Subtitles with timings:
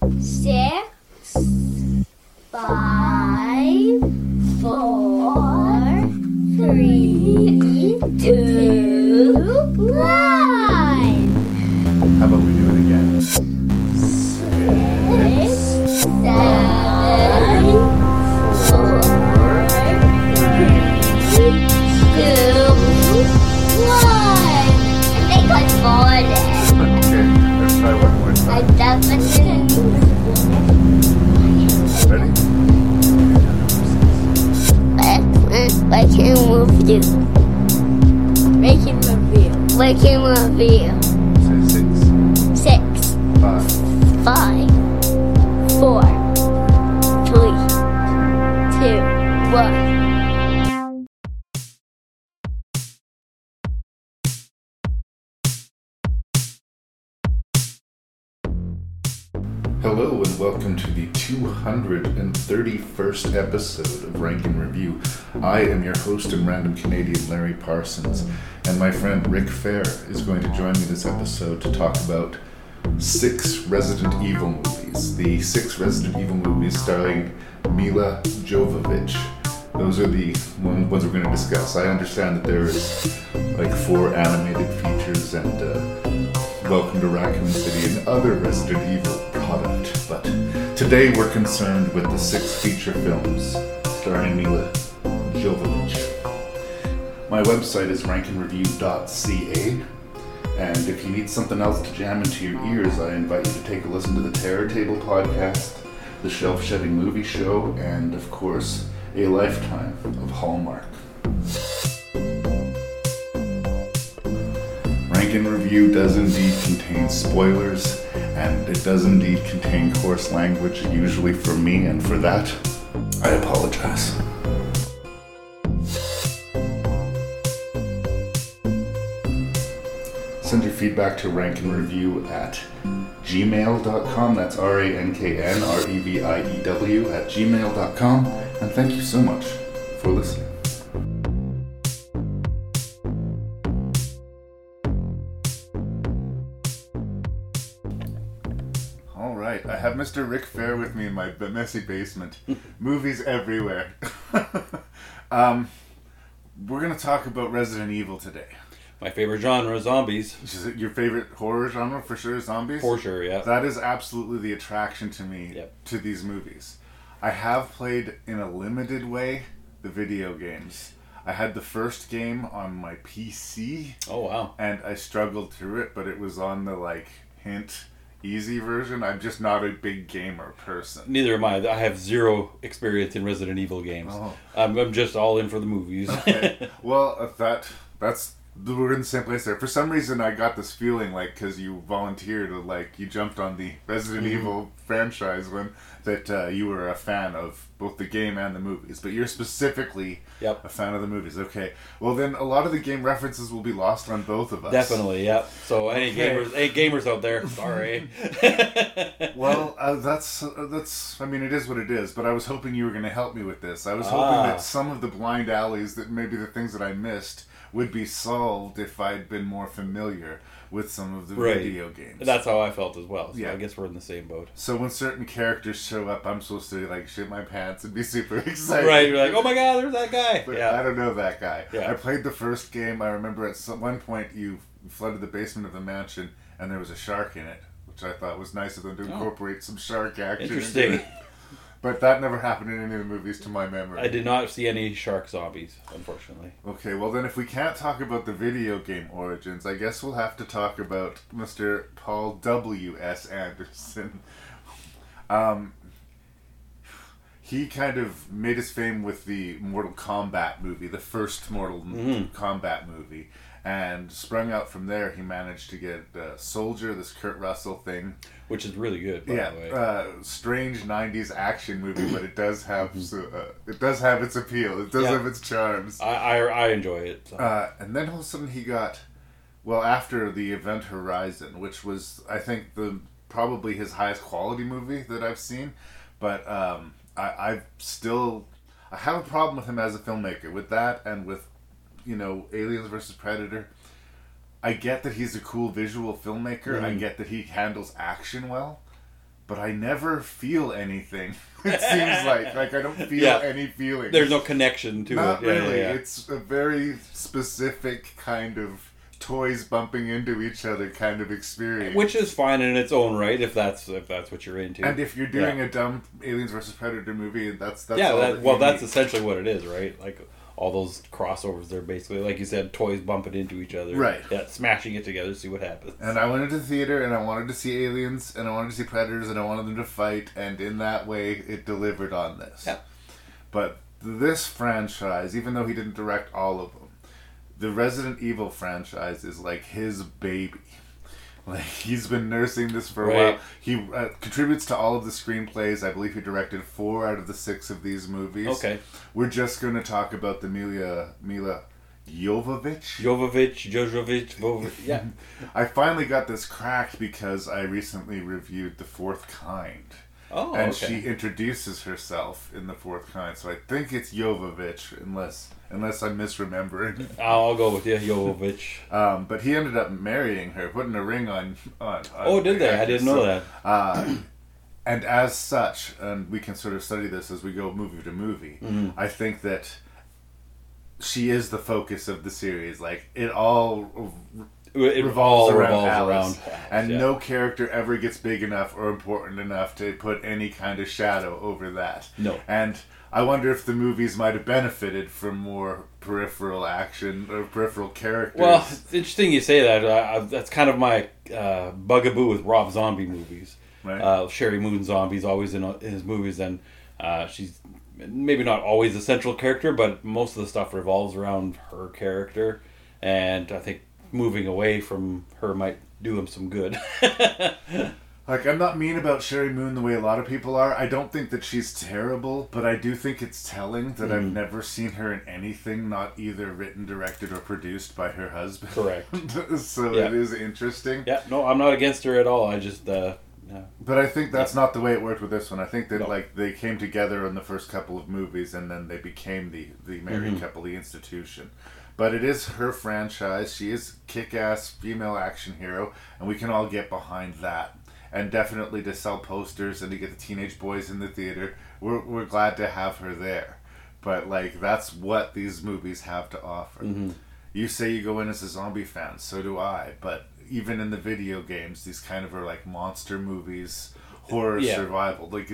[0.00, 0.88] six,
[2.50, 4.00] five,
[4.60, 6.00] four,
[6.56, 9.34] three, two,
[9.76, 10.00] one.
[12.18, 13.20] How about we do it again?
[13.20, 13.52] Six,
[16.22, 17.64] seven,
[18.66, 19.02] four,
[20.48, 21.60] three,
[22.16, 22.72] two,
[23.84, 24.68] one.
[25.12, 26.40] I think I bought it.
[27.04, 27.24] Okay,
[27.60, 29.39] let's try one more I definitely.
[35.92, 37.00] I can move you.
[38.60, 39.76] Making review.
[39.76, 40.99] Making review.
[40.99, 40.99] Say
[60.40, 64.98] welcome to the 231st episode of Rank and Review.
[65.42, 68.24] I am your host and random Canadian Larry Parsons,
[68.66, 72.38] and my friend Rick Fehr is going to join me this episode to talk about
[72.96, 75.14] six Resident Evil movies.
[75.14, 77.36] The six Resident Evil movies starring
[77.72, 79.14] Milla Jovovich.
[79.74, 81.76] Those are the one- ones we're going to discuss.
[81.76, 83.14] I understand that there is
[83.58, 86.00] like four animated features and uh,
[86.70, 90.22] Welcome to Raccoon City and other Resident Evil product, but
[90.76, 93.56] today we're concerned with the six feature films
[93.98, 94.70] starring Milla
[95.42, 95.98] Jovovich.
[97.28, 99.84] My website is rankandreview.ca,
[100.56, 103.64] and if you need something else to jam into your ears, I invite you to
[103.64, 105.84] take a listen to the Terror Table podcast,
[106.22, 110.84] the Shelf Shedding Movie Show, and of course, a lifetime of Hallmark.
[115.10, 118.06] Rank and Review does indeed contain spoilers,
[118.36, 122.52] and it does indeed contain coarse language, usually for me, and for that,
[123.22, 124.14] I apologize.
[130.42, 132.60] Send your feedback to rankandreview at
[133.24, 134.34] gmail.com.
[134.34, 138.26] That's R A N K N R E V I E W at gmail.com.
[138.26, 139.46] And thank you so much
[140.00, 140.49] for listening.
[149.80, 150.28] Have Mr.
[150.28, 152.38] Rick Fehr with me in my messy basement.
[152.78, 153.94] Movies everywhere.
[155.30, 155.68] um,
[156.68, 158.48] we're gonna talk about Resident Evil today.
[159.00, 160.36] My favorite genre, zombies.
[160.76, 162.38] Your favorite horror genre for sure?
[162.40, 162.82] Zombies.
[162.82, 163.38] For sure, yeah.
[163.40, 165.72] That is absolutely the attraction to me Yep.
[165.86, 166.76] to these movies.
[167.22, 169.44] I have played in a limited way
[169.80, 170.92] the video games.
[171.24, 174.54] I had the first game on my PC Oh wow.
[174.58, 177.08] and I struggled through it, but it was on the like
[177.42, 177.86] hint
[178.22, 179.02] easy version.
[179.02, 181.02] I'm just not a big gamer person.
[181.06, 181.56] Neither am I.
[181.68, 184.12] I have zero experience in Resident Evil games.
[184.14, 184.34] Oh.
[184.56, 186.10] I'm, I'm just all in for the movies.
[186.20, 186.68] Okay.
[186.82, 187.66] well, that
[187.98, 188.34] that's
[188.66, 189.56] we're in the same place there.
[189.56, 193.56] For some reason, I got this feeling like because you volunteered, like you jumped on
[193.56, 194.38] the Resident Mm-hmm.
[194.38, 195.72] Evil franchise when
[196.04, 199.00] that uh, you were a fan of both the game and the movies.
[199.00, 200.64] But you're specifically Yep.
[200.64, 201.38] a fan of the movies.
[201.38, 201.72] Okay.
[201.98, 204.72] Well, then a lot of the game references will be lost on both of us.
[204.72, 205.50] Definitely, Yep.
[205.66, 206.30] So any Okay.
[206.34, 208.08] gamers, any gamers out there, sorry.
[209.36, 211.20] Well, uh, that's uh, that's.
[211.20, 212.12] I mean, it is what it is.
[212.12, 213.86] But I was hoping you were going to help me with this.
[213.86, 214.42] I was hoping Ah.
[214.46, 218.04] that some of the blind alleys, that maybe the things that I missed, would be
[218.04, 220.40] solved if I'd been more familiar
[220.70, 221.56] with some of the Right.
[221.58, 222.18] video games.
[222.20, 223.32] That's how I felt as well.
[223.32, 223.52] So Yeah.
[223.52, 224.48] I guess we're in the same boat.
[224.54, 228.02] so when certain characters show up, I'm supposed to like shit my pants and be
[228.14, 228.86] super excited.
[228.86, 230.44] Right, you're like, oh my god, there's that guy.
[230.46, 231.64] But I don't know that guy.
[231.72, 231.90] Yeah.
[231.90, 233.02] I played the first game.
[233.02, 234.58] I remember at some, one point you
[234.88, 238.12] flooded the basement of the mansion and there was a shark in it, which I
[238.12, 239.06] thought was nice of them to Oh.
[239.06, 240.44] incorporate some shark action.
[240.44, 241.00] into Interesting.
[241.82, 244.00] But that never happened in any of the movies to my memory.
[244.00, 246.52] I did not see any shark zombies, unfortunately.
[246.66, 250.12] Okay, well then if we can't talk about the video game origins, I guess we'll
[250.12, 251.86] have to talk about Mr.
[251.96, 252.96] Paul W.
[253.00, 253.26] S.
[253.26, 254.20] Anderson.
[255.30, 255.74] Um,
[257.40, 262.30] he kind of made his fame with the Mortal Kombat movie, the first Mortal Mhm.
[262.32, 263.28] Kombat movie,
[263.64, 265.12] and sprung out from there.
[265.12, 268.16] He managed to get uh, Soldier, this Kurt Russell thing.
[268.50, 269.70] Which is really good, by yeah, the way.
[269.70, 274.34] uh, strange '90s action movie, but it does have so, uh, it does have its
[274.36, 274.80] appeal.
[274.82, 275.10] It does Yeah.
[275.12, 276.00] have its charms.
[276.00, 277.28] I, I, I enjoy it.
[277.28, 277.36] So.
[277.36, 278.98] Uh, and then all of a sudden he got,
[279.62, 282.98] well, after the Event Horizon, which was I think the
[283.28, 285.72] probably his highest quality movie that I've seen,
[286.18, 288.46] but um, I, I've still
[288.90, 291.46] I have a problem with him as a filmmaker with that and with
[292.04, 293.68] you know Aliens versus Predator.
[294.62, 296.82] I get that he's a cool visual filmmaker.
[296.82, 296.98] I Mhm.
[296.98, 298.80] get that he handles action well,
[299.46, 301.34] but I never feel anything.
[301.64, 303.40] it seems like like I don't feel Yeah.
[303.42, 304.10] any feeling.
[304.12, 305.46] There's no connection to Not it.
[305.46, 305.78] Yeah, really.
[305.78, 305.92] yeah.
[305.92, 311.94] It's a very specific kind of toys bumping into each other kind of experience.
[311.94, 314.82] Which is fine in its own right if that's if that's what you're into.
[314.84, 318.42] and if you're doing a dumb Aliens versus Predator movie, that's that's yeah, that, that
[318.42, 319.98] well, you that's essentially what it is, right?
[320.00, 320.26] Like
[320.60, 324.20] all those crossovers, they're basically like you said, toys bumping into each other, Right.
[324.30, 325.94] Yeah, smashing it together, to see what happens.
[326.00, 328.70] And I went into the theater and I wanted to see aliens and I wanted
[328.72, 332.12] to see predators and I wanted them to fight and in that way it delivered
[332.12, 332.64] on this.
[332.66, 332.76] Yeah.
[333.50, 336.90] But this franchise, even though he didn't direct all of them,
[337.58, 340.58] the Resident Evil franchise is like his baby.
[341.46, 343.16] Like he's been nursing this for a Right.
[343.34, 343.38] while.
[343.60, 345.82] He uh, contributes to all of the screenplays.
[345.86, 348.48] I believe he directed four out of the six of these movies.
[348.48, 348.78] Okay,
[349.14, 351.62] We're just going to talk about the Milla Milla
[352.08, 353.00] Jovovich.
[353.02, 355.04] Jovovich, Jojovic, Vov- yeah,
[355.54, 359.94] I finally got this cracked because I recently reviewed The Fourth Kind.
[360.30, 360.86] Oh, and okay.
[360.86, 366.18] she introduces herself in The Fourth Kind, so I think it's Jovovich, unless unless I'm
[366.18, 367.06] misremembering.
[367.20, 368.78] I'll go with you, Jovovich.
[368.90, 371.56] Um, but he ended up marrying her, putting a ring on.
[371.80, 372.70] on, on Oh, did the they?
[372.70, 373.42] I didn't know that.
[373.64, 374.16] Uh,
[374.84, 378.10] and as such, and we can sort of study this as we go movie to
[378.10, 378.58] movie.
[378.62, 378.98] Mm-hmm.
[378.98, 379.76] I think that
[381.00, 382.80] she is the focus of the series.
[382.80, 384.12] Like it all
[384.74, 386.98] It revolves all around revolves Alice, around Alice, and yeah.
[386.98, 391.38] no character ever gets big enough or important enough to put any kind of shadow
[391.40, 392.08] over that.
[392.16, 392.38] No.
[392.46, 392.78] And
[393.12, 398.40] I wonder if the movies might have benefited from more peripheral action or peripheral characters.
[398.40, 399.84] Well, it's interesting you say that.
[399.84, 403.56] Uh, I- that's kind of my uh, bugaboo with Rob Zombie movies.
[403.82, 404.00] Right.
[404.00, 406.60] Uh, Sheri Moon Zombie's always in, in his movies, and
[407.00, 407.58] uh, she's
[407.96, 412.62] maybe not always a central character, but most of the stuff revolves around her character.
[413.02, 413.80] And I think
[414.12, 416.78] moving away from her might do him some good.
[418.28, 420.72] Like, I'm not mean about Sheri Moon the way a lot of people are.
[420.72, 424.12] I don't think that she's terrible, but I do think it's telling that Mm.
[424.12, 428.70] I've never seen her in anything not either written, directed, or produced by her husband.
[428.72, 429.08] Correct.
[429.58, 430.06] so Yeah.
[430.06, 431.02] it is interesting.
[431.08, 432.46] yeah, no, I'm not against her at all.
[432.46, 433.16] I just, uh,
[433.50, 433.62] yeah.
[433.80, 435.58] But I think that's not the way it worked with this one.
[435.58, 436.06] I think that No.
[436.06, 439.70] like they came together in the first couple of movies, and then they became the
[439.84, 440.66] the married Mm-hmm.
[440.76, 441.50] institution.
[442.00, 443.54] But it is her franchise.
[443.54, 447.76] She is kick-ass female action hero, and we can all get behind that.
[448.10, 452.02] And definitely to sell posters and to get the teenage boys in the theater, we're
[452.02, 453.58] we're glad to have her there.
[454.00, 456.84] But like that's what these movies have to offer.
[456.84, 457.10] Mm-hmm.
[457.52, 459.92] You say you go in as a zombie fan, so do I.
[460.00, 463.92] But even in the video games, these kind of are like monster movies,
[464.22, 464.76] horror Yeah.
[464.76, 465.28] survival.
[465.28, 465.50] Like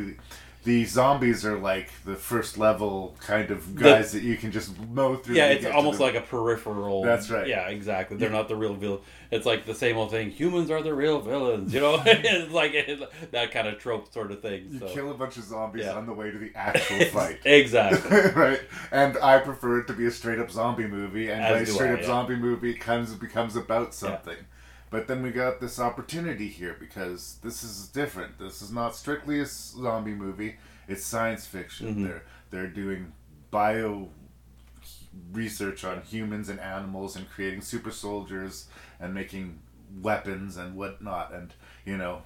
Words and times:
the 0.66 0.84
zombies 0.84 1.46
are 1.46 1.56
like 1.56 1.90
the 2.04 2.16
first 2.16 2.58
level 2.58 3.16
kind 3.20 3.52
of 3.52 3.76
guys 3.76 4.10
that 4.10 4.22
you 4.24 4.36
can 4.36 4.50
just 4.50 4.76
mow 4.90 5.14
through. 5.14 5.36
Yeah, 5.36 5.46
it's 5.50 5.64
almost 5.64 5.98
the- 5.98 6.04
like 6.04 6.16
a 6.16 6.20
peripheral. 6.20 7.04
That's 7.04 7.30
right. 7.30 7.46
Yeah, 7.46 7.68
exactly. 7.68 8.16
They're 8.16 8.30
not 8.30 8.48
the 8.48 8.56
real 8.56 8.74
villain. 8.74 8.98
It's 9.30 9.46
like 9.46 9.64
the 9.64 9.74
same 9.74 9.96
old 9.96 10.10
thing. 10.10 10.30
Humans 10.32 10.70
are 10.72 10.82
the 10.82 10.92
real 10.92 11.20
villains. 11.20 11.72
You 11.72 11.80
know, 11.80 12.02
it's 12.06 12.52
like 12.52 12.72
that 13.30 13.52
kind 13.52 13.68
of 13.68 13.78
trope 13.78 14.12
sort 14.12 14.32
of 14.32 14.42
thing. 14.42 14.68
you 14.72 14.78
So. 14.80 14.88
kill 14.88 15.10
a 15.12 15.14
bunch 15.14 15.36
of 15.36 15.44
zombies 15.44 15.84
Yeah. 15.84 15.94
on 15.94 16.04
the 16.04 16.12
way 16.12 16.32
to 16.32 16.38
the 16.38 16.50
actual 16.56 17.04
fight. 17.12 17.38
exactly. 17.44 18.18
right, 18.34 18.60
and 18.90 19.16
I 19.18 19.38
prefer 19.38 19.78
it 19.80 19.86
to 19.86 19.92
be 19.92 20.06
a 20.06 20.10
straight 20.10 20.40
up 20.40 20.50
zombie 20.50 20.88
movie, 20.88 21.30
and 21.30 21.40
As 21.42 21.68
by 21.68 21.74
straight 21.74 21.90
I, 21.90 21.94
up 21.94 22.00
yeah. 22.00 22.06
zombie 22.06 22.36
movie 22.36 22.74
comes 22.74 23.14
becomes 23.14 23.54
about 23.54 23.94
something. 23.94 24.36
But 24.90 25.08
then 25.08 25.22
we 25.22 25.30
got 25.30 25.60
this 25.60 25.80
opportunity 25.80 26.48
here 26.48 26.76
because 26.78 27.38
this 27.42 27.62
is 27.64 27.88
different. 27.88 28.38
This 28.38 28.62
is 28.62 28.70
not 28.70 28.94
strictly 28.94 29.40
a 29.40 29.46
zombie 29.46 30.14
movie. 30.14 30.56
It's 30.88 31.04
science 31.04 31.46
fiction. 31.46 31.88
Mm-hmm. 31.88 32.04
They're 32.04 32.22
they're 32.50 32.66
doing 32.68 33.12
bio 33.50 34.08
research 35.32 35.84
on 35.84 36.02
humans 36.02 36.48
and 36.48 36.60
animals 36.60 37.16
and 37.16 37.28
creating 37.28 37.62
super 37.62 37.90
soldiers 37.90 38.66
and 39.00 39.14
making 39.14 39.58
weapons 40.00 40.56
and 40.56 40.76
whatnot. 40.76 41.32
And 41.32 41.52
you 41.84 41.96
know, 41.96 42.22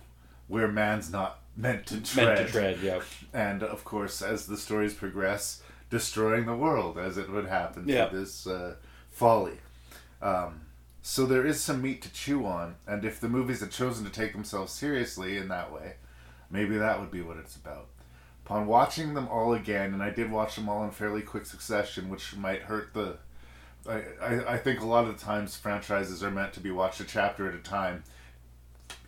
where 0.48 0.68
man's 0.68 1.10
not 1.10 1.40
meant 1.56 1.86
to 1.86 2.00
tread 2.02 2.26
Meant 2.36 2.46
to 2.46 2.52
tread. 2.52 2.78
Yeah. 2.82 3.00
and 3.32 3.62
of 3.62 3.84
course, 3.84 4.22
as 4.22 4.46
the 4.46 4.56
stories 4.56 4.94
progress, 4.94 5.62
destroying 5.88 6.46
the 6.46 6.56
world 6.56 6.98
as 6.98 7.16
it 7.18 7.30
would 7.30 7.46
happen 7.46 7.84
Yeah. 7.88 8.08
through 8.08 8.20
this 8.20 8.46
uh, 8.46 8.74
folly. 9.10 9.58
Um, 10.22 10.60
so 11.02 11.26
there 11.26 11.46
is 11.46 11.60
some 11.60 11.82
meat 11.82 12.02
to 12.02 12.12
chew 12.12 12.44
on, 12.46 12.76
and 12.86 13.04
if 13.04 13.20
the 13.20 13.28
movies 13.28 13.60
had 13.60 13.70
chosen 13.70 14.04
to 14.04 14.10
take 14.10 14.32
themselves 14.32 14.72
seriously 14.72 15.36
in 15.36 15.48
that 15.48 15.72
way, 15.72 15.94
maybe 16.50 16.76
that 16.76 17.00
would 17.00 17.10
be 17.10 17.22
what 17.22 17.36
it's 17.38 17.56
about. 17.56 17.86
Upon 18.44 18.66
watching 18.66 19.14
them 19.14 19.28
all 19.28 19.54
again, 19.54 19.94
and 19.94 20.02
I 20.02 20.10
did 20.10 20.30
watch 20.30 20.56
them 20.56 20.68
all 20.68 20.84
in 20.84 20.90
fairly 20.90 21.22
quick 21.22 21.46
succession, 21.46 22.08
which 22.08 22.34
might 22.36 22.62
hurt 22.62 22.92
the. 22.94 23.16
I, 23.88 24.02
I, 24.20 24.52
I 24.54 24.58
think 24.58 24.80
a 24.80 24.86
lot 24.86 25.06
of 25.06 25.18
the 25.18 25.24
times 25.24 25.56
franchises 25.56 26.22
are 26.22 26.30
meant 26.30 26.52
to 26.54 26.60
be 26.60 26.70
watched 26.70 27.00
a 27.00 27.04
chapter 27.04 27.48
at 27.48 27.54
a 27.54 27.58
time. 27.58 28.02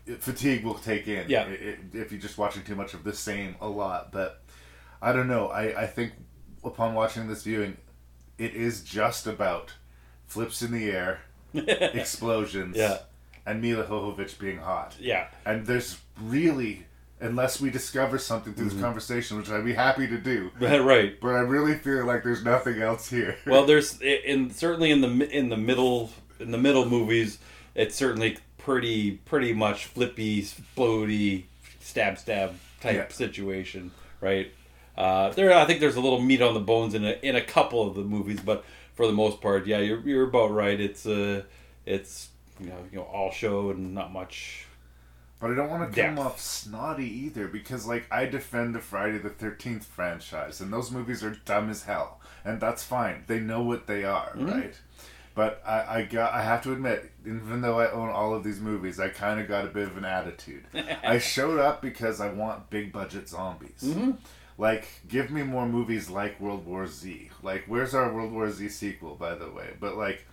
It- 0.06 0.22
fatigue 0.22 0.64
will 0.64 0.74
take 0.78 1.06
in 1.08 1.28
Yeah. 1.28 1.42
i- 1.42 1.46
i- 1.52 1.78
if 1.92 2.10
you're 2.10 2.20
just 2.20 2.38
watching 2.38 2.62
too 2.64 2.74
much 2.74 2.94
of 2.94 3.04
the 3.04 3.12
same 3.12 3.56
a 3.60 3.68
lot. 3.68 4.12
But 4.12 4.42
I 5.02 5.12
don't 5.12 5.28
know. 5.28 5.48
I, 5.48 5.82
I 5.82 5.86
think 5.86 6.12
upon 6.64 6.94
watching 6.94 7.28
this 7.28 7.42
viewing, 7.42 7.76
it 8.38 8.54
is 8.54 8.82
just 8.82 9.26
about 9.26 9.74
flips 10.26 10.62
in 10.62 10.72
the 10.72 10.90
air, 10.90 11.20
explosions, 11.54 12.76
Yeah. 12.76 12.98
and 13.46 13.60
Milla 13.60 13.84
Jovovich 13.84 14.38
being 14.38 14.58
hot. 14.58 14.94
Yeah. 15.00 15.26
And 15.44 15.66
there's 15.66 15.98
really, 16.20 16.86
unless 17.20 17.60
we 17.60 17.70
discover 17.70 18.18
something 18.18 18.54
through 18.54 18.70
this 18.70 18.80
conversation, 18.80 19.36
which 19.38 19.50
I'd 19.50 19.64
be 19.64 19.74
happy 19.74 20.06
to 20.08 20.18
do, 20.18 20.50
right. 20.60 21.20
but 21.20 21.34
I 21.34 21.40
really 21.40 21.74
feel 21.74 22.04
like 22.04 22.22
there's 22.24 22.44
nothing 22.44 22.80
else 22.82 23.08
here. 23.10 23.36
Well, 23.46 23.64
there's 23.66 24.00
in 24.00 24.50
certainly 24.50 24.90
in 24.90 25.00
the 25.00 25.28
in 25.30 25.48
the 25.48 25.56
middle 25.56 26.10
in 26.40 26.50
the 26.50 26.58
middle 26.58 26.88
movies, 26.88 27.38
it's 27.74 27.94
certainly 27.94 28.38
pretty 28.58 29.12
pretty 29.12 29.52
much 29.52 29.86
flippy, 29.86 30.42
splody, 30.42 31.44
stab 31.80 32.18
stab 32.18 32.54
type 32.80 32.94
Yeah. 32.96 33.08
situation, 33.08 33.90
right? 34.20 34.52
Uh, 34.96 35.30
there, 35.30 35.52
I 35.54 35.64
think 35.64 35.80
there's 35.80 35.96
a 35.96 36.00
little 36.00 36.20
meat 36.20 36.42
on 36.42 36.52
the 36.54 36.60
bones 36.60 36.94
in 36.94 37.04
a 37.04 37.12
in 37.22 37.34
a 37.36 37.40
couple 37.40 37.86
of 37.88 37.94
the 37.94 38.02
movies, 38.02 38.40
but 38.44 38.64
for 38.94 39.06
the 39.06 39.12
most 39.12 39.40
part, 39.40 39.66
yeah, 39.66 39.78
you're 39.78 40.00
you're 40.00 40.28
about 40.28 40.50
right. 40.52 40.78
It's 40.80 41.06
uh, 41.06 41.42
it's 41.86 42.28
you 42.60 42.66
know 42.68 42.78
you 42.90 42.98
know 42.98 43.04
all 43.04 43.30
show 43.30 43.70
and 43.70 43.94
not 43.94 44.12
much. 44.12 44.66
But 45.40 45.50
I 45.50 45.54
don't 45.56 45.70
want 45.70 45.92
to 45.92 46.00
come 46.00 46.20
off 46.20 46.38
snotty 46.40 47.04
either 47.24 47.48
because, 47.48 47.84
like, 47.84 48.06
I 48.12 48.26
defend 48.26 48.76
the 48.76 48.78
Friday 48.78 49.18
the 49.18 49.28
13th 49.30 49.82
franchise, 49.82 50.60
and 50.60 50.72
those 50.72 50.92
movies 50.92 51.24
are 51.24 51.32
dumb 51.44 51.68
as 51.68 51.82
hell. 51.82 52.20
And 52.44 52.60
that's 52.60 52.84
fine. 52.84 53.24
They 53.26 53.40
know 53.40 53.60
what 53.60 53.88
they 53.88 54.04
are, 54.04 54.30
Mm-hmm. 54.36 54.46
right? 54.46 54.80
But 55.34 55.60
I, 55.66 55.98
I 55.98 56.02
got 56.04 56.32
I 56.32 56.42
have 56.42 56.62
to 56.62 56.72
admit, 56.72 57.10
even 57.26 57.60
though 57.60 57.80
I 57.80 57.90
own 57.90 58.08
all 58.10 58.34
of 58.34 58.44
these 58.44 58.60
movies, 58.60 59.00
I 59.00 59.08
kind 59.08 59.40
of 59.40 59.48
got 59.48 59.64
a 59.64 59.68
bit 59.68 59.88
of 59.88 59.96
an 59.96 60.04
attitude. 60.04 60.64
I 61.02 61.18
showed 61.18 61.58
up 61.58 61.82
because 61.82 62.20
I 62.20 62.30
want 62.32 62.70
big 62.70 62.92
budget 62.92 63.28
zombies. 63.28 63.80
Mm-hmm. 63.82 64.10
Like, 64.58 64.86
give 65.08 65.30
me 65.30 65.42
more 65.42 65.66
movies 65.66 66.08
like 66.10 66.38
World 66.40 66.66
War 66.66 66.86
Z. 66.86 67.30
Like, 67.42 67.64
where's 67.66 67.94
our 67.94 68.12
World 68.12 68.32
War 68.32 68.50
Z 68.50 68.68
sequel, 68.68 69.14
by 69.14 69.34
the 69.34 69.50
way? 69.50 69.70
But 69.80 69.96
like, 69.96 70.24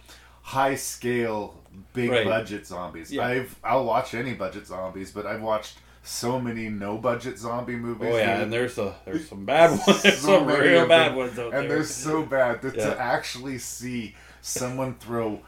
high 0.41 0.75
scale, 0.75 1.55
big 1.93 2.09
Right. 2.11 2.25
budget 2.25 2.67
zombies. 2.67 3.11
Yeah. 3.11 3.25
I've 3.25 3.55
I'll 3.63 3.85
watch 3.85 4.13
any 4.13 4.33
budget 4.33 4.67
zombies, 4.67 5.11
but 5.11 5.25
I've 5.25 5.41
watched 5.41 5.77
so 6.03 6.39
many 6.39 6.69
no 6.69 6.97
budget 6.97 7.37
zombie 7.37 7.75
movies. 7.75 8.09
Oh 8.13 8.17
yeah, 8.17 8.35
that- 8.37 8.43
and 8.43 8.53
there's 8.53 8.77
a 8.77 8.95
there's 9.05 9.27
some 9.27 9.45
bad 9.45 9.71
ones, 9.87 10.01
so 10.01 10.09
some 10.11 10.47
real 10.47 10.87
bad 10.87 11.15
ones 11.15 11.37
out 11.37 11.53
and 11.53 11.63
there. 11.69 11.77
they're 11.77 11.83
so 11.83 12.23
bad 12.23 12.61
that 12.61 12.75
Yeah. 12.75 12.89
to 12.91 12.99
actually 12.99 13.57
see 13.57 14.15
someone 14.41 14.95
throw 14.95 15.41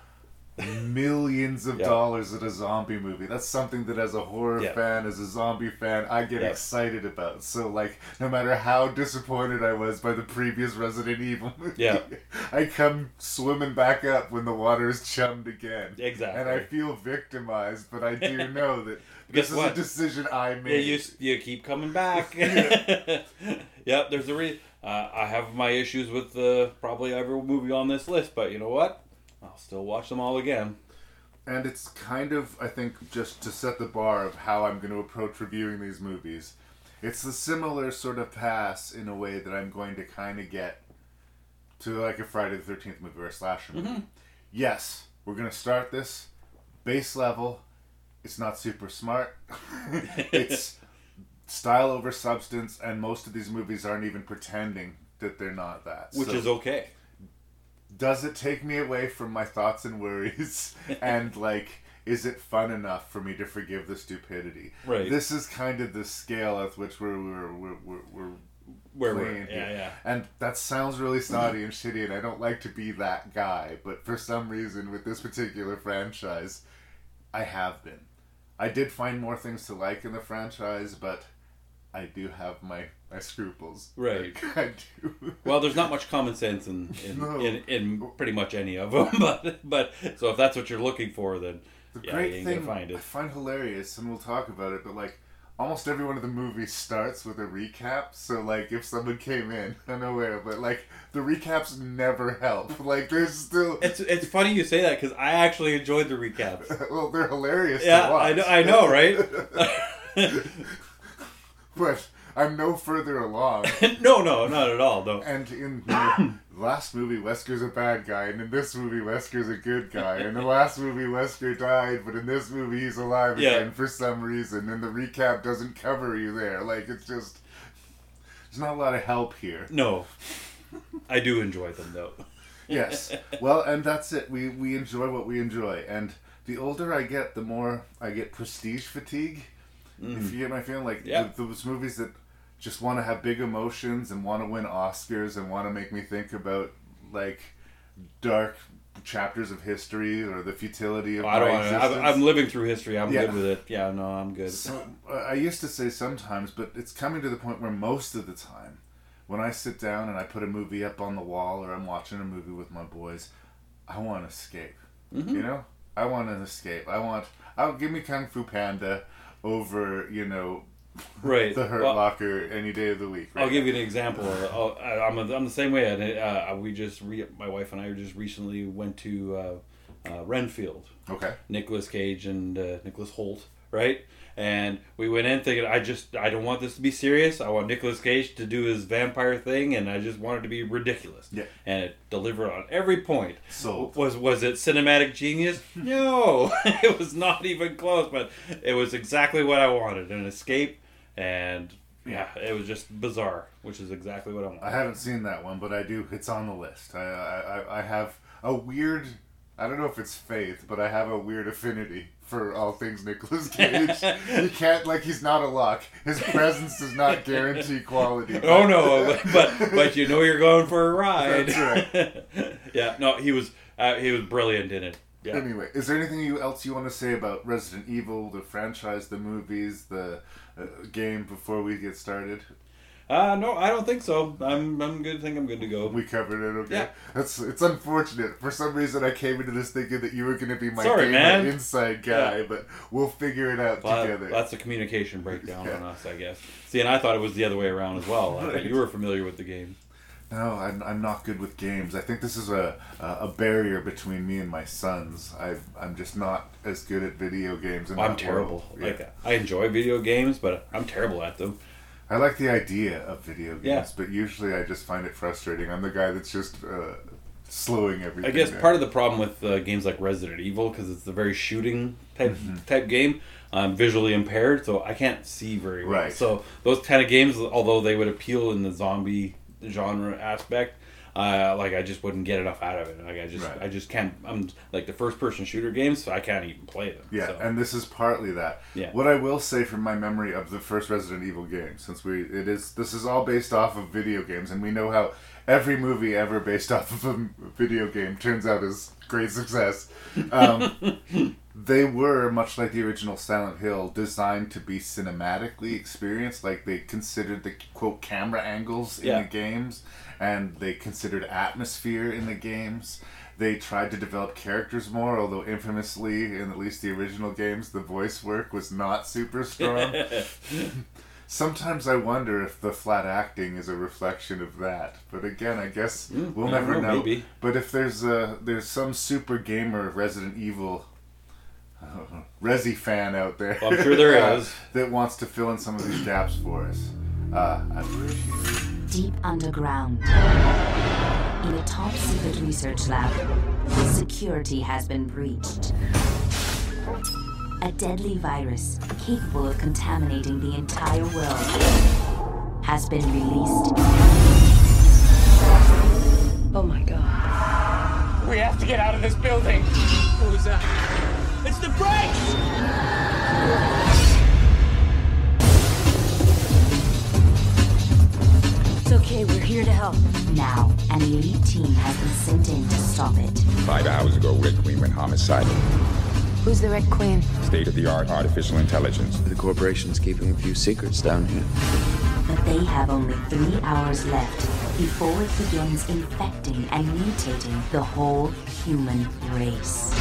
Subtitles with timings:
[0.84, 1.86] millions of Yeah.
[1.86, 4.74] dollars at a zombie movie that's something that as a horror Yeah.
[4.74, 6.50] fan as a zombie fan i get Yeah.
[6.50, 11.54] excited about so like no matter how disappointed i was by the previous resident evil
[11.58, 11.90] movie
[12.52, 16.40] i come swimming back up when the water is chummed again Exactly.
[16.42, 19.00] and i feel victimized but i do know that
[19.30, 19.72] this is what?
[19.72, 20.86] a decision i made.
[20.86, 21.02] Yeah, you
[21.36, 22.36] you keep coming back.
[23.86, 24.60] yep, there's a reason.
[24.84, 28.60] Uh, I have my issues with uh, probably every movie on this list, but you
[28.60, 29.02] know what?
[29.42, 30.78] I'll still watch them all again.
[31.48, 34.92] And it's kind of, I think, just to set the bar of how I'm going
[34.94, 36.54] to approach reviewing these movies.
[37.02, 40.52] It's the similar sort of pass in a way that I'm going to kind of
[40.52, 40.84] get
[41.80, 43.88] to like a Friday the 13th movie or a slasher movie.
[43.88, 44.00] Mm-hmm.
[44.52, 46.28] Yes, we're going to start this
[46.84, 47.62] base level.
[48.24, 49.36] It's not super smart.
[50.32, 50.78] it's
[51.48, 56.10] style over substance, and most of these movies aren't even pretending that they're not that.
[56.14, 56.90] Which So- is okay.
[57.98, 61.70] Does it take me away from my thoughts and worries and like
[62.06, 65.10] is it fun enough for me to forgive the stupidity Right.
[65.10, 68.32] this is kind of the scale at which we're we're we're, we're, we're
[68.94, 69.70] Where we're yeah here.
[69.78, 69.92] yeah.
[70.06, 73.78] and that sounds really snotty and shitty and i don't like to be that guy
[73.84, 76.62] but for some reason with this particular franchise
[77.34, 78.00] i have been
[78.58, 81.26] i did find more things to like in the franchise but
[81.94, 84.34] i do have my my scruples Right.
[84.44, 84.72] Like, i
[85.02, 87.40] do Well, there's not much common sense in in, No.
[87.40, 91.12] in, in pretty much any of them, but but so if that's what you're looking
[91.12, 91.60] for, then
[91.94, 95.20] The yeah, great thing find I find hilarious, and we'll talk about it, but like
[95.60, 98.06] almost every one of the movies starts with a recap.
[98.14, 102.36] So like if someone came in I don't know where, but like the recaps never
[102.36, 102.80] help.
[102.80, 106.70] Like there's still It's it's funny you say that because I actually enjoyed the recaps.
[106.90, 107.84] well, they're hilarious.
[107.86, 108.32] Yeah, to watch.
[108.32, 109.18] I know, I know, right?
[111.82, 113.66] But I'm no further along.
[114.02, 115.04] no, no, not at all.
[115.04, 115.22] Though.
[115.22, 119.58] And in the last movie, Wesker's a bad guy, and in this movie, Wesker's a
[119.58, 120.20] good guy.
[120.20, 123.52] In the last movie, Wesker died, but in this movie, he's alive Yeah.
[123.56, 126.62] again for some reason, and the recap doesn't cover you there.
[126.62, 127.38] Like, it's just.
[128.50, 129.66] There's not a lot of help here.
[129.70, 130.06] No.
[131.10, 132.12] I do enjoy them though.
[132.68, 133.14] Yes.
[133.42, 134.30] Well, and that's it.
[134.32, 135.84] We, we enjoy what we enjoy.
[135.90, 136.14] And
[136.46, 139.44] the older I get, the more I get prestige fatigue.
[140.02, 141.08] If you get my feeling, like Mm.
[141.08, 141.24] Yeah.
[141.24, 142.12] th- those movies that
[142.60, 145.92] just want to have big emotions and want to win Oscars and want to make
[145.92, 146.72] me think about
[147.12, 147.40] like
[148.22, 148.58] dark
[149.04, 151.96] chapters of history or the futility of I don't my existence.
[151.96, 153.00] I'm, I'm living through history.
[153.00, 153.26] I'm Yeah.
[153.28, 153.64] good with it.
[153.68, 154.52] Yeah, no, I'm good.
[154.52, 158.16] So, uh, I used to say sometimes, but it's coming to the point where most
[158.16, 158.80] of the time,
[159.28, 161.86] when I sit down and I put a movie up on the wall or I'm
[161.86, 163.30] watching a movie with my boys,
[163.88, 164.76] I want to escape.
[165.16, 165.36] Mm-hmm.
[165.36, 165.66] You know,
[165.96, 166.88] I want to escape.
[166.88, 167.26] I want.
[167.58, 169.04] I'll give me Kung Fu Panda
[169.44, 170.64] over you know
[171.24, 171.56] Right.
[171.56, 173.30] the Hurt Well, Locker any day of the week.
[173.36, 174.26] I'll give you an example.
[174.52, 175.86] I'll, I- I'm, I'm the same way.
[175.86, 179.54] And uh, we just re- my wife and I just recently went to uh,
[180.10, 180.86] uh, Renfield.
[181.10, 181.34] Okay.
[181.48, 184.02] Nicolas Cage and uh, Nicholas Hoult, right?
[184.38, 187.42] And we went in thinking, I just, I don't want this to be serious.
[187.42, 190.48] I want Nicolas Cage to do his vampire thing, and I just want it to
[190.48, 191.28] be ridiculous.
[191.32, 191.44] Yeah.
[191.66, 193.38] And it delivered on every point.
[193.50, 195.62] So Was was it cinematic genius?
[195.76, 198.10] No, it was not even close.
[198.12, 198.32] But
[198.64, 200.80] it was exactly what I wanted: an escape,
[201.18, 201.74] and
[202.06, 204.64] yeah, it was just bizarre, which is exactly what I want.
[204.64, 206.08] I haven't seen that one, but I do.
[206.12, 206.96] It's on the list.
[206.96, 209.08] I, I, I- I have a weird.
[209.58, 213.06] I don't know if it's faith, but I have a weird affinity for all things
[213.06, 214.00] Nicolas Cage.
[214.00, 215.84] he can't like he's not a lock.
[216.06, 218.40] His presence does not guarantee quality.
[218.42, 221.48] Oh no, but but you know you're going for a ride.
[221.48, 222.18] That's
[222.74, 224.98] yeah, no, he was uh, he was brilliant in it.
[225.24, 225.36] Yeah.
[225.36, 229.10] Anyway, is there anything you, else you want to say about Resident Evil, the franchise,
[229.10, 230.22] the movies, the
[230.58, 232.42] uh, game before we get started?
[233.12, 234.38] Uh, no, I don't think so.
[234.40, 235.22] I'm I'm good.
[235.22, 235.88] think I'm good to go.
[235.88, 236.74] We covered it, okay?
[236.76, 236.88] Yeah.
[237.14, 238.40] That's it's unfortunate.
[238.40, 240.84] For some reason, I came into this thinking that you were going to be my
[240.84, 241.46] Sorry, gamer man.
[241.46, 242.44] inside guy, Yeah.
[242.48, 244.30] but we'll figure it out Well, together.
[244.30, 245.76] that's a communication breakdown Yeah.
[245.76, 246.40] on us, I guess.
[246.68, 248.40] See, and I thought it was the other way around as well.
[248.40, 249.76] I thought you were familiar with the game.
[250.32, 251.94] No, I'm, I'm not good with games.
[251.94, 255.34] I think this is a a, barrier between me and my sons.
[255.38, 257.92] I I'm just not as good at video games.
[257.92, 258.64] In I'm terrible.
[258.70, 258.80] world.
[258.82, 259.10] Like Yeah.
[259.26, 261.60] I enjoy video games, but I'm terrible at them.
[262.12, 263.88] I like the idea of video games, Yeah.
[263.96, 265.72] but usually I just find it frustrating.
[265.72, 266.96] I'm the guy that's just uh,
[267.48, 268.30] slowing everything.
[268.30, 268.60] I guess down.
[268.62, 271.96] part of the problem with uh, games like Resident Evil because it's a very shooting
[272.18, 272.56] type Mm-hmm.
[272.66, 273.22] type game.
[273.54, 276.02] I'm visually impaired, so I can't see very well.
[276.02, 276.14] Right.
[276.14, 279.36] So those kind of games, although they would appeal in the zombie
[279.68, 280.76] genre aspect,
[281.16, 283.04] uh, like I just wouldn't get enough out of it.
[283.04, 283.62] Like I just, Right.
[283.62, 284.14] I just can't.
[284.26, 287.04] I'm like the first person shooter games, so I can't even play them.
[287.12, 287.38] Yeah, so.
[287.42, 288.62] and this is partly that.
[288.76, 288.92] Yeah.
[288.94, 292.22] What I will say from my memory of the first Resident Evil game, since we
[292.22, 295.14] it is this is all based off of video games, and we know how
[295.48, 299.90] every movie ever based off of a video game turns out is great success.
[300.32, 300.98] Um,
[301.64, 306.44] they were much like the original Silent Hill, designed to be cinematically experienced.
[306.44, 309.22] Like they considered the quote camera angles in Yeah.
[309.24, 309.84] the games,
[310.20, 313.02] and they considered atmosphere in the games.
[313.38, 317.80] They tried to develop characters more, although infamously, in at least the original games, the
[317.80, 319.96] voice work was not super strong.
[321.28, 324.98] Sometimes I wonder if the flat acting is a reflection of that.
[325.12, 326.98] But again, I guess we'll Mm, I never know, know.
[326.98, 327.24] maybe.
[327.40, 330.86] But if there's a there's some super gamer of Resident Evil
[332.42, 334.54] Resi fan out there, Well, I'm sure there uh, is.
[334.74, 336.90] that wants to fill in some of these gaps for us,
[337.34, 338.92] uh, I appreciate it.
[338.92, 343.12] Deep underground, in a top secret research lab,
[343.88, 345.72] security has been breached.
[347.64, 351.38] A deadly virus capable of contaminating the entire world
[352.66, 353.72] has been released.
[356.54, 358.28] Oh my god.
[358.28, 359.62] We have to get out of this building.
[359.64, 360.62] What was that?
[361.44, 362.36] It's the brakes!
[368.82, 369.96] It's okay, we're here to help.
[370.34, 373.36] Now, an elite team has been sent in to stop it.
[373.66, 375.52] Five hours ago, Red Queen went homicidal.
[376.44, 377.24] Who's the Red Queen?
[377.42, 379.20] State of the art artificial intelligence.
[379.22, 381.44] The corporation's keeping a few secrets down here.
[382.28, 384.42] But they have only three hours left
[384.78, 388.28] before it begins infecting and mutating the whole
[388.64, 389.92] human race.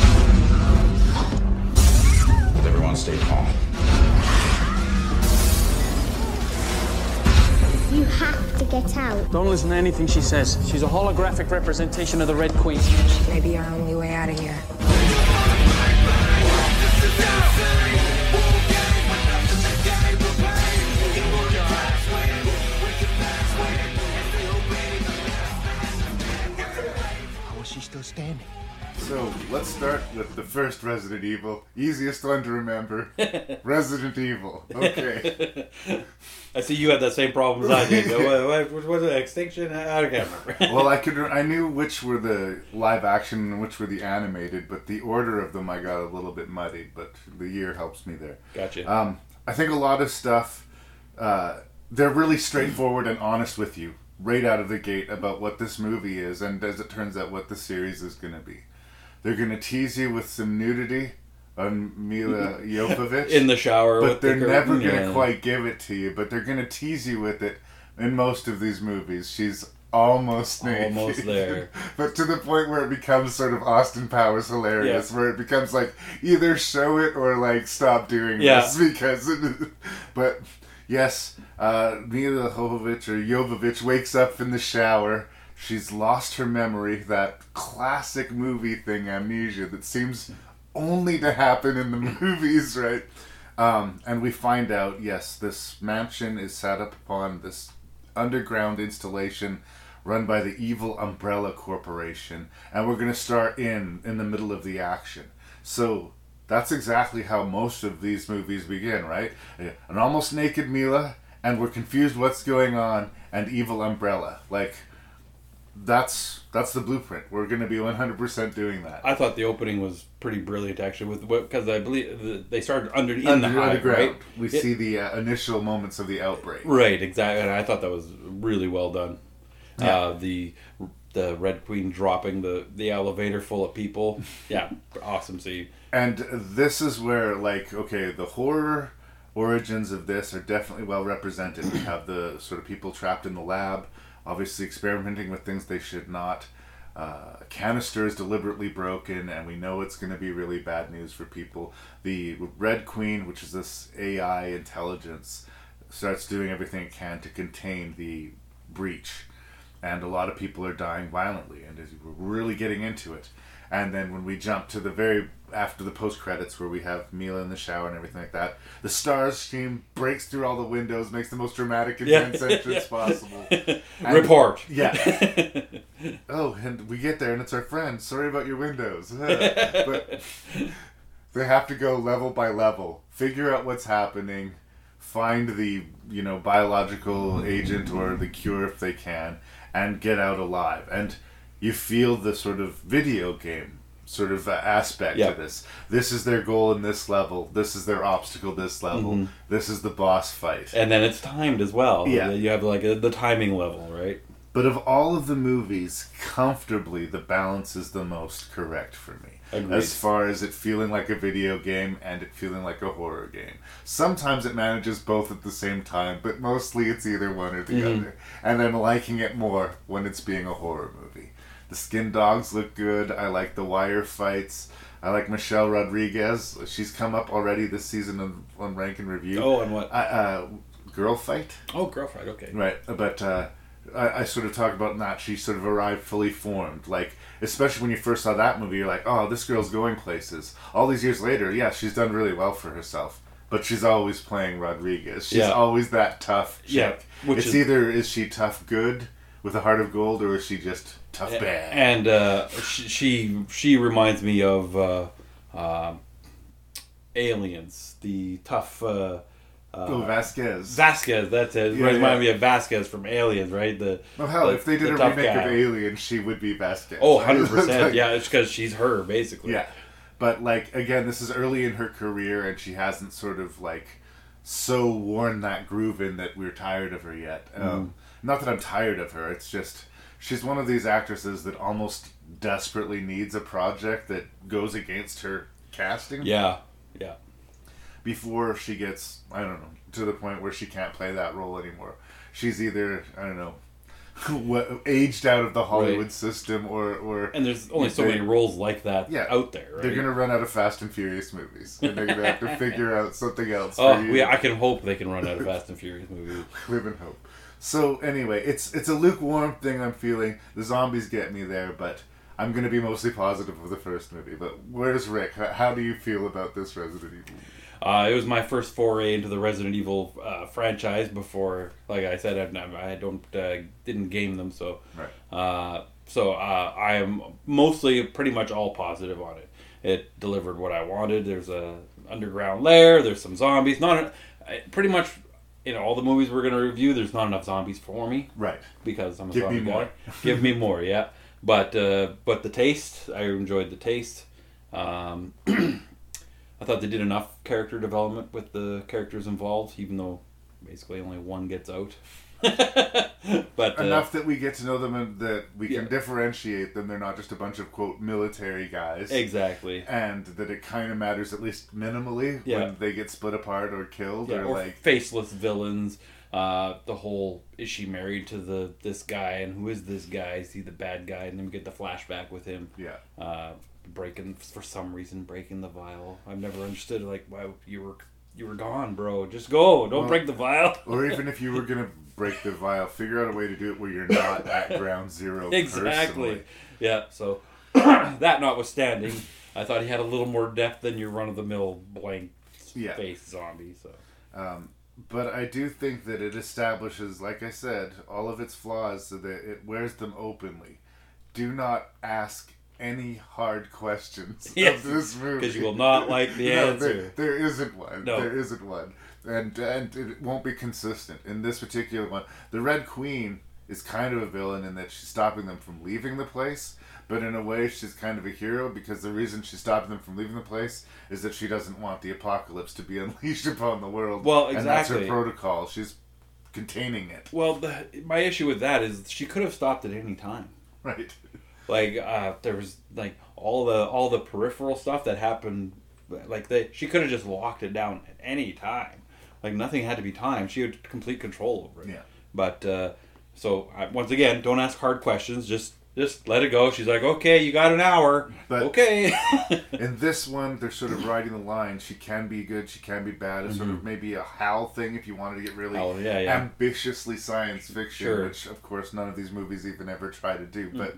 [2.81, 3.47] Everyone stay calm.
[7.93, 9.31] You have to get out.
[9.31, 10.57] Don't listen to anything she says.
[10.67, 12.81] She's a holographic representation of the Red Queen.
[13.29, 14.55] Maybe our only way out of here.
[27.45, 28.47] How is she still standing?
[29.01, 33.09] So let's start with the first Resident Evil, easiest one to remember.
[33.65, 34.65] Resident Evil.
[34.73, 35.69] Okay.
[36.55, 38.11] I see you had that same problem as I did.
[38.25, 39.17] what, what, what was it?
[39.17, 39.73] Extinction?
[39.73, 40.75] I can't remember.
[40.75, 44.69] well, I could I knew which were the live action and which were the animated,
[44.69, 46.93] but the order of them I got a little bit muddied.
[46.95, 48.39] But the year helps me there.
[48.55, 48.91] Gotcha.
[48.91, 50.67] Um, I think a lot of stuff
[51.19, 51.61] uh,
[51.91, 55.79] they're really straightforward and honest with you right out of the gate about what this
[55.79, 58.59] movie is, and as it turns out, what the series is going to be.
[59.23, 61.13] They're going to tease you with some nudity
[61.59, 65.13] on Milla Jovovich In the shower, but they're the never going to yeah.
[65.13, 66.13] quite give it to you.
[66.15, 67.59] But they're going to tease you with it
[67.99, 69.31] in most of these movies.
[69.31, 70.97] She's almost naked.
[70.97, 71.69] Almost there.
[71.97, 75.17] but to the point where it becomes sort of Austin Powers hilarious, Yeah.
[75.19, 78.61] where it becomes like either show it or like stop doing Yeah.
[78.63, 79.29] this because.
[79.29, 79.69] It,
[80.15, 80.41] but
[80.89, 85.29] yes, uh, Milla Jovovich or Jovovich wakes up in the shower.
[85.61, 90.31] She's lost her memory, that classic movie thing, amnesia, that seems
[90.75, 93.05] only to happen in the movies, right?
[93.59, 97.73] Um, and we find out, yes, this mansion is set up upon this
[98.17, 99.63] underground installation
[100.03, 104.53] run by the evil Umbrella Corporation, and we're going to start in in the middle
[104.53, 105.31] of the action.
[105.63, 106.15] So
[106.47, 109.33] that's exactly how most of these movies begin, right?
[109.59, 114.41] An almost naked Milla, and we're confused what's going on, and evil Umbrella.
[114.49, 114.75] Like
[115.77, 117.25] that's that's the blueprint.
[117.31, 119.01] We're going to be 100% doing that.
[119.05, 122.91] I thought the opening was pretty brilliant actually, with because I believe the, they started
[122.97, 124.17] under in Under- the hive, underground, right?
[124.39, 124.61] we Yeah.
[124.61, 126.63] see the uh, initial moments of the outbreak.
[126.65, 127.41] Right, exactly.
[127.43, 129.19] And I thought that was really well done.
[129.79, 129.97] Yeah.
[129.97, 130.55] Uh, the
[131.13, 134.23] the Red Queen dropping the the elevator full of people.
[134.49, 134.71] Yeah,
[135.03, 135.69] awesome scene.
[135.93, 138.93] And this is where, like, okay, the horror
[139.35, 141.73] origins of this are definitely well represented.
[141.73, 143.87] We have the sort of people trapped in the lab,
[144.27, 146.47] obviously experimenting with things they should not.
[146.97, 151.13] Uh, canister is deliberately broken, and we know it's going to be really bad news
[151.13, 151.73] for people.
[152.03, 155.47] The Red Queen, which is this AI intelligence,
[155.89, 158.31] starts doing everything it can to contain the
[158.69, 159.25] breach
[159.83, 163.29] and a lot of people are dying violently, and we're really getting into it.
[163.71, 167.13] And then when we jump to the very after the post credits where we have
[167.13, 170.63] Milla in the shower and everything like that, the stars team breaks through all the
[170.63, 172.27] windows, makes the most dramatic Yeah.
[172.27, 173.47] intense entrance possible.
[173.51, 173.83] And-
[174.15, 174.63] Report.
[174.69, 174.95] Yeah.
[176.29, 178.01] oh, and we get there and it's our friend.
[178.01, 179.11] Sorry about your windows.
[179.19, 180.21] but
[181.33, 184.53] they have to go level by level, figure out what's happening,
[184.99, 189.39] find the you know biological agent or the cure if they can,
[189.75, 190.89] and get out alive.
[190.91, 191.17] And
[191.61, 193.80] you feel the sort of video game
[194.11, 195.31] sort of uh, aspect Yeah.
[195.33, 195.65] to this.
[195.89, 197.49] This is their goal in this level.
[197.53, 199.15] This is their obstacle this level.
[199.15, 199.29] Mhm.
[199.49, 200.75] This is the boss fight.
[200.75, 202.09] And then it's timed as well.
[202.09, 202.31] Yeah.
[202.31, 204.21] You have like a, the timing level, right?
[204.53, 209.35] But of all of the movies, comfortably the balance is the most correct for me.
[209.53, 209.77] Agreed.
[209.77, 213.27] As far as it feeling like a video game and it feeling like a horror
[213.33, 213.59] game.
[213.85, 217.75] Sometimes it manages both at the same time, but mostly it's either one or the
[217.75, 217.99] Mhm.
[218.01, 218.17] other.
[218.45, 221.10] And I'm liking it more when it's being a horror movie.
[221.71, 223.11] The skin dogs look good.
[223.11, 224.69] I like the wire fights.
[225.03, 226.59] I like Michelle Rodriguez.
[226.67, 229.43] She's come up already this season on, on Rank and Review.
[229.43, 229.91] Oh, and what?
[229.91, 230.49] Uh, uh,
[230.95, 231.53] Girl Fight?
[231.75, 232.27] Oh, girl fight.
[232.29, 232.51] Okay.
[232.53, 233.49] Right, but uh,
[233.95, 236.89] I, I sort of talk about that she sort of arrived fully formed.
[236.89, 240.55] Like, especially when you first saw that movie, you're like, oh, this girl's going places.
[240.75, 243.23] All these years later, yeah, she's done really well for herself.
[243.49, 245.29] But she's always playing Rodriguez.
[245.29, 245.53] She's Yeah.
[245.53, 246.73] always that tough chick.
[246.75, 249.09] Yeah, which it's is- either is she tough good
[249.43, 251.73] with a heart of gold, or is she just tough bad?
[251.73, 255.07] And uh, she, she reminds me of uh,
[255.55, 255.95] uh,
[257.17, 258.83] Aliens, the tough.
[258.83, 259.21] Uh,
[259.73, 260.75] uh, Oh, Vasquez.
[260.75, 261.75] Vasquez, that's it.
[261.77, 262.19] Yeah, Reminds yeah.
[262.19, 263.79] me of Vasquez from Aliens, right?
[263.79, 265.43] The Well, hell, the- if they did the a remake guy.
[265.45, 266.99] of Alien, she would be Vasquez.
[267.01, 267.81] Oh, 100%.
[267.81, 269.53] Like- yeah, it's because she's her, basically.
[269.53, 269.67] Yeah.
[270.19, 273.87] But like again, this is early in her career and she hasn't sort of like
[274.43, 277.47] so worn that groove in that we're tired of her yet.
[277.55, 277.87] Mm-hmm.
[278.23, 279.85] Not that I'm tired of her, it's just
[280.19, 282.09] she's one of these actresses that almost
[282.41, 286.59] desperately needs a project that goes against her casting Yeah.
[286.99, 287.15] Yeah.
[288.05, 291.59] before she gets I don't know to the point where she can't play that role
[291.59, 291.97] anymore.
[292.33, 293.55] She's either I don't know
[294.45, 296.13] what aged out of the Hollywood Right.
[296.13, 299.69] system or or And there's only so they- many roles like that yeah, out there,
[299.73, 299.83] right?
[299.83, 302.95] They're gonna run out of Fast and Furious movies, and they're gonna have to figure
[302.97, 303.77] out something else.
[303.79, 304.13] Oh, for you.
[304.13, 306.45] we, I can hope they can run out of Fast and Furious movies.
[306.69, 307.19] live in hope.
[307.63, 310.39] So anyway, it's it's a lukewarm thing I'm feeling.
[310.57, 312.03] The zombies get me there, but
[312.39, 314.35] I'm gonna be mostly positive of the first movie.
[314.35, 315.35] But where's Rick?
[315.35, 317.39] How, how do you feel about this Resident Evil?
[317.83, 321.09] Uh, it was my first foray into the Resident Evil uh, franchise.
[321.09, 325.09] Before, like I said, I've never, I don't uh, didn't game them, so Right.
[325.39, 329.49] uh, so uh, I am mostly pretty much all positive on it.
[329.83, 331.25] It delivered what I wanted.
[331.27, 331.77] There's a
[332.09, 333.03] underground lair.
[333.03, 333.81] There's some zombies.
[333.81, 334.15] Not
[334.49, 335.11] I- pretty much
[335.71, 336.93] in all the movies we're gonna review.
[336.95, 338.61] There's not enough zombies for me Right.
[338.85, 339.85] because I'm a Give me zombie more.
[339.85, 340.13] guy.
[340.23, 341.09] Give me more, yeah.
[341.43, 344.27] But uh, but the taste, I enjoyed the taste.
[344.73, 350.21] Um, I thought they did enough character development with the characters involved, even though
[350.65, 351.95] basically only one gets out.
[353.57, 355.89] but uh, Enough that we get to know them and that we can Yeah.
[355.89, 356.89] differentiate them.
[356.89, 359.11] They're not just a bunch of quote military guys.
[359.11, 359.85] exactly.
[359.89, 362.61] And that it kind of matters at least minimally Yeah.
[362.61, 365.99] when they get split apart or killed Yeah, or, or like faceless villains.
[366.33, 370.35] Uh, the whole is she married to the this guy and who is this guy?
[370.37, 371.25] Is he the bad guy?
[371.25, 372.71] And then we get the flashback with him.
[372.77, 372.97] yeah.
[373.19, 373.53] uh,
[373.93, 376.21] breaking for some reason breaking the vial.
[376.27, 377.97] I've never understood like why you were
[378.37, 379.27] you were gone, bro.
[379.27, 379.89] Just go.
[379.89, 380.75] Don't Well, break the vial.
[380.87, 383.73] or even if you were gonna break the vial, figure out a way to do
[383.73, 385.51] it where you're not at ground zero.
[385.51, 385.91] exactly.
[385.91, 386.43] personally.
[386.79, 387.05] Yeah.
[387.11, 387.43] So
[387.75, 389.13] that notwithstanding,
[389.55, 392.31] I thought he had a little more depth than your run of the mill blank
[392.75, 392.95] Yeah.
[392.97, 393.75] face zombie.
[393.83, 393.91] So
[394.35, 394.69] Um,
[395.09, 399.17] but I do think that it establishes, like I said, all of its flaws so
[399.19, 400.79] that it wears them openly.
[401.33, 406.35] Do not ask any hard questions Yes, of this movie 'cause you will not like
[406.37, 406.93] the No, answer.
[406.95, 408.05] There, there isn't one.
[408.05, 408.21] No.
[408.21, 412.25] There isn't one, and and it won't be consistent in this particular one.
[412.51, 416.17] The Red Queen is kind of a villain in that she's stopping them from leaving
[416.17, 416.77] the place.
[417.07, 419.99] But in a way, she's kind of a hero because the reason she's stopping them
[419.99, 423.81] from leaving the place is that she doesn't want the apocalypse to be unleashed upon
[423.81, 424.25] the world.
[424.25, 424.59] Well, exactly.
[424.59, 425.67] And that's her protocol.
[425.67, 425.97] She's
[426.53, 427.29] containing it.
[427.33, 430.49] well, the, my issue with that is she could have stopped at any time.
[430.85, 431.13] Right.
[431.71, 435.73] Like uh, there was like all the all the peripheral stuff that happened
[436.27, 439.01] like they she could have just locked it down at any time
[439.43, 442.03] like nothing had to be timed she had complete control over it Yeah.
[442.35, 442.93] but uh,
[443.35, 447.03] so I, once again don't ask hard questions just just let it go she's like
[447.03, 449.13] okay you got an hour But- okay
[449.73, 451.79] In this one, they're sort of riding the line.
[451.79, 453.47] She can be good, she can be bad.
[453.47, 456.19] It's sort of maybe a Hal thing if you wanted to get really Oh, yeah,
[456.21, 456.37] yeah.
[456.37, 458.25] ambitiously science fiction, Sure.
[458.27, 460.71] which of course none of these movies even ever try to do.
[460.75, 460.97] But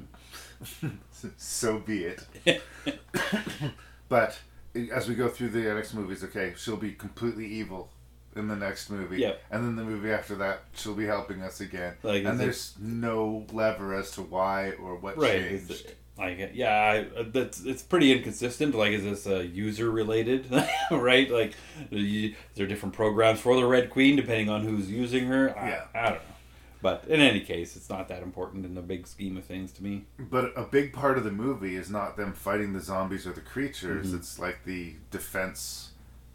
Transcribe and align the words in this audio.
so 1.37 1.79
be 1.79 2.05
it. 2.05 2.27
but 4.09 4.39
as 4.93 5.09
we 5.09 5.15
go 5.15 5.29
through 5.29 5.51
the 5.51 5.61
next 5.75 5.95
movies, 5.95 6.25
okay, 6.25 6.55
she'll 6.57 6.77
be 6.77 6.93
completely 6.93 7.47
evil 7.47 7.91
in 8.35 8.49
the 8.49 8.57
next 8.57 8.91
movie. 8.91 9.19
Yep. 9.19 9.41
And 9.51 9.65
then 9.65 9.77
the 9.77 9.85
movie 9.85 10.11
after 10.11 10.35
that, 10.37 10.63
she'll 10.75 10.95
be 10.95 11.07
helping 11.07 11.43
us 11.43 11.61
again. 11.61 11.95
Like, 12.03 12.25
and 12.25 12.35
it- 12.41 12.45
there's 12.45 12.75
no 12.81 13.47
lever 13.53 13.95
as 13.95 14.11
to 14.13 14.23
why 14.23 14.73
or 14.83 14.97
what 14.97 15.19
right 15.19 15.41
changed. 15.41 15.71
is 15.71 15.81
it- 15.83 15.99
like 16.19 16.51
yeah 16.53 17.07
I, 17.19 17.23
that's 17.23 17.63
it's 17.65 17.83
pretty 17.83 18.13
inconsistent 18.13 18.75
like 18.75 18.93
is 18.93 19.03
this 19.03 19.27
uh, 19.27 19.39
user 19.39 19.91
related 19.91 20.47
right 20.91 21.29
like 21.31 21.55
you, 21.89 22.35
there 22.55 22.67
different 22.67 22.95
programs 22.95 23.41
for 23.41 23.57
the 23.57 23.65
red 23.65 23.89
queen 23.89 24.17
depending 24.17 24.51
on 24.51 24.61
who's 24.63 24.91
using 24.91 25.25
her 25.29 25.59
I, 25.59 25.69
Yeah. 25.71 25.85
I 25.95 26.03
don't 26.11 26.15
know 26.17 26.32
but 26.83 27.05
in 27.09 27.21
any 27.21 27.41
case 27.41 27.77
it's 27.77 27.89
not 27.89 28.09
that 28.09 28.23
important 28.23 28.67
in 28.67 28.75
the 28.75 28.83
big 28.83 29.07
scheme 29.07 29.37
of 29.37 29.45
things 29.45 29.73
to 29.73 29.83
me 29.83 30.05
But 30.19 30.53
a 30.57 30.65
big 30.65 30.93
part 30.93 31.17
of 31.17 31.25
the 31.25 31.31
movie 31.31 31.77
is 31.77 31.89
not 31.89 32.17
them 32.17 32.33
fighting 32.33 32.73
the 32.73 32.81
zombies 32.81 33.27
or 33.27 33.33
the 33.33 33.41
creatures. 33.41 34.09
Mm-hmm. 34.09 34.17
It's 34.17 34.39
like 34.39 34.65
the 34.65 34.95
defense, 35.11 35.93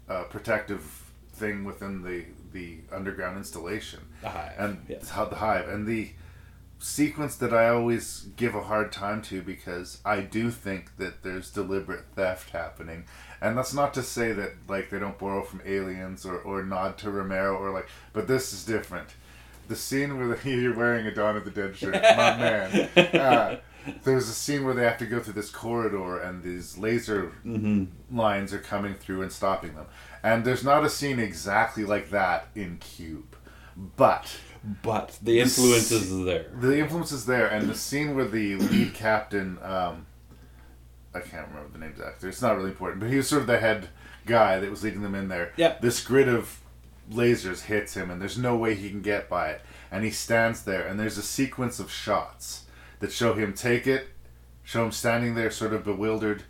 uh, 0.08 0.24
protective 0.24 1.12
thing 1.32 1.64
within 1.64 2.02
the 2.02 2.24
the 2.52 2.78
underground 2.90 3.36
installation. 3.36 4.00
The 4.22 4.30
hive, 4.30 4.52
and 4.58 5.02
how 5.10 5.26
the 5.26 5.36
hive 5.36 5.68
and 5.68 5.86
the 5.86 6.10
sequence 6.80 7.34
that 7.36 7.52
I 7.52 7.68
always 7.68 8.26
give 8.36 8.54
a 8.54 8.62
hard 8.62 8.92
time 8.92 9.20
to 9.22 9.42
because 9.42 10.00
I 10.04 10.20
do 10.20 10.50
think 10.50 10.96
that 10.96 11.22
there's 11.22 11.50
deliberate 11.50 12.04
theft 12.14 12.50
happening. 12.50 13.04
And 13.40 13.56
that's 13.58 13.74
not 13.74 13.92
to 13.94 14.02
say 14.02 14.32
that 14.32 14.52
like 14.68 14.90
they 14.90 14.98
don't 14.98 15.18
borrow 15.18 15.42
from 15.42 15.60
aliens 15.64 16.24
or, 16.24 16.38
or 16.38 16.62
nod 16.62 16.96
to 16.98 17.10
Romero 17.10 17.56
or 17.56 17.70
like 17.70 17.88
but 18.12 18.28
this 18.28 18.52
is 18.52 18.64
different. 18.64 19.08
The 19.68 19.76
scene 19.76 20.18
where 20.18 20.28
the, 20.28 20.50
you're 20.50 20.74
wearing 20.74 21.06
a 21.06 21.14
Dawn 21.14 21.36
of 21.36 21.44
the 21.44 21.50
Dead 21.50 21.76
shirt, 21.76 21.94
my 21.94 22.00
man. 22.36 22.88
Uh, 22.96 23.60
there's 24.02 24.28
a 24.28 24.32
scene 24.32 24.64
where 24.64 24.74
they 24.74 24.82
have 24.84 24.98
to 24.98 25.06
go 25.06 25.20
through 25.20 25.34
this 25.34 25.50
corridor 25.50 26.18
and 26.18 26.42
these 26.42 26.76
laser 26.76 27.32
lines 28.10 28.52
are 28.52 28.58
coming 28.58 28.94
through 28.94 29.22
and 29.22 29.32
stopping 29.32 29.74
them. 29.74 29.86
And 30.22 30.44
there's 30.44 30.64
not 30.64 30.84
a 30.84 30.90
scene 30.90 31.18
exactly 31.18 31.84
like 31.84 32.10
that 32.10 32.48
in 32.54 32.78
Cube. 32.78 33.36
But 33.96 34.36
but 34.82 35.18
the 35.22 35.38
influence 35.40 35.92
is 35.92 36.24
there 36.24 36.46
the 36.52 36.78
influence 36.78 37.12
is 37.12 37.26
there, 37.26 37.46
and 37.46 37.68
the 37.68 37.76
scene 37.76 38.16
where 38.16 38.26
the 38.26 38.56
lead 38.56 38.92
captain, 38.92 39.56
um, 39.62 40.06
I 41.14 41.20
can't 41.20 41.46
remember 41.46 41.70
the 41.72 41.78
name 41.78 41.90
exactly. 41.90 42.28
It's 42.28 42.42
not 42.42 42.56
really 42.56 42.70
important, 42.70 43.00
but 43.00 43.08
he 43.08 43.16
was 43.16 43.28
sort 43.28 43.42
of 43.42 43.46
the 43.46 43.60
head 43.60 43.88
guy 44.26 44.58
that 44.58 44.68
was 44.68 44.82
leading 44.82 45.02
them 45.02 45.14
in 45.14 45.28
there. 45.28 45.52
Yeah. 45.56 45.76
This 45.80 46.04
grid 46.04 46.28
of 46.28 46.60
lasers 47.10 47.62
hits 47.62 47.94
him, 47.94 48.10
and 48.10 48.20
there's 48.20 48.38
no 48.38 48.56
way 48.56 48.74
he 48.74 48.90
can 48.90 49.02
get 49.02 49.28
by 49.28 49.50
it. 49.50 49.62
And 49.90 50.04
he 50.04 50.10
stands 50.10 50.64
there, 50.64 50.86
and 50.86 50.98
there's 50.98 51.18
a 51.18 51.22
sequence 51.22 51.78
of 51.78 51.90
shots 51.90 52.64
that 53.00 53.12
show 53.12 53.34
him 53.34 53.52
take 53.52 53.86
it, 53.86 54.08
show 54.62 54.84
him 54.84 54.92
standing 54.92 55.34
there, 55.34 55.50
sort 55.50 55.72
of 55.72 55.84
bewildered, 55.84 56.42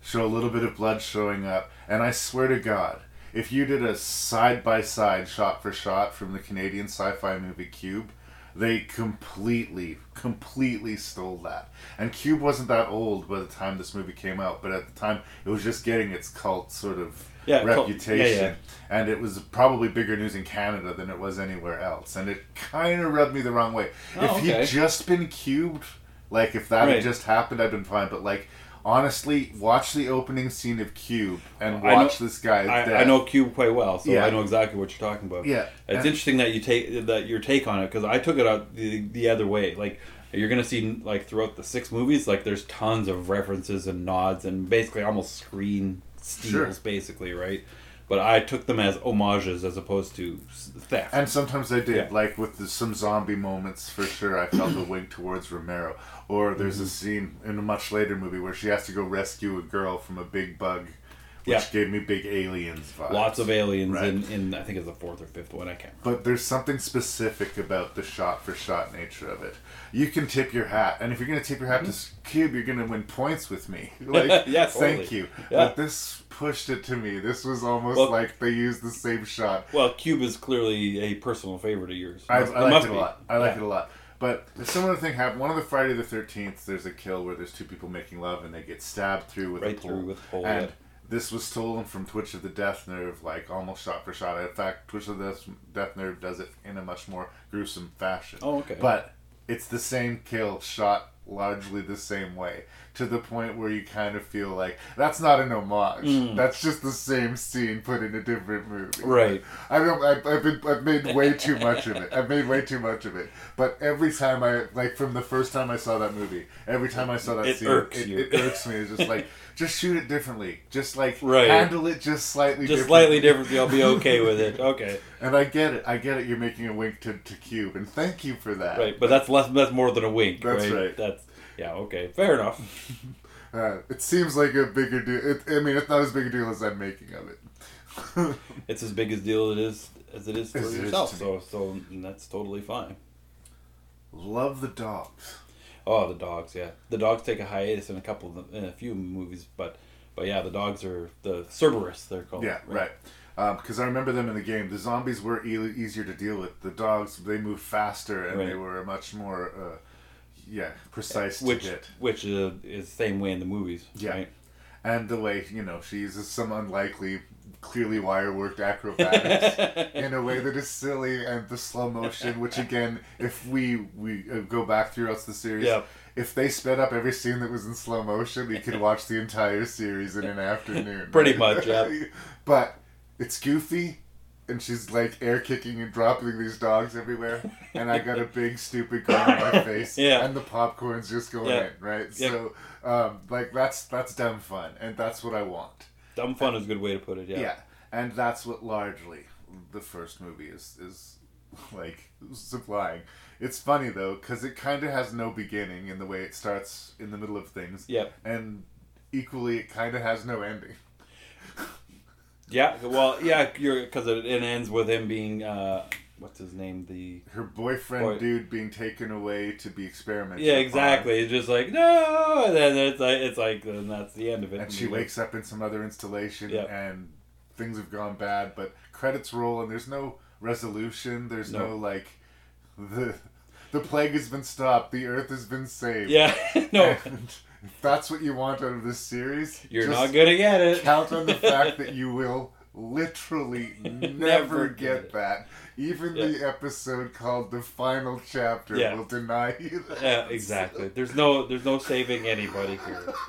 show 0.00 0.24
a 0.24 0.26
little 0.26 0.50
bit 0.50 0.64
of 0.64 0.76
blood 0.76 1.00
showing 1.00 1.46
up, 1.46 1.70
and 1.88 2.02
I 2.02 2.10
swear 2.10 2.48
to 2.48 2.58
God. 2.58 3.00
If 3.32 3.50
you 3.50 3.64
did 3.64 3.84
a 3.84 3.96
side 3.96 4.62
by 4.62 4.82
side, 4.82 5.26
shot 5.26 5.62
for 5.62 5.72
shot 5.72 6.14
from 6.14 6.32
the 6.32 6.38
Canadian 6.38 6.86
sci 6.86 7.12
fi 7.12 7.38
movie 7.38 7.66
Cube, 7.66 8.10
they 8.56 8.80
completely, 8.80 9.98
completely 10.14 10.96
stole 10.96 11.38
that. 11.38 11.70
And 11.98 12.12
Cube 12.12 12.40
wasn't 12.40 12.68
that 12.68 12.88
old 12.88 13.28
by 13.28 13.40
the 13.40 13.46
time 13.46 13.78
this 13.78 13.94
movie 13.94 14.12
came 14.12 14.40
out, 14.40 14.62
but 14.62 14.70
at 14.72 14.86
the 14.86 14.98
time 14.98 15.20
it 15.44 15.48
was 15.50 15.62
just 15.64 15.84
getting 15.84 16.10
its 16.12 16.28
cult 16.28 16.70
sort 16.72 16.98
of 16.98 17.28
Yeah, 17.46 17.62
reputation. 17.64 18.36
yeah, 18.36 18.42
yeah. 18.50 18.54
And 18.90 19.08
it 19.08 19.20
was 19.20 19.38
probably 19.38 19.88
bigger 19.88 20.16
news 20.16 20.34
in 20.34 20.44
Canada 20.44 20.94
than 20.94 21.10
it 21.10 21.18
was 21.18 21.38
anywhere 21.38 21.80
else. 21.80 22.16
And 22.16 22.28
it 22.28 22.42
kind 22.54 23.00
of 23.02 23.12
rubbed 23.12 23.34
me 23.34 23.40
the 23.40 23.52
wrong 23.52 23.72
way. 23.72 23.90
Oh, 24.16 24.24
if 24.24 24.30
okay. 24.32 24.60
he'd 24.60 24.66
just 24.68 25.06
been 25.06 25.26
cubed, 25.28 25.84
like 26.30 26.54
if 26.54 26.68
that 26.68 26.84
Right. 26.86 26.94
had 26.96 27.02
just 27.02 27.24
happened, 27.24 27.60
I'd 27.60 27.70
been 27.70 27.84
fine. 27.84 28.08
But 28.08 28.22
like, 28.22 28.46
honestly, 28.84 29.52
watch 29.58 29.92
the 29.94 30.08
opening 30.08 30.50
scene 30.50 30.80
of 30.80 30.94
Cube 30.94 31.40
and 31.60 31.76
I 31.76 31.80
know- 31.80 31.94
watch 31.96 32.18
this 32.18 32.38
guy. 32.38 32.64
I. 32.66 33.00
I 33.00 33.04
know 33.04 33.20
Cube 33.20 33.54
quite 33.54 33.74
well, 33.74 33.98
so 33.98 34.10
Yeah. 34.12 34.24
I 34.26 34.30
know 34.30 34.40
exactly 34.42 34.78
what 34.78 34.90
you're 34.98 35.10
talking 35.10 35.28
about. 35.28 35.46
Yeah, 35.46 35.62
it's 35.88 35.98
and- 35.98 36.06
interesting 36.06 36.36
that 36.38 36.52
you 36.52 36.60
take 36.60 37.06
that 37.06 37.26
your 37.26 37.38
take 37.40 37.66
on 37.66 37.80
it 37.82 37.86
because 37.86 38.04
I 38.04 38.18
took 38.18 38.38
it 38.38 38.46
out 38.46 38.74
the, 38.74 39.00
the 39.00 39.28
other 39.30 39.46
way. 39.46 39.74
Like 39.74 40.00
you're 40.32 40.48
gonna 40.48 40.64
see 40.64 41.00
like 41.04 41.26
throughout 41.26 41.56
the 41.56 41.62
six 41.62 41.90
movies, 41.92 42.26
like 42.28 42.44
there's 42.44 42.64
tons 42.64 43.08
of 43.08 43.28
references 43.28 43.86
and 43.86 44.04
nods 44.04 44.44
and 44.44 44.68
basically 44.68 45.02
almost 45.02 45.36
screen 45.36 46.02
steals, 46.20 46.52
Sure. 46.52 46.70
basically, 46.82 47.32
right? 47.32 47.62
But 48.06 48.18
I 48.18 48.40
took 48.40 48.66
them 48.66 48.78
as 48.78 48.96
homages 48.96 49.64
as 49.64 49.76
opposed 49.78 50.14
to 50.16 50.36
theft. 50.78 51.14
And 51.14 51.26
sometimes 51.28 51.72
I 51.72 51.80
did, 51.80 51.96
Yeah. 51.96 52.08
like 52.10 52.36
with 52.36 52.58
the, 52.58 52.66
some 52.68 52.92
zombie 52.94 53.34
moments 53.36 53.88
for 53.88 54.04
sure. 54.04 54.38
I 54.38 54.46
felt 54.46 54.76
a 54.76 54.82
wink 54.90 55.08
towards 55.10 55.50
Romero. 55.50 55.96
Or 56.28 56.54
there's 56.54 56.76
Mm-hmm. 56.76 56.84
a 56.84 56.88
scene 56.88 57.36
in 57.44 57.58
a 57.58 57.62
much 57.62 57.92
later 57.92 58.14
movie 58.16 58.38
where 58.38 58.52
she 58.54 58.68
has 58.68 58.84
to 58.86 58.92
go 58.92 59.02
rescue 59.02 59.58
a 59.58 59.62
girl 59.62 59.96
from 59.98 60.18
a 60.18 60.24
big 60.24 60.58
bug, 60.58 60.86
which 61.44 61.52
Yeah. 61.54 61.64
gave 61.72 61.90
me 61.90 61.98
big 61.98 62.24
aliens 62.26 62.92
vibes. 62.98 63.12
Lots 63.12 63.38
of 63.38 63.50
aliens 63.50 63.92
Right. 63.92 64.04
in, 64.08 64.24
in 64.32 64.54
I 64.54 64.62
think 64.62 64.78
it's 64.78 64.86
the 64.86 64.92
fourth 64.94 65.20
or 65.20 65.26
fifth 65.26 65.52
one. 65.52 65.68
I 65.68 65.74
can't 65.74 65.92
remember. 66.02 66.16
But 66.18 66.24
there's 66.24 66.42
something 66.42 66.78
specific 66.78 67.58
about 67.58 67.94
the 67.94 68.02
shot 68.02 68.44
for 68.44 68.54
shot 68.54 68.92
nature 68.94 69.28
of 69.28 69.42
it. 69.42 69.54
You 69.92 70.06
can 70.08 70.26
tip 70.26 70.52
your 70.52 70.66
hat, 70.66 70.96
and 71.00 71.12
if 71.12 71.18
you're 71.18 71.28
gonna 71.28 71.42
tip 71.44 71.60
your 71.60 71.68
hat 71.68 71.82
to 71.84 71.90
s- 71.90 72.12
Cube, 72.24 72.54
you're 72.54 72.62
gonna 72.64 72.86
win 72.86 73.02
points 73.02 73.50
with 73.50 73.68
me. 73.68 73.92
Like, 74.00 74.24
Mm-hmm. 74.30 74.50
Yeah, 74.52 74.66
thank 74.66 75.00
totally. 75.02 75.16
you. 75.18 75.28
Yeah. 75.50 75.66
But 75.66 75.76
this 75.76 76.22
pushed 76.30 76.68
it 76.70 76.82
to 76.84 76.96
me. 76.96 77.18
This 77.20 77.44
was 77.44 77.62
almost 77.62 77.98
Well- 77.98 78.10
like 78.10 78.38
they 78.38 78.48
used 78.50 78.82
the 78.82 78.90
same 78.90 79.24
shot. 79.24 79.66
Well, 79.72 79.92
Cube 79.94 80.22
is 80.22 80.36
clearly 80.36 80.98
a 81.00 81.14
personal 81.14 81.58
favorite 81.58 81.90
of 81.90 81.96
yours. 81.96 82.24
I, 82.28 82.38
I 82.38 82.70
like 82.70 82.84
it 82.84 82.90
a 82.90 82.94
lot. 82.94 83.22
I 83.28 83.36
like 83.36 83.52
Yeah. 83.52 83.56
it 83.58 83.62
a 83.62 83.66
lot. 83.68 83.90
But 84.20 84.46
a 84.58 84.64
similar 84.64 84.96
thing 84.96 85.12
happened. 85.14 85.40
One 85.40 85.50
of 85.50 85.56
the 85.56 85.62
Friday 85.62 85.92
the 85.92 86.02
Thirteenth, 86.02 86.64
there's 86.64 86.86
a 86.86 86.90
kill 86.90 87.24
where 87.24 87.34
there's 87.34 87.52
two 87.52 87.64
people 87.64 87.88
making 87.90 88.20
love 88.20 88.44
and 88.44 88.54
they 88.54 88.62
get 88.62 88.80
stabbed 88.80 89.28
through 89.28 89.52
with 89.52 89.62
Right 89.62 89.76
a 89.76 89.80
pole. 89.80 89.90
through 89.90 90.04
with 90.06 90.18
a 90.18 90.22
pole, 90.28 90.46
And 90.46 90.66
yeah. 90.66 90.70
This 91.08 91.30
was 91.30 91.44
stolen 91.44 91.84
from 91.84 92.06
Twitch 92.06 92.34
of 92.34 92.42
the 92.42 92.48
Death 92.48 92.88
Nerve, 92.88 93.22
like 93.22 93.50
almost 93.50 93.82
shot 93.82 94.04
for 94.04 94.12
shot. 94.12 94.40
In 94.40 94.54
fact, 94.54 94.88
Twitch 94.88 95.08
of 95.08 95.18
the 95.18 95.38
Death- 95.72 95.96
Nerve 95.96 96.20
does 96.20 96.40
it 96.40 96.50
in 96.64 96.78
a 96.78 96.82
much 96.82 97.08
more 97.08 97.30
gruesome 97.50 97.92
fashion. 97.98 98.38
Oh, 98.42 98.58
okay. 98.60 98.76
But 98.80 99.14
it's 99.48 99.68
the 99.68 99.78
same 99.78 100.20
kill 100.24 100.60
shot 100.60 101.12
largely 101.26 101.80
the 101.80 101.96
same 101.96 102.36
way 102.36 102.64
to 102.94 103.06
the 103.06 103.18
point 103.18 103.56
where 103.56 103.70
you 103.70 103.82
kind 103.84 104.16
of 104.16 104.22
feel 104.22 104.50
like 104.50 104.78
that's 104.96 105.20
not 105.20 105.40
an 105.40 105.50
homage 105.52 106.36
that's 106.36 106.60
just 106.62 106.82
the 106.82 106.92
same 106.92 107.36
scene 107.36 107.80
put 107.80 108.02
in 108.02 108.14
a 108.14 108.22
different 108.22 108.68
movie 108.68 108.84
Mm. 108.84 109.06
Right. 109.06 109.42
I 109.70 109.78
don't. 109.78 110.04
I've, 110.04 110.26
I've, 110.26 110.42
been, 110.42 110.60
I've 110.66 110.84
made 110.84 111.14
way 111.14 111.32
too 111.32 111.58
much 111.58 111.86
of 111.86 111.96
it. 111.96 112.12
I've 112.12 112.28
made 112.28 112.46
way 112.46 112.60
too 112.60 112.78
much 112.78 113.04
of 113.06 113.16
it. 113.16 113.28
But 113.56 113.78
every 113.80 114.12
time 114.12 114.42
I 114.42 114.64
like 114.74 114.96
from 114.96 115.14
the 115.14 115.22
first 115.22 115.52
time 115.52 115.70
I 115.70 115.76
saw 115.76 115.98
that 115.98 116.14
movie, 116.14 116.46
every 116.66 116.88
time 116.88 117.08
I 117.10 117.16
saw 117.16 117.34
that 117.36 117.46
It 117.46 117.56
scene, 117.58 117.68
irks 117.68 117.98
it, 117.98 118.10
it 118.10 118.34
irks 118.34 118.66
me. 118.66 118.74
It's 118.76 118.96
just 118.96 119.08
like 119.08 119.26
just 119.56 119.78
shoot 119.78 119.96
it 119.96 120.06
differently. 120.08 120.60
Just 120.70 120.96
like 120.96 121.18
Right. 121.22 121.48
handle 121.48 121.86
it 121.86 122.00
just 122.00 122.26
slightly. 122.30 122.66
Just 122.66 122.82
differently. 122.82 122.86
slightly 122.88 123.20
differently, 123.20 123.58
I'll 123.58 123.68
be 123.68 123.82
okay 123.84 124.20
with 124.20 124.40
it. 124.40 124.60
Okay. 124.60 124.98
And 125.20 125.34
I 125.34 125.44
get 125.44 125.72
it. 125.72 125.84
I 125.86 125.96
get 125.96 126.18
it. 126.18 126.26
You're 126.26 126.36
making 126.36 126.66
a 126.66 126.72
wink 126.74 127.00
to, 127.00 127.14
to 127.14 127.34
Cube, 127.36 127.76
and 127.76 127.88
thank 127.88 128.24
you 128.24 128.34
for 128.34 128.54
that. 128.56 128.76
Right, 128.78 129.00
but 129.00 129.08
that's 129.08 129.30
less. 129.30 129.48
That's 129.48 129.72
more 129.72 129.90
than 129.90 130.04
a 130.04 130.10
wink. 130.10 130.42
That's 130.42 130.66
right. 130.66 130.74
right. 130.74 130.96
That's 130.98 131.22
yeah. 131.58 131.72
Okay, 131.74 132.08
fair 132.08 132.34
enough. 132.34 132.60
Uh, 133.54 133.78
it 133.88 134.02
seems 134.02 134.34
like 134.36 134.52
a 134.54 134.66
bigger 134.66 135.00
deal. 135.00 135.20
It, 135.30 135.42
I 135.46 135.60
mean, 135.60 135.76
it's 135.76 135.88
not 135.88 136.00
as 136.00 136.10
big 136.12 136.26
a 136.26 136.30
deal 136.30 136.50
as 136.50 136.60
I'm 136.60 136.76
making 136.76 137.10
of 137.14 137.28
it. 137.28 138.36
It's 138.66 138.82
as 138.82 138.90
big 138.90 139.12
a 139.12 139.16
deal 139.16 139.52
it 139.52 139.58
is 139.58 139.90
as 140.12 140.26
it 140.26 140.36
is 140.36 140.50
for 140.50 140.58
As 140.58 140.76
yourself. 140.76 141.16
so 141.16 141.38
so 141.38 141.78
that's 141.92 142.26
totally 142.26 142.60
fine. 142.60 142.96
Love 144.12 144.60
the 144.60 144.66
dogs. 144.66 145.36
Oh, 145.86 146.08
the 146.12 146.18
dogs. 146.18 146.56
Yeah, 146.56 146.70
the 146.90 146.98
dogs 146.98 147.22
take 147.22 147.38
a 147.38 147.44
hiatus 147.44 147.90
in 147.90 147.96
a 147.96 148.00
couple 148.00 148.28
of 148.30 148.34
them, 148.34 148.46
in 148.52 148.64
a 148.64 148.72
few 148.72 148.92
movies, 148.94 149.46
but 149.56 149.76
but 150.16 150.26
yeah, 150.26 150.40
the 150.42 150.50
dogs 150.50 150.82
are 150.84 151.10
the 151.22 151.44
Cerberus. 151.48 152.06
They're 152.08 152.22
called. 152.22 152.42
Yeah, 152.42 152.58
right. 152.66 152.90
Because 153.36 153.78
I 153.78 153.84
remember 153.86 154.10
them 154.10 154.28
in 154.28 154.34
the 154.34 154.42
game. 154.42 154.70
The 154.70 154.78
zombies 154.78 155.20
were 155.22 155.44
e- 155.46 155.74
easier 155.76 156.02
to 156.04 156.14
deal 156.14 156.38
with. 156.40 156.60
The 156.60 156.70
dogs, 156.70 157.18
they 157.18 157.38
moved 157.38 157.62
faster 157.62 158.26
and 158.26 158.40
they 158.40 158.46
Right. 158.54 158.58
were 158.58 158.84
much 158.84 159.12
more, 159.14 159.50
uh, 159.56 159.76
yeah, 160.50 160.70
precise 160.90 161.40
Which 161.42 161.62
to 161.64 161.70
hit. 161.70 161.88
which 161.98 162.24
uh, 162.26 162.50
is 162.62 162.86
the 162.88 162.96
same 162.96 163.20
way 163.20 163.32
in 163.32 163.40
the 163.40 163.46
movies. 163.46 163.84
Yeah. 163.96 164.10
Right? 164.10 164.28
And 164.82 165.08
the 165.08 165.16
way, 165.18 165.46
you 165.50 165.62
know, 165.62 165.80
she 165.80 165.98
uses 166.00 166.28
some 166.28 166.52
unlikely, 166.52 167.22
clearly 167.62 168.00
wire 168.00 168.32
worked 168.34 168.60
acrobatics 168.60 169.90
in 169.94 170.12
a 170.12 170.22
way 170.22 170.40
that 170.40 170.56
is 170.56 170.68
silly 170.68 171.24
and 171.24 171.48
the 171.48 171.56
slow 171.56 171.90
motion, 171.90 172.38
which 172.38 172.58
again, 172.58 173.00
if 173.18 173.46
we, 173.46 173.76
we 173.96 174.24
uh, 174.30 174.40
go 174.40 174.66
back 174.66 174.92
throughout 174.92 175.20
the 175.24 175.32
series, 175.32 175.64
Yeah. 175.64 175.82
if 176.16 176.34
they 176.34 176.50
sped 176.50 176.78
up 176.78 176.92
every 176.92 177.12
scene 177.12 177.40
that 177.40 177.50
was 177.50 177.64
in 177.64 177.74
slow 177.74 178.02
motion, 178.02 178.46
we 178.48 178.58
could 178.58 178.78
watch 178.78 179.06
the 179.06 179.18
entire 179.18 179.64
series 179.64 180.16
in 180.16 180.24
an 180.26 180.38
afternoon. 180.38 181.08
Pretty 181.10 181.34
much, 181.34 181.66
yeah. 181.66 181.88
but 182.44 182.78
it's 183.18 183.40
goofy. 183.40 184.00
And 184.46 184.60
she's 184.60 184.90
like 184.90 185.16
air 185.22 185.40
kicking 185.40 185.80
and 185.80 185.90
dropping 185.90 186.38
these 186.38 186.58
dogs 186.58 186.94
everywhere, 186.96 187.42
and 187.72 187.90
I 187.90 187.98
got 187.98 188.18
a 188.18 188.24
big 188.40 188.58
stupid 188.58 189.04
grin 189.04 189.16
on 189.18 189.40
my 189.40 189.64
face, 189.64 189.96
Yeah. 189.96 190.22
and 190.24 190.34
the 190.36 190.42
popcorn's 190.42 191.08
just 191.08 191.32
going 191.32 191.46
Yeah. 191.48 191.66
in, 191.68 191.70
right? 191.80 192.08
Yeah. 192.16 192.28
So, 192.30 192.54
um, 192.84 193.20
like 193.30 193.52
that's 193.54 193.84
that's 193.86 194.14
dumb 194.14 194.40
fun, 194.40 194.72
and 194.80 194.96
that's 194.98 195.24
what 195.24 195.34
I 195.34 195.42
want. 195.42 195.86
Dumb 196.14 196.34
fun 196.34 196.54
is 196.56 196.64
a 196.64 196.66
good 196.66 196.80
way 196.80 196.92
to 196.92 196.98
put 196.98 197.16
it. 197.16 197.26
Yeah. 197.28 197.40
Yeah, 197.40 197.56
and 197.90 198.12
that's 198.12 198.44
what 198.44 198.62
largely 198.62 199.20
the 199.72 199.80
first 199.80 200.20
movie 200.20 200.48
is 200.48 200.76
is 200.78 201.16
like 201.72 202.10
supplying. 202.34 203.00
It's 203.40 203.58
funny 203.58 203.88
though 203.88 204.14
because 204.16 204.44
it 204.44 204.56
kind 204.56 204.84
of 204.84 204.90
has 204.90 205.12
no 205.14 205.30
beginning 205.30 205.88
in 205.88 205.98
the 205.98 206.06
way 206.06 206.20
it 206.22 206.34
starts 206.34 206.92
in 206.98 207.10
the 207.10 207.16
middle 207.16 207.38
of 207.38 207.48
things. 207.48 207.86
Yeah. 207.88 208.06
And 208.26 208.64
equally, 209.10 209.58
it 209.58 209.70
kind 209.70 209.94
of 209.96 210.02
has 210.02 210.26
no 210.26 210.42
ending. 210.42 210.72
Yeah, 212.54 212.76
well, 212.82 213.18
yeah, 213.22 213.50
you're 213.58 213.80
because 213.82 214.06
it, 214.06 214.24
it 214.24 214.42
ends 214.42 214.70
with 214.70 214.88
him 214.88 215.08
being 215.08 215.42
uh, 215.42 215.84
what's 216.18 216.38
his 216.38 216.52
name? 216.54 216.86
The 216.88 217.20
Her 217.32 217.42
boyfriend, 217.42 218.04
Boy- 218.04 218.18
dude, 218.18 218.48
being 218.50 218.70
taken 218.70 219.10
away 219.10 219.52
to 219.52 219.68
be 219.70 219.84
experimented. 219.84 220.44
yeah, 220.44 220.54
upon. 220.54 220.64
exactly. 220.66 221.18
It's 221.20 221.30
just 221.30 221.48
like 221.48 221.70
no, 221.72 222.44
and 222.46 222.56
then 222.56 222.76
it's 222.76 223.00
like 223.00 223.18
it's 223.18 223.38
like 223.38 223.64
and 223.64 223.90
that's 223.90 224.14
the 224.14 224.30
end 224.30 224.44
of 224.44 224.52
it. 224.54 224.60
And 224.60 224.72
she 224.72 224.86
wakes 224.86 225.18
up 225.18 225.34
in 225.34 225.42
some 225.42 225.60
other 225.62 225.82
installation, 225.84 226.50
Yep. 226.50 226.68
and 226.70 227.08
things 227.56 227.76
have 227.76 227.90
gone 227.90 228.14
bad. 228.16 228.54
But 228.54 228.74
credits 228.92 229.32
roll, 229.34 229.60
and 229.62 229.70
there's 229.70 229.88
no 229.88 230.16
resolution. 230.40 231.28
There's 231.28 231.52
no, 231.52 231.70
No. 231.70 231.76
like 231.76 232.06
the 232.78 233.14
the 233.72 233.80
plague 233.80 234.12
has 234.12 234.28
been 234.28 234.44
stopped. 234.44 234.92
The 234.92 235.06
Earth 235.06 235.30
has 235.30 235.44
been 235.46 235.66
saved. 235.66 236.10
Yeah, 236.10 236.34
no, 236.72 236.96
And 237.04 237.34
if 237.64 237.80
that's 237.80 238.10
what 238.10 238.22
you 238.22 238.34
want 238.34 238.60
out 238.62 238.72
of 238.72 238.84
this 238.84 238.98
series, 238.98 239.64
you're 239.70 239.88
not 239.88 240.12
gonna 240.12 240.36
get 240.36 240.60
it. 240.60 240.82
Count 240.82 241.12
on 241.12 241.26
the 241.26 241.34
fact 241.34 241.78
that 241.78 241.94
you 242.00 242.12
will 242.12 242.52
literally 242.74 243.72
never, 243.82 244.08
Never 244.14 244.68
get, 244.68 245.12
that. 245.12 245.46
Even 245.76 246.14
Yeah. 246.16 246.26
the 246.26 246.46
episode 246.48 247.12
called 247.14 247.50
"The 247.50 247.62
Final 247.62 248.20
Chapter" 248.30 248.76
Yeah. 248.76 248.94
will 248.94 249.04
deny 249.04 249.54
you 249.58 249.84
that. 249.88 250.02
Yeah, 250.02 250.28
exactly. 250.28 250.88
There's 250.88 251.14
no 251.14 251.46
there's 251.46 251.64
no 251.64 251.78
saving 251.78 252.26
anybody 252.26 252.78
here. 252.86 253.12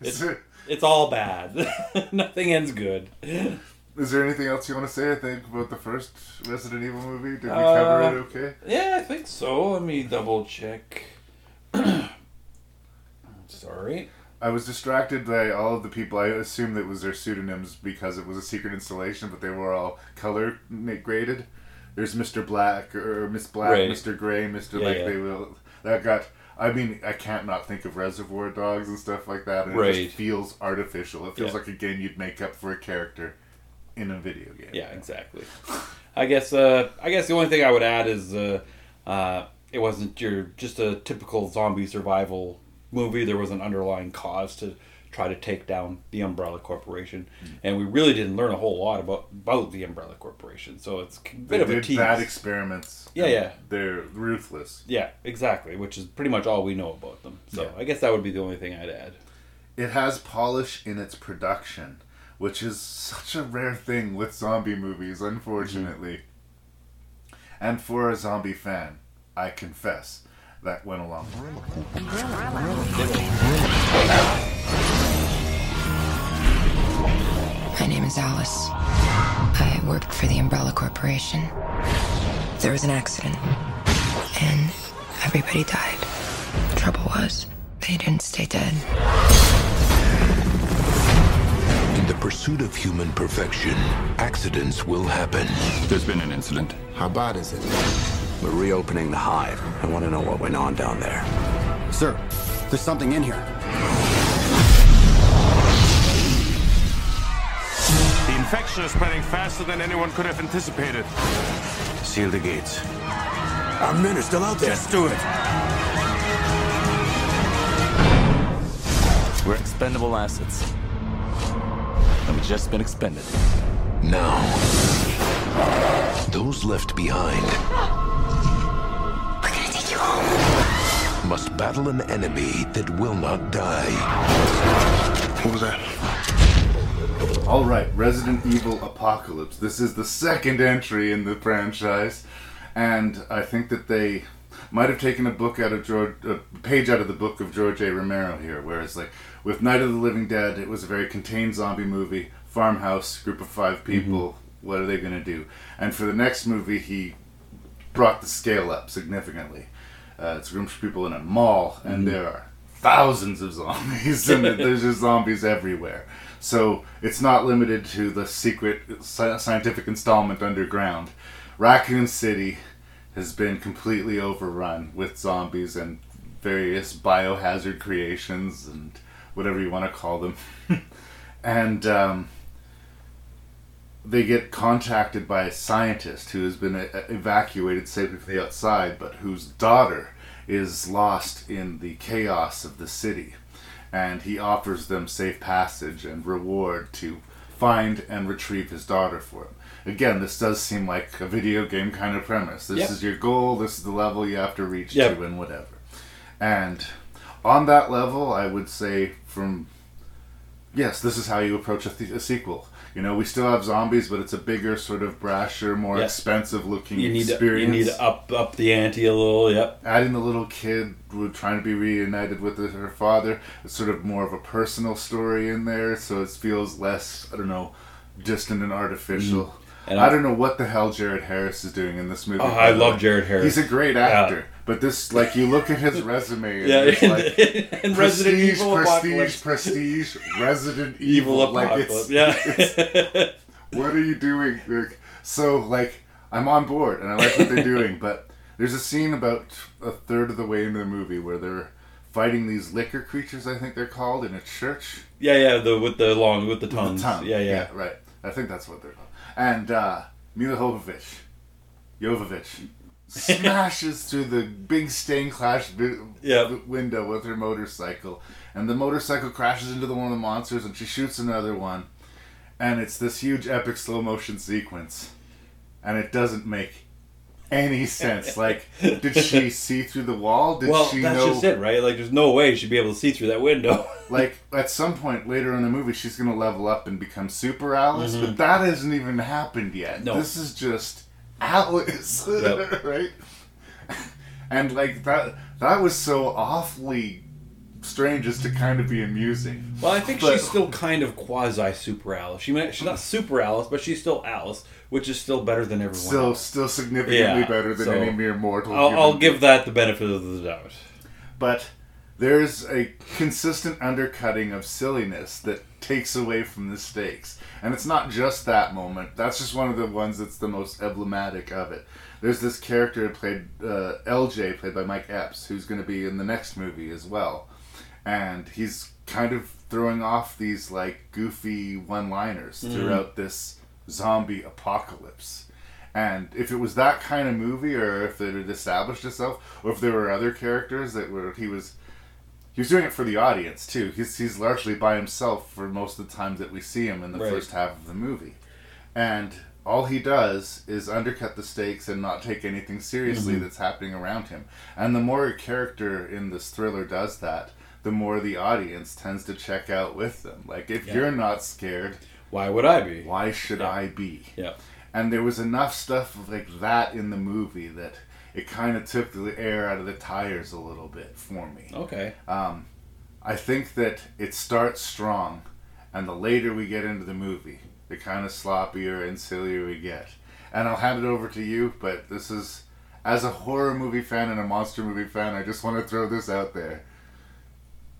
It's 0.00 0.18
there, 0.18 0.42
it's 0.66 0.82
all 0.82 1.10
bad. 1.10 1.54
Nothing 2.12 2.52
ends 2.52 2.72
good. 2.72 3.08
is 3.22 4.10
there 4.10 4.24
anything 4.24 4.46
else 4.48 4.68
you 4.68 4.74
want 4.74 4.86
to 4.86 4.92
say? 4.92 5.12
I 5.12 5.14
think 5.14 5.44
about 5.46 5.70
the 5.70 5.76
first 5.76 6.10
Resident 6.46 6.82
Evil 6.84 7.00
movie. 7.02 7.32
Did 7.40 7.44
we 7.44 7.48
cover 7.48 8.02
Uh, 8.02 8.10
it? 8.10 8.14
Okay. 8.16 8.54
Yeah, 8.66 8.98
I 9.00 9.04
think 9.04 9.26
so. 9.26 9.72
Let 9.72 9.82
me 9.82 10.02
double 10.02 10.44
check. 10.44 11.04
Sorry. 13.64 14.08
I 14.40 14.48
was 14.50 14.66
distracted 14.66 15.24
by 15.24 15.50
all 15.50 15.76
of 15.76 15.82
the 15.82 15.88
people. 15.88 16.18
I 16.18 16.26
assumed 16.28 16.76
that 16.76 16.86
was 16.86 17.02
their 17.02 17.14
pseudonyms 17.14 17.76
because 17.76 18.18
it 18.18 18.26
was 18.26 18.36
a 18.36 18.42
secret 18.42 18.74
installation, 18.74 19.30
but 19.30 19.40
they 19.40 19.48
were 19.48 19.72
all 19.72 19.98
color 20.16 20.58
graded. 21.02 21.46
There's 21.94 22.14
Mr. 22.14 22.44
Black 22.46 22.94
or 22.94 23.30
Miss 23.30 23.46
Black, 23.46 23.70
Right. 23.70 23.90
Mr. 23.90 24.16
Gray, 24.16 24.44
Mr. 24.46 24.80
Yeah, 24.80 24.86
like 24.86 24.98
yeah. 24.98 25.04
they 25.04 25.16
will. 25.16 25.56
That 25.82 26.02
got. 26.02 26.26
I 26.58 26.72
mean, 26.72 27.00
I 27.04 27.12
can't 27.12 27.46
not 27.46 27.66
think 27.66 27.84
of 27.84 27.96
Reservoir 27.96 28.50
Dogs 28.50 28.88
and 28.88 28.98
stuff 28.98 29.26
like 29.26 29.44
that. 29.46 29.66
And 29.66 29.74
It 29.74 29.78
Right. 29.80 29.94
just 29.94 30.14
feels 30.14 30.56
artificial. 30.60 31.26
It 31.28 31.36
feels 31.36 31.52
Yeah. 31.52 31.58
like 31.58 31.68
a 31.68 31.72
game 31.72 32.00
you'd 32.00 32.18
make 32.18 32.40
up 32.42 32.54
for 32.54 32.70
a 32.72 32.76
character 32.76 33.34
in 33.96 34.10
a 34.10 34.18
video 34.20 34.52
game. 34.52 34.70
Yeah, 34.72 34.88
exactly. 34.90 35.44
I 36.16 36.26
guess. 36.26 36.52
Uh, 36.52 36.90
I 37.02 37.10
guess 37.10 37.26
the 37.28 37.34
only 37.34 37.48
thing 37.48 37.64
I 37.64 37.70
would 37.70 37.82
add 37.82 38.06
is 38.08 38.34
uh, 38.34 38.60
uh, 39.06 39.46
it 39.72 39.78
wasn't 39.78 40.20
your 40.20 40.44
just 40.56 40.78
a 40.78 40.96
typical 40.96 41.48
zombie 41.48 41.86
survival 41.86 42.60
movie. 42.94 43.24
There 43.24 43.36
was 43.36 43.50
an 43.50 43.60
underlying 43.60 44.10
cause 44.12 44.56
to 44.56 44.76
try 45.10 45.28
to 45.28 45.36
take 45.36 45.66
down 45.66 45.98
the 46.10 46.20
Umbrella 46.22 46.58
Corporation, 46.58 47.28
mm. 47.44 47.50
and 47.62 47.76
we 47.78 47.84
really 47.84 48.12
didn't 48.14 48.34
learn 48.36 48.50
a 48.50 48.56
whole 48.56 48.82
lot 48.82 48.98
about 49.00 49.28
about 49.32 49.70
the 49.72 49.84
Umbrella 49.84 50.14
Corporation. 50.18 50.78
So 50.78 51.00
it's 51.00 51.18
a 51.18 51.22
They 51.36 51.58
bit 51.58 51.60
of 51.60 51.70
a 51.70 51.80
tease. 51.80 51.96
bad 51.96 52.20
experiments. 52.20 53.08
Yeah, 53.14 53.26
yeah. 53.26 53.52
They're 53.68 54.00
ruthless. 54.02 54.82
yeah, 54.88 55.10
exactly. 55.22 55.76
Which 55.76 55.96
is 55.98 56.04
pretty 56.04 56.30
much 56.30 56.46
all 56.46 56.64
we 56.64 56.74
know 56.74 56.92
about 56.92 57.22
them. 57.22 57.38
So 57.48 57.62
Yeah. 57.62 57.70
I 57.76 57.84
guess 57.84 58.00
that 58.00 58.10
would 58.12 58.24
be 58.24 58.32
the 58.32 58.40
only 58.40 58.56
thing 58.56 58.74
I'd 58.74 58.88
add. 58.88 59.12
It 59.76 59.90
has 59.90 60.18
polish 60.18 60.84
in 60.86 60.98
its 60.98 61.14
production, 61.14 62.00
which 62.38 62.62
is 62.62 62.80
such 62.80 63.34
a 63.36 63.42
rare 63.42 63.74
thing 63.74 64.14
with 64.16 64.34
zombie 64.34 64.74
movies, 64.76 65.20
unfortunately. 65.20 66.16
Mm-hmm. 66.16 67.36
And 67.60 67.80
for 67.80 68.10
a 68.10 68.16
zombie 68.16 68.52
fan, 68.52 68.98
I 69.36 69.50
confess, 69.50 70.22
that 70.64 70.84
went 70.86 71.02
a 71.02 71.06
long 71.06 71.26
way. 71.42 71.50
My 77.78 77.86
name 77.86 78.04
is 78.04 78.16
Alice. 78.16 78.68
I 78.70 79.78
worked 79.86 80.12
for 80.12 80.26
the 80.26 80.38
Umbrella 80.38 80.72
Corporation. 80.72 81.42
There 82.60 82.72
was 82.72 82.82
an 82.82 82.90
accident, 82.90 83.36
and 84.40 84.70
everybody 85.22 85.64
died. 85.64 85.98
The 86.70 86.76
trouble 86.80 87.02
was, 87.14 87.46
they 87.86 87.98
didn't 87.98 88.22
stay 88.22 88.46
dead. 88.46 88.72
In 91.98 92.06
the 92.06 92.14
pursuit 92.20 92.62
of 92.62 92.74
human 92.74 93.12
perfection, 93.12 93.74
accidents 94.16 94.86
will 94.86 95.04
happen. 95.04 95.46
There's 95.88 96.06
been 96.06 96.22
an 96.22 96.32
incident. 96.32 96.74
How 96.94 97.10
bad 97.10 97.36
is 97.36 97.52
it? 97.52 98.23
We're 98.42 98.50
reopening 98.50 99.10
the 99.10 99.16
hive. 99.16 99.60
I 99.82 99.86
want 99.86 100.04
to 100.04 100.10
know 100.10 100.20
what 100.20 100.40
went 100.40 100.56
on 100.56 100.74
down 100.74 101.00
there. 101.00 101.24
Sir, 101.90 102.18
there's 102.68 102.80
something 102.80 103.12
in 103.12 103.22
here. 103.22 103.42
The 108.26 108.36
infection 108.36 108.84
is 108.84 108.92
spreading 108.92 109.22
faster 109.22 109.64
than 109.64 109.80
anyone 109.80 110.10
could 110.12 110.26
have 110.26 110.38
anticipated. 110.40 111.06
Seal 112.02 112.30
the 112.30 112.38
gates. 112.38 112.80
Our 113.80 113.94
men 113.94 114.16
are 114.16 114.22
still 114.22 114.44
out 114.44 114.58
there. 114.58 114.70
Just 114.70 114.90
do 114.90 115.06
it. 115.06 115.18
We're 119.46 119.56
expendable 119.56 120.16
assets. 120.16 120.72
And 122.26 122.36
we've 122.36 122.46
just 122.46 122.70
been 122.70 122.80
expended. 122.80 123.24
Now, 124.02 124.40
those 126.30 126.64
left 126.64 126.96
behind 126.96 128.03
must 131.26 131.56
battle 131.56 131.88
an 131.88 132.00
enemy 132.02 132.64
that 132.72 132.88
will 132.98 133.14
not 133.14 133.50
die. 133.50 133.90
What 135.42 135.52
was 135.52 135.60
that? 135.62 135.80
All 137.48 137.64
right, 137.64 137.88
Resident 137.94 138.44
Evil 138.46 138.82
Apocalypse. 138.84 139.56
This 139.56 139.80
is 139.80 139.94
the 139.94 140.04
second 140.04 140.60
entry 140.60 141.12
in 141.12 141.24
the 141.24 141.36
franchise, 141.36 142.24
and 142.74 143.24
I 143.30 143.42
think 143.42 143.68
that 143.70 143.88
they 143.88 144.24
might 144.70 144.90
have 144.90 145.00
taken 145.00 145.26
a 145.26 145.30
book 145.30 145.58
out 145.58 145.72
of 145.72 145.84
George, 145.84 146.14
a 146.24 146.40
page 146.62 146.88
out 146.88 147.00
of 147.00 147.08
the 147.08 147.14
book 147.14 147.40
of 147.40 147.52
George 147.52 147.80
A. 147.80 147.92
Romero 147.92 148.38
here. 148.38 148.60
Whereas, 148.62 148.96
like 148.96 149.10
with 149.42 149.62
Night 149.62 149.82
of 149.82 149.90
the 149.90 149.98
Living 149.98 150.26
Dead, 150.26 150.58
it 150.58 150.68
was 150.68 150.84
a 150.84 150.86
very 150.86 151.06
contained 151.06 151.54
zombie 151.54 151.84
movie, 151.84 152.30
farmhouse, 152.46 153.22
group 153.22 153.40
of 153.40 153.48
five 153.48 153.78
mm-hmm. 153.78 153.92
people. 153.92 154.38
What 154.62 154.80
are 154.80 154.86
they 154.86 154.98
going 154.98 155.18
to 155.18 155.24
do? 155.24 155.46
And 155.78 155.94
for 155.94 156.04
the 156.04 156.12
next 156.12 156.46
movie, 156.46 156.78
he 156.78 157.14
brought 157.92 158.20
the 158.20 158.26
scale 158.26 158.70
up 158.70 158.90
significantly. 158.90 159.66
Uh, 160.18 160.36
it's 160.38 160.52
rooms 160.52 160.72
for 160.72 160.86
people 160.86 161.06
in 161.06 161.12
a 161.12 161.18
mall, 161.18 161.80
and 161.84 162.06
there 162.06 162.26
are 162.26 162.46
thousands 162.76 163.40
of 163.40 163.52
zombies, 163.52 164.28
and 164.30 164.44
there's 164.44 164.82
just 164.82 165.00
zombies 165.00 165.44
everywhere. 165.44 166.06
So 166.40 166.84
it's 167.02 167.22
not 167.22 167.46
limited 167.46 167.86
to 167.86 168.10
the 168.10 168.26
secret 168.26 169.02
scientific 169.02 169.88
installment 169.88 170.42
underground. 170.42 171.10
Raccoon 171.56 172.06
City 172.06 172.58
has 173.14 173.32
been 173.32 173.58
completely 173.58 174.20
overrun 174.20 174.92
with 174.94 175.16
zombies 175.16 175.76
and 175.76 175.98
various 176.42 176.94
biohazard 176.94 177.78
creations 177.80 178.66
and 178.66 178.92
whatever 179.32 179.60
you 179.60 179.70
want 179.70 179.90
to 179.90 179.98
call 179.98 180.18
them. 180.18 180.36
and 181.42 181.86
um, 181.86 182.28
they 184.04 184.22
get 184.24 184.50
contacted 184.50 185.26
by 185.26 185.44
a 185.44 185.52
scientist 185.52 186.30
who 186.30 186.44
has 186.44 186.56
been 186.56 186.76
uh, 186.76 186.86
evacuated 187.08 187.88
safely 187.88 188.18
from 188.18 188.34
the 188.34 188.42
outside, 188.42 188.98
but 188.98 189.14
whose 189.16 189.46
daughter 189.46 190.14
is 190.46 190.88
lost 190.90 191.48
in 191.48 191.78
the 191.78 191.94
chaos 191.94 192.64
of 192.64 192.76
the 192.78 192.86
city. 192.86 193.34
And 193.92 194.22
he 194.22 194.38
offers 194.38 194.88
them 194.88 195.08
safe 195.08 195.40
passage 195.40 196.04
and 196.04 196.26
reward 196.26 196.92
to 196.94 197.20
find 197.56 198.04
and 198.08 198.28
retrieve 198.28 198.70
his 198.70 198.84
daughter 198.84 199.20
for 199.20 199.44
him. 199.44 199.54
Again, 199.86 200.20
this 200.20 200.38
does 200.38 200.60
seem 200.60 200.86
like 200.86 201.20
a 201.20 201.26
video 201.28 201.64
game 201.66 201.90
kind 201.92 202.16
of 202.16 202.24
premise. 202.24 202.66
This 202.66 202.80
Yep. 202.80 202.90
is 202.90 203.02
your 203.02 203.16
goal, 203.16 203.56
this 203.56 203.78
is 203.78 203.84
the 203.84 203.90
level 203.92 204.26
you 204.28 204.36
have 204.36 204.54
to 204.56 204.64
reach 204.64 204.94
Yep. 204.94 205.16
to, 205.18 205.24
and 205.24 205.38
whatever. 205.38 205.66
And 206.40 206.84
on 207.44 207.66
that 207.66 207.90
level, 207.90 208.32
I 208.32 208.46
would 208.48 208.68
say 208.68 209.12
from 209.26 209.66
yes, 210.74 211.00
this 211.00 211.16
is 211.16 211.26
how 211.26 211.38
you 211.40 211.54
approach 211.56 211.86
a, 211.86 211.90
th- 211.90 212.10
a 212.10 212.20
sequel. 212.20 212.66
You 212.94 213.02
know, 213.02 213.16
we 213.16 213.24
still 213.24 213.50
have 213.50 213.64
zombies, 213.64 214.08
but 214.08 214.20
it's 214.20 214.32
a 214.32 214.38
bigger, 214.38 214.76
sort 214.76 215.02
of 215.02 215.18
brasher, 215.18 215.76
more 215.76 215.98
Yeah. 215.98 216.04
expensive 216.04 216.64
looking 216.64 217.00
You 217.00 217.08
need 217.08 217.26
to, 217.26 217.44
you 217.58 217.66
need 217.66 217.86
to 217.86 218.00
up 218.02 218.30
up 218.30 218.54
the 218.56 218.72
ante 218.72 219.04
a 219.06 219.12
little. 219.14 219.52
Yep. 219.52 219.80
Adding 219.84 220.12
the 220.12 220.20
little 220.20 220.46
kid 220.46 220.94
trying 221.32 221.58
to 221.58 221.64
be 221.64 221.74
reunited 221.74 222.40
with 222.40 222.56
her 222.58 222.88
father, 222.90 223.40
it's 223.64 223.74
sort 223.74 223.88
of 223.88 224.04
more 224.04 224.24
of 224.24 224.32
a 224.32 224.38
personal 224.38 224.94
story 224.94 225.48
in 225.48 225.64
there, 225.64 225.96
so 225.96 226.22
it 226.22 226.28
feels 226.30 226.78
less, 226.78 227.28
I 227.32 227.36
don't 227.36 227.48
know, 227.48 227.74
distant 228.22 228.62
and 228.62 228.72
artificial. 228.72 229.44
Mm-hmm. 229.46 229.63
And 229.86 230.00
I 230.00 230.06
I- 230.06 230.08
don't 230.08 230.22
know 230.22 230.32
what 230.32 230.56
the 230.58 230.66
hell 230.66 230.90
Jared 230.90 231.24
Harris 231.24 231.64
is 231.64 231.72
doing 231.72 231.98
in 231.98 232.08
this 232.08 232.26
movie. 232.26 232.40
Oh, 232.42 232.46
I 232.46 232.70
love. 232.70 232.98
Jared 232.98 233.24
Harris. 233.26 233.44
He's 233.44 233.58
a 233.64 233.68
great 233.68 233.96
Yeah. 233.96 234.06
actor, 234.08 234.46
but 234.66 234.80
this, 234.80 235.12
like, 235.12 235.36
you 235.36 235.46
look 235.46 235.68
at 235.70 235.78
his 235.78 236.00
resume, 236.02 236.60
and 236.60 236.68
Yeah, 236.68 236.80
it's 236.82 237.02
like 237.02 237.38
in 237.84 237.94
Resident 237.94 238.36
prestige, 238.36 238.60
Evil 238.60 238.74
prestige, 238.76 238.96
Apocalypse. 239.04 239.40
prestige, 239.40 240.16
Resident 240.40 240.96
Evil 241.00 241.34
Evil. 241.34 241.52
Like 241.52 241.66
Apocalypse. 241.66 242.10
it's, 242.10 242.78
it's- 242.78 243.34
yeah. 243.72 243.78
what 243.78 243.94
are 243.94 244.02
you 244.02 244.14
doing? 244.14 244.60
Like, 244.66 244.98
so, 245.22 245.58
like, 245.58 245.94
I'm 246.32 246.48
on 246.48 246.64
board 246.66 247.00
and 247.00 247.08
I 247.10 247.16
like 247.16 247.38
what 247.38 247.48
they're 247.48 247.62
doing, 247.64 247.98
but 247.98 248.28
there's 248.58 248.74
a 248.74 248.78
scene 248.78 249.12
about 249.14 249.46
a 249.82 249.90
third 249.90 250.30
of 250.30 250.36
the 250.36 250.46
way 250.46 250.64
into 250.64 250.78
the 250.80 250.84
movie 250.84 251.18
where 251.18 251.38
they're 251.38 251.70
fighting 252.12 252.46
these 252.48 252.72
Licker 252.72 253.02
creatures. 253.02 253.46
I 253.46 253.56
think 253.58 253.74
they're 253.74 253.86
called 253.86 254.24
in 254.24 254.34
a 254.34 254.40
church. 254.40 255.02
Yeah, 255.20 255.36
yeah, 255.36 255.56
the 255.58 255.78
with 255.78 255.98
the 255.98 256.14
long 256.14 256.46
with 256.48 256.60
the 256.60 256.66
With 256.66 256.70
the 256.74 256.80
tongues. 256.80 257.02
tongue. 257.02 257.26
Yeah, 257.26 257.38
yeah, 257.40 257.68
right. 257.72 257.96
I 258.22 258.30
think 258.30 258.48
that's 258.48 258.68
what 258.68 258.80
they're 258.82 258.92
called. 258.92 259.03
And 259.36 259.70
uh, 259.70 260.02
Milla 260.34 260.56
Jovovich, 262.00 262.68
smashes 263.08 264.04
through 264.10 264.24
the 264.24 264.42
big 264.44 264.90
stained 264.90 265.32
glass 265.32 265.68
v- 265.68 265.96
window 266.66 267.06
with 267.08 267.24
her 267.24 267.36
motorcycle, 267.36 268.22
and 268.54 268.68
the 268.68 268.74
motorcycle 268.74 269.30
crashes 269.30 269.70
into 269.72 269.86
the 269.86 269.94
one 269.94 270.06
of 270.06 270.10
the 270.12 270.16
monsters, 270.16 270.64
and 270.64 270.76
she 270.76 270.84
shoots 270.84 271.18
another 271.18 271.54
one, 271.54 271.84
and 272.58 272.80
it's 272.80 272.98
this 272.98 273.20
huge 273.20 273.46
epic 273.46 273.76
slow 273.76 274.02
motion 274.02 274.38
sequence, 274.38 275.12
and 275.82 275.98
it 275.98 276.12
doesn't 276.12 276.46
make 276.46 276.83
any 277.50 277.86
sense. 277.86 278.36
like, 278.36 278.66
did 278.80 279.14
she 279.16 279.50
see 279.64 279.82
through 279.82 280.02
the 280.04 280.16
wall? 280.16 280.58
Did 280.58 280.70
well, 280.70 280.86
she 280.86 281.00
that's 281.00 281.18
know? 281.18 281.28
just 281.28 281.44
it, 281.44 281.58
right? 281.58 281.82
Like, 281.82 281.96
there's 281.96 282.10
no 282.12 282.32
way 282.32 282.54
she'd 282.56 282.70
be 282.70 282.78
able 282.78 282.92
to 282.92 282.98
see 282.98 283.10
through 283.12 283.28
that 283.28 283.40
window. 283.40 283.86
like 284.10 284.36
at 284.52 284.68
some 284.70 284.94
point 284.96 285.28
later 285.28 285.54
in 285.54 285.62
the 285.62 285.68
movie 285.70 285.92
she's 285.94 286.16
gonna 286.18 286.36
level 286.36 286.68
up 286.68 286.86
and 286.86 287.00
become 287.00 287.26
super 287.30 287.74
alice 287.74 288.14
Mhm. 288.14 288.20
but 288.26 288.36
that 288.36 288.60
hasn't 288.60 288.92
even 288.92 289.18
happened 289.18 289.74
yet 289.74 290.04
No. 290.04 290.18
this 290.18 290.36
is 290.36 290.54
just 290.54 291.04
alice 291.40 292.26
Yep. 292.30 292.84
right 292.84 293.08
and 294.50 294.72
like 294.74 295.04
that 295.04 295.34
that 295.58 295.80
was 295.80 295.94
so 295.94 296.28
awfully 296.28 297.24
strange 297.80 298.26
as 298.26 298.40
to 298.42 298.50
kind 298.50 298.78
of 298.80 298.88
be 298.88 299.02
amusing 299.02 299.74
Well, 299.80 299.92
I 299.92 300.00
think 300.00 300.20
But- 300.20 300.32
she's 300.34 300.48
still 300.48 300.68
kind 300.70 301.02
of 301.02 301.16
quasi 301.16 301.72
super 301.72 302.14
Alice. 302.14 302.42
She 302.42 302.52
might, 302.52 302.74
she's 302.74 302.84
not 302.86 302.98
super 302.98 303.40
Alice, 303.42 303.66
but 303.70 303.80
she's 303.80 304.00
still 304.00 304.22
Alice, 304.26 304.64
which 304.94 305.08
is 305.08 305.20
still 305.20 305.42
better 305.42 305.64
than 305.66 305.80
everyone. 305.80 305.94
still 305.94 306.26
else. 306.26 306.40
still 306.40 306.68
significantly 306.68 307.18
Yeah, 307.18 307.48
better 307.48 307.74
than 307.74 307.86
so 307.86 307.90
any 307.92 308.12
mere 308.12 308.34
mortal 308.36 308.72
I'll, 308.74 308.90
I'll 309.00 309.14
give 309.18 309.40
that 309.40 309.64
the 309.64 309.72
benefit 309.72 310.08
of 310.08 310.22
the 310.24 310.40
doubt. 310.40 310.70
but 311.36 311.66
there's 312.16 312.64
a 312.70 312.92
consistent 313.16 313.82
undercutting 313.82 314.52
of 314.52 314.64
silliness 314.64 315.40
that 315.40 315.64
takes 315.80 316.14
away 316.14 316.44
from 316.44 316.70
the 316.70 316.76
stakes. 316.76 317.40
And 317.60 317.74
it's 317.74 317.84
not 317.84 318.08
just 318.08 318.46
that 318.46 318.72
moment. 318.72 319.16
That's 319.16 319.38
just 319.38 319.52
one 319.52 319.68
of 319.68 319.76
the 319.76 319.86
ones 319.86 320.18
that's 320.18 320.38
the 320.38 320.46
most 320.46 320.80
emblematic 320.80 321.50
of 321.50 321.72
it. 321.72 321.84
There's 322.20 322.38
this 322.40 322.60
character 322.60 323.08
played, 323.08 323.48
uh, 323.60 323.94
LJ, 324.06 324.58
played 324.58 324.74
by 324.76 324.84
Mike 324.84 325.06
Epps, 325.10 325.46
who's 325.48 325.64
going 325.64 325.80
to 325.80 325.86
be 325.86 326.06
in 326.06 326.16
the 326.16 326.24
next 326.24 326.56
movie 326.56 326.90
as 326.92 327.04
well. 327.04 327.48
And 328.06 328.48
he's 328.48 328.92
kind 329.06 329.32
of 329.32 329.50
throwing 329.68 330.00
off 330.00 330.38
these, 330.38 330.70
like, 330.70 330.98
goofy 331.10 331.76
one 331.76 332.10
liners 332.10 332.62
Mhm. 332.62 332.72
throughout 332.74 333.16
this 333.16 333.56
zombie 333.88 334.42
apocalypse. 334.42 335.46
And 335.94 336.28
if 336.36 336.50
it 336.50 336.56
was 336.56 336.74
that 336.74 337.00
kind 337.00 337.28
of 337.28 337.34
movie, 337.36 337.74
or 337.74 338.02
if 338.04 338.20
it 338.20 338.34
had 338.34 338.50
established 338.50 339.04
itself, 339.04 339.60
or 339.62 339.70
if 339.72 339.80
there 339.80 339.92
were 339.92 340.10
other 340.10 340.32
characters 340.32 340.92
that 340.94 341.10
were 341.10 341.32
he 341.34 341.46
was 341.46 341.74
he 342.52 342.60
was 342.60 342.68
doing 342.68 342.84
it 342.84 342.92
for 342.92 343.02
the 343.04 343.16
audience 343.16 343.66
too. 343.66 343.90
He's 343.90 344.16
he's 344.18 344.38
largely 344.38 344.74
by 344.74 344.96
himself 344.96 345.52
for 345.52 345.68
most 345.68 345.98
of 345.98 346.08
the 346.08 346.14
times 346.16 346.38
that 346.40 346.50
we 346.52 346.60
see 346.60 346.86
him 346.86 347.02
in 347.04 347.12
the 347.12 347.18
Right. 347.18 347.30
first 347.32 347.50
half 347.52 347.72
of 347.72 347.86
the 347.86 347.94
movie, 347.94 348.34
and 348.94 349.32
all 349.66 349.86
he 349.86 349.98
does 349.98 350.62
is 350.66 350.88
undercut 350.88 351.36
the 351.36 351.42
stakes 351.42 351.88
and 351.88 352.02
not 352.02 352.22
take 352.22 352.44
anything 352.44 352.80
seriously 352.80 353.34
Mhm. 353.36 353.40
that's 353.40 353.56
happening 353.56 353.94
around 353.94 354.28
him. 354.28 354.44
And 354.76 354.94
the 354.94 355.00
more 355.00 355.26
a 355.26 355.32
character 355.34 356.04
in 356.06 356.30
this 356.30 356.50
thriller 356.50 356.84
does 356.84 357.18
that, 357.20 357.50
the 357.82 357.90
more 357.92 358.20
the 358.20 358.36
audience 358.36 358.94
tends 358.94 359.24
to 359.24 359.34
check 359.34 359.70
out 359.70 359.96
with 359.96 360.22
them. 360.22 360.42
Like 360.46 360.70
if 360.70 360.86
Yeah. 360.86 360.94
you're 360.94 361.12
not 361.12 361.42
scared, 361.42 361.96
Why 362.34 362.50
would 362.50 362.64
I 362.64 362.80
be? 362.80 363.02
Why 363.04 363.30
should 363.30 363.62
I 363.62 363.86
be? 363.86 364.22
Yeah. 364.34 364.54
And 364.92 365.12
there 365.12 365.22
was 365.22 365.38
enough 365.38 365.72
stuff 365.72 366.18
like 366.28 366.58
that 366.58 366.92
in 366.92 367.10
the 367.10 367.16
movie 367.16 367.68
that 367.68 367.94
it 368.34 368.48
kind 368.48 368.76
of 368.76 368.86
took 368.86 369.12
the 369.12 369.38
air 369.38 369.70
out 369.70 369.78
of 369.78 369.86
the 369.86 369.92
tires 369.92 370.50
a 370.52 370.58
little 370.58 370.88
bit 370.88 371.12
for 371.14 371.48
me. 371.48 371.70
Okay. 371.72 372.14
Um, 372.26 372.66
I 373.22 373.36
think 373.36 373.74
that 373.74 374.02
it 374.18 374.34
starts 374.34 374.80
strong, 374.80 375.42
and 375.92 376.08
the 376.08 376.12
later 376.16 376.52
we 376.52 376.66
get 376.66 376.84
into 376.84 377.04
the 377.04 377.14
movie, 377.14 377.60
the 377.88 377.96
kind 377.96 378.26
of 378.26 378.32
sloppier 378.32 379.06
and 379.06 379.16
sillier 379.16 379.64
we 379.64 379.78
get. 379.78 380.08
And 380.52 380.66
I'll 380.66 380.74
hand 380.74 381.04
it 381.04 381.06
over 381.06 381.28
to 381.28 381.40
you, 381.40 381.74
but 381.78 382.08
this 382.08 382.32
is, 382.32 382.64
as 383.04 383.22
a 383.22 383.30
horror 383.30 383.74
movie 383.74 384.02
fan 384.02 384.28
and 384.28 384.40
a 384.40 384.44
monster 384.44 384.82
movie 384.82 385.08
fan, 385.08 385.36
I 385.36 385.44
just 385.44 385.62
want 385.62 385.80
to 385.80 385.88
throw 385.88 386.08
this 386.08 386.28
out 386.28 386.52
there. 386.52 386.82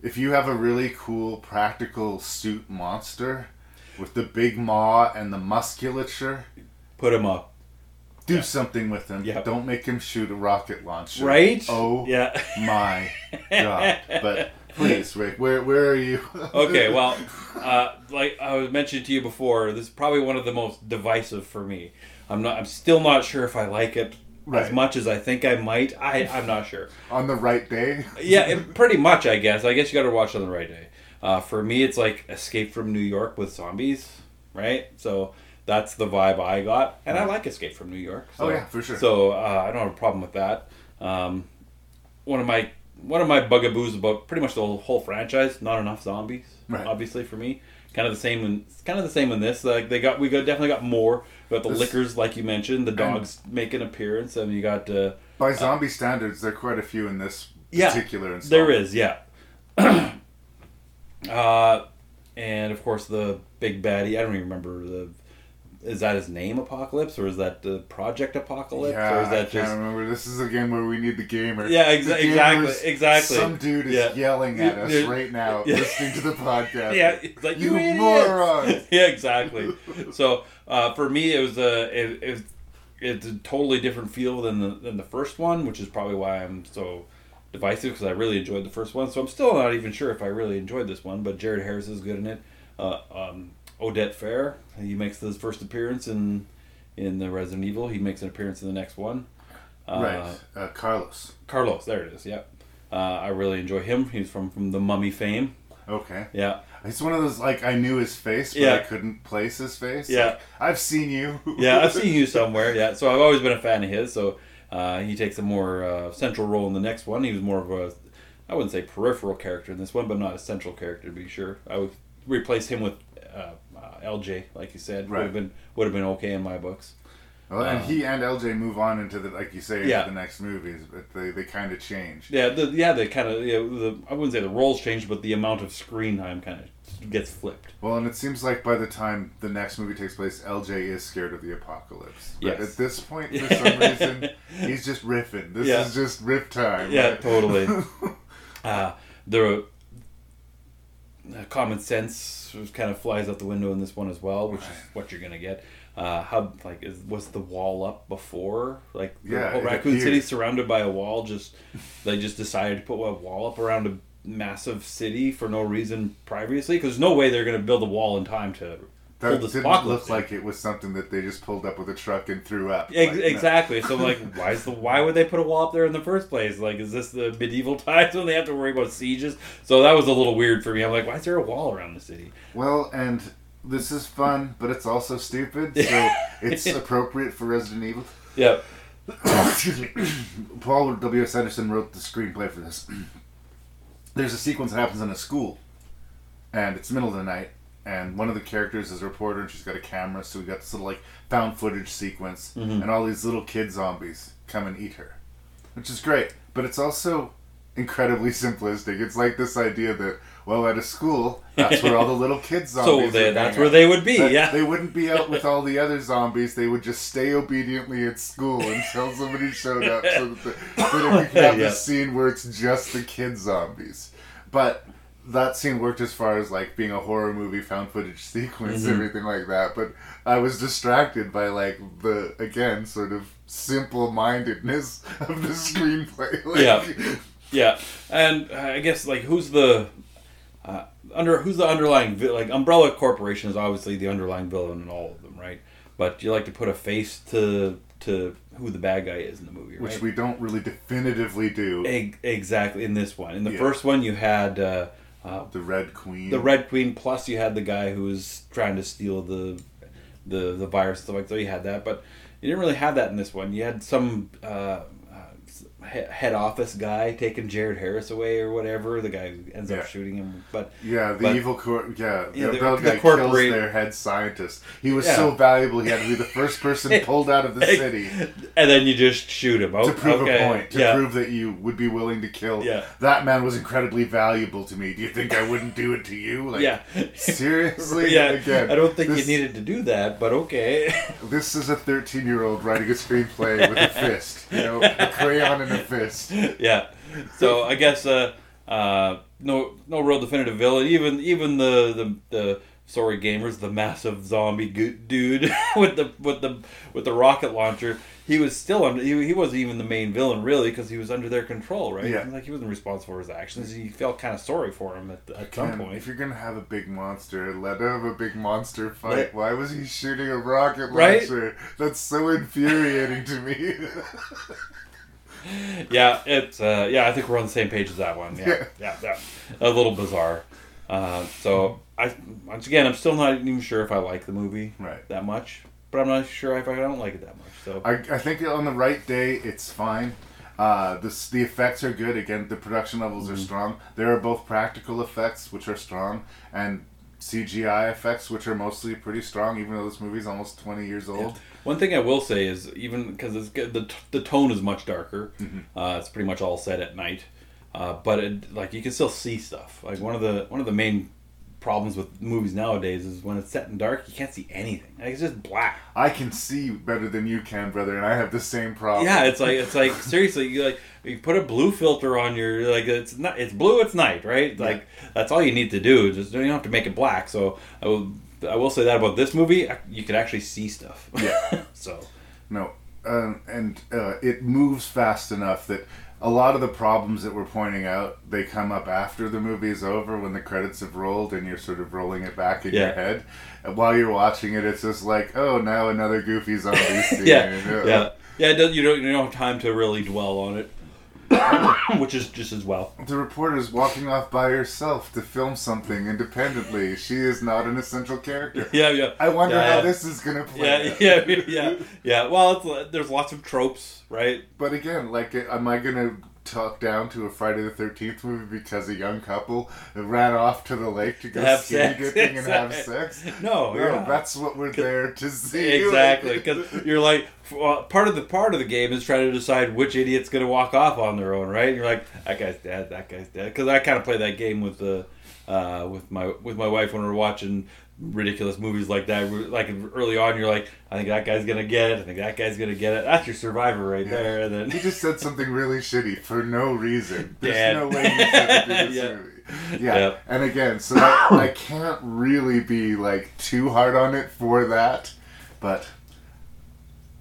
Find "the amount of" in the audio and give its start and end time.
135.22-135.70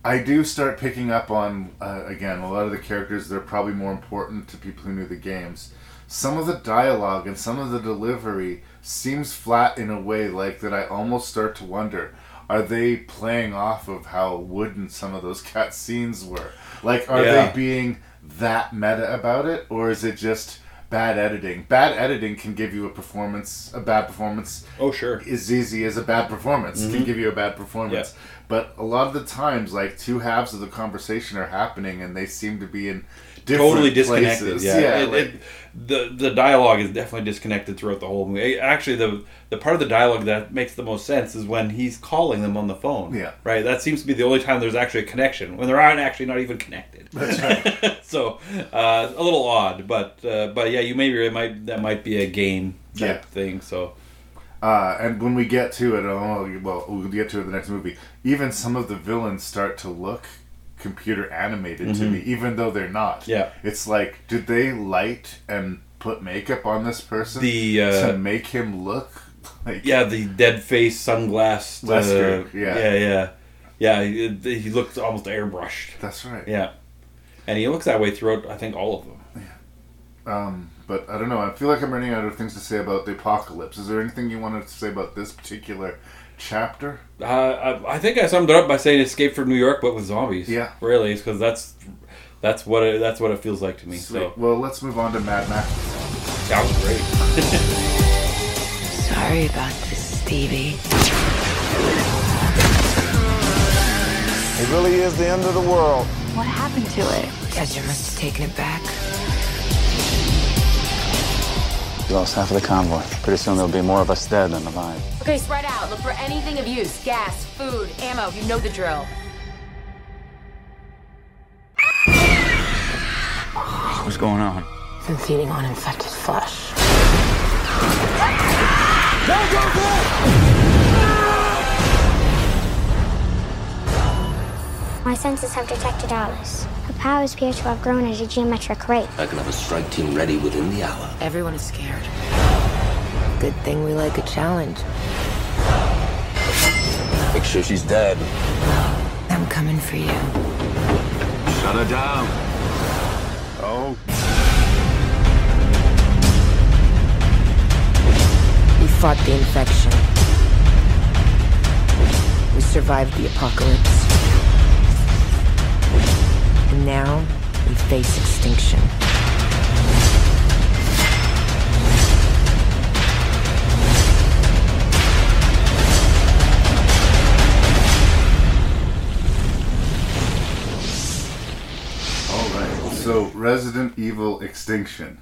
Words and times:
I 0.05 0.17
do 0.19 0.43
start 0.43 0.79
picking 0.79 1.11
up 1.11 1.31
on 1.31 1.71
uh, 1.79 2.03
again 2.05 2.39
a 2.39 2.51
lot 2.51 2.65
of 2.65 2.71
the 2.71 2.77
characters. 2.77 3.29
They're 3.29 3.39
probably 3.39 3.73
more 3.73 3.91
important 3.91 4.47
to 4.49 4.57
people 4.57 4.83
who 4.83 4.93
knew 4.93 5.05
the 5.05 5.15
games. 5.15 5.73
Some 6.07 6.37
of 6.37 6.45
the 6.45 6.55
dialogue 6.55 7.25
and 7.25 7.37
some 7.37 7.57
of 7.57 7.71
the 7.71 7.79
delivery 7.79 8.63
seems 8.83 9.33
flat 9.33 9.77
in 9.79 9.89
a 9.89 9.99
way 9.99 10.27
like 10.27 10.59
that. 10.59 10.73
I 10.73 10.85
almost 10.85 11.29
start 11.29 11.55
to 11.57 11.63
wonder: 11.63 12.13
Are 12.49 12.61
they 12.61 12.97
playing 12.97 13.53
off 13.53 13.87
of 13.87 14.07
how 14.07 14.35
wooden 14.37 14.89
some 14.89 15.15
of 15.15 15.23
those 15.23 15.41
cut 15.53 15.73
scenes 15.73 16.23
were? 16.23 16.51
Like, 16.83 17.09
are 17.09 17.23
Yeah. 17.23 17.47
they 17.47 17.55
being 17.55 17.97
that 18.39 18.73
meta 18.73 19.11
about 19.13 19.45
it, 19.45 19.65
or 19.69 19.89
is 19.89 20.03
it 20.03 20.17
just 20.17 20.59
bad 20.89 21.17
editing? 21.17 21.65
Bad 21.67 21.93
editing 21.97 22.35
can 22.35 22.53
give 22.53 22.73
you 22.73 22.85
a 22.85 22.89
performance, 22.89 23.71
a 23.73 23.79
bad 23.79 24.05
performance. 24.07 24.63
Oh, 24.79 24.91
sure. 24.91 25.19
Is 25.25 25.51
easy 25.51 25.85
as 25.85 25.97
a 25.97 26.03
bad 26.03 26.29
performance 26.29 26.81
can 26.85 27.01
Mhm. 27.01 27.05
give 27.05 27.17
you 27.17 27.29
a 27.29 27.35
bad 27.35 27.55
performance. 27.55 28.13
But 28.47 28.75
a 28.77 28.83
lot 28.83 29.07
of 29.07 29.13
the 29.13 29.23
times, 29.23 29.73
like 29.73 29.97
two 29.97 30.19
halves 30.19 30.53
of 30.53 30.59
the 30.59 30.67
conversation 30.67 31.37
are 31.39 31.47
happening, 31.47 32.01
and 32.03 32.15
they 32.15 32.25
seem 32.27 32.59
to 32.59 32.67
be 32.67 32.89
in 32.89 32.97
different 32.97 33.32
totally 33.45 33.89
disconnected. 33.91 34.49
places. 34.49 34.63
Yeah, 34.65 34.99
it, 35.03 35.09
like- 35.09 35.19
it, 35.25 35.33
the 35.75 36.13
the 36.15 36.29
dialogue 36.29 36.81
is 36.81 36.91
definitely 36.91 37.25
disconnected 37.31 37.77
throughout 37.77 37.99
the 37.99 38.05
whole 38.07 38.27
movie. 38.27 38.59
Actually, 38.59 38.95
the 38.97 39.23
the 39.49 39.57
part 39.57 39.73
of 39.73 39.79
the 39.79 39.87
dialogue 39.87 40.25
that 40.25 40.53
makes 40.53 40.75
the 40.75 40.83
most 40.83 41.05
sense 41.05 41.33
is 41.33 41.45
when 41.45 41.71
he's 41.71 41.97
calling 41.97 42.43
them 42.43 42.55
on 42.57 42.67
the 42.67 42.75
phone. 42.75 43.13
Yeah. 43.15 43.31
right. 43.43 43.63
That 43.63 43.81
seems 43.81 44.01
to 44.01 44.07
be 44.07 44.13
the 44.13 44.23
only 44.23 44.39
time 44.39 44.59
there's 44.59 44.75
actually 44.75 45.01
a 45.01 45.07
connection 45.07 45.57
when 45.57 45.65
they're 45.67 45.75
not 45.77 45.97
actually 45.97 46.27
not 46.27 46.39
even 46.39 46.57
connected. 46.59 47.09
That's 47.11 47.41
right. 47.41 47.97
so 48.03 48.39
uh, 48.71 49.11
a 49.17 49.23
little 49.23 49.45
odd, 49.47 49.87
but 49.87 50.23
uh, 50.23 50.47
but 50.53 50.69
yeah, 50.69 50.81
you 50.81 50.93
maybe 50.93 51.25
it 51.25 51.33
might 51.33 51.65
that 51.65 51.81
might 51.81 52.03
be 52.03 52.17
a 52.17 52.27
game 52.27 52.75
type 52.95 53.21
Yeah. 53.21 53.21
thing. 53.31 53.61
So 53.61 53.93
Uh, 54.61 54.95
and 54.99 55.21
when 55.21 55.33
we 55.35 55.45
get 55.45 55.71
to 55.73 55.95
it, 55.97 56.05
oh, 56.05 56.59
well, 56.63 56.85
we'll 56.87 57.07
get 57.09 57.29
to 57.31 57.39
it 57.39 57.41
in 57.41 57.47
the 57.51 57.57
next 57.57 57.69
movie. 57.69 57.97
Even 58.23 58.51
some 58.51 58.75
of 58.75 58.87
the 58.87 58.95
villains 58.95 59.43
start 59.43 59.77
to 59.79 59.89
look 59.89 60.23
computer 60.83 61.31
animated 61.31 61.95
to 61.95 62.03
Mhm. 62.03 62.11
me, 62.11 62.19
even 62.19 62.55
though 62.57 62.69
they're 62.69 62.87
not. 62.89 63.27
Yeah. 63.27 63.49
It's 63.63 63.87
like, 63.87 64.19
did 64.27 64.45
they 64.45 64.71
light 64.71 65.39
and 65.49 65.79
put 65.97 66.21
makeup 66.21 66.65
on 66.65 66.83
this 66.85 67.01
person 67.01 67.41
The, 67.41 67.81
uh, 67.81 68.07
to 68.07 68.17
make 68.17 68.47
him 68.47 68.83
look 68.83 69.23
like? 69.65 69.83
yeah, 69.85 70.03
the 70.03 70.25
dead 70.25 70.61
face 70.61 71.03
sunglass. 71.03 71.83
Wesker, 71.83 72.53
yeah. 72.53 72.77
yeah, 72.77 72.93
yeah, 72.93 73.29
yeah. 73.79 74.03
He, 74.03 74.59
he 74.59 74.69
looks 74.69 74.97
almost 74.97 75.25
airbrushed. 75.25 75.97
That's 75.99 76.23
right. 76.25 76.47
Yeah, 76.47 76.71
and 77.47 77.57
he 77.57 77.67
looks 77.67 77.85
that 77.85 77.99
way 77.99 78.11
throughout. 78.11 78.45
I 78.47 78.57
think 78.57 78.75
all 78.75 78.99
of 78.99 79.05
them. 79.05 79.19
Um, 80.25 80.69
but 80.87 81.09
I 81.09 81.17
don't 81.17 81.29
know. 81.29 81.39
I 81.39 81.51
feel 81.51 81.67
like 81.67 81.81
I'm 81.81 81.91
running 81.93 82.13
out 82.13 82.23
of 82.25 82.35
things 82.35 82.53
to 82.53 82.59
say 82.59 82.77
about 82.77 83.05
the 83.05 83.11
apocalypse. 83.13 83.77
Is 83.77 83.87
there 83.87 83.99
anything 84.01 84.29
you 84.29 84.39
wanted 84.39 84.63
to 84.67 84.73
say 84.73 84.89
about 84.89 85.15
this 85.15 85.31
particular 85.33 85.97
chapter? 86.47 86.99
Uh, 87.21 87.25
I, 87.25 87.95
I 87.95 87.99
think 87.99 88.17
I 88.17 88.27
summed 88.27 88.49
it 88.49 88.55
up 88.55 88.67
by 88.67 88.77
saying 88.77 88.99
"Escape 89.01 89.33
from 89.33 89.49
New 89.49 89.55
York," 89.55 89.79
but 89.81 89.95
with 89.95 90.05
zombies. 90.05 90.49
Yeah. 90.49 90.73
really, 90.81 91.13
because 91.15 91.39
that's 91.39 91.73
that's 92.41 92.65
what 92.65 92.83
it, 92.83 92.99
that's 92.99 93.19
what 93.19 93.31
it 93.31 93.39
feels 93.39 93.61
like 93.61 93.77
to 93.79 93.89
me. 93.89 93.97
Sweet. 93.97 94.19
So 94.19 94.33
Well, 94.37 94.57
let's 94.59 94.81
move 94.81 94.99
on 94.99 95.13
to 95.13 95.19
Mad 95.21 95.47
Max. 95.49 95.67
that 96.49 96.61
was 96.61 96.83
great. 96.83 96.99
Sorry 99.13 99.45
about 99.45 99.71
this, 99.89 100.21
Stevie. 100.21 100.77
It 104.61 104.69
really 104.69 104.95
is 104.95 105.17
the 105.17 105.27
end 105.27 105.43
of 105.43 105.53
the 105.53 105.61
world. 105.61 106.05
What 106.35 106.45
happened 106.45 106.85
to 106.91 107.01
it? 107.01 107.57
Ezra 107.57 107.83
must 107.85 108.11
have 108.11 108.19
taken 108.19 108.49
it 108.49 108.55
back. 108.57 108.81
We 112.09 112.15
lost 112.15 112.35
half 112.35 112.51
of 112.51 112.61
the 112.61 112.67
convoy. 112.67 113.01
Pretty 113.23 113.37
soon 113.37 113.55
there'll 113.55 113.71
be 113.71 113.81
more 113.81 114.01
of 114.01 114.11
us 114.11 114.27
dead 114.27 114.51
than 114.51 114.65
alive. 114.67 115.01
Okay, 115.21 115.37
spread 115.37 115.65
out. 115.65 115.89
Look 115.89 115.99
for 115.99 116.11
anything 116.11 116.59
of 116.59 116.67
use. 116.67 117.03
Gas, 117.03 117.45
food, 117.45 117.89
ammo. 118.01 118.29
You 118.29 118.45
know 118.47 118.59
the 118.59 118.69
drill. 118.69 119.05
What's 124.03 124.17
going 124.17 124.41
on? 124.41 124.65
Been 125.07 125.17
feeding 125.17 125.49
on 125.49 125.63
infected 125.65 126.11
flesh. 126.11 126.71
My 135.05 135.13
senses 135.15 135.53
have 135.53 135.67
detected 135.67 136.11
Alice. 136.11 136.65
Her 137.03 137.09
powers 137.09 137.33
appear 137.33 137.51
to 137.51 137.63
have 137.63 137.81
grown 137.81 138.05
at 138.05 138.21
a 138.21 138.25
geometric 138.25 138.87
rate. 138.87 139.09
I 139.17 139.25
can 139.25 139.37
have 139.37 139.49
a 139.49 139.51
strike 139.51 139.91
team 139.91 140.15
ready 140.15 140.37
within 140.37 140.69
the 140.69 140.83
hour. 140.83 141.13
Everyone 141.19 141.53
is 141.53 141.61
scared. 141.61 142.01
Good 143.41 143.53
thing 143.65 143.83
we 143.83 143.93
like 143.93 144.17
a 144.17 144.21
challenge. 144.21 144.77
Make 147.33 147.43
sure 147.43 147.61
she's 147.61 147.83
dead. 147.83 148.17
I'm 149.29 149.45
coming 149.47 149.79
for 149.79 149.97
you. 149.97 150.07
Shut 151.59 151.75
her 151.75 151.89
down. 151.89 152.25
Oh, 153.59 153.97
We 158.79 158.87
fought 158.87 159.17
the 159.25 159.33
infection. 159.33 159.91
We 162.55 162.61
survived 162.61 163.13
the 163.17 163.25
apocalypse. 163.27 164.03
And 166.73 166.87
now 166.87 167.19
we 167.69 167.75
face 167.75 168.17
extinction. 168.17 168.79
All 182.31 182.49
right. 182.49 182.91
So, 182.95 183.25
Resident 183.35 183.93
Evil 183.99 184.41
Extinction. 184.41 185.19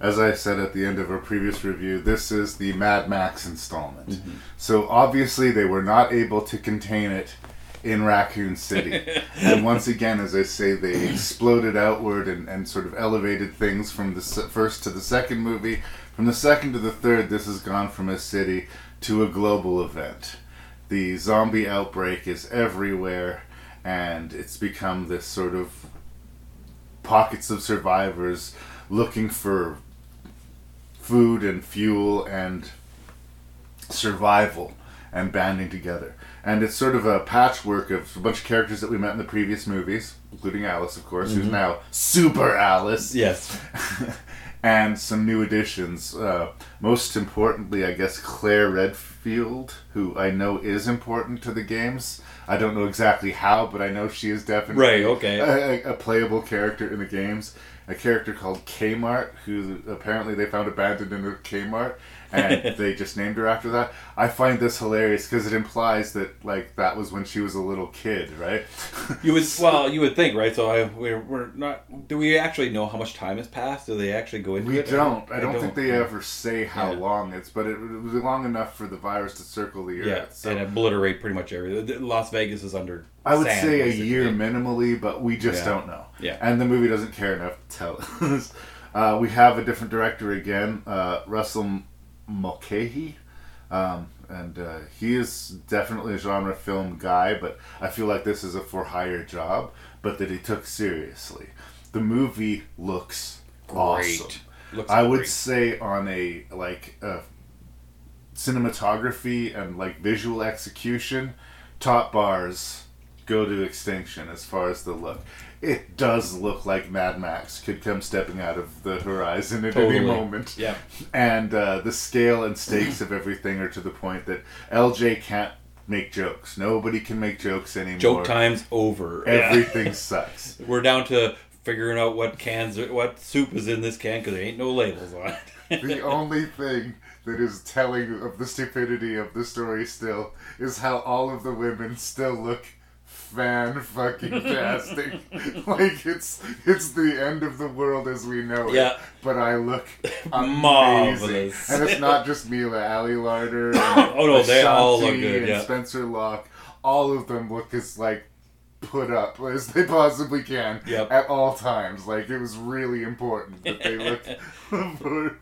As 0.00 0.18
I 0.18 0.34
said 0.34 0.58
at 0.58 0.74
the 0.74 0.84
end 0.84 0.98
of 0.98 1.10
our 1.10 1.16
previous 1.16 1.64
review, 1.64 1.98
this 2.02 2.30
is 2.30 2.58
the 2.58 2.74
Mad 2.74 3.08
Max 3.08 3.46
installment. 3.46 4.10
Mm-hmm. 4.10 4.32
So, 4.58 4.86
obviously, 4.90 5.50
they 5.50 5.64
were 5.64 5.82
not 5.82 6.12
able 6.12 6.42
to 6.42 6.58
contain 6.58 7.10
it 7.10 7.36
in 7.82 8.04
Raccoon 8.04 8.56
City. 8.56 9.00
and 9.36 9.64
once 9.64 9.86
again, 9.86 10.20
as 10.20 10.34
I 10.34 10.42
say, 10.42 10.74
they 10.74 11.08
exploded 11.08 11.76
outward 11.76 12.28
and, 12.28 12.48
and 12.48 12.68
sort 12.68 12.86
of 12.86 12.94
elevated 12.96 13.54
things 13.54 13.90
from 13.90 14.14
the 14.14 14.20
first 14.20 14.82
to 14.84 14.90
the 14.90 15.00
second 15.00 15.38
movie. 15.38 15.82
From 16.14 16.26
the 16.26 16.32
second 16.32 16.72
to 16.74 16.78
the 16.78 16.90
third, 16.90 17.30
this 17.30 17.46
has 17.46 17.60
gone 17.60 17.88
from 17.88 18.08
a 18.08 18.18
city 18.18 18.68
to 19.02 19.22
a 19.24 19.28
global 19.28 19.82
event. 19.82 20.36
The 20.88 21.16
zombie 21.16 21.68
outbreak 21.68 22.26
is 22.26 22.50
everywhere, 22.50 23.44
and 23.84 24.32
it's 24.32 24.56
become 24.56 25.08
this 25.08 25.24
sort 25.24 25.54
of 25.54 25.86
pockets 27.02 27.50
of 27.50 27.62
survivors 27.62 28.54
looking 28.90 29.30
for 29.30 29.78
food 30.94 31.42
and 31.42 31.64
fuel 31.64 32.24
and 32.26 32.70
survival 33.88 34.74
and 35.12 35.32
banding 35.32 35.70
together. 35.70 36.14
And 36.44 36.62
it's 36.62 36.74
sort 36.74 36.96
of 36.96 37.04
a 37.06 37.20
patchwork 37.20 37.90
of 37.90 38.16
a 38.16 38.20
bunch 38.20 38.38
of 38.38 38.44
characters 38.44 38.80
that 38.80 38.90
we 38.90 38.96
met 38.98 39.12
in 39.12 39.18
the 39.18 39.24
previous 39.24 39.66
movies, 39.66 40.14
including 40.32 40.64
Alice, 40.64 40.96
of 40.96 41.04
course, 41.06 41.34
who's 41.34 41.46
Mhm. 41.46 41.50
now 41.52 41.78
Super 41.90 42.56
Alice. 42.56 43.14
Yes. 43.14 43.58
and 44.62 44.98
some 44.98 45.24
new 45.26 45.42
additions. 45.42 46.14
Uh, 46.14 46.48
most 46.80 47.16
importantly, 47.16 47.84
I 47.84 47.92
guess 47.92 48.18
Claire 48.18 48.70
Redfield, 48.70 49.74
who 49.94 50.16
I 50.18 50.30
know 50.30 50.58
is 50.58 50.86
important 50.88 51.42
to 51.42 51.52
the 51.52 51.62
games. 51.62 52.20
I 52.48 52.56
don't 52.56 52.74
know 52.74 52.84
exactly 52.86 53.32
how, 53.32 53.66
but 53.66 53.80
I 53.80 53.88
know 53.88 54.08
she 54.08 54.30
is 54.30 54.44
definitely 54.44 54.82
Right, 54.82 55.04
okay. 55.04 55.80
a, 55.84 55.90
a 55.90 55.94
playable 55.94 56.42
character 56.42 56.90
in 56.92 56.98
the 56.98 57.04
games. 57.06 57.54
A 57.88 57.94
character 57.94 58.32
called 58.32 58.64
Kmart, 58.66 59.30
who 59.46 59.80
apparently 59.88 60.34
they 60.34 60.46
found 60.46 60.68
abandoned 60.68 61.12
in 61.12 61.24
a 61.26 61.30
Kmart, 61.32 61.94
and 62.32 62.76
they 62.76 62.94
just 62.94 63.16
named 63.16 63.36
her 63.36 63.46
after 63.46 63.70
that. 63.70 63.92
I 64.16 64.28
find 64.28 64.58
this 64.60 64.78
hilarious 64.78 65.28
because 65.28 65.46
it 65.46 65.52
implies 65.52 66.12
that 66.12 66.44
like 66.44 66.76
that 66.76 66.96
was 66.96 67.10
when 67.12 67.24
she 67.24 67.40
was 67.40 67.54
a 67.54 67.60
little 67.60 67.88
kid, 67.88 68.30
right? 68.38 68.64
You 69.22 69.32
would 69.34 69.44
well, 69.60 69.90
you 69.90 70.00
would 70.00 70.14
think, 70.16 70.36
right? 70.36 70.54
So 70.54 70.70
I, 70.70 70.84
we're 70.84 71.20
we're 71.20 71.48
not. 71.54 72.08
Do 72.08 72.16
we 72.16 72.38
actually 72.38 72.70
know 72.70 72.86
how 72.86 72.96
much 72.98 73.14
time 73.14 73.36
has 73.38 73.48
passed? 73.48 73.86
Do 73.86 73.96
they 73.98 74.12
actually 74.12 74.42
go 74.42 74.56
into 74.56 74.68
We 74.70 74.78
it? 74.78 74.88
don't. 74.88 75.30
I 75.30 75.40
don't, 75.40 75.58
think 75.60 75.74
they 75.74 75.90
ever 75.90 76.22
say 76.22 76.64
how 76.64 76.92
Yeah. 76.92 76.98
long 76.98 77.32
it's, 77.34 77.50
but 77.50 77.66
it, 77.66 77.72
it 77.72 78.02
was 78.02 78.14
long 78.14 78.44
enough 78.44 78.76
for 78.76 78.86
the 78.86 78.96
virus 78.96 79.34
to 79.34 79.42
circle 79.42 79.84
the 79.84 80.00
earth. 80.00 80.06
Yeah, 80.06 80.24
so 80.30 80.50
and 80.50 80.60
obliterate 80.60 81.20
pretty 81.20 81.34
much 81.34 81.52
everything. 81.52 82.02
Las 82.06 82.30
Vegas 82.30 82.62
is 82.62 82.74
under. 82.74 83.04
I 83.26 83.34
would 83.36 83.46
sand, 83.48 83.66
say 83.68 83.80
a 83.82 83.92
year 83.92 84.24
minimally, 84.28 84.98
but 84.98 85.22
we 85.22 85.36
just 85.36 85.64
Yeah. 85.64 85.70
don't 85.72 85.86
know. 85.86 86.04
Yeah. 86.20 86.38
And 86.40 86.60
the 86.60 86.64
movie 86.64 86.88
doesn't 86.88 87.12
care 87.12 87.34
enough 87.34 87.54
to 87.68 87.76
tell 87.76 87.96
us. 88.34 88.52
uh, 88.94 89.18
we 89.20 89.28
have 89.30 89.58
a 89.58 89.64
different 89.64 89.90
director 89.90 90.32
again, 90.32 90.82
uh, 90.86 91.20
Russell 91.26 91.82
Mulcahy. 92.30 93.16
Um, 93.70 94.08
and 94.28 94.58
uh, 94.58 94.78
he 94.98 95.14
is 95.14 95.50
definitely 95.68 96.14
a 96.14 96.18
genre 96.18 96.54
film 96.54 96.98
guy, 96.98 97.34
but 97.34 97.58
I 97.80 97.88
feel 97.88 98.06
like 98.06 98.24
this 98.24 98.42
is 98.42 98.54
a 98.54 98.60
for 98.60 98.84
hire 98.84 99.24
job, 99.24 99.72
but 100.02 100.18
that 100.18 100.30
he 100.30 100.38
took 100.38 100.66
seriously. 100.66 101.48
The 101.92 102.00
movie 102.00 102.64
looks 102.78 103.40
awesome. 103.68 104.40
Looks 104.72 104.90
I 104.90 105.02
would 105.02 105.18
great. 105.18 105.28
say 105.28 105.78
on 105.78 106.08
a 106.08 106.44
like 106.50 106.96
uh, 107.02 107.20
cinematography 108.34 109.56
and 109.56 109.76
like 109.76 110.00
visual 110.00 110.42
execution, 110.42 111.34
top 111.80 112.12
bars 112.12 112.84
go 113.26 113.44
to 113.44 113.62
extinction 113.62 114.28
as 114.28 114.44
far 114.44 114.70
as 114.70 114.84
the 114.84 114.92
look. 114.92 115.20
It 115.62 115.96
does 115.96 116.34
look 116.34 116.64
like 116.64 116.90
Mad 116.90 117.20
Max 117.20 117.60
could 117.60 117.82
come 117.82 118.00
stepping 118.00 118.40
out 118.40 118.56
of 118.56 118.82
the 118.82 119.00
horizon 119.00 119.64
at 119.66 119.74
Totally. 119.74 119.98
any 119.98 120.06
moment. 120.06 120.56
Yeah. 120.56 120.76
And 121.12 121.52
uh, 121.52 121.80
the 121.80 121.92
scale 121.92 122.44
and 122.44 122.56
stakes 122.56 123.02
of 123.02 123.12
everything 123.12 123.58
are 123.58 123.68
to 123.68 123.80
the 123.80 123.90
point 123.90 124.24
that 124.24 124.40
LJ 124.72 125.20
can't 125.20 125.52
make 125.86 126.12
jokes. 126.12 126.56
Nobody 126.56 127.00
can 127.00 127.20
make 127.20 127.38
jokes 127.38 127.76
anymore. 127.76 127.98
Joke 127.98 128.24
time's 128.24 128.64
over. 128.70 129.22
Yeah. 129.26 129.32
Everything 129.32 129.92
sucks. 129.92 130.58
We're 130.66 130.80
down 130.80 131.04
to 131.06 131.36
figuring 131.62 131.98
out 131.98 132.16
what 132.16 132.38
cans, 132.38 132.78
are, 132.78 132.90
what 132.92 133.18
soup 133.18 133.52
is 133.52 133.68
in 133.68 133.82
this 133.82 133.98
can 133.98 134.20
because 134.20 134.34
there 134.34 134.42
ain't 134.42 134.58
no 134.58 134.70
labels 134.72 135.12
on 135.12 135.36
it. 135.70 135.82
the 135.82 136.00
only 136.00 136.46
thing 136.46 136.94
that 137.26 137.38
is 137.38 137.62
telling 137.64 138.22
of 138.22 138.38
the 138.38 138.46
stupidity 138.46 139.16
of 139.16 139.34
the 139.34 139.44
story 139.44 139.84
still 139.84 140.32
is 140.58 140.78
how 140.78 141.00
all 141.00 141.28
of 141.28 141.42
the 141.42 141.52
women 141.52 141.96
still 141.96 142.34
look 142.34 142.66
fan 143.30 143.80
fucking 143.80 144.42
tastic. 144.42 145.12
like 145.66 146.04
it's 146.06 146.42
it's 146.66 146.90
the 146.92 147.22
end 147.24 147.42
of 147.42 147.58
the 147.58 147.68
world 147.68 148.08
as 148.08 148.26
we 148.26 148.42
know 148.42 148.68
it. 148.68 148.74
Yeah. 148.74 148.98
But 149.22 149.38
I 149.38 149.56
look 149.56 149.86
amazing. 150.32 151.52
And 151.74 151.88
it's 151.88 152.00
not 152.00 152.26
just 152.26 152.50
Milla 152.50 152.86
Ali 152.86 153.12
Larter. 153.12 153.74
Oh, 154.16 154.26
no, 154.26 154.42
they 154.42 154.62
all 154.62 155.00
look 155.00 155.14
good, 155.14 155.40
And 155.42 155.48
yeah. 155.48 155.60
Spencer 155.62 156.04
Locke. 156.04 156.48
All 156.82 157.12
of 157.16 157.26
them 157.26 157.52
look 157.52 157.72
as 157.74 157.98
like 157.98 158.24
put 158.80 159.10
up 159.10 159.38
as 159.40 159.66
they 159.68 159.84
possibly 159.84 160.42
can 160.42 160.80
Yep. 160.86 161.12
at 161.12 161.28
all 161.28 161.54
times. 161.54 162.06
Like 162.06 162.28
it 162.30 162.38
was 162.38 162.56
really 162.56 163.02
important 163.02 163.62
that 163.64 163.82
they 163.82 163.96
looked 163.98 164.28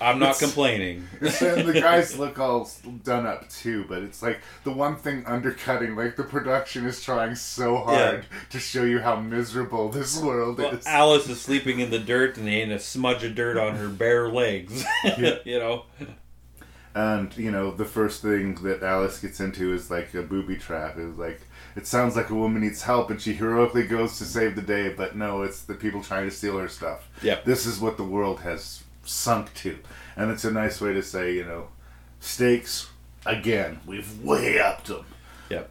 I'm 0.00 0.18
not 0.18 0.38
complaining. 0.38 1.06
and 1.20 1.30
the 1.68 1.72
guys 1.80 2.18
look 2.18 2.38
all 2.38 2.70
done 3.02 3.26
up 3.26 3.48
too, 3.48 3.84
but 3.88 4.02
it's 4.02 4.22
like 4.22 4.40
the 4.64 4.72
one 4.72 4.96
thing 4.96 5.24
undercutting, 5.26 5.96
like 5.96 6.16
the 6.16 6.24
production 6.24 6.86
is 6.86 7.02
trying 7.02 7.34
so 7.34 7.76
hard 7.76 8.26
to 8.50 8.58
show 8.58 8.84
you 8.84 9.00
how 9.00 9.16
miserable 9.16 9.88
this 9.88 10.20
world 10.20 10.58
Well, 10.58 10.74
is. 10.74 10.86
Alice 10.86 11.28
is 11.28 11.40
sleeping 11.40 11.80
in 11.80 11.90
the 11.90 11.98
dirt 12.14 12.36
and 12.38 12.48
ain't 12.48 12.72
a 12.72 12.78
smudge 12.78 13.24
of 13.24 13.34
dirt 13.34 13.56
on 13.56 13.76
her 13.76 13.88
bare 13.88 14.28
legs. 14.28 14.84
Yeah. 15.04 15.38
you 15.44 15.58
know? 15.58 15.84
And 16.94 17.36
you 17.36 17.50
know, 17.50 17.72
the 17.72 17.84
first 17.84 18.22
thing 18.22 18.54
that 18.62 18.82
Alice 18.84 19.18
gets 19.18 19.40
into 19.40 19.72
is 19.72 19.90
like 19.90 20.14
a 20.14 20.22
booby 20.22 20.56
trap. 20.56 20.94
It's 20.96 21.18
like 21.18 21.40
it 21.74 21.88
sounds 21.88 22.14
like 22.14 22.30
a 22.30 22.34
woman 22.36 22.62
needs 22.62 22.82
help, 22.82 23.10
and 23.10 23.20
she 23.20 23.32
heroically 23.32 23.84
goes 23.84 24.16
to 24.18 24.24
save 24.24 24.54
the 24.54 24.62
day, 24.62 24.90
but 24.90 25.16
no, 25.16 25.42
it's 25.42 25.62
the 25.62 25.74
people 25.74 26.04
trying 26.04 26.28
to 26.28 26.34
steal 26.34 26.56
her 26.56 26.68
stuff. 26.68 27.08
Yep. 27.20 27.44
This 27.44 27.66
is 27.66 27.80
what 27.80 27.96
the 27.96 28.04
world 28.04 28.40
has 28.40 28.83
sunk 29.04 29.52
to, 29.54 29.78
and 30.16 30.30
it's 30.30 30.44
a 30.44 30.50
nice 30.50 30.80
way 30.80 30.92
to 30.92 31.02
say, 31.02 31.34
you 31.34 31.44
know, 31.44 31.68
stakes. 32.20 32.88
Again, 33.26 33.80
we've 33.86 34.20
way 34.22 34.58
upped 34.60 34.86
them. 34.88 35.06
Yep. 35.48 35.70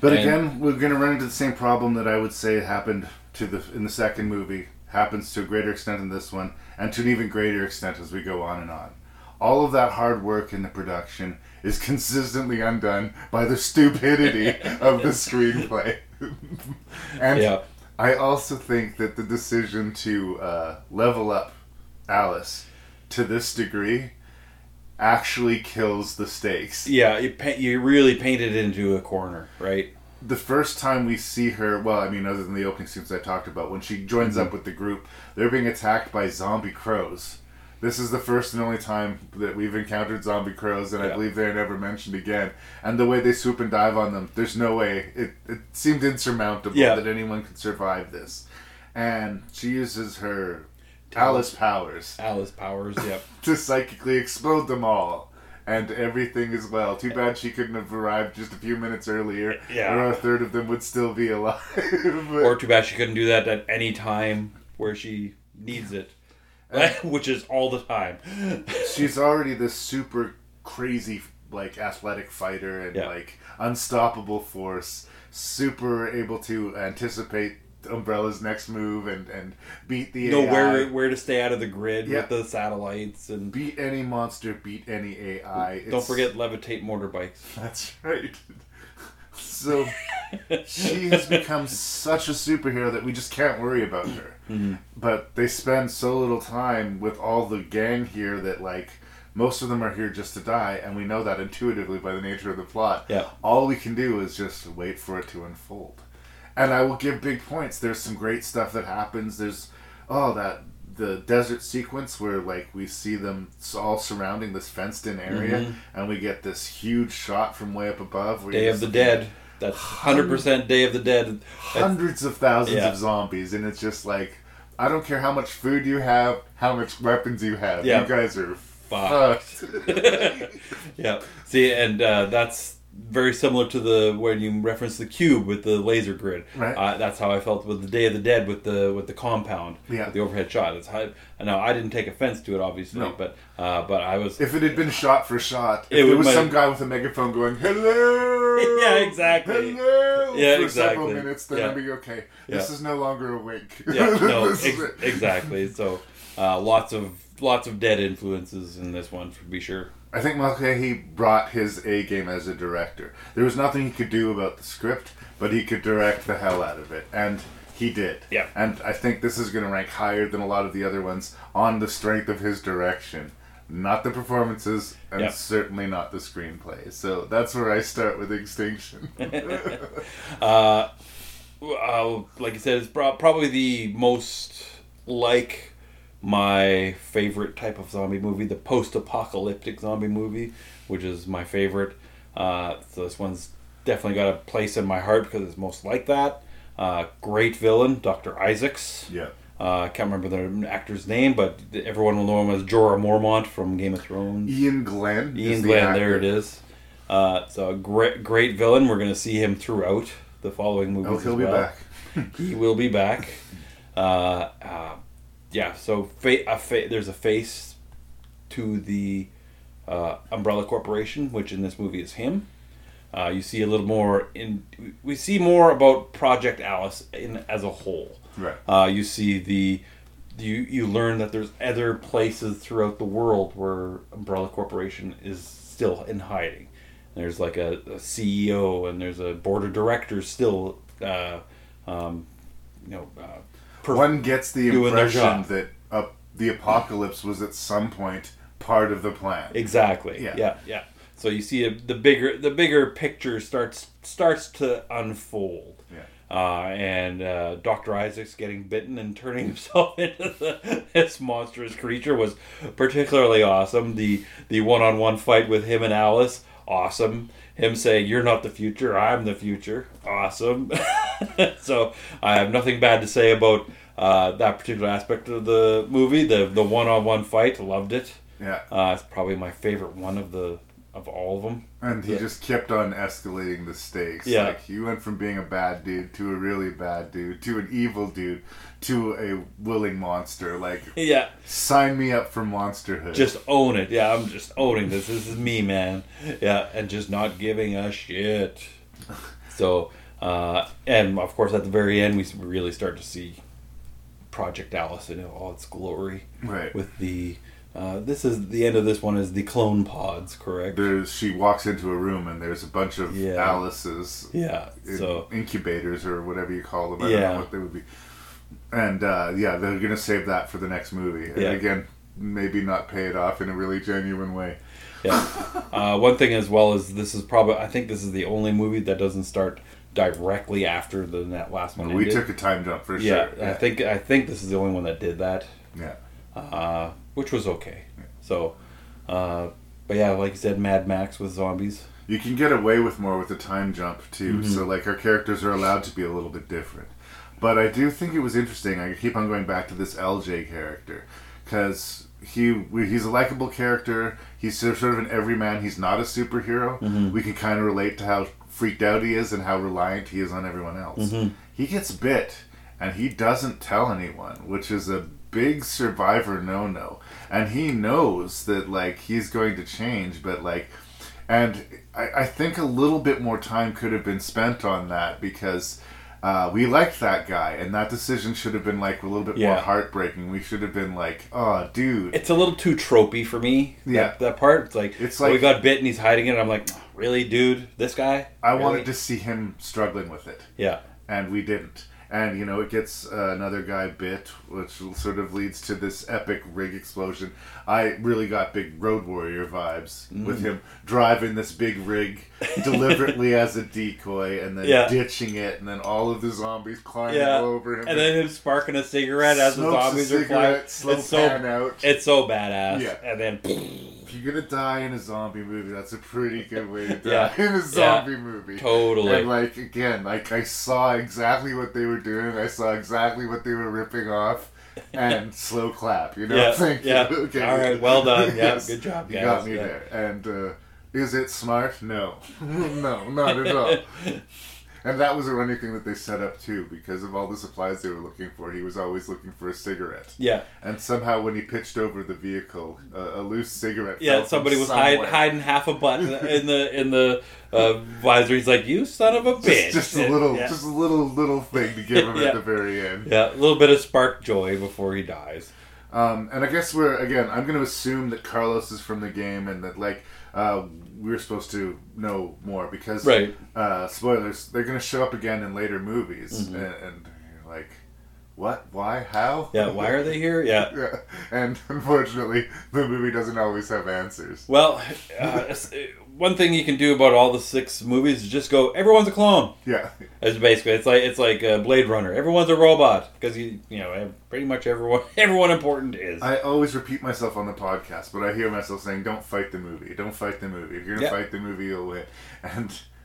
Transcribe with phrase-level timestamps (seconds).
[0.00, 2.60] But And- again, we're going to run into the same problem that I would say
[2.60, 6.52] happened to the in the second movie happens to a greater extent in this one,
[6.76, 8.90] and to an even greater extent as we go on and on.
[9.40, 14.48] All of that hard work in the production is consistently undone by the stupidity
[14.80, 15.98] of the screenplay.
[17.20, 17.60] and Yeah.
[17.98, 21.52] I also think that the decision to uh, level up
[22.12, 22.66] Alice
[23.10, 24.10] to this degree
[24.98, 29.94] actually kills the stakes Yeah, you, pa- you really painted it into a corner, right?
[30.24, 33.18] the first time we see her, well, I mean, other than the opening scenes I
[33.18, 34.46] talked about, when she joins Mm-hmm.
[34.46, 37.38] up with the group, they're being attacked by zombie crows.
[37.80, 41.34] This is the first and only time that we've encountered zombie crows, and I believe
[41.34, 42.52] they're never mentioned again.
[42.84, 45.10] And the way they swoop and dive on them, there's no way.
[45.16, 46.94] It, it seemed insurmountable Yeah.
[46.94, 48.46] that anyone could survive this.
[48.94, 50.66] And she uses her
[51.16, 53.24] Alice powers Alice Powers, yep.
[53.42, 55.30] to psychically explode them all.
[55.64, 56.96] And everything is well.
[56.96, 59.94] Too bad she couldn't have arrived just a few minutes earlier, Yeah.
[59.94, 61.60] or a third of them would still be alive.
[62.32, 66.10] or too bad she couldn't do that at any time where she needs it.
[67.04, 68.18] Which is all the time.
[68.92, 70.34] She's already this super
[70.64, 73.06] crazy, like athletic fighter and Yeah.
[73.06, 75.06] like unstoppable force.
[75.30, 77.58] Super able to anticipate
[77.90, 79.54] Umbrella's next move and and
[79.88, 80.52] beat the know AI.
[80.52, 82.20] where where to stay out of the grid Yeah.
[82.20, 85.78] with the satellites and beat any monster, beat any AI.
[85.78, 87.38] don't It's- forget levitate motorbikes.
[87.56, 88.34] That's right.
[89.34, 89.86] So
[90.66, 94.34] she has become such a superhero that we just can't worry about her.
[94.50, 94.74] Mm-hmm.
[94.96, 98.90] But they spend so little time with all the gang here that like
[99.34, 102.20] most of them are here just to die, and we know that intuitively by the
[102.20, 103.06] nature of the plot.
[103.08, 103.30] Yeah.
[103.42, 106.02] All we can do is just wait for it to unfold.
[106.56, 107.78] And I will give big points.
[107.78, 109.38] There's some great stuff that happens.
[109.38, 109.68] There's
[110.08, 110.62] oh that
[110.94, 115.74] the desert sequence where like we see them all surrounding this fenced in area Mhm.
[115.94, 119.28] and we get this huge shot from way up above where Day of the Dead.
[119.58, 121.26] That's hundred percent Day of the Dead.
[121.28, 122.90] at That's- hundreds of thousands Yeah.
[122.90, 124.36] of zombies and it's just like
[124.78, 127.86] I don't care how much food you have, how much weapons you have.
[127.86, 128.02] Yeah.
[128.02, 129.42] You guys are Fucked.
[129.44, 129.84] fucked.
[130.98, 131.20] yeah.
[131.46, 132.76] See, and uh, that's
[133.08, 136.44] very similar to the when you reference the cube with the laser grid.
[136.54, 136.74] Right.
[136.76, 139.12] Uh, that's how I felt with the Day of the Dead with the with the
[139.14, 139.76] compound.
[139.88, 140.04] Yeah.
[140.06, 140.76] With the overhead shot.
[140.76, 141.08] It's how.
[141.40, 143.14] Now I didn't take offense to it, obviously, No.
[143.16, 144.40] but uh, but I was.
[144.40, 146.86] If it had been shot for shot, if It there was some guy with a
[146.86, 149.72] megaphone going, "Hello, Yeah, exactly.
[149.72, 151.14] hello," Yeah, for several exactly.
[151.14, 151.68] minutes, then Yeah.
[151.70, 152.24] I'd be okay.
[152.48, 153.82] This is no longer a wink.
[153.92, 154.16] yeah.
[154.20, 154.48] No.
[154.50, 155.68] Ex- exactly.
[155.68, 156.00] So
[156.38, 159.88] uh, lots of lots of dead influences in this one, for be sure.
[160.12, 163.14] I think Mulcahy brought his A game as a director.
[163.34, 166.62] There was nothing he could do about the script, but he could direct the hell
[166.62, 167.40] out of it, and
[167.74, 168.24] he did.
[168.30, 168.46] Yeah.
[168.54, 171.00] And I think this is going to rank higher than a lot of the other
[171.00, 173.32] ones on the strength of his direction,
[173.68, 175.30] not the performances, and Yeah.
[175.30, 176.92] certainly not the screenplay.
[176.92, 179.08] So that's where I start with Extinction.
[180.42, 180.88] uh,
[181.62, 184.64] uh, like I said, it's probably the most
[185.06, 185.71] like
[186.22, 190.52] my favorite type of zombie movie, the post-apocalyptic zombie movie,
[190.86, 191.96] which is my favorite.
[192.36, 193.50] Uh, so this one's
[193.84, 196.42] definitely got a place in my heart because it's most like that.
[196.78, 199.08] Uh, great villain, Doctor Isaacs.
[199.12, 199.28] Yeah.
[199.60, 203.46] Uh, I can't remember the actor's name, but everyone will know him as Jorah Mormont
[203.46, 204.50] from Game of Thrones.
[204.50, 205.36] Iain Glen.
[205.36, 206.16] Ian the Glen, there actor.
[206.16, 206.60] it is.
[207.08, 208.88] Uh, so a great great villain.
[208.88, 210.10] We're gonna see him throughout
[210.40, 211.12] the following movies.
[211.12, 211.74] Oh, he'll as
[212.14, 212.36] be back.
[212.36, 213.28] he will be back.
[213.94, 214.94] Uh, uh,
[215.52, 215.74] yeah.
[215.74, 217.74] So fa- a fa- there's a face
[218.50, 219.28] to the
[219.86, 222.46] uh, Umbrella Corporation, which in this movie is him.
[223.14, 224.64] Uh, you see a little more in.
[225.02, 228.18] We see more about Project Alice in as a whole.
[228.36, 228.56] Right.
[228.68, 229.82] Uh, you see the.
[230.38, 236.04] You you learn that there's other places throughout the world where Umbrella Corporation is still
[236.04, 236.68] in hiding.
[237.14, 240.78] There's like a, a CEO and there's a board of directors still.
[241.02, 241.40] Uh,
[241.86, 242.26] um,
[242.86, 243.10] you know.
[243.82, 245.46] Per- One gets the doing their impression job.
[245.46, 246.06] that uh,
[246.36, 249.50] the apocalypse was at some point part of the plan.
[249.54, 250.22] Exactly.
[250.22, 250.34] Yeah.
[250.36, 250.56] Yeah.
[250.66, 250.84] Yeah.
[251.16, 255.82] So you see a, the bigger the bigger picture starts starts to unfold.
[255.92, 256.00] Yeah.
[256.30, 262.14] Uh, and uh, Doctor Isaac's getting bitten and turning himself into the, this monstrous creature
[262.16, 262.36] was
[262.76, 263.94] particularly awesome.
[263.96, 267.28] The the one on one fight with him and Alice, awesome.
[267.54, 270.70] Him saying, "You're not the future, I'm the future," awesome.
[271.60, 271.92] so
[272.22, 276.24] I have nothing bad to say about uh, that particular aspect of the movie.
[276.24, 278.12] The the one on one fight, loved it.
[278.40, 278.60] Yeah.
[278.70, 280.58] Uh, it's probably my favorite one of the
[280.94, 281.64] of all of them.
[281.82, 282.20] And he Yeah.
[282.20, 284.24] just kept on escalating the stakes.
[284.26, 284.44] Yeah.
[284.44, 287.68] Like he went from being a bad dude to a really bad dude to an
[287.72, 288.42] evil dude
[288.82, 290.56] to a willing monster.
[290.58, 291.30] Like Yeah.
[291.44, 293.14] sign me up for monsterhood.
[293.14, 293.90] Just own it.
[293.90, 295.08] Yeah, I'm just owning this.
[295.08, 296.04] This is me, man.
[296.40, 298.62] Yeah, and just not giving a shit.
[299.54, 299.90] So,
[300.22, 303.34] uh, and of course, at the very end, we really start to see
[304.30, 306.22] Project Alice in all its glory.
[306.42, 306.74] Right.
[306.74, 307.36] With the,
[307.74, 310.76] uh, this is the end of this one is the clone pods, correct?
[310.76, 313.34] there's she walks into a room and there's a bunch of Yeah.
[313.36, 317.02] Alice's Yeah, in- so- incubators or whatever you call them.
[317.02, 317.32] I don't Yeah.
[317.32, 317.82] know what they would be.
[318.72, 321.30] And uh, yeah, they're gonna save that for the next movie.
[321.30, 321.50] And Yeah.
[321.52, 324.56] again, maybe not pay it off in a really genuine way.
[325.04, 325.26] Yeah.
[325.72, 328.52] Uh, one thing as well is this is probably I think this is the only
[328.52, 329.58] movie that doesn't start
[329.94, 331.94] directly after the that last one.
[331.94, 333.44] we took a time jump for yeah, sure.
[333.48, 335.46] I think I think this is the only one that did that.
[335.74, 335.94] Yeah.
[337.14, 337.82] Which was okay.
[338.20, 338.54] So,
[339.08, 339.48] uh,
[339.86, 341.84] but yeah, like you said, Mad Max with zombies.
[342.06, 344.38] You can get away with more with the time jump too.
[344.40, 344.46] Mhm.
[344.54, 346.88] So like our characters are allowed to be a little bit different.
[347.40, 348.78] But I do think it was interesting.
[348.80, 351.04] I keep on going back to this LJ character
[351.44, 354.16] because he he's a likable character.
[354.38, 355.62] He's sort of an everyman.
[355.62, 356.80] He's not a superhero.
[356.80, 357.12] Mhm.
[357.12, 360.20] We can kind of relate to how freaked out he is and how reliant he
[360.20, 361.10] is on everyone else.
[361.12, 361.32] Mhm.
[361.54, 362.36] He gets bit
[362.80, 367.00] and he doesn't tell anyone, which is a big survivor no no.
[367.28, 370.68] And he knows that like he's going to change, but like
[371.28, 371.64] and
[371.94, 375.80] I, I think a little bit more time could have been spent on that because
[376.22, 379.36] uh, we liked that guy, and that decision should have been like a little bit
[379.38, 380.30] more heartbreaking.
[380.30, 383.76] We should have been like, "Oh, dude." It's a little too tropey for me.
[383.84, 384.02] Yeah.
[384.02, 384.66] that, that part.
[384.66, 386.38] It's like It's oh, we got bit and he's hiding it.
[386.38, 388.28] I'm like, really, dude, this guy.
[388.40, 388.62] I Really?
[388.62, 390.40] wanted to see him struggling with it.
[390.56, 390.80] Yeah.
[391.08, 391.86] And we didn't.
[392.12, 396.06] And you know, it gets uh, another guy bit, which sort of leads to this
[396.10, 397.32] epic rig explosion.
[397.66, 400.44] I really got big Road Warrior vibes with Mm.
[400.44, 402.20] him driving this big rig
[402.64, 404.88] deliberately as a decoy, and then Yeah.
[404.88, 407.88] ditching it, and then all of the zombies climbing Yeah, all over him.
[407.88, 410.24] and then him sparking a cigarette as the zombies are
[410.68, 411.76] slow it's so out.
[411.82, 412.80] it's so badass.
[412.82, 412.96] Yeah.
[413.02, 413.38] and then
[414.14, 417.10] If you're gonna die in a zombie movie, that's a pretty good way to die
[417.10, 417.32] Yeah.
[417.36, 417.60] in a Yeah.
[417.62, 418.58] zombie movie.
[418.58, 419.14] Totally.
[419.20, 422.36] And like again, like I saw exactly what they were doing.
[422.36, 424.50] I saw exactly what they were ripping off,
[424.92, 426.16] and slow clap.
[426.18, 427.08] You know, Yeah, thank yeah.
[427.10, 427.16] you.
[427.24, 427.42] Okay.
[427.42, 428.36] All right, well done.
[428.36, 429.24] Yeah, good job, You guys.
[429.24, 429.62] got me Yeah.
[429.66, 429.88] there.
[430.10, 430.52] And uh,
[430.92, 431.80] is it smart?
[431.80, 433.76] No, no, not at all.
[434.84, 437.36] And that was a running thing that they set up too, because of all the
[437.36, 438.50] supplies they were looking for.
[438.52, 440.12] He was always looking for a cigarette.
[440.18, 440.42] Yeah.
[440.62, 443.98] And somehow, when he pitched over the vehicle, uh, a loose cigarette.
[443.98, 447.22] fell Yeah, from somebody was hide, hiding half a button in the in the
[447.52, 448.34] uh, visor.
[448.34, 450.48] He's like, "You son of a bitch!" Just, just a little, Yeah.
[450.48, 452.28] just a little, little thing to give him Yeah.
[452.28, 453.06] at the very end.
[453.10, 455.52] Yeah, a little bit of spark joy before he dies.
[455.92, 457.28] Um, and I guess we're again.
[457.30, 460.02] I'm going to assume that Carlos is from the game, and that like
[460.34, 460.64] uh,
[460.98, 463.36] we're supposed to know more because Right.
[463.56, 464.48] Uh, spoilers.
[464.48, 466.54] They're going to show up again in later movies, Mhm.
[466.54, 467.08] and, and
[467.44, 467.68] you're like,
[468.36, 468.66] what?
[468.72, 469.00] Why?
[469.10, 469.50] How?
[469.52, 470.42] Yeah, why are they here?
[470.42, 470.70] Yeah.
[470.76, 470.96] yeah.
[471.30, 474.44] And unfortunately, the movie doesn't always have answers.
[474.48, 474.80] Well,
[475.20, 475.54] uh,
[476.16, 478.70] one thing you can do about all the six movies is just go.
[478.70, 479.54] Everyone's a clone.
[479.66, 479.90] Yeah.
[480.20, 482.12] It's basically it's like it's like uh, Blade Runner.
[482.12, 486.22] Everyone's a robot because you you know pretty much everyone everyone important is.
[486.22, 489.58] I always repeat myself on the podcast, but I hear myself saying, "Don't fight the
[489.58, 489.94] movie.
[489.94, 490.76] Don't fight the movie.
[490.76, 491.10] If you're gonna Yeah.
[491.22, 492.04] fight the movie, you'll win."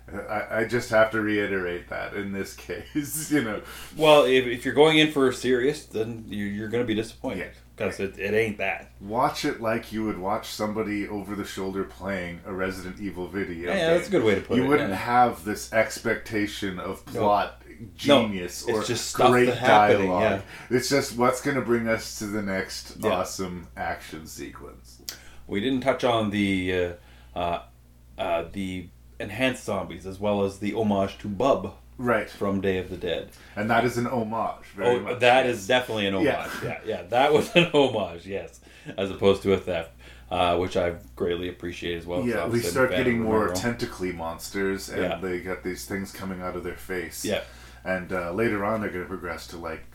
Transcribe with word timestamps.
And 0.10 0.22
I, 0.30 0.60
I 0.60 0.66
just 0.66 0.90
have 0.92 1.12
to 1.12 1.20
reiterate 1.22 1.90
that 1.90 2.14
in 2.14 2.32
this 2.32 2.54
case, 2.68 3.30
you 3.30 3.44
know. 3.44 3.62
Well, 3.98 4.24
if, 4.24 4.46
if 4.46 4.64
you're 4.64 4.74
going 4.74 5.00
in 5.00 5.12
for 5.12 5.30
serious, 5.34 5.86
then 5.86 6.24
you're, 6.30 6.48
you're 6.48 6.70
going 6.70 6.82
to 6.82 6.88
be 6.88 6.96
disappointed. 6.96 7.52
Because 7.78 8.00
it, 8.00 8.18
it 8.18 8.34
ain't 8.34 8.58
that. 8.58 8.92
Watch 9.00 9.46
it 9.46 9.62
like 9.62 9.92
you 9.92 10.04
would 10.06 10.18
watch 10.18 10.48
somebody 10.48 11.08
over 11.08 11.36
the 11.36 11.46
shoulder 11.46 11.84
playing 11.84 12.42
a 12.46 12.52
Resident 12.52 13.00
Evil 13.00 13.28
video. 13.28 13.72
Yeah, 13.72 13.94
that's 13.94 14.08
a 14.08 14.12
good 14.12 14.24
way 14.24 14.34
to 14.36 14.42
put 14.42 14.58
you 14.58 14.64
it, 14.64 14.66
You 14.66 14.72
wouldn't 14.72 14.90
yeah. 14.90 14.96
have 14.96 15.46
this 15.46 15.72
expectation 15.72 16.80
of 16.80 17.06
plot 17.06 17.62
No, 17.80 17.86
genius 17.96 18.68
it's 18.68 18.78
or 18.78 18.84
just 18.84 19.16
great 19.16 19.54
dialogue. 19.54 20.42
It's 20.72 20.90
just 20.90 21.18
what's 21.18 21.40
going 21.42 21.56
to 21.56 21.62
bring 21.62 21.88
us 21.88 22.18
to 22.20 22.26
the 22.26 22.42
next 22.42 22.98
Yeah. 23.00 23.12
awesome 23.12 23.68
action 23.78 24.26
sequence. 24.26 25.02
We 25.46 25.62
didn't 25.62 25.82
touch 25.82 26.04
on 26.04 26.32
the 26.32 26.98
uh, 27.36 27.40
uh, 27.40 27.62
uh, 28.18 28.46
the 28.52 28.90
enhanced 29.20 29.66
zombies 29.66 30.08
as 30.08 30.20
well 30.20 30.44
as 30.44 30.58
the 30.60 30.74
homage 30.74 31.20
to 31.20 31.28
Bub 31.28 31.76
Right. 31.98 32.30
from 32.30 32.62
Day 32.62 32.78
of 32.78 32.90
the 32.90 32.98
Dead. 32.98 33.30
And 33.56 33.70
that 33.70 33.84
is 33.86 33.98
an 33.98 34.06
homage. 34.08 34.66
Very 34.76 34.96
Oh, 34.98 35.00
much. 35.00 35.20
that 35.20 35.46
is 35.46 35.66
definitely 35.68 36.08
an 36.08 36.16
homage. 36.16 36.28
Yeah. 36.28 36.50
Yeah. 36.64 36.80
yeah, 36.86 37.02
that 37.04 37.34
was 37.34 37.54
an 37.56 37.66
homage. 37.74 38.26
Yes, 38.28 38.60
as 38.98 39.10
opposed 39.12 39.42
to 39.44 39.54
a 39.54 39.58
theft, 39.58 39.92
uh, 40.32 40.58
which 40.58 40.78
I 40.78 40.96
greatly 41.16 41.50
appreciate 41.50 41.98
as 41.98 42.06
well. 42.06 42.20
Yeah, 42.26 42.36
we 42.36 42.40
obviously 42.42 42.68
I'm 42.70 42.70
a 42.70 42.72
start 42.72 42.90
getting 42.92 43.20
more 43.22 43.50
tentacly 43.54 44.12
monsters, 44.12 44.90
and 44.90 45.02
Yeah. 45.02 45.20
they 45.20 45.40
got 45.40 45.64
these 45.64 45.86
things 45.86 46.12
coming 46.12 46.42
out 46.42 46.56
of 46.56 46.64
their 46.64 46.76
face. 46.78 47.26
Yeah. 47.26 47.42
And 47.86 48.12
uh, 48.12 48.32
later 48.34 48.66
on, 48.66 48.82
they're 48.82 48.90
going 48.90 49.04
to 49.06 49.08
progress 49.10 49.48
to 49.48 49.58
like 49.58 49.86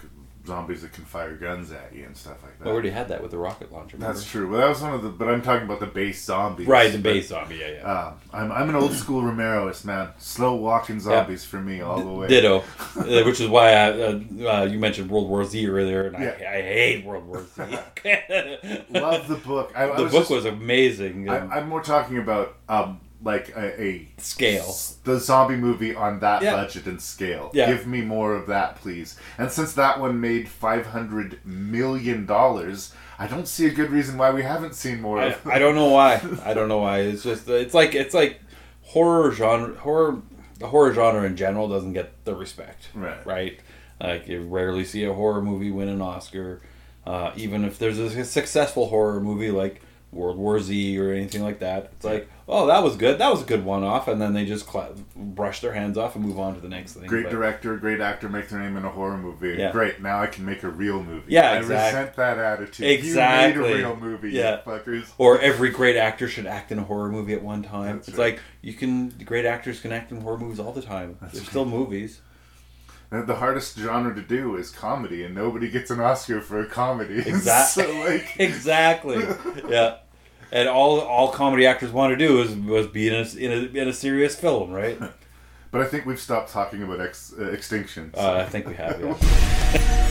zombies 0.47 0.83
that 0.83 0.93
can 0.93 1.05
fire 1.05 1.35
guns 1.37 1.71
at 1.71 1.95
you 1.95 2.05
and 2.05 2.17
stuff 2.17 2.43
like 2.43 2.59
that. 2.59 2.67
I 2.69 2.71
already 2.73 2.91
had 2.91 3.09
that 3.09 3.23
with 3.23 3.31
the 3.31 3.39
rocket 3.39 3.73
launcher. 3.73 3.97
remember? 3.97 4.15
That's 4.15 4.27
true. 4.29 4.49
Well, 4.51 4.61
that 4.61 4.69
was 4.69 4.81
one 4.81 4.93
of 4.95 5.03
the. 5.03 5.09
But 5.09 5.29
I'm 5.29 5.43
talking 5.43 5.65
about 5.67 5.81
the 5.81 5.87
base 5.87 6.25
zombies. 6.25 6.67
Right, 6.67 6.91
the 6.91 6.99
But, 6.99 7.03
base 7.15 7.29
zombie. 7.29 7.57
Yeah, 7.57 7.69
yeah. 7.71 7.87
Uh, 7.87 8.13
I'm, 8.33 8.51
I'm 8.53 8.69
an 8.69 8.75
old 8.75 8.93
school 8.93 9.23
Romeroist 9.23 9.85
man. 9.85 10.09
Slow 10.19 10.55
walking 10.57 10.99
zombies 11.01 11.45
for 11.45 11.61
me 11.61 11.81
all 11.81 12.01
the 12.03 12.11
way. 12.11 12.29
Ditto, 12.29 12.59
uh, 12.97 13.23
which 13.25 13.41
is 13.41 13.49
why 13.49 13.73
I, 13.73 13.91
uh, 13.91 14.21
uh, 14.47 14.65
you 14.71 14.79
mentioned 14.79 15.11
World 15.11 15.29
War 15.29 15.45
Z 15.45 15.67
earlier, 15.69 16.09
and 16.09 16.23
Yeah. 16.23 16.37
I, 16.41 16.57
I 16.59 16.63
hate 16.63 17.05
World 17.05 17.27
War 17.27 17.45
Z. 17.55 17.63
Love 18.91 19.29
the 19.29 19.41
book. 19.45 19.73
I, 19.77 19.85
I 19.91 19.97
the 19.97 20.03
was 20.05 20.13
book 20.13 20.21
just- 20.23 20.31
was 20.31 20.45
amazing. 20.45 21.29
I, 21.29 21.39
um, 21.41 21.51
I'm 21.53 21.69
more 21.69 21.83
talking 21.83 22.19
about 22.19 22.57
um, 22.69 23.01
like 23.25 23.51
a, 23.57 23.81
a 23.83 24.09
Scale. 24.19 24.75
the 25.05 25.19
zombie 25.21 25.57
movie 25.57 25.95
on 25.95 26.21
that 26.21 26.43
Yeah. 26.43 26.57
budget 26.57 26.87
and 26.87 27.01
scale. 27.01 27.51
Yeah. 27.55 27.67
Give 27.71 27.87
me 27.87 28.01
more 28.03 28.35
of 28.35 28.47
that, 28.49 28.77
please. 28.77 29.17
And 29.39 29.51
since 29.51 29.73
that 29.75 30.01
one 30.01 30.21
made 30.21 30.49
five 30.49 30.87
hundred 30.87 31.39
million 31.45 32.27
dollars, 32.27 32.93
I 33.19 33.27
don't 33.29 33.47
see 33.47 33.67
a 33.67 33.71
good 33.71 33.91
reason 33.91 34.19
why 34.19 34.31
we 34.33 34.43
haven't 34.43 34.75
seen 34.75 35.01
more 35.01 35.21
I, 35.21 35.27
of. 35.27 35.47
I 35.47 35.59
don't 35.59 35.75
know 35.75 35.89
why. 35.91 36.21
I 36.45 36.55
don't 36.55 36.69
know 36.69 36.79
why. 36.79 37.01
It's 37.01 37.23
just 37.23 37.49
it's 37.49 37.75
like 37.75 37.95
it's 37.95 38.15
like 38.15 38.41
horror 38.83 39.33
genre 39.33 39.75
horror 39.77 40.21
the 40.59 40.67
horror 40.69 40.93
genre 40.93 41.25
in 41.25 41.37
general 41.37 41.69
doesn't 41.69 41.93
get 41.93 42.25
the 42.25 42.35
respect. 42.35 42.89
Right. 42.95 43.25
Right. 43.27 43.61
Like 44.01 44.27
you 44.29 44.43
rarely 44.43 44.85
see 44.85 45.05
a 45.05 45.13
horror 45.13 45.43
movie 45.43 45.71
win 45.71 45.89
an 45.89 46.03
Oscar. 46.03 46.61
Uh, 47.07 47.33
even 47.37 47.65
if 47.65 47.79
there's 47.79 47.99
a 47.99 48.25
successful 48.25 48.89
horror 48.89 49.21
movie 49.21 49.51
like 49.51 49.81
World 50.13 50.37
War 50.37 50.61
Z 50.61 50.99
or 50.99 51.11
anything 51.11 51.43
like 51.43 51.61
that, 51.61 51.91
it's 51.97 52.05
like, 52.05 52.29
oh, 52.47 52.67
that 52.67 52.83
was 52.83 52.97
good. 52.97 53.17
That 53.19 53.31
was 53.31 53.41
a 53.41 53.47
good 53.47 53.65
one-off, 53.65 54.09
and 54.09 54.21
then 54.21 54.35
they 54.35 54.45
just 54.45 54.67
cla 54.67 54.91
brush 55.17 55.61
their 55.61 55.73
hands 55.73 55.97
off 55.97 56.15
and 56.17 56.23
move 56.25 56.39
on 56.39 56.55
to 56.55 56.61
the 56.61 56.69
next 56.69 56.93
thing. 56.93 57.07
Great 57.07 57.25
But- 57.25 57.31
director, 57.33 57.77
great 57.79 58.01
actor 58.01 58.29
make 58.29 58.49
their 58.51 58.61
name 58.61 58.77
in 58.77 58.85
a 58.85 58.91
horror 58.91 59.17
movie. 59.17 59.57
Yeah. 59.59 59.73
Great, 59.73 60.03
now 60.03 60.21
I 60.21 60.27
can 60.27 60.45
make 60.45 60.63
a 60.65 60.69
real 60.69 61.03
movie. 61.03 61.25
Yeah, 61.33 61.53
I 61.53 61.57
exact- 61.59 61.95
resent 61.95 62.17
that 62.17 62.39
attitude. 62.39 62.87
Exactly. 62.91 63.63
You 63.71 63.75
made 63.77 63.85
a 63.85 63.87
real 63.89 63.97
movie, 63.97 64.31
Yeah. 64.33 64.59
fuckers. 64.67 65.07
Or 65.17 65.41
every 65.41 65.71
great 65.71 65.97
actor 65.97 66.29
should 66.29 66.47
act 66.47 66.71
in 66.71 66.79
a 66.79 66.83
horror 66.85 67.09
movie 67.09 67.33
at 67.33 67.43
one 67.43 67.63
time. 67.63 67.97
That's 67.97 68.09
it's 68.09 68.19
right. 68.19 68.35
like 68.35 68.41
you 68.61 68.75
can 68.75 69.09
great 69.25 69.47
actors 69.47 69.81
can 69.81 69.93
act 69.93 70.13
in 70.13 70.21
horror 70.21 70.37
movies 70.39 70.61
all 70.61 70.73
the 70.73 70.83
time. 70.83 71.17
They're 71.33 71.43
still 71.43 71.65
movies. 71.65 72.21
The 73.11 73.35
hardest 73.35 73.77
genre 73.79 74.15
to 74.15 74.23
do 74.23 74.57
is 74.57 74.71
comedy, 74.71 75.23
and 75.23 75.35
nobody 75.35 75.71
gets 75.71 75.91
an 75.91 76.01
Oscar 76.01 76.41
for 76.41 76.61
a 76.61 76.67
comedy. 76.67 77.19
Exactly. 77.27 77.85
so, 77.85 77.99
like, 78.01 78.27
exactly. 78.39 79.23
Yeah. 79.69 79.97
And 80.53 80.69
all 80.69 81.01
all 81.01 81.33
comedy 81.33 81.67
actors 81.67 81.91
want 81.91 82.13
to 82.13 82.17
do 82.17 82.43
is 82.43 82.55
was 82.55 82.87
be 82.87 83.09
in 83.09 83.15
a, 83.15 83.37
in 83.37 83.51
a 83.51 83.81
in 83.81 83.89
a 83.89 83.93
serious 83.93 84.37
film, 84.37 84.71
right? 84.71 84.99
but 85.71 85.81
I 85.81 85.87
think 85.87 86.05
we've 86.05 86.21
stopped 86.21 86.53
talking 86.53 86.83
about 86.83 87.01
ex, 87.01 87.33
uh, 87.39 87.47
extinction. 87.47 88.13
Uh, 88.15 88.35
I 88.35 88.45
think 88.45 88.69
we 88.69 88.75
have. 88.75 89.01
Yeah. 89.01 89.99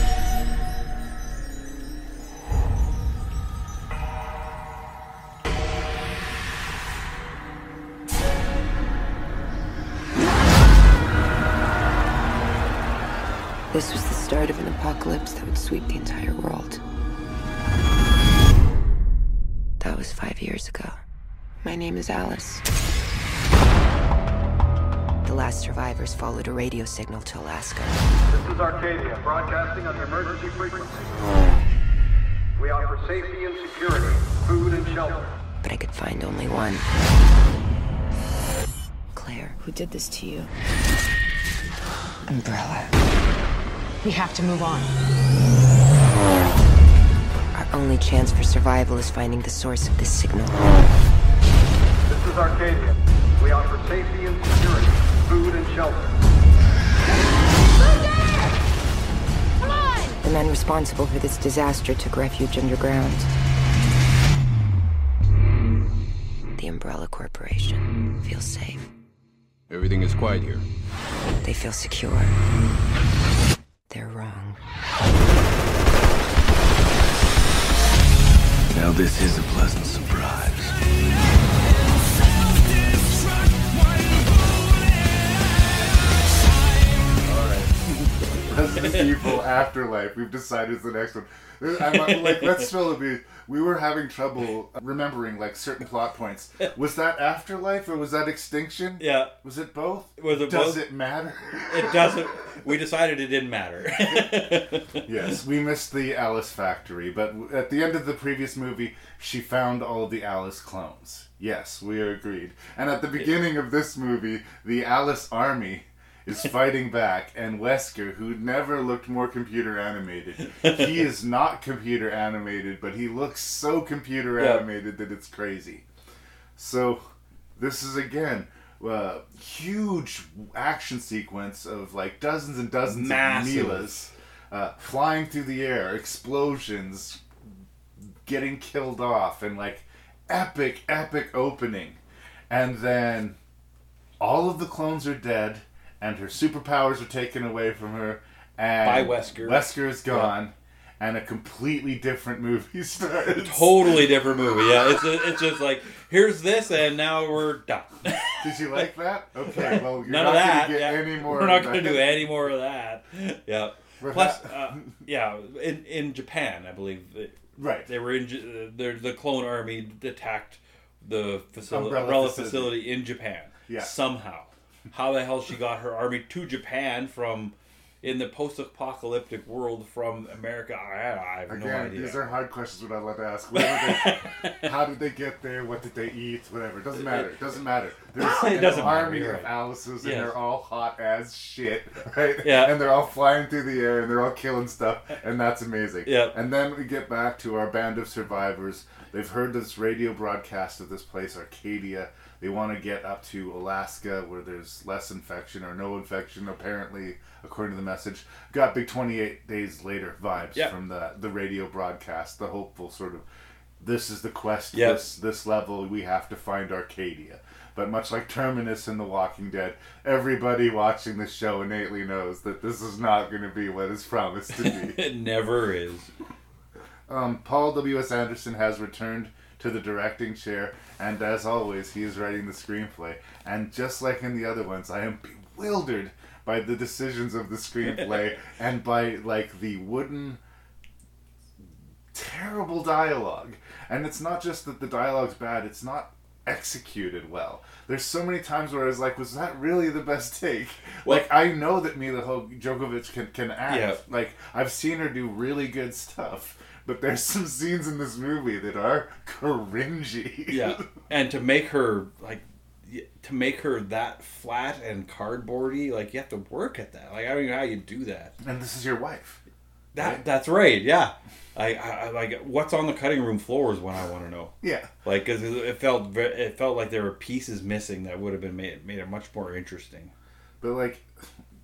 This 13.72 13.90
was 13.90 14.04
the 14.04 14.14
start 14.14 14.50
of 14.50 14.58
an 14.58 14.68
apocalypse 14.68 15.32
that 15.32 15.46
would 15.46 15.56
sweep 15.56 15.88
the 15.88 15.94
entire 15.94 16.34
world. 16.34 16.78
That 19.82 19.98
was 19.98 20.12
five 20.12 20.40
years 20.40 20.68
ago. 20.68 20.88
My 21.64 21.74
name 21.74 21.96
is 21.96 22.08
Alice. 22.08 22.60
The 25.26 25.34
last 25.34 25.60
survivors 25.60 26.14
followed 26.14 26.46
a 26.46 26.52
radio 26.52 26.84
signal 26.84 27.20
to 27.22 27.40
Alaska. 27.40 27.82
This 28.30 28.54
is 28.54 28.60
Arcadia, 28.60 29.18
broadcasting 29.24 29.88
on 29.88 29.96
the 29.96 30.04
emergency 30.04 30.46
frequency. 30.50 30.88
We 32.60 32.70
offer 32.70 32.96
safety 33.08 33.44
and 33.44 33.56
security, 33.68 34.16
food 34.46 34.72
and 34.72 34.86
shelter. 34.94 35.26
But 35.64 35.72
I 35.72 35.76
could 35.76 35.90
find 35.90 36.22
only 36.22 36.46
one. 36.46 36.76
Claire. 39.16 39.56
Who 39.60 39.72
did 39.72 39.90
this 39.90 40.08
to 40.10 40.26
you? 40.26 40.46
Umbrella. 42.28 42.88
We 44.04 44.12
have 44.12 44.32
to 44.34 44.44
move 44.44 44.62
on. 44.62 44.80
Oh. 46.24 46.61
Our 47.72 47.80
only 47.80 47.96
chance 47.96 48.30
for 48.30 48.42
survival 48.42 48.98
is 48.98 49.08
finding 49.08 49.40
the 49.40 49.48
source 49.48 49.88
of 49.88 49.96
this 49.96 50.10
signal. 50.10 50.46
This 50.46 52.26
is 52.26 52.36
Arcadia. 52.36 52.94
We 53.42 53.50
offer 53.50 53.80
safety 53.88 54.26
and 54.26 54.44
security, 54.44 54.86
food 55.26 55.54
and 55.54 55.66
shelter. 55.74 56.08
The 60.22 60.30
men 60.30 60.48
responsible 60.48 61.06
for 61.06 61.18
this 61.18 61.38
disaster 61.38 61.94
took 61.94 62.18
refuge 62.18 62.58
underground. 62.58 63.14
The 66.58 66.66
Umbrella 66.66 67.08
Corporation 67.08 68.20
feels 68.22 68.44
safe. 68.44 68.86
Everything 69.70 70.02
is 70.02 70.14
quiet 70.14 70.42
here. 70.42 70.60
They 71.44 71.54
feel 71.54 71.72
secure. 71.72 72.22
They're 73.88 74.08
wrong. 74.08 74.56
Now 78.76 78.90
this 78.90 79.20
is 79.20 79.38
a 79.38 79.42
pleasant 79.42 79.84
surprise. 79.84 80.50
Resident 88.56 88.94
Evil 88.94 89.42
Afterlife. 89.42 90.16
We've 90.16 90.30
decided 90.30 90.76
is 90.76 90.82
the 90.82 90.92
next 90.92 91.14
one. 91.14 91.26
I'm 91.80 92.22
like, 92.22 92.42
let's 92.42 92.68
spill 92.68 92.92
a 92.92 92.96
beer. 92.98 93.24
We 93.48 93.60
were 93.60 93.78
having 93.78 94.08
trouble 94.08 94.70
remembering 94.80 95.38
like 95.38 95.56
certain 95.56 95.86
plot 95.86 96.14
points. 96.14 96.52
Was 96.76 96.94
that 96.96 97.18
Afterlife 97.18 97.88
or 97.88 97.96
was 97.96 98.10
that 98.12 98.28
Extinction? 98.28 98.96
Yeah. 99.00 99.28
Was 99.44 99.58
it 99.58 99.74
both? 99.74 100.06
Was 100.22 100.40
it 100.40 100.50
Does 100.50 100.76
both? 100.76 100.84
it 100.84 100.92
matter? 100.92 101.34
It 101.74 101.92
doesn't. 101.92 102.26
We 102.64 102.76
decided 102.78 103.18
it 103.18 103.26
didn't 103.26 103.50
matter. 103.50 103.90
yes, 105.08 105.44
we 105.44 105.58
missed 105.58 105.92
the 105.92 106.14
Alice 106.14 106.52
factory, 106.52 107.10
but 107.10 107.34
at 107.52 107.70
the 107.70 107.82
end 107.82 107.96
of 107.96 108.06
the 108.06 108.12
previous 108.12 108.56
movie, 108.56 108.94
she 109.18 109.40
found 109.40 109.82
all 109.82 110.04
of 110.04 110.10
the 110.10 110.22
Alice 110.22 110.60
clones. 110.60 111.26
Yes, 111.40 111.82
we 111.82 112.00
agreed. 112.00 112.52
And 112.76 112.88
at 112.88 113.02
the 113.02 113.08
beginning 113.08 113.56
of 113.56 113.72
this 113.72 113.96
movie, 113.96 114.42
the 114.64 114.84
Alice 114.84 115.28
army 115.32 115.84
is 116.26 116.40
fighting 116.46 116.90
back, 116.90 117.32
and 117.36 117.58
Wesker, 117.60 118.14
who 118.14 118.34
never 118.34 118.80
looked 118.80 119.08
more 119.08 119.28
computer 119.28 119.78
animated, 119.78 120.34
he 120.62 121.00
is 121.00 121.24
not 121.24 121.62
computer 121.62 122.10
animated, 122.10 122.80
but 122.80 122.94
he 122.94 123.08
looks 123.08 123.40
so 123.44 123.80
computer 123.80 124.40
Yeah. 124.40 124.56
animated 124.56 124.98
that 124.98 125.10
it's 125.12 125.28
crazy. 125.28 125.84
So, 126.56 127.00
this 127.58 127.82
is 127.82 127.96
again 127.96 128.46
a 128.84 129.20
huge 129.40 130.24
action 130.54 131.00
sequence 131.00 131.66
of 131.66 131.94
like 131.94 132.18
dozens 132.20 132.58
and 132.58 132.70
dozens 132.70 133.08
Massive. 133.08 133.68
of 133.70 133.80
Millas 133.80 134.10
uh, 134.50 134.72
flying 134.78 135.26
through 135.26 135.44
the 135.44 135.62
air, 135.62 135.94
explosions, 135.96 137.20
getting 138.26 138.58
killed 138.58 139.00
off, 139.00 139.42
and 139.42 139.56
like 139.56 139.82
epic, 140.28 140.82
epic 140.88 141.30
opening. 141.34 141.94
And 142.50 142.78
then 142.78 143.36
all 144.20 144.50
of 144.50 144.58
the 144.58 144.66
clones 144.66 145.06
are 145.06 145.14
dead, 145.14 145.60
and 146.02 146.16
her 146.16 146.26
superpowers 146.26 147.00
are 147.00 147.06
taken 147.08 147.44
away 147.44 147.72
from 147.72 147.92
her. 147.94 148.20
And 148.58 148.86
By 149.08 149.16
Wesker. 149.16 149.48
Wesker 149.48 149.88
is 149.88 150.02
gone, 150.02 150.52
and 151.00 151.16
a 151.16 151.22
completely 151.22 151.94
different 151.98 152.40
movie 152.42 152.82
starts. 152.82 153.58
totally 153.58 154.06
different 154.06 154.36
movie. 154.38 154.68
Yeah, 154.68 154.90
it's 154.92 155.02
it's 155.04 155.40
just 155.40 155.60
like 155.62 155.82
here's 156.10 156.42
this, 156.42 156.70
and 156.70 156.96
now 156.98 157.30
we're 157.30 157.58
done. 157.60 157.82
Did 158.44 158.58
you 158.58 158.68
like 158.68 158.94
that? 158.96 159.28
Okay, 159.34 159.80
well, 159.82 159.98
you're 159.98 160.08
None 160.08 160.24
not 160.24 160.26
of 160.26 160.34
that. 160.34 160.66
gonna 160.66 160.78
get 160.78 160.92
yeah. 160.92 161.00
any 161.00 161.16
more 161.20 161.36
We're 161.36 161.40
of 161.42 161.46
not 161.48 161.62
that. 161.62 161.72
going 161.72 161.84
to 161.84 161.90
do 161.92 161.96
any 161.98 162.26
more 162.26 162.50
of 162.50 162.60
that. 162.60 163.04
Yeah. 163.46 163.70
We're 164.02 164.12
Plus, 164.12 164.44
uh, 164.46 164.74
yeah, 165.06 165.38
in 165.62 165.84
in 165.86 166.12
Japan, 166.12 166.66
I 166.68 166.72
believe, 166.72 167.04
Right. 167.56 167.86
They 167.86 167.98
were 168.00 168.12
in. 168.12 168.26
J- 168.26 168.70
The 168.76 168.92
the 169.00 169.12
clone 169.14 169.44
army 169.44 169.88
attacked 170.02 170.58
the 171.08 171.40
facility, 171.52 171.86
Umbrella 171.86 172.04
umbrella, 172.04 172.28
facility. 172.28 172.50
facility. 172.50 172.90
in 172.92 173.04
Japan. 173.04 173.42
Yeah. 173.68 173.82
Somehow, 173.82 174.40
how 174.90 175.12
the 175.12 175.24
hell 175.24 175.40
she 175.40 175.54
got 175.54 175.80
her 175.80 175.94
army 175.94 176.24
to 176.28 176.46
Japan 176.46 177.06
from 177.08 177.52
in 178.02 178.18
the 178.18 178.26
post-apocalyptic 178.26 179.46
world 179.46 179.86
from 179.88 180.26
America? 180.32 180.74
I, 180.74 181.36
I 181.36 181.40
have 181.42 181.50
no 181.50 181.54
Again, 181.56 181.86
idea. 181.86 182.00
these 182.00 182.16
are 182.16 182.26
hard 182.26 182.50
questions 182.50 182.82
we're 182.82 182.96
not 182.96 183.04
allowed 183.04 183.16
to 183.18 183.24
ask. 183.24 183.50
They, 183.52 184.68
how 184.68 184.84
did 184.86 184.98
they 184.98 185.10
get 185.10 185.40
there? 185.40 185.64
What 185.64 185.82
did 185.82 185.94
they 185.94 186.10
eat? 186.10 186.42
Whatever. 186.50 186.80
It 186.80 186.84
doesn't 186.84 187.04
matter. 187.04 187.28
It 187.30 187.38
doesn't 187.40 187.62
matter. 187.62 187.92
There's 188.14 188.26
It 188.44 188.54
an 188.56 188.60
matter, 188.62 188.82
army 188.82 189.18
you're 189.18 189.34
of 189.34 189.42
right. 189.44 189.52
Alice's 189.52 190.02
and 190.04 190.12
Yes. 190.12 190.20
they're 190.20 190.36
all 190.36 190.62
hot 190.62 190.98
as 190.98 191.36
shit, 191.36 191.82
right? 192.16 192.36
Yeah. 192.44 192.70
And 192.70 192.80
they're 192.80 192.90
all 192.92 193.06
flying 193.06 193.48
through 193.48 193.62
the 193.64 193.80
air 193.80 194.00
and 194.00 194.10
they're 194.10 194.22
all 194.24 194.32
killing 194.32 194.66
stuff, 194.66 195.02
and 195.22 195.40
that's 195.40 195.62
amazing. 195.62 196.04
Yeah. 196.08 196.30
And 196.34 196.52
then 196.52 196.76
we 196.76 196.84
get 196.84 197.08
back 197.08 197.38
to 197.40 197.54
our 197.54 197.68
band 197.68 197.98
of 197.98 198.08
survivors. 198.08 198.84
They've 199.12 199.28
heard 199.28 199.52
this 199.52 199.78
radio 199.78 200.12
broadcast 200.12 200.80
of 200.80 200.88
this 200.88 201.02
place, 201.02 201.36
Arcadia. 201.36 202.08
They 202.42 202.48
want 202.48 202.76
to 202.76 202.82
get 202.82 203.04
up 203.04 203.24
to 203.26 203.52
Alaska 203.56 204.22
where 204.26 204.42
there's 204.42 204.82
less 204.84 205.12
infection 205.12 205.62
or 205.62 205.76
no 205.76 205.96
infection, 205.96 206.48
apparently, 206.48 207.14
according 207.44 207.76
to 207.76 207.80
the 207.80 207.88
message. 207.88 208.24
Got 208.50 208.74
big 208.74 208.88
28 208.88 209.46
days 209.46 209.84
later 209.84 210.16
vibes 210.20 210.56
Yeah. 210.56 210.68
from 210.68 210.88
the, 210.88 211.12
the 211.20 211.30
radio 211.30 211.68
broadcast, 211.68 212.40
the 212.40 212.48
hopeful 212.48 212.90
sort 212.90 213.14
of 213.14 213.20
this 213.80 214.10
is 214.10 214.22
the 214.22 214.28
quest, 214.28 214.74
Yep. 214.74 214.92
this, 214.96 215.16
this 215.16 215.46
level, 215.46 215.86
we 215.86 216.02
have 216.02 216.28
to 216.30 216.36
find 216.36 216.72
Arcadia. 216.72 217.38
But 217.76 217.90
much 217.90 218.10
like 218.10 218.28
Terminus 218.28 218.86
in 218.88 218.98
The 218.98 219.04
Walking 219.04 219.50
Dead, 219.50 219.74
everybody 220.04 220.68
watching 220.68 221.18
the 221.18 221.26
show 221.28 221.62
innately 221.62 222.04
knows 222.04 222.40
that 222.42 222.60
this 222.60 222.82
is 222.82 222.98
not 222.98 223.30
going 223.30 223.42
to 223.42 223.48
be 223.50 223.68
what 223.68 223.88
is 223.90 224.02
promised 224.04 224.50
to 224.56 224.62
be. 224.64 224.68
it 225.02 225.14
never 225.16 225.72
is. 225.72 225.92
Um, 227.08 227.38
Paul 227.44 227.72
W.S. 227.72 228.10
Anderson 228.12 228.54
has 228.54 228.78
returned 228.80 229.28
to 229.60 229.70
the 229.70 229.80
directing 229.80 230.34
chair, 230.34 230.74
and 231.02 231.20
as 231.20 231.44
always, 231.44 231.92
he 231.92 232.04
is 232.04 232.16
writing 232.16 232.46
the 232.46 232.52
screenplay. 232.52 233.16
And 233.44 233.72
just 233.72 234.02
like 234.02 234.22
in 234.22 234.40
the 234.40 234.48
other 234.48 234.62
ones, 234.62 234.88
I 234.88 235.04
am 235.04 235.18
bewildered 235.56 236.12
by 236.44 236.60
the 236.60 236.76
decisions 236.76 237.34
of 237.34 237.50
the 237.50 237.56
screenplay 237.56 238.38
and 238.60 238.84
by 238.84 239.16
like 239.16 239.58
the 239.58 239.78
wooden, 239.78 240.38
terrible 242.14 242.84
dialogue. 242.84 243.54
And 243.90 244.06
it's 244.06 244.20
not 244.20 244.40
just 244.40 244.64
that 244.66 244.78
the 244.78 244.86
dialogue's 244.86 245.34
bad; 245.34 245.66
it's 245.66 245.82
not 245.82 246.12
executed 246.46 247.28
well. 247.28 247.64
There's 247.88 248.04
so 248.04 248.24
many 248.24 248.38
times 248.38 248.72
where 248.72 248.84
I 248.84 248.86
was 248.86 249.00
like, 249.00 249.18
"Was 249.18 249.34
that 249.34 249.58
really 249.58 249.90
the 249.90 250.02
best 250.02 250.40
take?" 250.40 250.68
like 251.04 251.26
I 251.32 251.50
know 251.50 251.80
that 251.80 251.98
Milla 251.98 252.22
Jovovich 252.22 253.12
can 253.12 253.26
can 253.32 253.50
act. 253.50 253.76
Yeah. 253.76 253.96
Like 254.08 254.34
I've 254.54 254.70
seen 254.70 254.98
her 254.98 255.08
do 255.08 255.26
really 255.26 255.66
good 255.66 255.94
stuff. 255.94 256.56
But 256.86 257.00
there's 257.00 257.22
some 257.22 257.46
scenes 257.46 257.86
in 257.86 257.98
this 257.98 258.16
movie 258.16 258.58
that 258.58 258.76
are 258.76 259.08
cringy. 259.26 260.48
yeah, 260.52 260.82
and 261.10 261.30
to 261.30 261.40
make 261.40 261.66
her 261.68 262.06
like 262.20 262.42
to 263.22 263.34
make 263.34 263.60
her 263.60 263.80
that 263.80 264.22
flat 264.22 264.82
and 264.82 265.08
cardboardy, 265.08 265.90
like 265.92 266.12
you 266.12 266.20
have 266.20 266.28
to 266.30 266.44
work 266.50 266.78
at 266.78 266.92
that. 266.92 267.12
Like 267.12 267.26
I 267.26 267.34
don't 267.34 267.46
know 267.46 267.56
how 267.56 267.62
you 267.62 267.76
do 267.76 268.04
that. 268.06 268.34
And 268.46 268.60
this 268.60 268.76
is 268.76 268.84
your 268.84 268.96
wife. 268.96 269.42
That 269.94 270.08
right? 270.08 270.24
that's 270.24 270.48
right. 270.48 270.80
Yeah, 270.82 271.12
I, 271.56 271.74
I, 271.74 271.88
I 271.88 272.10
like 272.10 272.40
what's 272.44 272.72
on 272.72 272.86
the 272.86 272.94
cutting 272.94 273.22
room 273.22 273.38
floor 273.38 273.72
is 273.72 273.78
what 273.78 273.94
I 273.94 274.08
want 274.10 274.24
to 274.24 274.30
know. 274.30 274.52
Yeah. 274.62 274.86
like 275.04 275.24
because 275.24 275.42
it, 275.42 275.78
felt 275.78 276.16
it 276.16 276.56
felt 276.56 276.76
like 276.76 276.90
there 276.90 277.02
were 277.02 277.12
pieces 277.12 277.62
missing 277.62 278.04
that 278.04 278.18
would 278.18 278.32
have 278.32 278.40
been 278.42 278.56
made 278.56 278.86
made 278.86 278.98
it 278.98 279.08
much 279.08 279.26
more 279.34 279.54
interesting. 279.54 280.10
But 280.60 280.72
like 280.72 281.02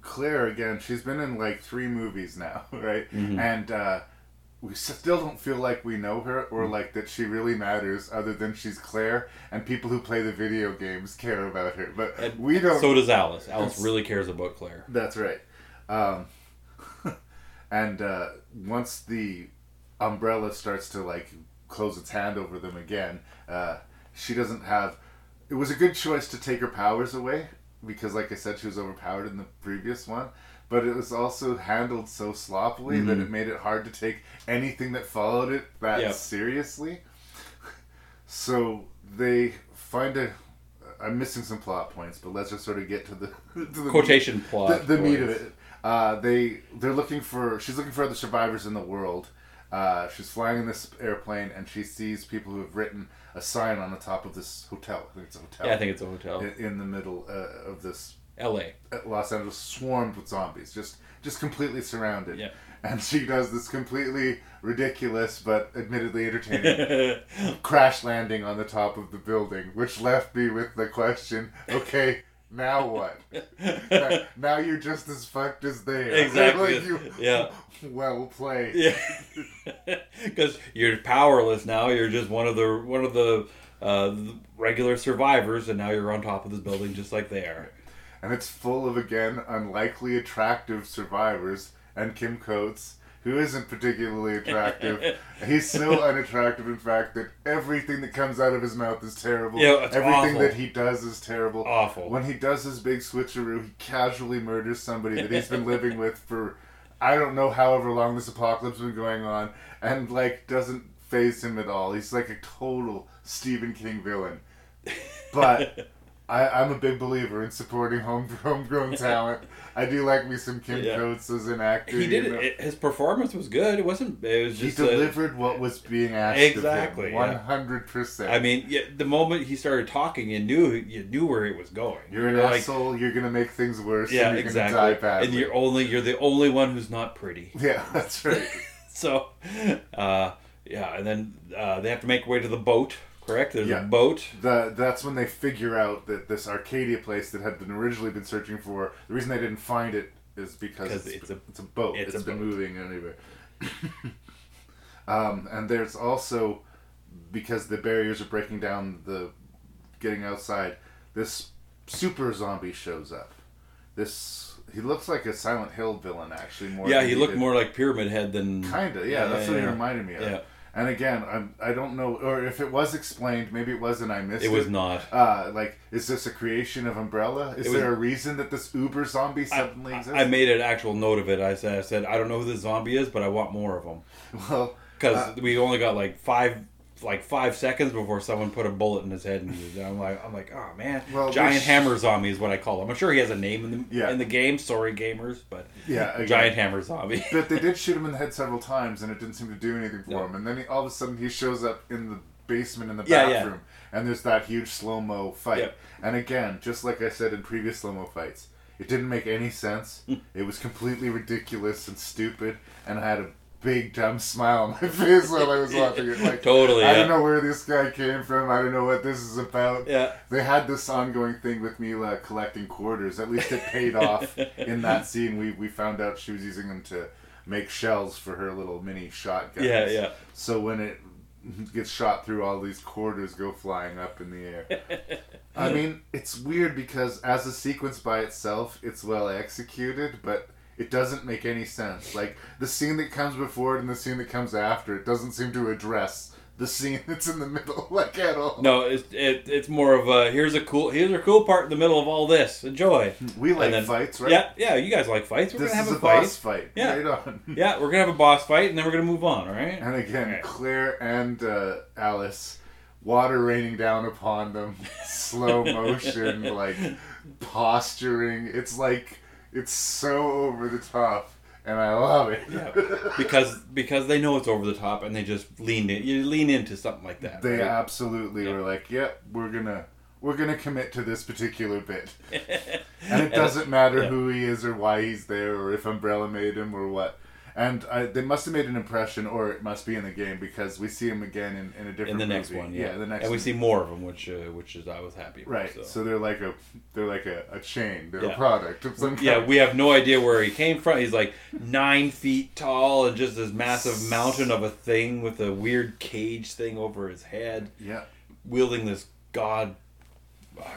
Claire 0.02 0.46
again, 0.46 0.78
she's 0.78 1.02
been 1.02 1.20
in 1.20 1.38
like 1.38 1.60
three 1.62 1.88
movies 1.88 2.36
now, 2.36 2.64
right? 2.72 3.10
Mhm. 3.10 3.38
And 3.38 3.70
uh, 3.70 4.00
we 4.60 4.74
still 4.74 5.18
don't 5.20 5.38
feel 5.38 5.56
like 5.56 5.84
we 5.84 5.96
know 5.96 6.20
her 6.20 6.44
or 6.46 6.66
Mm. 6.66 6.70
like 6.70 6.92
that 6.94 7.08
she 7.08 7.24
really 7.24 7.54
matters, 7.54 8.10
other 8.12 8.32
than 8.34 8.54
she's 8.54 8.78
Claire, 8.78 9.28
and 9.52 9.64
people 9.64 9.88
who 9.88 10.00
play 10.00 10.20
the 10.22 10.32
video 10.32 10.72
games 10.72 11.14
care 11.14 11.46
about 11.46 11.76
her. 11.76 11.92
But 11.96 12.36
we 12.38 12.58
don't. 12.58 12.80
So 12.80 12.92
does 12.94 13.08
Alice. 13.08 13.48
Alice 13.48 13.78
really 13.80 14.02
cares 14.02 14.26
about 14.28 14.56
Claire. 14.56 14.84
That's 14.88 15.16
right. 15.16 15.40
Um, 15.88 16.26
and 17.70 18.00
uh, 18.02 18.28
once 18.66 19.00
the 19.00 19.46
umbrella 20.00 20.52
starts 20.52 20.88
to 20.90 21.02
like 21.02 21.30
close 21.68 21.96
its 21.98 22.10
hand 22.10 22.38
over 22.38 22.58
them 22.58 22.76
again, 22.76 23.20
uh, 23.48 23.78
she 24.14 24.34
doesn't 24.34 24.62
have. 24.64 24.96
It 25.48 25.54
was 25.54 25.70
a 25.70 25.74
good 25.74 25.94
choice 25.94 26.28
to 26.28 26.40
take 26.40 26.60
her 26.60 26.68
powers 26.68 27.14
away 27.14 27.46
because, 27.86 28.12
like 28.14 28.30
I 28.32 28.34
said, 28.34 28.58
she 28.58 28.66
was 28.66 28.78
overpowered 28.78 29.26
in 29.28 29.36
the 29.36 29.46
previous 29.62 30.06
one. 30.08 30.28
But 30.68 30.84
it 30.86 30.94
was 30.94 31.12
also 31.12 31.56
handled 31.56 32.08
so 32.08 32.32
sloppily 32.34 33.00
that 33.00 33.16
Mhm. 33.18 33.22
it 33.22 33.30
made 33.30 33.48
it 33.48 33.58
hard 33.58 33.84
to 33.86 33.90
take 33.90 34.18
anything 34.46 34.92
that 34.92 35.06
followed 35.06 35.50
it 35.52 35.64
that 35.80 36.00
Yep. 36.00 36.12
seriously. 36.14 37.00
So 38.26 38.84
they 39.16 39.54
find 39.74 40.16
a. 40.16 40.32
I'm 41.00 41.18
missing 41.18 41.42
some 41.44 41.58
plot 41.58 41.90
points, 41.90 42.18
but 42.18 42.32
let's 42.32 42.50
just 42.50 42.64
sort 42.64 42.78
of 42.78 42.88
get 42.88 43.06
to 43.06 43.14
the, 43.14 43.26
to 43.54 43.64
the 43.84 43.90
Quotation 43.90 44.38
meat, 44.38 44.48
plot 44.50 44.86
the, 44.86 44.96
the 44.96 45.02
meat 45.02 45.20
of 45.20 45.30
it. 45.30 45.52
Uh, 45.84 46.16
they 46.20 46.60
they're 46.78 46.92
looking 46.92 47.20
for. 47.20 47.58
She's 47.60 47.76
looking 47.76 47.92
for 47.92 48.04
other 48.04 48.14
survivors 48.14 48.66
in 48.66 48.74
the 48.74 48.80
world. 48.80 49.28
Uh, 49.70 50.08
she's 50.08 50.30
flying 50.30 50.58
in 50.58 50.66
this 50.66 50.90
airplane 50.98 51.50
and 51.54 51.68
she 51.68 51.82
sees 51.84 52.24
people 52.24 52.52
who 52.52 52.60
have 52.60 52.74
written 52.74 53.06
a 53.34 53.40
sign 53.42 53.78
on 53.78 53.90
the 53.90 53.98
top 53.98 54.24
of 54.24 54.34
this 54.34 54.66
hotel. 54.70 55.06
I 55.10 55.14
think 55.14 55.26
it's 55.26 55.36
a 55.36 55.40
hotel. 55.40 55.66
Yeah, 55.66 55.74
I 55.74 55.76
think 55.76 55.90
it's 55.92 56.00
a 56.02 56.06
hotel. 56.06 56.40
In, 56.40 56.52
in 56.64 56.78
the 56.78 56.84
middle 56.86 57.26
uh, 57.28 57.70
of 57.70 57.82
this 57.82 58.14
L.A. 58.38 58.74
uh, 58.92 58.98
Los 59.06 59.32
Angeles, 59.32 59.56
swarmed 59.56 60.16
with 60.16 60.28
zombies, 60.28 60.72
just 60.72 60.96
just 61.22 61.40
completely 61.40 61.80
surrounded. 61.82 62.38
Yeah. 62.38 62.50
And 62.84 63.02
she 63.02 63.26
does 63.26 63.50
this 63.52 63.66
completely 63.68 64.38
ridiculous 64.62 65.40
but 65.42 65.72
admittedly 65.76 66.26
entertaining 66.26 67.18
crash 67.62 68.04
landing 68.04 68.44
on 68.44 68.56
the 68.56 68.64
top 68.64 68.96
of 68.96 69.10
the 69.10 69.18
building, 69.18 69.70
which 69.74 70.00
left 70.00 70.34
me 70.36 70.48
with 70.48 70.74
the 70.76 70.86
question: 70.86 71.52
Okay, 71.68 72.22
now 72.50 72.86
what? 72.86 73.20
now, 73.90 74.18
now 74.36 74.56
you're 74.58 74.78
just 74.78 75.08
as 75.08 75.24
fucked 75.24 75.64
as 75.64 75.84
they 75.84 76.08
are. 76.10 76.14
Exactly. 76.14 76.78
Like 76.78 76.86
you, 76.86 77.00
Yeah. 77.18 77.50
Well 77.82 78.26
played. 78.26 78.74
Yeah, 78.74 78.96
because 80.24 80.58
you're 80.74 80.96
powerless 80.96 81.64
now. 81.64 81.90
You're 81.90 82.08
just 82.08 82.28
one 82.28 82.48
of 82.48 82.56
the 82.56 82.82
one 82.84 83.04
of 83.04 83.14
the 83.14 83.46
uh, 83.80 84.16
regular 84.56 84.96
survivors, 84.96 85.68
and 85.68 85.78
now 85.78 85.90
you're 85.90 86.10
on 86.10 86.20
top 86.20 86.44
of 86.44 86.50
this 86.50 86.58
building 86.58 86.94
just 86.94 87.12
like 87.12 87.28
they 87.28 87.44
are. 87.44 87.70
And 88.22 88.32
it's 88.32 88.48
full 88.48 88.88
of 88.88 88.96
again 88.96 89.40
unlikely 89.48 90.16
attractive 90.16 90.86
survivors 90.86 91.72
and 91.94 92.14
Kim 92.14 92.38
Coates 92.38 92.96
who 93.24 93.38
isn't 93.38 93.68
particularly 93.68 94.36
attractive. 94.36 95.18
He's 95.46 95.70
so 95.70 96.02
unattractive 96.02 96.66
in 96.66 96.78
fact 96.78 97.14
that 97.14 97.28
everything 97.44 98.00
that 98.00 98.14
comes 98.14 98.40
out 98.40 98.52
of 98.52 98.62
his 98.62 98.76
mouth 98.76 99.02
is 99.02 99.20
terrible. 99.20 99.58
Yeah, 99.58 99.84
it's 99.84 99.94
everything 99.94 100.36
awful. 100.36 100.38
that 100.40 100.54
he 100.54 100.68
does 100.68 101.04
is 101.04 101.20
terrible. 101.20 101.64
Awful. 101.66 102.08
When 102.08 102.24
he 102.24 102.34
does 102.34 102.64
his 102.64 102.80
big 102.80 103.00
switcheroo, 103.00 103.64
he 103.64 103.70
casually 103.78 104.38
murders 104.38 104.80
somebody 104.80 105.16
that 105.16 105.30
he's 105.30 105.48
been 105.48 105.66
living 105.66 105.98
with 105.98 106.18
for 106.26 106.56
I 107.00 107.16
don't 107.16 107.34
know 107.34 107.50
however 107.50 107.92
long 107.92 108.16
this 108.16 108.28
apocalypse 108.28 108.78
has 108.78 108.86
been 108.86 108.96
going 108.96 109.22
on 109.22 109.50
and 109.82 110.10
like 110.10 110.46
doesn't 110.46 110.84
phase 111.08 111.42
him 111.42 111.58
at 111.58 111.68
all. 111.68 111.92
He's 111.92 112.12
like 112.12 112.28
a 112.30 112.36
total 112.36 113.08
Stephen 113.24 113.72
King 113.72 114.02
villain. 114.02 114.40
But 115.32 115.90
I, 116.28 116.46
I'm 116.48 116.70
a 116.70 116.78
big 116.78 116.98
believer 116.98 117.42
in 117.42 117.50
supporting 117.50 118.00
home 118.00 118.28
homegrown 118.42 118.96
talent. 118.96 119.42
I 119.74 119.86
do 119.86 120.04
like 120.04 120.28
me 120.28 120.36
some 120.36 120.60
Kim 120.60 120.82
Yeah. 120.82 120.96
Coates 120.96 121.30
as 121.30 121.48
an 121.48 121.60
actor. 121.60 121.96
He 121.96 122.06
did 122.06 122.24
you 122.24 122.32
know. 122.32 122.38
it, 122.38 122.60
His 122.60 122.74
performance 122.74 123.32
was 123.32 123.48
good. 123.48 123.78
It 123.78 123.84
wasn't. 123.84 124.22
It 124.22 124.44
was 124.44 124.58
He 124.58 124.66
just 124.66 124.80
uh, 124.80 124.86
delivered 124.90 125.38
what 125.38 125.58
was 125.58 125.78
being 125.78 126.12
asked 126.14 126.38
exactly 126.40 127.06
of 127.06 127.10
him. 127.12 127.14
One 127.14 127.34
hundred 127.36 127.86
percent. 127.86 128.30
I 128.30 128.40
mean, 128.40 128.66
yeah, 128.68 128.80
the 128.94 129.06
moment 129.06 129.46
he 129.46 129.56
started 129.56 129.88
talking, 129.88 130.28
you 130.28 130.40
knew 130.40 130.72
you 130.72 131.04
knew 131.04 131.24
where 131.26 131.46
it 131.46 131.56
was 131.56 131.70
going. 131.70 132.00
You're 132.12 132.28
an 132.28 132.36
Like, 132.36 132.60
asshole. 132.60 132.96
You're 132.96 133.12
gonna 133.12 133.30
make 133.30 133.50
things 133.50 133.80
worse. 133.80 134.12
Yeah, 134.12 134.28
and 134.28 134.36
you're 134.36 134.44
exactly. 134.44 134.74
Gonna 134.76 134.94
die 134.94 135.00
badly. 135.00 135.28
And 135.28 135.36
you're 135.38 135.54
only 135.54 135.86
you're 135.86 136.00
the 136.02 136.18
only 136.18 136.50
one 136.50 136.72
who's 136.72 136.90
not 136.90 137.14
pretty. 137.14 137.52
Yeah, 137.58 137.82
that's 137.92 138.24
right. 138.24 138.46
so, 138.88 139.28
uh, 139.94 140.32
yeah, 140.66 140.94
and 140.96 141.06
then 141.06 141.34
uh, 141.56 141.80
they 141.80 141.88
have 141.90 142.00
to 142.00 142.06
make 142.06 142.26
way 142.26 142.40
to 142.40 142.48
the 142.48 142.56
boat. 142.58 142.96
Correct? 143.28 143.52
There's 143.52 143.68
Yeah. 143.68 143.82
a 143.82 143.86
boat. 143.86 144.24
The, 144.40 144.72
that's 144.76 145.04
when 145.04 145.14
they 145.14 145.26
figure 145.26 145.78
out 145.78 146.06
that 146.06 146.28
this 146.28 146.48
Arcadia 146.48 146.98
place 146.98 147.30
that 147.30 147.42
had 147.42 147.58
been 147.58 147.70
originally 147.70 148.10
been 148.10 148.24
searching 148.24 148.58
for. 148.58 148.92
The 149.08 149.14
reason 149.14 149.28
they 149.30 149.38
didn't 149.38 149.56
find 149.58 149.94
it 149.94 150.12
is 150.36 150.54
because 150.56 150.90
it's, 150.92 151.06
it's 151.06 151.30
a- 151.30 151.40
it's 151.48 151.58
a 151.58 151.62
boat. 151.64 151.96
it's 151.96 152.14
it's 152.14 152.22
a 152.22 152.26
been 152.26 152.38
boat. 152.38 152.44
moving 152.46 152.76
anywhere. 152.78 153.16
um, 155.08 155.48
and 155.50 155.68
there's 155.68 155.94
also 155.96 156.62
because 157.32 157.66
the 157.68 157.76
barriers 157.76 158.20
are 158.20 158.24
breaking 158.26 158.60
down, 158.60 159.00
the 159.04 159.30
getting 160.00 160.24
outside. 160.24 160.76
This 161.14 161.50
super 161.86 162.32
zombie 162.32 162.72
shows 162.72 163.12
up. 163.12 163.32
This 163.96 164.54
he 164.74 164.80
looks 164.80 165.08
like 165.08 165.24
a 165.26 165.32
Silent 165.32 165.72
Hill 165.72 165.94
villain 165.94 166.32
actually. 166.32 166.70
More 166.70 166.88
yeah, 166.88 167.02
he 167.04 167.14
looked 167.14 167.32
did- 167.32 167.38
more 167.40 167.54
like 167.54 167.74
Pyramid 167.74 168.08
Head 168.08 168.32
than 168.32 168.62
Kinda, 168.62 169.06
yeah. 169.08 169.26
that's 169.26 169.48
what 169.48 169.58
he 169.58 169.66
reminded 169.66 170.06
me 170.06 170.14
of. 170.14 170.22
And 170.74 170.88
again, 170.88 171.24
I'm, 171.28 171.54
I 171.60 171.72
don't 171.72 171.96
know, 171.96 172.16
or 172.16 172.44
if 172.44 172.60
it 172.60 172.70
was 172.70 172.94
explained, 172.94 173.52
maybe 173.52 173.72
it 173.72 173.80
was 173.80 174.00
and 174.00 174.12
I 174.12 174.20
missed 174.20 174.44
it. 174.44 174.48
It 174.48 174.52
was 174.52 174.68
not. 174.68 175.02
Uh, 175.12 175.50
like, 175.52 175.78
is 175.90 176.06
this 176.06 176.26
a 176.26 176.30
creation 176.30 176.86
of 176.86 176.96
Umbrella? 176.96 177.54
Is 177.56 177.64
was- 177.68 177.72
there 177.74 177.92
a 177.92 177.96
reason 177.96 178.36
that 178.36 178.50
this 178.50 178.72
Uber 178.74 179.04
zombie 179.04 179.44
suddenly 179.46 179.94
exists? 179.94 180.18
I 180.18 180.24
made 180.24 180.48
an 180.50 180.60
actual 180.60 180.94
note 180.94 181.18
of 181.18 181.28
it. 181.28 181.40
I 181.40 181.54
said, 181.54 181.78
I 181.78 181.82
said, 181.82 182.04
I 182.04 182.16
don't 182.18 182.28
know 182.28 182.40
who 182.40 182.44
this 182.52 182.60
zombie 182.60 182.96
is, 182.96 183.08
but 183.08 183.22
I 183.22 183.28
want 183.28 183.52
more 183.52 183.76
of 183.78 183.84
them. 183.84 184.00
Well, 184.50 184.76
because 184.98 185.16
Uh, 185.16 185.34
we 185.40 185.56
only 185.58 185.78
got 185.78 185.94
like 185.94 186.18
five 186.18 186.58
like 187.02 187.22
five 187.22 187.56
seconds 187.56 187.92
before 187.92 188.20
someone 188.20 188.50
put 188.50 188.66
a 188.66 188.70
bullet 188.70 189.04
in 189.04 189.10
his 189.10 189.22
head 189.24 189.42
and, 189.42 189.54
he- 189.54 189.80
I'm 189.82 189.98
like 189.98 190.24
I'm 190.24 190.32
like 190.32 190.52
oh 190.54 190.70
man 190.76 191.02
Well, 191.12 191.30
giant 191.32 191.54
which- 191.54 191.64
hammer 191.64 191.96
zombie 191.98 192.30
is 192.30 192.38
what 192.38 192.50
I 192.50 192.56
call 192.56 192.82
him 192.82 192.90
I'm 192.90 192.96
sure 192.96 193.12
he 193.12 193.18
has 193.20 193.30
a 193.30 193.36
name 193.36 193.64
in 193.64 193.70
the 193.70 193.96
Yeah. 193.96 194.10
in 194.10 194.18
the 194.18 194.24
game 194.24 194.58
sorry 194.58 194.92
gamers 194.94 195.38
but 195.48 195.66
Yeah, 195.86 196.12
again. 196.14 196.26
giant 196.26 196.54
hammer 196.56 196.82
zombie 196.82 197.24
but 197.32 197.48
they 197.48 197.58
did 197.58 197.76
shoot 197.76 197.96
him 197.96 198.04
in 198.06 198.12
the 198.12 198.18
head 198.18 198.32
several 198.34 198.58
times, 198.58 199.02
and 199.02 199.10
it 199.12 199.18
didn't 199.20 199.34
seem 199.34 199.48
to 199.48 199.54
do 199.54 199.76
anything 199.76 200.02
for 200.04 200.10
No. 200.10 200.26
him. 200.26 200.34
And 200.34 200.46
then 200.46 200.56
he, 200.58 200.66
all 200.66 200.80
of 200.80 200.86
a 200.86 200.90
sudden, 200.90 201.16
he 201.16 201.28
shows 201.28 201.64
up 201.64 201.84
in 201.90 202.10
the 202.10 202.18
basement 202.46 202.90
in 202.90 202.96
the 202.96 203.04
Yeah, 203.06 203.28
yeah. 203.28 203.32
bathroom, 203.44 203.60
and 203.92 204.06
there's 204.06 204.22
that 204.22 204.46
huge 204.46 204.68
slow 204.68 205.00
mo 205.00 205.32
fight. 205.32 205.58
Yep. 205.58 205.76
And 206.02 206.16
again, 206.16 206.58
just 206.60 206.84
like 206.84 207.00
I 207.02 207.08
said 207.10 207.32
in 207.32 207.42
previous 207.42 207.78
slow 207.80 207.92
mo 207.92 208.04
fights, 208.06 208.48
it 208.78 208.88
didn't 208.88 209.08
make 209.08 209.26
any 209.26 209.50
sense. 209.50 210.02
it 210.34 210.42
was 210.42 210.58
completely 210.58 211.10
ridiculous 211.10 211.88
and 211.88 211.98
stupid, 211.98 212.56
and 212.86 212.98
I 212.98 213.08
had 213.08 213.18
a 213.20 213.26
big 213.60 213.92
dumb 213.92 214.18
smile 214.18 214.64
on 214.64 214.70
my 214.70 214.78
face 214.88 215.30
while 215.30 215.50
I 215.50 215.58
was 215.58 215.74
watching 215.74 216.08
it. 216.08 216.20
Like 216.20 216.42
Totally, 216.42 216.84
I 216.84 216.92
yeah. 216.92 216.98
don't 216.98 217.08
know 217.08 217.22
where 217.22 217.40
this 217.40 217.64
guy 217.64 217.90
came 217.90 218.22
from. 218.22 218.50
I 218.50 218.62
don't 218.62 218.72
know 218.72 218.84
what 218.84 219.02
this 219.02 219.18
is 219.18 219.38
about. 219.38 219.86
Yeah. 219.86 220.12
They 220.30 220.42
had 220.42 220.66
this 220.66 220.88
ongoing 220.88 221.34
thing 221.40 221.60
with 221.60 221.80
Milla 221.80 222.14
uh, 222.14 222.16
collecting 222.16 222.66
quarters. 222.66 223.18
At 223.20 223.30
least 223.30 223.52
it 223.52 223.62
paid 223.64 223.94
off 223.94 224.36
in 224.58 224.82
that 224.82 225.06
scene. 225.06 225.38
We 225.38 225.52
we 225.52 225.68
found 225.68 226.00
out 226.00 226.18
she 226.18 226.32
was 226.32 226.44
using 226.44 226.68
them 226.68 226.82
to 226.84 227.08
make 227.46 227.70
shells 227.70 228.18
for 228.18 228.36
her 228.36 228.52
little 228.52 228.82
mini 228.82 229.10
shotguns. 229.10 229.66
Yeah, 229.66 229.88
yeah. 229.88 230.10
So 230.34 230.60
when 230.60 230.80
it 230.80 231.00
gets 231.72 231.90
shot 231.90 232.26
through, 232.26 232.44
all 232.44 232.60
these 232.60 232.80
quarters 232.80 233.34
go 233.34 233.52
flying 233.52 233.98
up 233.98 234.20
in 234.20 234.30
the 234.30 234.46
air. 234.46 234.66
I 235.56 235.72
mean, 235.72 236.02
it's 236.12 236.38
weird 236.38 236.76
because 236.76 237.20
as 237.22 237.46
a 237.46 237.52
sequence 237.52 237.98
by 237.98 238.20
itself, 238.20 238.78
it's 238.82 239.02
well 239.02 239.28
executed, 239.28 240.18
but 240.22 240.48
it 240.78 240.90
doesn't 240.90 241.24
make 241.24 241.44
any 241.44 241.64
sense. 241.64 242.14
Like 242.14 242.36
the 242.60 242.66
scene 242.66 242.96
that 242.98 243.10
comes 243.10 243.36
before 243.36 243.76
it 243.76 243.80
and 243.80 243.88
the 243.88 243.96
scene 243.96 244.18
that 244.18 244.28
comes 244.30 244.54
after 244.54 244.96
it 244.96 245.04
doesn't 245.04 245.32
seem 245.32 245.52
to 245.52 245.70
address 245.70 246.34
the 246.56 246.66
scene 246.66 246.98
that's 247.06 247.28
in 247.28 247.38
the 247.38 247.46
middle, 247.46 247.86
like 247.90 248.18
at 248.18 248.34
all. 248.36 248.60
no 248.62 248.80
it's 248.80 249.04
it, 249.12 249.48
it's 249.48 249.68
more 249.68 249.94
of 249.94 250.08
a 250.08 250.32
here's 250.32 250.54
a 250.54 250.60
cool 250.60 250.90
here's 250.90 251.12
a 251.12 251.18
cool 251.20 251.44
part 251.44 251.62
in 251.64 251.70
the 251.70 251.76
middle 251.76 252.00
of 252.00 252.08
all 252.08 252.26
this 252.26 252.64
enjoy 252.64 253.12
We 253.38 253.52
like 253.52 253.70
then- 253.70 253.84
fights, 253.84 254.20
right? 254.20 254.32
yeah 254.32 254.50
yeah 254.56 254.74
you 254.74 254.90
guys 254.90 255.06
like 255.06 255.24
fights 255.24 255.52
we're 255.54 255.60
This 255.60 255.68
gonna 255.70 255.82
have 255.84 255.86
is 255.92 255.98
a, 255.98 256.00
fight 256.00 256.20
boss 256.22 256.36
fight. 256.36 256.70
yeah 256.74 256.96
Right 256.96 257.06
on. 257.06 257.40
yeah 257.56 257.78
we're 257.78 257.92
gonna 257.92 258.06
have 258.06 258.08
a 258.14 258.18
boss 258.18 258.44
fight 258.44 258.70
and 258.70 258.76
then 258.76 258.84
we're 258.84 258.90
gonna 258.90 259.04
move 259.04 259.22
on 259.22 259.46
all 259.46 259.54
right 259.54 259.80
And 259.80 259.94
again, 259.94 260.40
Claire 260.42 261.00
and 261.00 261.40
uh, 261.44 261.76
Alice, 261.96 262.58
water 263.04 263.40
raining 263.40 263.76
down 263.76 264.04
upon 264.06 264.52
them, 264.52 264.74
slow 265.04 265.62
motion, 265.64 266.42
like 266.42 266.76
posturing. 267.38 268.48
It's 268.48 268.76
like 268.78 269.18
it's 269.52 269.72
so 269.72 270.30
over 270.30 270.68
the 270.68 270.78
top, 270.78 271.30
and 271.64 271.78
I 271.78 271.94
love 271.94 272.30
it. 272.30 272.42
yeah, 272.50 272.72
because 273.18 273.58
because 273.74 274.06
they 274.06 274.20
know 274.20 274.36
it's 274.36 274.48
over 274.48 274.64
the 274.64 274.74
top 274.74 275.02
and 275.02 275.14
they 275.14 275.24
just 275.24 275.60
lean 275.60 275.90
in. 275.90 276.02
You 276.02 276.24
lean 276.24 276.50
into 276.50 276.76
something 276.76 277.04
like 277.04 277.20
that. 277.20 277.42
they 277.42 277.58
right? 277.58 277.60
absolutely 277.60 278.46
were 278.46 278.62
like, 278.62 278.90
"Yep, 278.90 279.22
we're 279.32 279.50
gonna." 279.50 279.86
We're 280.20 280.36
gonna 280.36 280.56
commit 280.56 280.92
to 280.94 281.04
this 281.04 281.22
particular 281.22 281.78
bit, 281.78 282.12
and 283.08 283.22
it 283.22 283.32
doesn't 283.32 283.68
matter 283.68 284.02
yeah. 284.02 284.08
who 284.08 284.26
he 284.30 284.42
is 284.42 284.64
or 284.64 284.74
why 284.74 285.00
he's 285.02 285.26
there 285.26 285.54
or 285.54 285.72
if 285.72 285.86
Umbrella 285.86 286.26
made 286.26 286.56
him 286.56 286.74
or 286.74 286.88
what. 286.88 287.20
And 287.58 287.84
I, 287.90 288.06
they 288.06 288.22
must 288.22 288.44
have 288.44 288.54
made 288.54 288.66
an 288.66 288.76
impression, 288.76 289.26
or 289.26 289.50
it 289.50 289.64
must 289.64 289.84
be 289.84 289.96
in 289.96 290.04
the 290.04 290.12
game 290.12 290.38
because 290.38 290.78
we 290.78 290.86
see 290.86 291.08
him 291.08 291.24
again 291.24 291.56
in, 291.56 291.74
in 291.80 291.88
a 291.88 291.90
different 291.90 292.10
in 292.10 292.18
the 292.18 292.26
next 292.26 292.52
one. 292.52 292.72
Yeah, 292.72 292.96
the 292.96 293.04
next. 293.04 293.24
and 293.24 293.32
we 293.32 293.36
one. 293.36 293.42
see 293.42 293.52
more 293.52 293.82
of 293.82 293.90
them, 293.90 294.04
which 294.04 294.28
uh, 294.28 294.52
which 294.52 294.76
is 294.76 294.86
I 294.86 295.00
was 295.00 295.16
happy. 295.16 295.42
About, 295.42 295.52
Right. 295.52 295.74
So. 295.74 295.82
So. 295.82 296.04
they're 296.04 296.20
like 296.20 296.40
a 296.40 296.54
they're 296.94 297.08
like 297.08 297.26
a, 297.26 297.42
a 297.50 297.58
chain. 297.58 298.12
They're 298.12 298.22
Yeah. 298.24 298.34
a 298.34 298.36
product 298.36 298.84
of 298.84 298.96
some 298.96 299.16
yeah, 299.20 299.34
kind. 299.38 299.48
we 299.48 299.56
have 299.56 299.74
no 299.74 299.90
idea 299.90 300.20
where 300.20 300.40
he 300.40 300.52
came 300.52 300.80
from. 300.80 300.98
He's 300.98 301.12
like 301.12 301.32
nine 301.52 302.12
feet 302.12 302.54
tall 302.54 303.06
and 303.06 303.16
just 303.16 303.34
this 303.34 303.50
massive 303.50 304.08
mountain 304.08 304.52
of 304.52 304.62
a 304.62 304.70
thing 304.70 305.20
with 305.20 305.40
a 305.40 305.52
weird 305.52 305.98
cage 305.98 306.52
thing 306.52 306.78
over 306.78 307.08
his 307.08 307.24
head. 307.24 307.70
Yeah. 307.80 308.04
Wielding 308.44 308.86
this 308.86 309.06
god, 309.32 309.74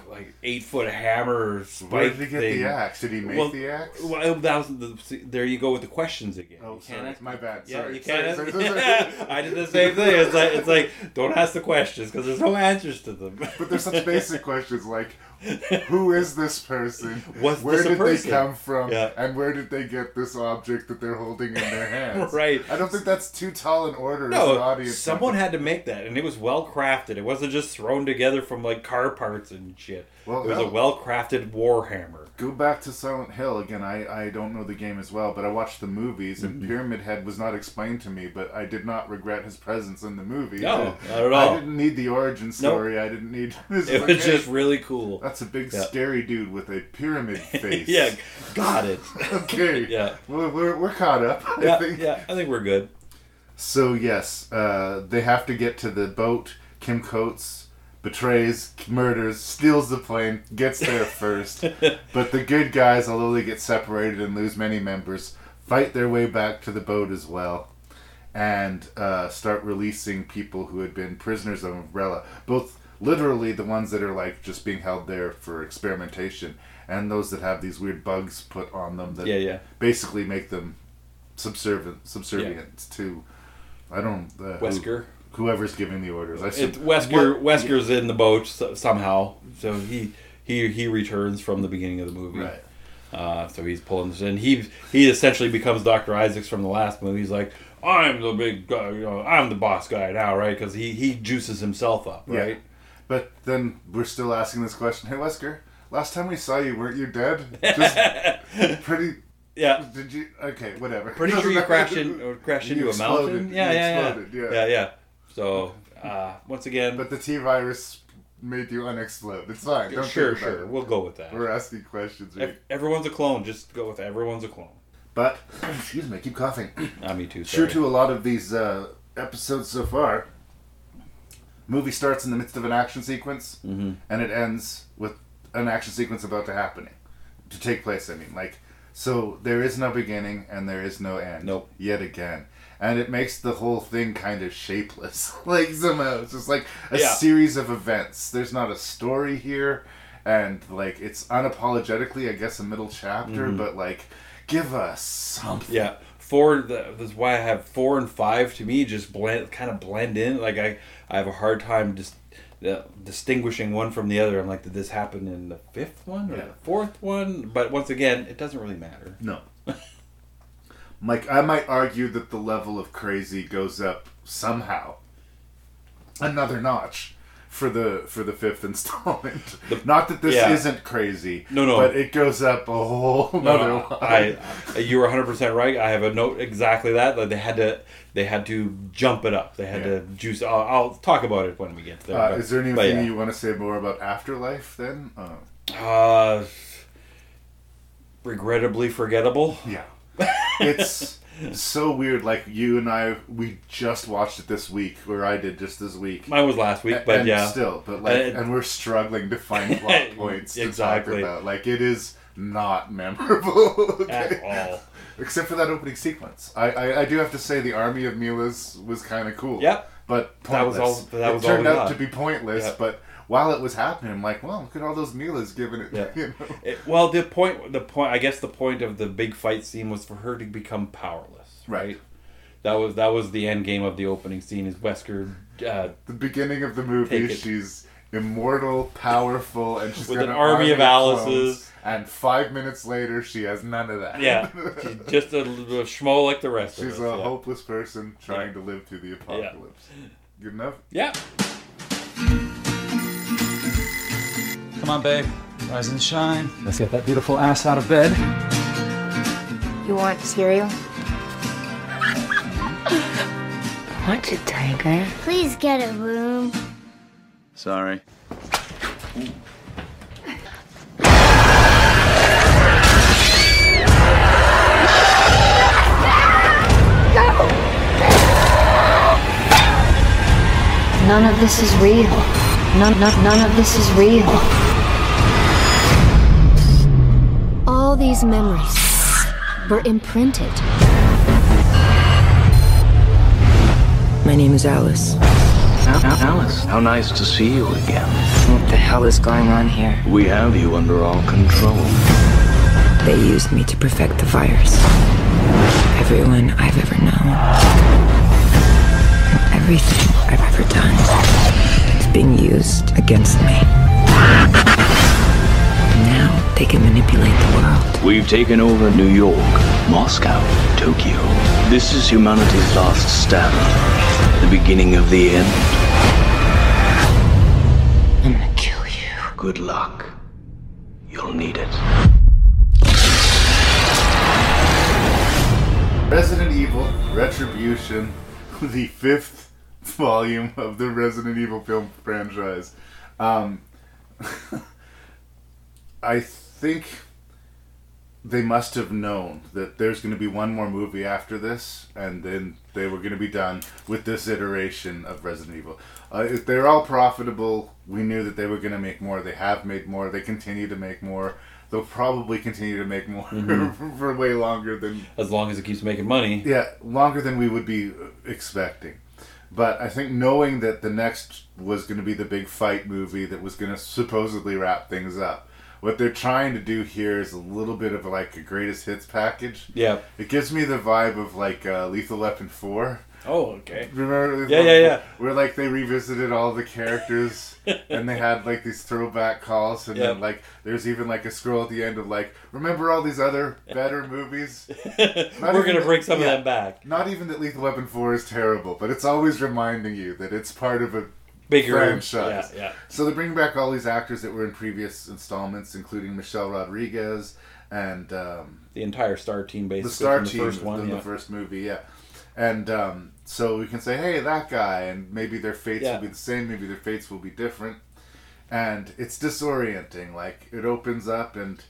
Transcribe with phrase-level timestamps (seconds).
[0.10, 1.64] like eight foot hammer.
[1.66, 2.62] Spike Where did he get thing.
[2.62, 3.02] the axe?
[3.02, 4.02] Did he make Well, the axe?
[4.02, 6.60] Well, that was the, there you go with the questions again.
[6.64, 7.16] Oh, You sorry.
[7.22, 7.64] My bad.
[7.66, 7.94] Yeah, Sorry.
[7.96, 8.36] you can't.
[8.36, 8.80] sorry, sorry.
[9.30, 10.08] I did the same thing.
[10.20, 13.40] It's like it's like don't ask the questions because there's no answers to them.
[13.58, 15.16] But there's such basic questions like,
[15.88, 17.24] who is this person?
[17.42, 18.30] Was where did person?
[18.30, 18.92] they come from?
[18.92, 19.12] Yeah.
[19.18, 22.32] And where did they get this object that they're holding in their hands?
[22.34, 22.62] Right.
[22.70, 24.98] I don't think that's too tall an order as an No, audience.
[24.98, 27.18] someone had to make that, and it was well crafted.
[27.18, 30.06] It wasn't just thrown together from like car parts and shit.
[30.26, 30.68] Well, it was hell.
[30.68, 32.21] a well crafted warhammer.
[32.42, 33.84] Go back to Silent Hill again.
[33.84, 36.68] I, I don't know the game as well, but I watched the movies, and Mhm.
[36.68, 40.16] Pyramid Head was not explained to me, but I did not regret his presence in
[40.16, 40.58] the movie.
[40.62, 41.50] No, I, not at all.
[41.50, 42.98] I didn't need the origin story.
[42.98, 43.54] I didn't need.
[43.70, 45.20] This It is was like, just hey, really cool.
[45.20, 45.82] That's a big Yeah.
[45.82, 47.88] scary dude with a pyramid face.
[47.88, 48.16] yeah,
[48.56, 49.00] got it.
[49.34, 49.86] okay.
[49.88, 50.16] Yeah.
[50.28, 51.48] Well, we're, we're caught up.
[51.48, 52.00] I yeah, think.
[52.00, 52.90] yeah, I think we're good.
[53.56, 56.56] So yes, uh, they have to get to the boat.
[56.80, 57.61] Kim Coates
[58.02, 61.62] betrays, murders, steals the plane, gets there first.
[62.14, 65.36] but the good guys, although they get separated and lose many members,
[65.68, 67.70] fight their way back to the boat as well,
[68.34, 72.24] and uh, start releasing people who had been prisoners of Umbrella.
[72.46, 76.56] Both literally the ones that are like just being held there for experimentation,
[76.88, 79.60] and those that have these weird bugs put on them that Yeah, yeah.
[79.80, 80.76] basically make them
[81.36, 83.24] subservient subservient to
[83.90, 85.06] I don't uh, who- Wesker.
[85.32, 86.42] Whoever's giving the orders.
[86.42, 90.14] I It, Wesker what- Wesker's in the boat so, somehow, so he
[90.44, 92.40] he he returns from the beginning of the movie.
[92.40, 92.64] Right.
[93.14, 94.38] Uh, so he's pulling this in.
[94.38, 97.20] He he essentially becomes Doctor Isaacs from the last movie.
[97.20, 97.52] He's like,
[97.84, 100.58] I'm the big guy, you know, I'm the boss guy now, right?
[100.58, 102.40] Because he he juices himself up, Yeah.
[102.40, 102.62] right?
[103.08, 105.10] But then we're still asking this question.
[105.10, 105.58] Hey Wesker,
[105.90, 107.46] last time we saw you, weren't you dead?
[107.62, 107.98] Just
[108.84, 109.16] pretty.
[109.58, 109.86] Yeah.
[109.94, 110.28] Did you?
[110.42, 111.10] Okay, whatever.
[111.12, 113.52] Pretty sure you crashed in crashed into a mountain.
[113.54, 114.24] Yeah, yeah, yeah.
[114.34, 114.52] yeah.
[114.52, 114.90] yeah, yeah.
[115.34, 118.02] So uh, once again, But the T virus
[118.42, 119.50] made you unexplode.
[119.50, 119.92] It's fine.
[119.92, 120.68] Don't sure, sure, it.
[120.68, 121.34] we'll go with that.
[121.34, 122.36] We're asking questions.
[122.36, 122.50] Right?
[122.50, 123.44] Ev- everyone's a clone.
[123.44, 124.04] Just go with it.
[124.04, 124.70] everyone's a clone.
[125.14, 126.70] But excuse me, I keep coughing.
[127.04, 127.44] Ah, me too.
[127.44, 127.68] Sorry.
[127.70, 130.28] to a lot of these uh, episodes so far,
[131.68, 133.98] movie starts in the midst of an action sequence, Mhm.
[134.10, 135.14] and it ends with
[135.54, 136.94] an action sequence about to happening,
[137.50, 138.10] to take place.
[138.10, 138.60] I mean, like,
[138.94, 141.46] so there is no beginning and there is no end.
[141.46, 141.70] Nope.
[141.78, 142.48] Yet again,
[142.82, 145.34] and it makes the whole thing kind of shapeless.
[145.46, 147.14] like somehow, it's just like a Yeah.
[147.14, 148.30] series of events.
[148.32, 149.86] There's not a story here,
[150.26, 153.58] and like it's unapologetically, I guess, a middle chapter, Mhm.
[153.58, 154.02] but like,
[154.48, 155.74] give us something.
[155.76, 156.62] Yeah, four.
[156.64, 158.56] That's why I have four and five.
[158.56, 160.42] To me, just blend, kind of blend in.
[160.42, 160.78] Like I,
[161.10, 162.16] I have a hard time just
[162.68, 164.40] uh, distinguishing one from the other.
[164.40, 166.46] I'm like, did this happen in the fifth one or Yeah.
[166.46, 167.50] the fourth one?
[167.54, 169.16] But once again, it doesn't really matter.
[169.20, 169.40] No.
[171.06, 174.96] like I might argue that the level of crazy goes up somehow,
[176.20, 177.16] another notch
[177.50, 179.58] for the for the fifth installment.
[179.86, 180.52] Not that this yeah.
[180.54, 181.78] isn't crazy, No, no.
[181.78, 183.98] but it goes up a whole No, no.
[184.02, 184.38] I,
[184.78, 185.76] you were 100 percent right.
[185.78, 187.18] I have a note exactly that.
[187.18, 187.82] Like they had to,
[188.14, 189.58] they had to jump it up.
[189.58, 189.88] They had Yeah.
[189.88, 190.42] to juice.
[190.42, 192.18] I'll, I'll talk about it when we get there.
[192.18, 193.02] Uh, but- is there anything but yeah.
[193.02, 195.12] you want to say more about Afterlife then?
[195.18, 196.46] Uh, Uh,
[198.24, 199.58] regrettably forgettable.
[199.68, 199.84] Yeah.
[200.60, 201.20] It's
[201.54, 202.24] so weird.
[202.24, 205.96] Like you and I, we just watched it this week, or I did just this
[205.96, 206.28] week.
[206.28, 207.48] Mine was last week, but and yeah.
[207.48, 211.44] still, but like, Uh, and we're struggling to find plot points to talk about.
[211.44, 214.80] Like it is not memorable At all.
[215.20, 216.54] except for that opening sequence.
[216.56, 219.62] I, I, I do have to say the army of Millas was kind of cool.
[219.62, 219.92] Yep.
[220.08, 221.00] but That was pointless.
[221.14, 221.88] all- that it was turned out got.
[221.90, 222.78] to be pointless, Yep.
[222.78, 223.02] but.
[223.32, 225.94] While it was happening, I'm like, well, look at all those Millas giving it.
[225.94, 226.08] Yeah.
[226.14, 226.56] You know?
[226.64, 229.90] It- well, the point, the point, I guess the point of the big fight scene
[229.90, 231.98] was for her to become powerless, right?
[232.64, 234.68] That was that was the end game of the opening scene.
[234.68, 235.34] Is Wesker
[235.66, 240.72] uh, the beginning of the movie, she's immortal, powerful, and she's With got an army
[240.72, 241.72] of clones, Alice's.
[241.86, 244.20] And five minutes later, she has none of that.
[244.20, 244.50] Yeah,
[244.82, 247.24] she's just a, a schmo like the rest she's of a yeah.
[247.24, 249.88] hopeless person trying to live through the apocalypse.
[250.42, 250.76] Good enough.
[250.92, 251.14] Yeah.
[254.92, 255.26] On, babe.
[255.70, 256.50] Rise and shine.
[256.66, 258.12] Let's get that beautiful ass out of bed.
[259.88, 260.68] You want cereal?
[264.06, 265.08] What's a tiger?
[265.22, 266.52] Please get a room.
[267.56, 268.02] Sorry.
[281.08, 282.10] None of this is real.
[282.78, 284.61] None, none, none of this is real.
[288.02, 288.78] These memories
[289.70, 290.52] were imprinted.
[294.26, 295.18] My name is Alice.
[296.24, 298.10] Alice, how nice to see you again.
[298.52, 299.96] What the hell is going on here?
[300.08, 301.78] We have you under all control.
[303.06, 304.74] They used me to perfect the virus.
[306.02, 307.28] Everyone I've ever known.
[309.54, 310.96] Everything I've ever done
[312.00, 313.62] is being used against me.
[316.10, 318.06] Now they can manipulate the world.
[318.06, 319.36] We've taken over New York,
[319.90, 320.40] Moscow,
[320.78, 321.18] Tokyo.
[321.72, 323.52] This is humanity's last stand.
[324.46, 325.48] The beginning of the end.
[328.24, 329.10] I'm gonna kill you.
[329.38, 330.06] Good luck.
[331.10, 331.68] You'll need it.
[336.12, 338.14] Resident Evil Retribution,
[338.62, 339.52] the fifth
[339.82, 342.76] volume of the Resident Evil film franchise.
[343.20, 343.64] Um,
[346.04, 346.20] I
[346.62, 346.86] think
[348.24, 352.22] they must have known that there's going to be one more movie after this, and
[352.22, 355.80] then they were going to be done with this iteration of Resident Evil.
[356.14, 357.74] Uh, if they're all profitable.
[357.88, 359.22] We knew that they were going to make more.
[359.22, 360.10] They have made more.
[360.10, 361.34] They continue to make more.
[361.72, 363.98] They'll probably continue to make more Mhm.
[363.98, 366.42] for way longer than As long as it keeps making money.
[366.46, 367.94] yeah, longer than we would be uh,
[368.26, 368.94] expecting.
[369.52, 373.26] But I think knowing that the next was going to be the big fight movie
[373.26, 375.50] that was going to supposedly wrap things up,
[375.82, 379.06] what they're trying to do here is a little bit of like a greatest hits
[379.06, 379.66] package.
[379.74, 380.00] Yeah.
[380.18, 383.00] It gives me the vibe of like uh, Lethal Weapon 4.
[383.28, 383.88] Oh, okay.
[383.94, 384.36] Remember?
[384.36, 385.02] Lethal Yeah, yeah, yeah.
[385.20, 387.56] Where like they revisited all the characters
[387.90, 390.08] and they had like these throwback calls and Yep.
[390.08, 393.20] then like there's even like a scroll at the end of like remember all these
[393.20, 394.68] other better movies.
[394.98, 396.84] We're gonna that- bring some of them back.
[396.86, 400.52] Not even that Lethal Weapon 4 is terrible, but it's always reminding you that it's
[400.52, 401.06] part of a
[401.52, 402.52] Bigger- franchise.
[402.56, 402.72] yeah, yeah.
[402.90, 407.36] So they bring back all these actors that were in previous installments, including Michelle Rodriguez
[407.70, 409.90] and um, The entire star team, basically.
[409.90, 410.80] the star from the team first one.
[410.82, 410.96] in yeah.
[410.96, 411.80] the first movie, yeah.
[412.36, 415.94] And um, so we can say, hey, that guy, and maybe their fates Yeah.
[415.96, 417.78] will be the same, maybe their fates will be different.
[418.50, 420.14] And it's disorienting.
[420.14, 421.64] Like it opens up and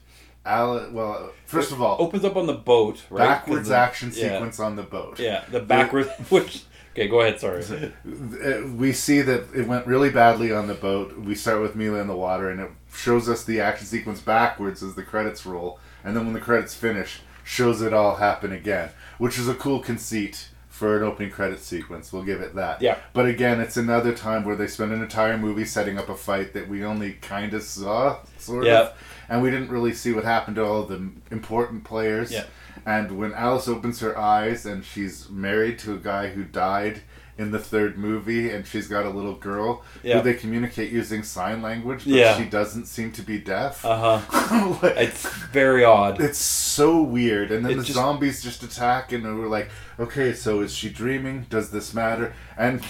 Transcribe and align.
Al. 0.44 0.90
Well, 0.90 1.32
first 1.46 1.70
It 1.70 1.74
of 1.74 1.82
all, 1.82 1.96
opens 2.00 2.24
up 2.24 2.34
on 2.36 2.46
the 2.46 2.54
boat, 2.54 3.02
right? 3.10 3.26
Backwards 3.28 3.68
the- 3.68 3.76
action 3.76 4.10
yeah. 4.14 4.32
sequence 4.34 4.58
on 4.58 4.74
the 4.76 4.82
boat. 4.82 5.18
Yeah, 5.20 5.44
the 5.50 5.60
backwards. 5.60 6.08
which 6.28 6.64
okay, 6.92 7.08
go 7.08 7.20
ahead. 7.20 7.40
Sorry. 7.40 7.92
Uh, 8.42 8.66
we 8.76 8.92
see 8.92 9.20
that 9.22 9.44
it 9.54 9.66
went 9.68 9.86
really 9.86 10.10
badly 10.10 10.52
on 10.52 10.66
the 10.66 10.74
boat. 10.74 11.16
We 11.18 11.34
start 11.34 11.60
with 11.60 11.76
Milla 11.76 12.00
in 12.00 12.08
the 12.08 12.16
water, 12.16 12.50
and 12.50 12.60
it 12.60 12.70
shows 12.92 13.28
us 13.28 13.44
the 13.44 13.60
action 13.60 13.86
sequence 13.86 14.20
backwards 14.20 14.82
as 14.82 14.94
the 14.94 15.02
credits 15.02 15.46
roll, 15.46 15.78
and 16.04 16.16
then 16.16 16.24
when 16.24 16.34
the 16.34 16.40
credits 16.40 16.74
finish, 16.74 17.20
shows 17.44 17.82
it 17.82 17.92
all 17.92 18.16
happen 18.16 18.52
again, 18.52 18.90
which 19.18 19.38
is 19.38 19.48
a 19.48 19.54
cool 19.54 19.78
conceit 19.80 20.48
for 20.68 20.96
an 20.96 21.02
opening 21.04 21.30
credit 21.30 21.60
sequence. 21.60 22.12
We'll 22.12 22.24
give 22.24 22.40
it 22.40 22.54
that. 22.56 22.82
Yeah. 22.82 22.98
But 23.12 23.26
again, 23.26 23.60
it's 23.60 23.76
another 23.76 24.12
time 24.14 24.44
where 24.44 24.56
they 24.56 24.66
spend 24.66 24.92
an 24.92 25.02
entire 25.02 25.36
movie 25.38 25.64
setting 25.66 25.98
up 25.98 26.08
a 26.08 26.16
fight 26.16 26.54
that 26.54 26.68
we 26.68 26.84
only 26.84 27.12
kind 27.14 27.54
of 27.54 27.62
saw, 27.62 28.18
sort 28.38 28.66
Yeah. 28.66 28.80
of, 28.80 28.92
and 29.28 29.42
we 29.42 29.50
didn't 29.50 29.68
really 29.70 29.92
see 29.92 30.12
what 30.12 30.24
happened 30.24 30.56
to 30.56 30.64
all 30.64 30.82
the 30.84 31.10
important 31.30 31.84
players. 31.84 32.32
Yeah. 32.32 32.44
And 32.84 33.18
when 33.18 33.32
Alice 33.32 33.68
opens 33.68 34.00
her 34.00 34.18
eyes 34.18 34.66
and 34.66 34.84
she's 34.84 35.28
married 35.30 35.78
to 35.80 35.94
a 35.94 35.98
guy 35.98 36.28
who 36.30 36.44
died 36.44 37.02
in 37.38 37.50
the 37.50 37.58
third 37.58 37.96
movie, 37.96 38.50
and 38.50 38.66
she's 38.66 38.86
got 38.88 39.06
a 39.06 39.08
little 39.08 39.34
girl 39.34 39.82
Yeah. 40.02 40.18
who 40.18 40.22
they 40.22 40.34
communicate 40.34 40.92
using 40.92 41.22
sign 41.22 41.62
language, 41.62 42.00
but 42.04 42.12
Yeah. 42.12 42.36
she 42.36 42.44
doesn't 42.44 42.86
seem 42.86 43.10
to 43.12 43.22
be 43.22 43.38
deaf. 43.38 43.84
Uh 43.84 44.18
huh. 44.18 44.78
it's 44.96 45.26
very 45.50 45.82
odd. 45.82 46.20
It's 46.20 46.38
so 46.38 47.00
weird. 47.02 47.50
And 47.50 47.64
then 47.64 47.72
It 47.72 47.76
the 47.76 47.82
just- 47.84 47.94
zombies 47.94 48.42
just 48.42 48.62
attack, 48.62 49.12
and 49.12 49.24
we're 49.38 49.48
like, 49.48 49.70
okay, 49.98 50.34
so 50.34 50.60
is 50.60 50.74
she 50.74 50.90
dreaming? 50.90 51.46
Does 51.48 51.70
this 51.70 51.94
matter? 51.94 52.34
And 52.58 52.82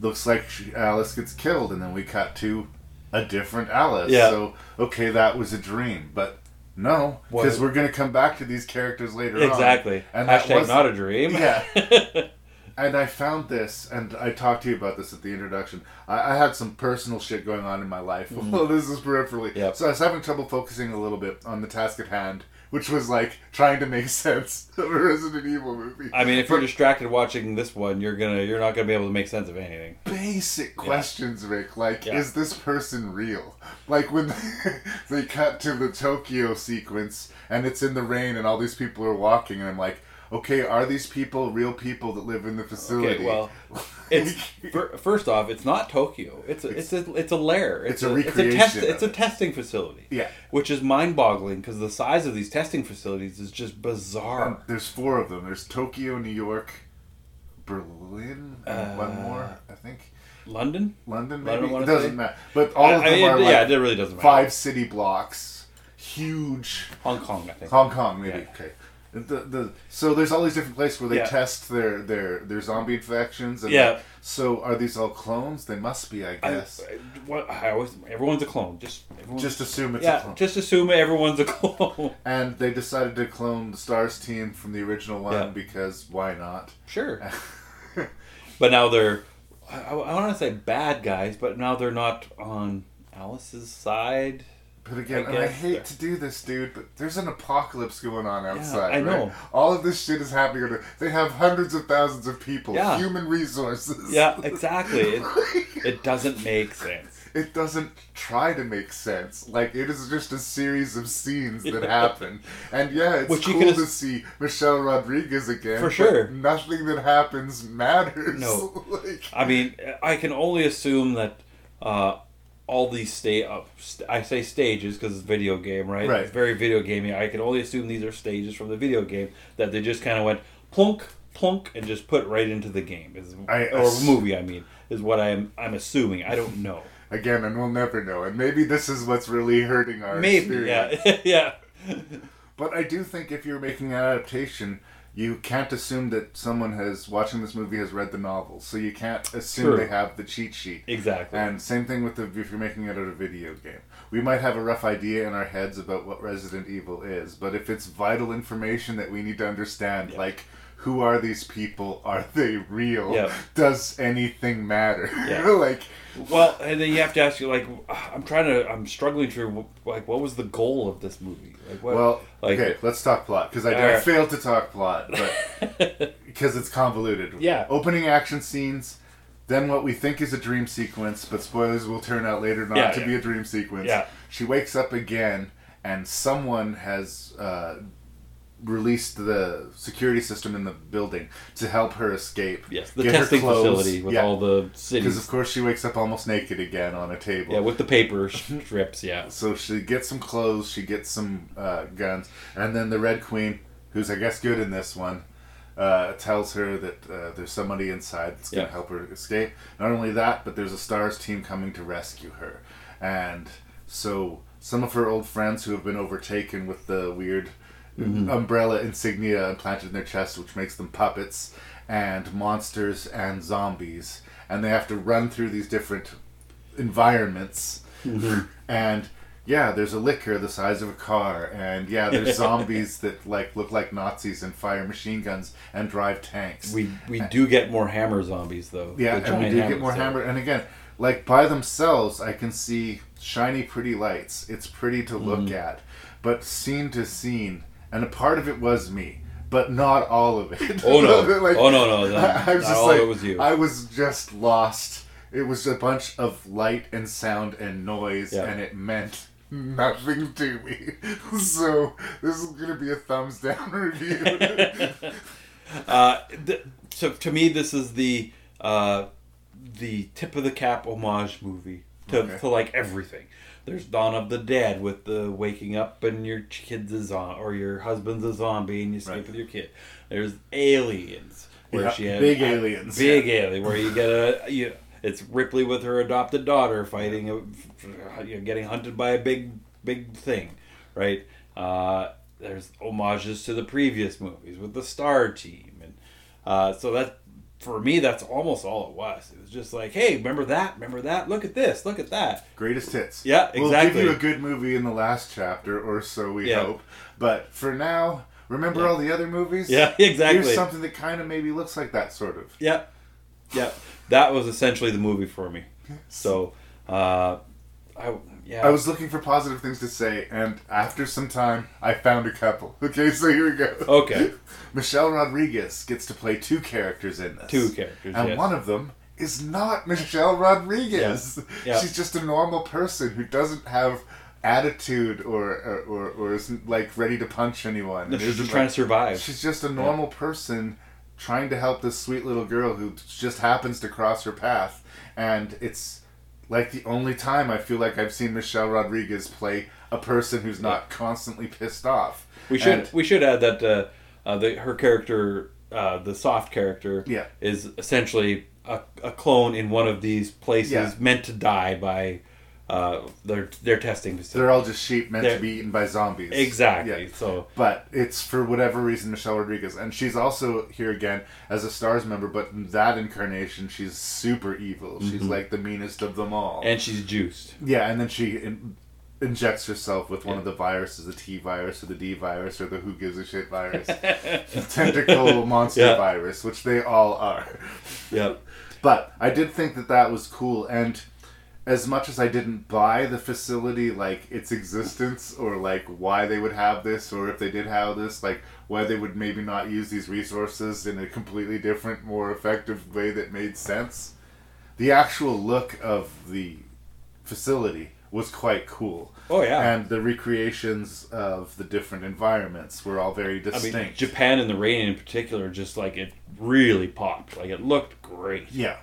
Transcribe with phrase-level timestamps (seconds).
[0.00, 2.66] looks like she, Alice gets killed, and then we cut to
[3.12, 4.12] a different Alice.
[4.12, 4.28] Yeah.
[4.28, 6.10] So, okay, that was a dream.
[6.14, 6.38] But
[6.76, 9.50] no, because we're going to come back to these characters later on.
[9.50, 10.04] Exactly.
[10.12, 11.30] And Hashtag was- not a dream.
[11.32, 11.62] Yeah.
[12.76, 15.82] and I found this, and I talked to you about this at the introduction.
[16.08, 18.30] I, I had some personal shit going on in my life.
[18.34, 18.50] Mhm.
[18.50, 19.54] Well, this is peripherally.
[19.54, 19.76] Yep.
[19.76, 22.44] So I was having trouble focusing a little bit on the task at hand,
[22.74, 26.10] which was like trying to make sense of a Resident Evil movie.
[26.12, 29.06] I mean, if you're distracted watching this one, you're gonna you're not gonna be able
[29.06, 29.94] to make sense of anything.
[30.04, 31.76] basic questions, Rick.
[31.76, 32.16] Like, Yeah.
[32.18, 33.54] is this person real?
[33.86, 34.34] Like when
[35.08, 39.04] they cut to the Tokyo sequence and it's in the rain and all these people
[39.04, 39.98] are walking, and I'm like,
[40.34, 43.14] okay, are these people real people that live in the facility?
[43.14, 43.50] Okay, well,
[44.10, 44.32] it's
[45.00, 46.42] first off, it's not Tokyo.
[46.46, 47.84] It's a, it's a it's a lair.
[47.84, 48.76] It's a It's a recreation test.
[48.76, 50.06] of It's a testing facility.
[50.10, 50.28] Yeah.
[50.50, 54.46] which is mind-boggling because the size of these testing facilities is just bizarre.
[54.48, 55.44] And there's four of them.
[55.44, 56.72] There's Tokyo, New York,
[57.66, 60.12] Berlin, and one more, I think.
[60.46, 60.94] London.
[61.06, 62.16] London, Uh, I maybe wanna it doesn't say.
[62.16, 62.36] matter.
[62.52, 64.22] But all I- of I them mean, are yeah, like it really doesn't matter.
[64.28, 65.66] five city blocks,
[65.96, 66.84] huge.
[67.02, 67.70] Hong Kong, I think.
[67.70, 68.38] Hong Kong, maybe.
[68.40, 68.44] Yeah.
[68.54, 68.72] Okay.
[69.14, 71.26] The, the so there's all these different places where they Yeah.
[71.26, 73.62] test their their their zombie infections.
[73.62, 73.90] And Yeah.
[73.90, 75.66] like, so are these all clones?
[75.66, 76.80] They must be, I guess.
[76.88, 76.96] I-
[77.26, 78.78] what I always everyone's a clone.
[78.80, 79.04] Just
[79.36, 80.34] Just assume it's a yeah, clone.
[80.34, 82.14] Just assume everyone's a clone.
[82.24, 85.46] and they decided to clone the Stars team from the original one Yeah.
[85.46, 86.72] because why not?
[86.86, 87.22] Sure.
[88.58, 89.22] but now they're
[89.70, 92.84] I, I want to say bad guys, but now they're not on
[93.14, 94.44] Alice's side.
[94.84, 98.44] But again, and I hate to do this, dude, but there's an apocalypse going on
[98.44, 98.92] outside.
[98.92, 99.04] I right?
[99.04, 99.32] know.
[99.52, 100.78] All of this shit is happening.
[100.98, 102.98] They have hundreds of thousands of people, Yeah.
[102.98, 104.12] human resources.
[104.12, 105.00] Yeah, exactly.
[105.00, 105.22] It,
[105.86, 107.18] it doesn't make sense.
[107.32, 109.48] It doesn't try to make sense.
[109.48, 112.40] Like it is just a series of scenes that happen,
[112.72, 115.80] and yeah, it's Which cool to see Michelle Rodriguez again.
[115.80, 116.28] For sure.
[116.28, 118.38] nothing that happens matters.
[118.38, 118.84] No.
[118.88, 121.40] like, I mean, I can only assume that
[121.82, 122.18] uh,
[122.66, 123.68] all these sta- up.
[123.78, 126.08] st- I say stages because it's video game, right?
[126.08, 126.20] Right.
[126.22, 127.14] It's very video gamey.
[127.14, 130.18] I can only assume these are stages from the video game that they just kind
[130.18, 133.14] of went plunk, plunk, and just put right into the game.
[133.16, 136.24] Is I or ass- movie, I mean, is what I'm I'm assuming.
[136.24, 136.82] I don't know.
[137.10, 138.22] again, and we'll never know.
[138.24, 141.00] And maybe this is what's really hurting our Maybe, experience.
[141.04, 141.18] yeah,
[141.86, 141.94] yeah.
[142.56, 144.80] But I do think if you're making an adaptation,
[145.14, 148.58] you can't assume that someone has watching this movie has read the novel.
[148.60, 149.76] So you can't assume True.
[149.76, 150.82] they have the cheat sheet.
[150.88, 151.38] Exactly.
[151.38, 153.80] And same thing with the if you're making it out of a video game.
[154.10, 157.54] We might have a rough idea in our heads about what Resident Evil is, but
[157.54, 160.44] if it's vital information that we need to understand, like
[160.84, 162.00] who are these people?
[162.04, 163.12] Are they real?
[163.14, 163.32] Yeah.
[163.54, 165.10] Does anything matter?
[165.26, 165.48] Yeah.
[165.50, 165.82] like
[166.28, 169.66] Well, and then you have to ask you like, I'm trying to, I'm struggling through
[169.84, 171.56] like, what was the goal of this movie?
[171.70, 175.10] Like, what, Well, like, okay, let's talk plot because I, I failed to talk plot,
[175.78, 177.34] but because it's convoluted.
[177.40, 177.66] Yeah.
[177.70, 178.98] Opening action scenes,
[179.46, 182.76] then what we think is a dream sequence, but spoilers will turn out later not
[182.76, 183.06] Yeah, to yeah.
[183.06, 183.88] be a dream sequence.
[183.88, 184.06] Yeah.
[184.28, 185.50] She wakes up again,
[185.82, 187.76] and someone has uh,
[188.64, 192.64] released the security system in the building to help her escape.
[192.70, 195.04] Yes, the testing facility with all the cities.
[195.04, 197.54] Because of course she wakes up almost naked again on a table.
[197.54, 199.04] Yeah, with the paper strips.
[199.04, 199.28] Yeah.
[199.28, 203.60] So she gets some clothes, she gets some uh, guns, and then the Red Queen,
[203.90, 205.24] who's I guess good in this one,
[205.76, 208.72] uh, tells her that uh, there's somebody inside that's going to Yeah.
[208.72, 209.50] help her escape.
[209.78, 212.62] Not only that, but there's a Stars team coming to rescue her,
[213.00, 213.48] and
[213.86, 217.50] so some of her old friends who have been overtaken with the weird
[217.98, 218.28] Mhm.
[218.30, 221.54] umbrella insignia implanted in their chest, which makes them puppets,
[221.88, 226.10] and monsters and zombies, and they have to run through these different
[226.78, 228.46] environments Mhm.
[228.68, 229.08] and
[229.46, 233.54] yeah, there's a Licker the size of a car, and yeah, there's zombies that like
[233.54, 236.72] look like Nazis and fire machine guns and drive tanks.
[236.72, 238.94] We we do get more hammer zombies though.
[238.98, 240.22] yeah, and we do get more hammer.
[240.22, 240.62] And again,
[240.98, 244.48] like by themselves, I can see shiny, pretty lights.
[244.48, 245.52] It's pretty to look Mhm.
[245.52, 245.80] at,
[246.22, 247.64] but scene to scene,
[247.94, 249.20] and a part of it was me.
[249.50, 250.84] But not all of it.
[250.84, 251.20] Oh, no.
[251.40, 253.40] Like, Oh, no, no, that- I, I was not just like, it was you.
[253.40, 255.04] I was just lost.
[255.32, 258.44] It was a bunch of light and sound and noise, Yeah.
[258.44, 260.78] and it meant nothing to me.
[261.38, 264.24] So this is gonna be a thumbs down review.
[265.86, 269.06] uh, th- so to me, this is the uh,
[269.78, 272.38] the tip of the cap homage movie to, Okay.
[272.38, 273.26] to like everything.
[273.64, 277.54] There's Dawn of the Dead with the waking up and your kid's a zombie or
[277.54, 279.26] your husband's a zombie and you sleep Right.
[279.26, 279.70] with your kid.
[280.10, 281.48] There's Aliens.
[281.70, 283.34] where Yeah, she had big aliens, big yeah.
[283.34, 284.72] alien, where you get a you.
[285.02, 287.34] It's Ripley with her adopted daughter fighting, a,
[288.24, 290.50] you know, getting hunted by a big big thing,
[290.94, 291.26] right?
[291.56, 295.94] Uh, there's homages to the previous movies with the Star Team, and
[296.46, 297.18] uh, so that
[297.64, 299.32] for me that's almost all it was.
[299.34, 300.74] It was just like, hey, remember that?
[300.74, 301.28] Remember that?
[301.28, 301.84] Look at this!
[301.86, 302.46] Look at that!
[302.56, 303.24] Greatest hits.
[303.24, 303.62] Yeah, exactly.
[303.62, 306.64] We'll give you a good movie in the last chapter, or so we Yeah.
[306.64, 306.82] hope.
[307.18, 308.88] But for now, remember Yeah.
[308.88, 309.70] all the other movies?
[309.70, 310.42] Yeah, exactly.
[310.42, 312.52] Here's something that kind of maybe looks like that, sort of.
[312.58, 312.82] Yeah,
[313.52, 313.70] yeah.
[314.10, 315.64] That was essentially the movie for me.
[316.08, 316.52] So,
[316.88, 317.38] uh,
[317.96, 318.14] I
[318.46, 318.66] yeah.
[318.66, 322.32] I was looking for positive things to say, and after some time, I found a
[322.32, 322.76] couple.
[322.82, 323.74] Okay, so here we go.
[323.88, 324.32] Okay.
[324.74, 327.50] Michelle Rodriguez gets to play two characters in this.
[327.50, 328.38] Two characters, And yes.
[328.38, 331.38] one of them is not Michelle Rodriguez.
[331.38, 331.74] Yeah.
[331.74, 331.80] Yeah.
[331.80, 334.02] She's just a normal person who doesn't have
[334.42, 338.10] attitude or or, or, or isn't like ready to punch anyone.
[338.10, 339.20] No, she's just trying like- to survive.
[339.20, 340.76] She's just a normal person
[341.16, 344.84] trying to help this sweet little girl who just happens to cross her path,
[345.16, 346.00] and it's
[346.48, 350.60] like the only time I feel like I've seen Michelle Rodriguez play a person who's
[350.60, 352.26] not constantly pissed off.
[352.50, 353.86] We should And- we should add that uh,
[354.28, 357.26] uh, the her character, uh, the soft character, Yeah.
[357.40, 360.92] is essentially a, a clone in one of these places Yeah.
[360.98, 362.20] meant to die by
[362.68, 364.38] uh, their their testing facility.
[364.38, 366.30] They're all just sheep meant They're- to be eaten by zombies.
[366.32, 367.04] Exactly.
[367.04, 367.08] Yeah.
[367.14, 371.70] So, but it's for whatever reason Michelle Rodriguez, and she's also here again as a
[371.70, 372.26] Stars member.
[372.26, 375.00] But in that incarnation, she's super evil.
[375.00, 375.28] She's Mhm.
[375.28, 376.62] like the meanest of them all.
[376.64, 377.54] and she's juiced.
[377.62, 378.76] yeah, and then she in,
[379.20, 380.38] injects herself with one Yeah.
[380.40, 383.24] of the viruses, the T virus or the D virus or the Who gives a
[383.26, 383.86] shit virus,
[384.54, 385.96] the tentacle monster Yeah.
[385.96, 387.46] virus, which they all are.
[388.10, 388.40] Yep.
[388.82, 391.00] But I did think that that was cool, and
[391.66, 396.38] as much as I didn't buy the facility, like its existence, or like why they
[396.38, 399.70] would have this, or if they did have this, like why they would maybe not
[399.70, 404.14] use these resources in a completely different, more effective way that made sense,
[404.76, 406.58] the actual look of the
[407.22, 409.12] facility was quite cool.
[409.30, 409.74] Oh, yeah.
[409.74, 413.74] and the recreations of the different environments were all very I distinct.
[413.74, 417.36] mean, Japan and the rain in particular, just like it really popped.
[417.36, 418.52] Like it looked great.
[418.52, 418.76] Yeah.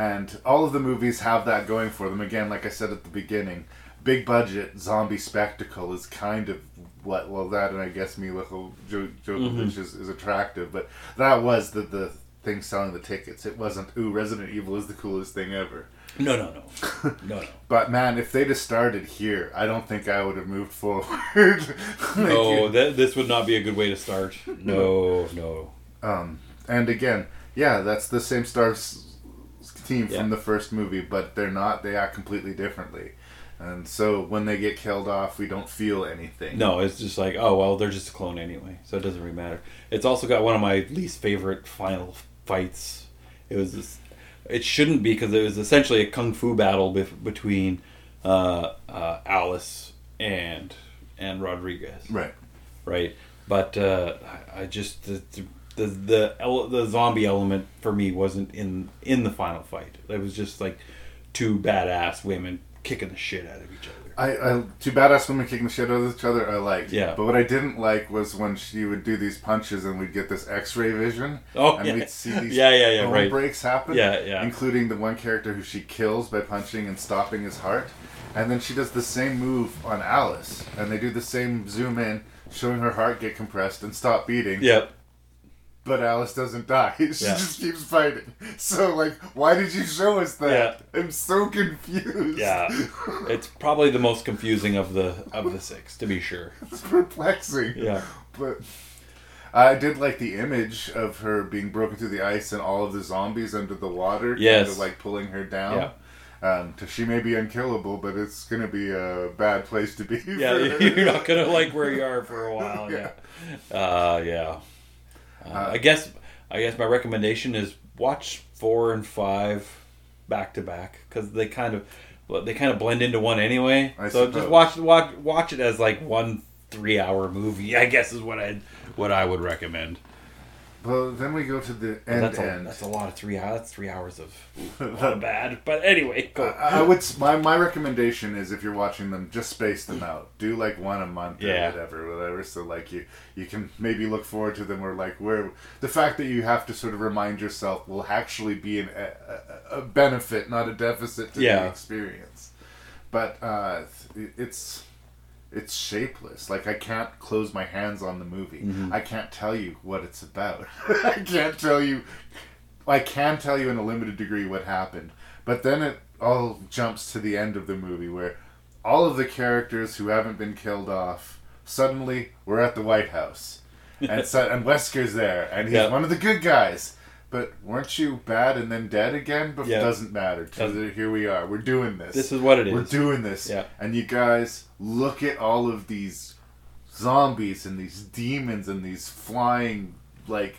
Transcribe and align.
And 0.00 0.38
all 0.46 0.64
of 0.64 0.72
the 0.72 0.80
movies 0.80 1.20
have 1.20 1.44
that 1.44 1.66
going 1.66 1.90
for 1.90 2.08
them. 2.08 2.20
Again, 2.22 2.48
like 2.48 2.64
I 2.64 2.70
said 2.70 2.90
at 2.90 3.02
the 3.04 3.10
beginning, 3.10 3.64
big 4.02 4.24
budget 4.24 4.78
zombie 4.78 5.18
spectacle 5.18 5.92
is 5.92 6.06
kind 6.06 6.48
of 6.48 6.58
what, 7.04 7.28
well, 7.28 7.48
that 7.50 7.72
and 7.72 7.80
I 7.82 7.88
guess 7.90 8.16
Milla 8.16 8.44
Jo- 8.90 9.08
Jovovich 9.26 9.72
Mhm. 9.74 9.78
is, 9.78 9.94
is 9.94 10.08
attractive, 10.08 10.72
but 10.72 10.88
that 11.18 11.42
was 11.42 11.72
the, 11.72 11.82
the 11.82 12.12
thing 12.42 12.62
selling 12.62 12.92
the 12.94 12.98
tickets. 12.98 13.44
It 13.44 13.58
wasn't, 13.58 13.88
ooh, 13.98 14.10
Resident 14.10 14.48
Evil 14.50 14.76
is 14.76 14.86
the 14.86 14.94
coolest 14.94 15.34
thing 15.34 15.52
ever. 15.54 15.86
No, 16.18 16.36
no, 16.36 16.52
no. 16.52 16.62
No, 17.28 17.40
no. 17.40 17.46
But 17.68 17.90
man, 17.90 18.16
if 18.18 18.32
they'd 18.32 18.48
have 18.48 18.56
started 18.58 19.04
here, 19.04 19.52
I 19.54 19.66
don't 19.66 19.86
think 19.86 20.08
I 20.08 20.24
would 20.24 20.36
have 20.38 20.46
moved 20.46 20.72
forward. 20.72 21.04
No, 22.16 22.70
th- 22.70 22.96
this 22.96 23.14
would 23.16 23.28
not 23.28 23.46
be 23.46 23.56
a 23.56 23.62
good 23.62 23.76
way 23.76 23.90
to 23.90 23.96
start. 23.96 24.36
No, 24.46 25.28
no. 25.34 25.72
Um, 26.02 26.38
and 26.68 26.88
again, 26.88 27.26
yeah, 27.54 27.82
that's 27.82 28.08
the 28.08 28.20
same 28.20 28.44
stars 28.46 29.06
team 29.80 30.08
Yeah. 30.10 30.18
from 30.18 30.30
the 30.30 30.36
first 30.36 30.72
movie, 30.72 31.00
but 31.00 31.34
they're 31.34 31.50
not. 31.50 31.82
They 31.82 31.96
act 31.96 32.14
completely 32.14 32.54
differently, 32.54 33.12
and 33.58 33.86
so 33.86 34.22
when 34.22 34.44
they 34.46 34.56
get 34.58 34.76
killed 34.76 35.08
off, 35.08 35.38
we 35.38 35.46
don't 35.46 35.68
feel 35.68 36.04
anything. 36.04 36.58
No, 36.58 36.80
it's 36.80 36.98
just 36.98 37.18
like, 37.18 37.36
oh 37.38 37.56
well, 37.56 37.76
they're 37.76 37.90
just 37.90 38.08
a 38.08 38.12
clone 38.12 38.38
anyway, 38.38 38.78
so 38.84 38.96
it 38.96 39.02
doesn't 39.02 39.20
really 39.22 39.34
matter. 39.34 39.60
It's 39.90 40.04
also 40.04 40.26
got 40.26 40.42
one 40.42 40.54
of 40.54 40.60
my 40.60 40.86
least 40.90 41.20
favorite 41.20 41.66
final 41.66 42.14
fights. 42.46 43.06
It 43.48 43.56
was 43.56 43.72
this, 43.74 43.98
it 44.48 44.64
shouldn't 44.64 45.02
be 45.02 45.12
because 45.14 45.32
it 45.32 45.42
was 45.42 45.58
essentially 45.58 46.00
a 46.00 46.06
kung 46.10 46.32
fu 46.32 46.54
battle 46.54 46.94
bef- 46.94 47.22
between 47.22 47.80
uh, 48.24 48.74
uh, 48.88 49.20
Alice 49.26 49.92
and 50.18 50.74
and 51.18 51.42
Rodriguez. 51.42 52.10
Right. 52.10 52.34
Right. 52.84 53.14
But 53.48 53.76
uh, 53.76 54.14
I 54.54 54.66
just 54.66 55.04
the 55.04 55.22
the 55.32 55.44
the, 55.86 56.34
ele- 56.40 56.68
the 56.68 56.86
zombie 56.86 57.26
element 57.26 57.66
for 57.80 57.92
me 57.92 58.12
wasn't 58.12 58.54
in 58.54 58.88
in 59.02 59.24
the 59.24 59.30
final 59.30 59.62
fight. 59.62 59.96
It 60.08 60.20
was 60.20 60.34
just 60.34 60.60
like 60.60 60.78
two 61.32 61.58
badass 61.58 62.24
women 62.24 62.60
kicking 62.82 63.08
the 63.10 63.16
shit 63.16 63.46
out 63.46 63.56
of 63.62 63.72
each 63.72 63.88
other. 63.88 63.96
I, 64.18 64.32
I 64.58 64.62
two 64.80 64.92
badass 64.92 65.28
women 65.28 65.46
kicking 65.46 65.66
the 65.66 65.72
shit 65.72 65.90
out 65.90 66.00
of 66.02 66.14
each 66.14 66.24
other. 66.24 66.50
I 66.50 66.56
liked. 66.56 66.92
Yeah. 66.92 67.14
But 67.14 67.24
what 67.24 67.36
I 67.36 67.42
didn't 67.42 67.78
like 67.78 68.10
was 68.10 68.34
when 68.34 68.56
she 68.56 68.84
would 68.84 69.02
do 69.04 69.16
these 69.16 69.38
punches 69.38 69.84
and 69.84 69.98
we'd 69.98 70.12
get 70.12 70.28
this 70.28 70.46
X-ray 70.48 70.90
vision. 70.92 71.40
Oh, 71.54 71.76
and 71.76 71.86
yeah. 71.86 71.94
we'd 71.94 72.10
see 72.10 72.30
these 72.40 72.54
Yeah, 72.56 72.70
yeah, 72.70 72.90
yeah, 72.90 73.10
right. 73.10 73.30
breaks 73.30 73.62
happen. 73.62 73.94
Yeah, 73.94 74.20
yeah. 74.20 74.42
Including 74.42 74.88
the 74.88 74.96
one 74.96 75.16
character 75.16 75.54
who 75.54 75.62
she 75.62 75.80
kills 75.80 76.28
by 76.28 76.40
punching 76.40 76.86
and 76.86 76.98
stopping 76.98 77.42
his 77.44 77.58
heart, 77.58 77.88
and 78.34 78.50
then 78.50 78.60
she 78.60 78.74
does 78.74 78.90
the 78.90 79.00
same 79.02 79.38
move 79.38 79.86
on 79.86 80.02
Alice, 80.02 80.64
and 80.76 80.90
they 80.92 80.98
do 80.98 81.10
the 81.10 81.22
same 81.22 81.66
zoom 81.68 81.98
in, 81.98 82.22
showing 82.50 82.80
her 82.80 82.90
heart 82.90 83.20
get 83.20 83.36
compressed 83.36 83.82
and 83.84 83.94
stop 83.94 84.26
beating. 84.26 84.62
Yep. 84.62 84.92
But 85.90 86.02
Alice 86.04 86.34
doesn't 86.34 86.68
die. 86.68 86.94
She 86.98 87.24
Yeah. 87.24 87.34
just 87.36 87.60
keeps 87.60 87.82
fighting. 87.82 88.32
So, 88.58 88.94
like, 88.94 89.14
why 89.34 89.54
did 89.54 89.74
you 89.74 89.82
show 89.84 90.20
us 90.20 90.36
that? 90.36 90.82
I'm 90.94 91.10
so 91.10 91.48
confused. 91.48 92.38
Yeah, 92.38 92.68
it's 93.28 93.48
probably 93.48 93.90
the 93.90 93.98
most 93.98 94.24
confusing 94.24 94.76
of 94.76 94.92
the 94.94 95.14
of 95.32 95.52
the 95.52 95.60
six, 95.60 95.96
to 95.98 96.06
be 96.06 96.20
sure. 96.20 96.52
It's 96.70 96.80
perplexing. 96.82 97.74
Yeah. 97.76 98.02
But 98.38 98.58
I 99.52 99.74
did 99.74 99.98
like 99.98 100.18
the 100.20 100.36
image 100.36 100.90
of 100.94 101.18
her 101.20 101.42
being 101.42 101.70
broken 101.70 101.96
through 101.96 102.10
the 102.16 102.22
ice 102.24 102.52
and 102.52 102.62
all 102.62 102.84
of 102.84 102.92
the 102.92 103.02
zombies 103.02 103.52
under 103.52 103.74
the 103.74 103.88
water. 103.88 104.36
Yes. 104.38 104.66
Kind 104.66 104.72
of 104.72 104.78
like 104.78 104.98
pulling 105.00 105.26
her 105.28 105.42
down. 105.42 105.90
Um, 106.42 106.72
'cause 106.74 106.88
she 106.88 107.04
may 107.04 107.18
be 107.20 107.34
unkillable, 107.34 107.96
but 107.98 108.16
it's 108.16 108.44
gonna 108.44 108.68
be 108.68 108.90
a 108.92 109.28
bad 109.36 109.64
place 109.66 109.96
to 109.96 110.04
be. 110.04 110.22
Yeah, 110.26 110.56
you're 110.56 111.04
not 111.04 111.24
gonna 111.26 111.48
like 111.48 111.72
where 111.72 111.92
you 111.92 112.04
are 112.04 112.22
for 112.24 112.46
a 112.46 112.54
while. 112.54 112.90
Yeah, 112.90 113.10
uh, 113.72 114.22
yeah. 114.24 114.60
Uh, 115.44 115.70
I 115.72 115.78
guess 115.78 116.10
I 116.50 116.60
guess 116.60 116.78
my 116.78 116.84
recommendation 116.84 117.54
is 117.54 117.74
watch 117.96 118.42
four 118.54 118.92
and 118.92 119.06
five 119.06 119.70
back 120.28 120.54
to 120.54 120.62
back 120.62 121.00
because 121.08 121.32
they 121.32 121.46
kind 121.46 121.74
of 121.74 121.86
well, 122.28 122.42
they 122.42 122.54
kind 122.54 122.70
of 122.70 122.78
blend 122.78 123.02
into 123.02 123.18
one 123.18 123.40
anyway. 123.40 123.94
I 123.98 124.08
so 124.08 124.30
just 124.30 124.48
watch 124.48 124.76
watch 124.76 125.14
watch 125.16 125.52
it 125.52 125.60
as 125.60 125.78
like 125.78 126.00
one 126.00 126.42
three 126.70 126.98
hour 126.98 127.28
movie. 127.28 127.76
I 127.76 127.86
guess 127.86 128.12
is 128.12 128.20
what 128.20 128.38
I 128.38 128.60
what 128.96 129.12
I 129.12 129.24
would 129.24 129.40
recommend. 129.40 129.98
Well, 130.82 131.10
then 131.12 131.34
we 131.34 131.44
go 131.44 131.60
to 131.60 131.72
the 131.74 132.00
end. 132.06 132.22
that's 132.22 132.38
a, 132.38 132.52
end. 132.52 132.66
that's 132.66 132.80
a 132.80 132.86
lot 132.86 133.08
of 133.08 133.14
three. 133.14 133.34
That's 133.36 133.70
three 133.70 133.90
hours 133.90 134.18
of 134.18 134.34
of 134.80 135.20
bad. 135.20 135.58
But 135.66 135.84
anyway, 135.84 136.30
go. 136.32 136.44
I 136.48 136.78
I 136.78 136.82
would. 136.82 137.04
My 137.18 137.36
my 137.36 137.56
recommendation 137.56 138.34
is 138.34 138.50
if 138.50 138.62
you're 138.62 138.72
watching 138.74 139.10
them, 139.10 139.28
just 139.30 139.50
space 139.50 139.84
them 139.84 140.02
out. 140.02 140.30
Do 140.38 140.56
like 140.56 140.78
one 140.78 141.02
a 141.02 141.06
month 141.06 141.42
Yeah. 141.42 141.68
or 141.68 141.72
whatever, 141.72 142.16
whatever. 142.16 142.42
So 142.44 142.62
like 142.64 142.92
you 142.92 143.04
you 143.34 143.44
can 143.44 143.68
maybe 143.78 144.06
look 144.06 144.24
forward 144.24 144.54
to 144.56 144.64
them 144.64 144.82
or 144.82 144.94
like 144.94 145.16
where 145.20 145.50
the 145.80 145.88
fact 145.88 146.16
that 146.16 146.26
you 146.26 146.42
have 146.42 146.64
to 146.66 146.72
sort 146.72 146.94
of 146.94 147.00
remind 147.00 147.40
yourself 147.42 147.86
will 147.86 148.06
actually 148.08 148.54
be 148.54 148.80
an, 148.80 148.88
a, 148.96 149.74
a, 149.74 149.78
a 149.78 149.82
benefit, 149.82 150.48
not 150.48 150.66
a 150.68 150.72
deficit 150.72 151.34
to 151.34 151.42
Yeah. 151.42 151.64
the 151.64 151.68
experience. 151.68 152.52
But 153.10 153.36
uh, 153.42 153.82
it- 154.16 154.32
it's 154.38 154.84
it's 155.52 155.74
shapeless. 155.74 156.48
Like 156.50 156.66
I 156.66 156.74
can't 156.74 157.16
close 157.18 157.52
my 157.54 157.64
hands 157.64 158.02
on 158.02 158.18
the 158.18 158.24
movie. 158.24 158.60
Mhm. 158.62 158.92
I 158.92 159.00
can't 159.00 159.30
tell 159.32 159.54
you 159.54 159.76
what 159.82 160.02
it's 160.04 160.22
about. 160.22 160.66
I 161.04 161.22
can't 161.24 161.58
tell 161.58 161.80
you. 161.82 162.02
I 162.86 162.98
can 163.00 163.38
tell 163.38 163.58
you 163.58 163.68
in 163.70 163.76
a 163.76 163.84
limited 163.84 164.16
degree 164.16 164.46
what 164.46 164.64
happened, 164.64 165.10
but 165.44 165.62
then 165.62 165.82
it 165.82 165.98
all 166.20 166.60
jumps 166.70 167.12
to 167.12 167.18
the 167.18 167.36
end 167.36 167.56
of 167.56 167.66
the 167.66 167.74
movie 167.76 168.08
where 168.08 168.36
all 168.84 169.04
of 169.04 169.16
the 169.16 169.24
characters 169.24 169.96
who 169.96 170.08
haven't 170.08 170.38
been 170.38 170.54
killed 170.54 170.88
off 170.88 171.40
suddenly 171.64 172.32
we're 172.46 172.58
at 172.60 172.74
the 172.74 172.82
White 172.82 173.10
House, 173.10 173.60
and 174.00 174.24
so, 174.26 174.48
and 174.48 174.64
Wesker's 174.64 175.14
there, 175.14 175.48
and 175.52 175.68
he's 175.68 175.74
Yeah. 175.74 175.88
one 175.88 176.02
of 176.04 176.10
the 176.10 176.16
good 176.16 176.42
guys. 176.42 176.96
But 177.28 177.52
weren't 177.62 177.96
you 177.96 178.16
bad 178.24 178.56
and 178.56 178.72
then 178.72 178.88
dead 178.88 179.14
again? 179.14 179.52
But 179.54 179.68
Yeah. 179.68 179.78
it 179.78 179.82
doesn't 179.82 180.12
matter. 180.12 180.46
Doesn't- 180.46 180.94
Here 180.94 181.08
we 181.12 181.26
are. 181.26 181.46
We're 181.46 181.58
doing 181.58 181.96
this. 181.96 182.12
This 182.12 182.32
is 182.32 182.40
what 182.40 182.58
it 182.58 182.72
We're 182.72 182.82
is. 182.82 182.90
doing 182.90 183.22
this. 183.22 183.48
Yeah. 183.48 183.66
And 183.78 183.94
you 183.94 184.02
guys 184.02 184.64
look 184.80 185.22
at 185.22 185.36
all 185.38 185.70
of 185.70 185.86
these 185.86 186.34
zombies 186.92 187.66
and 187.66 187.78
these 187.78 188.00
demons 188.02 188.66
and 188.66 188.82
these 188.82 189.08
flying 189.08 189.94
like 190.26 190.56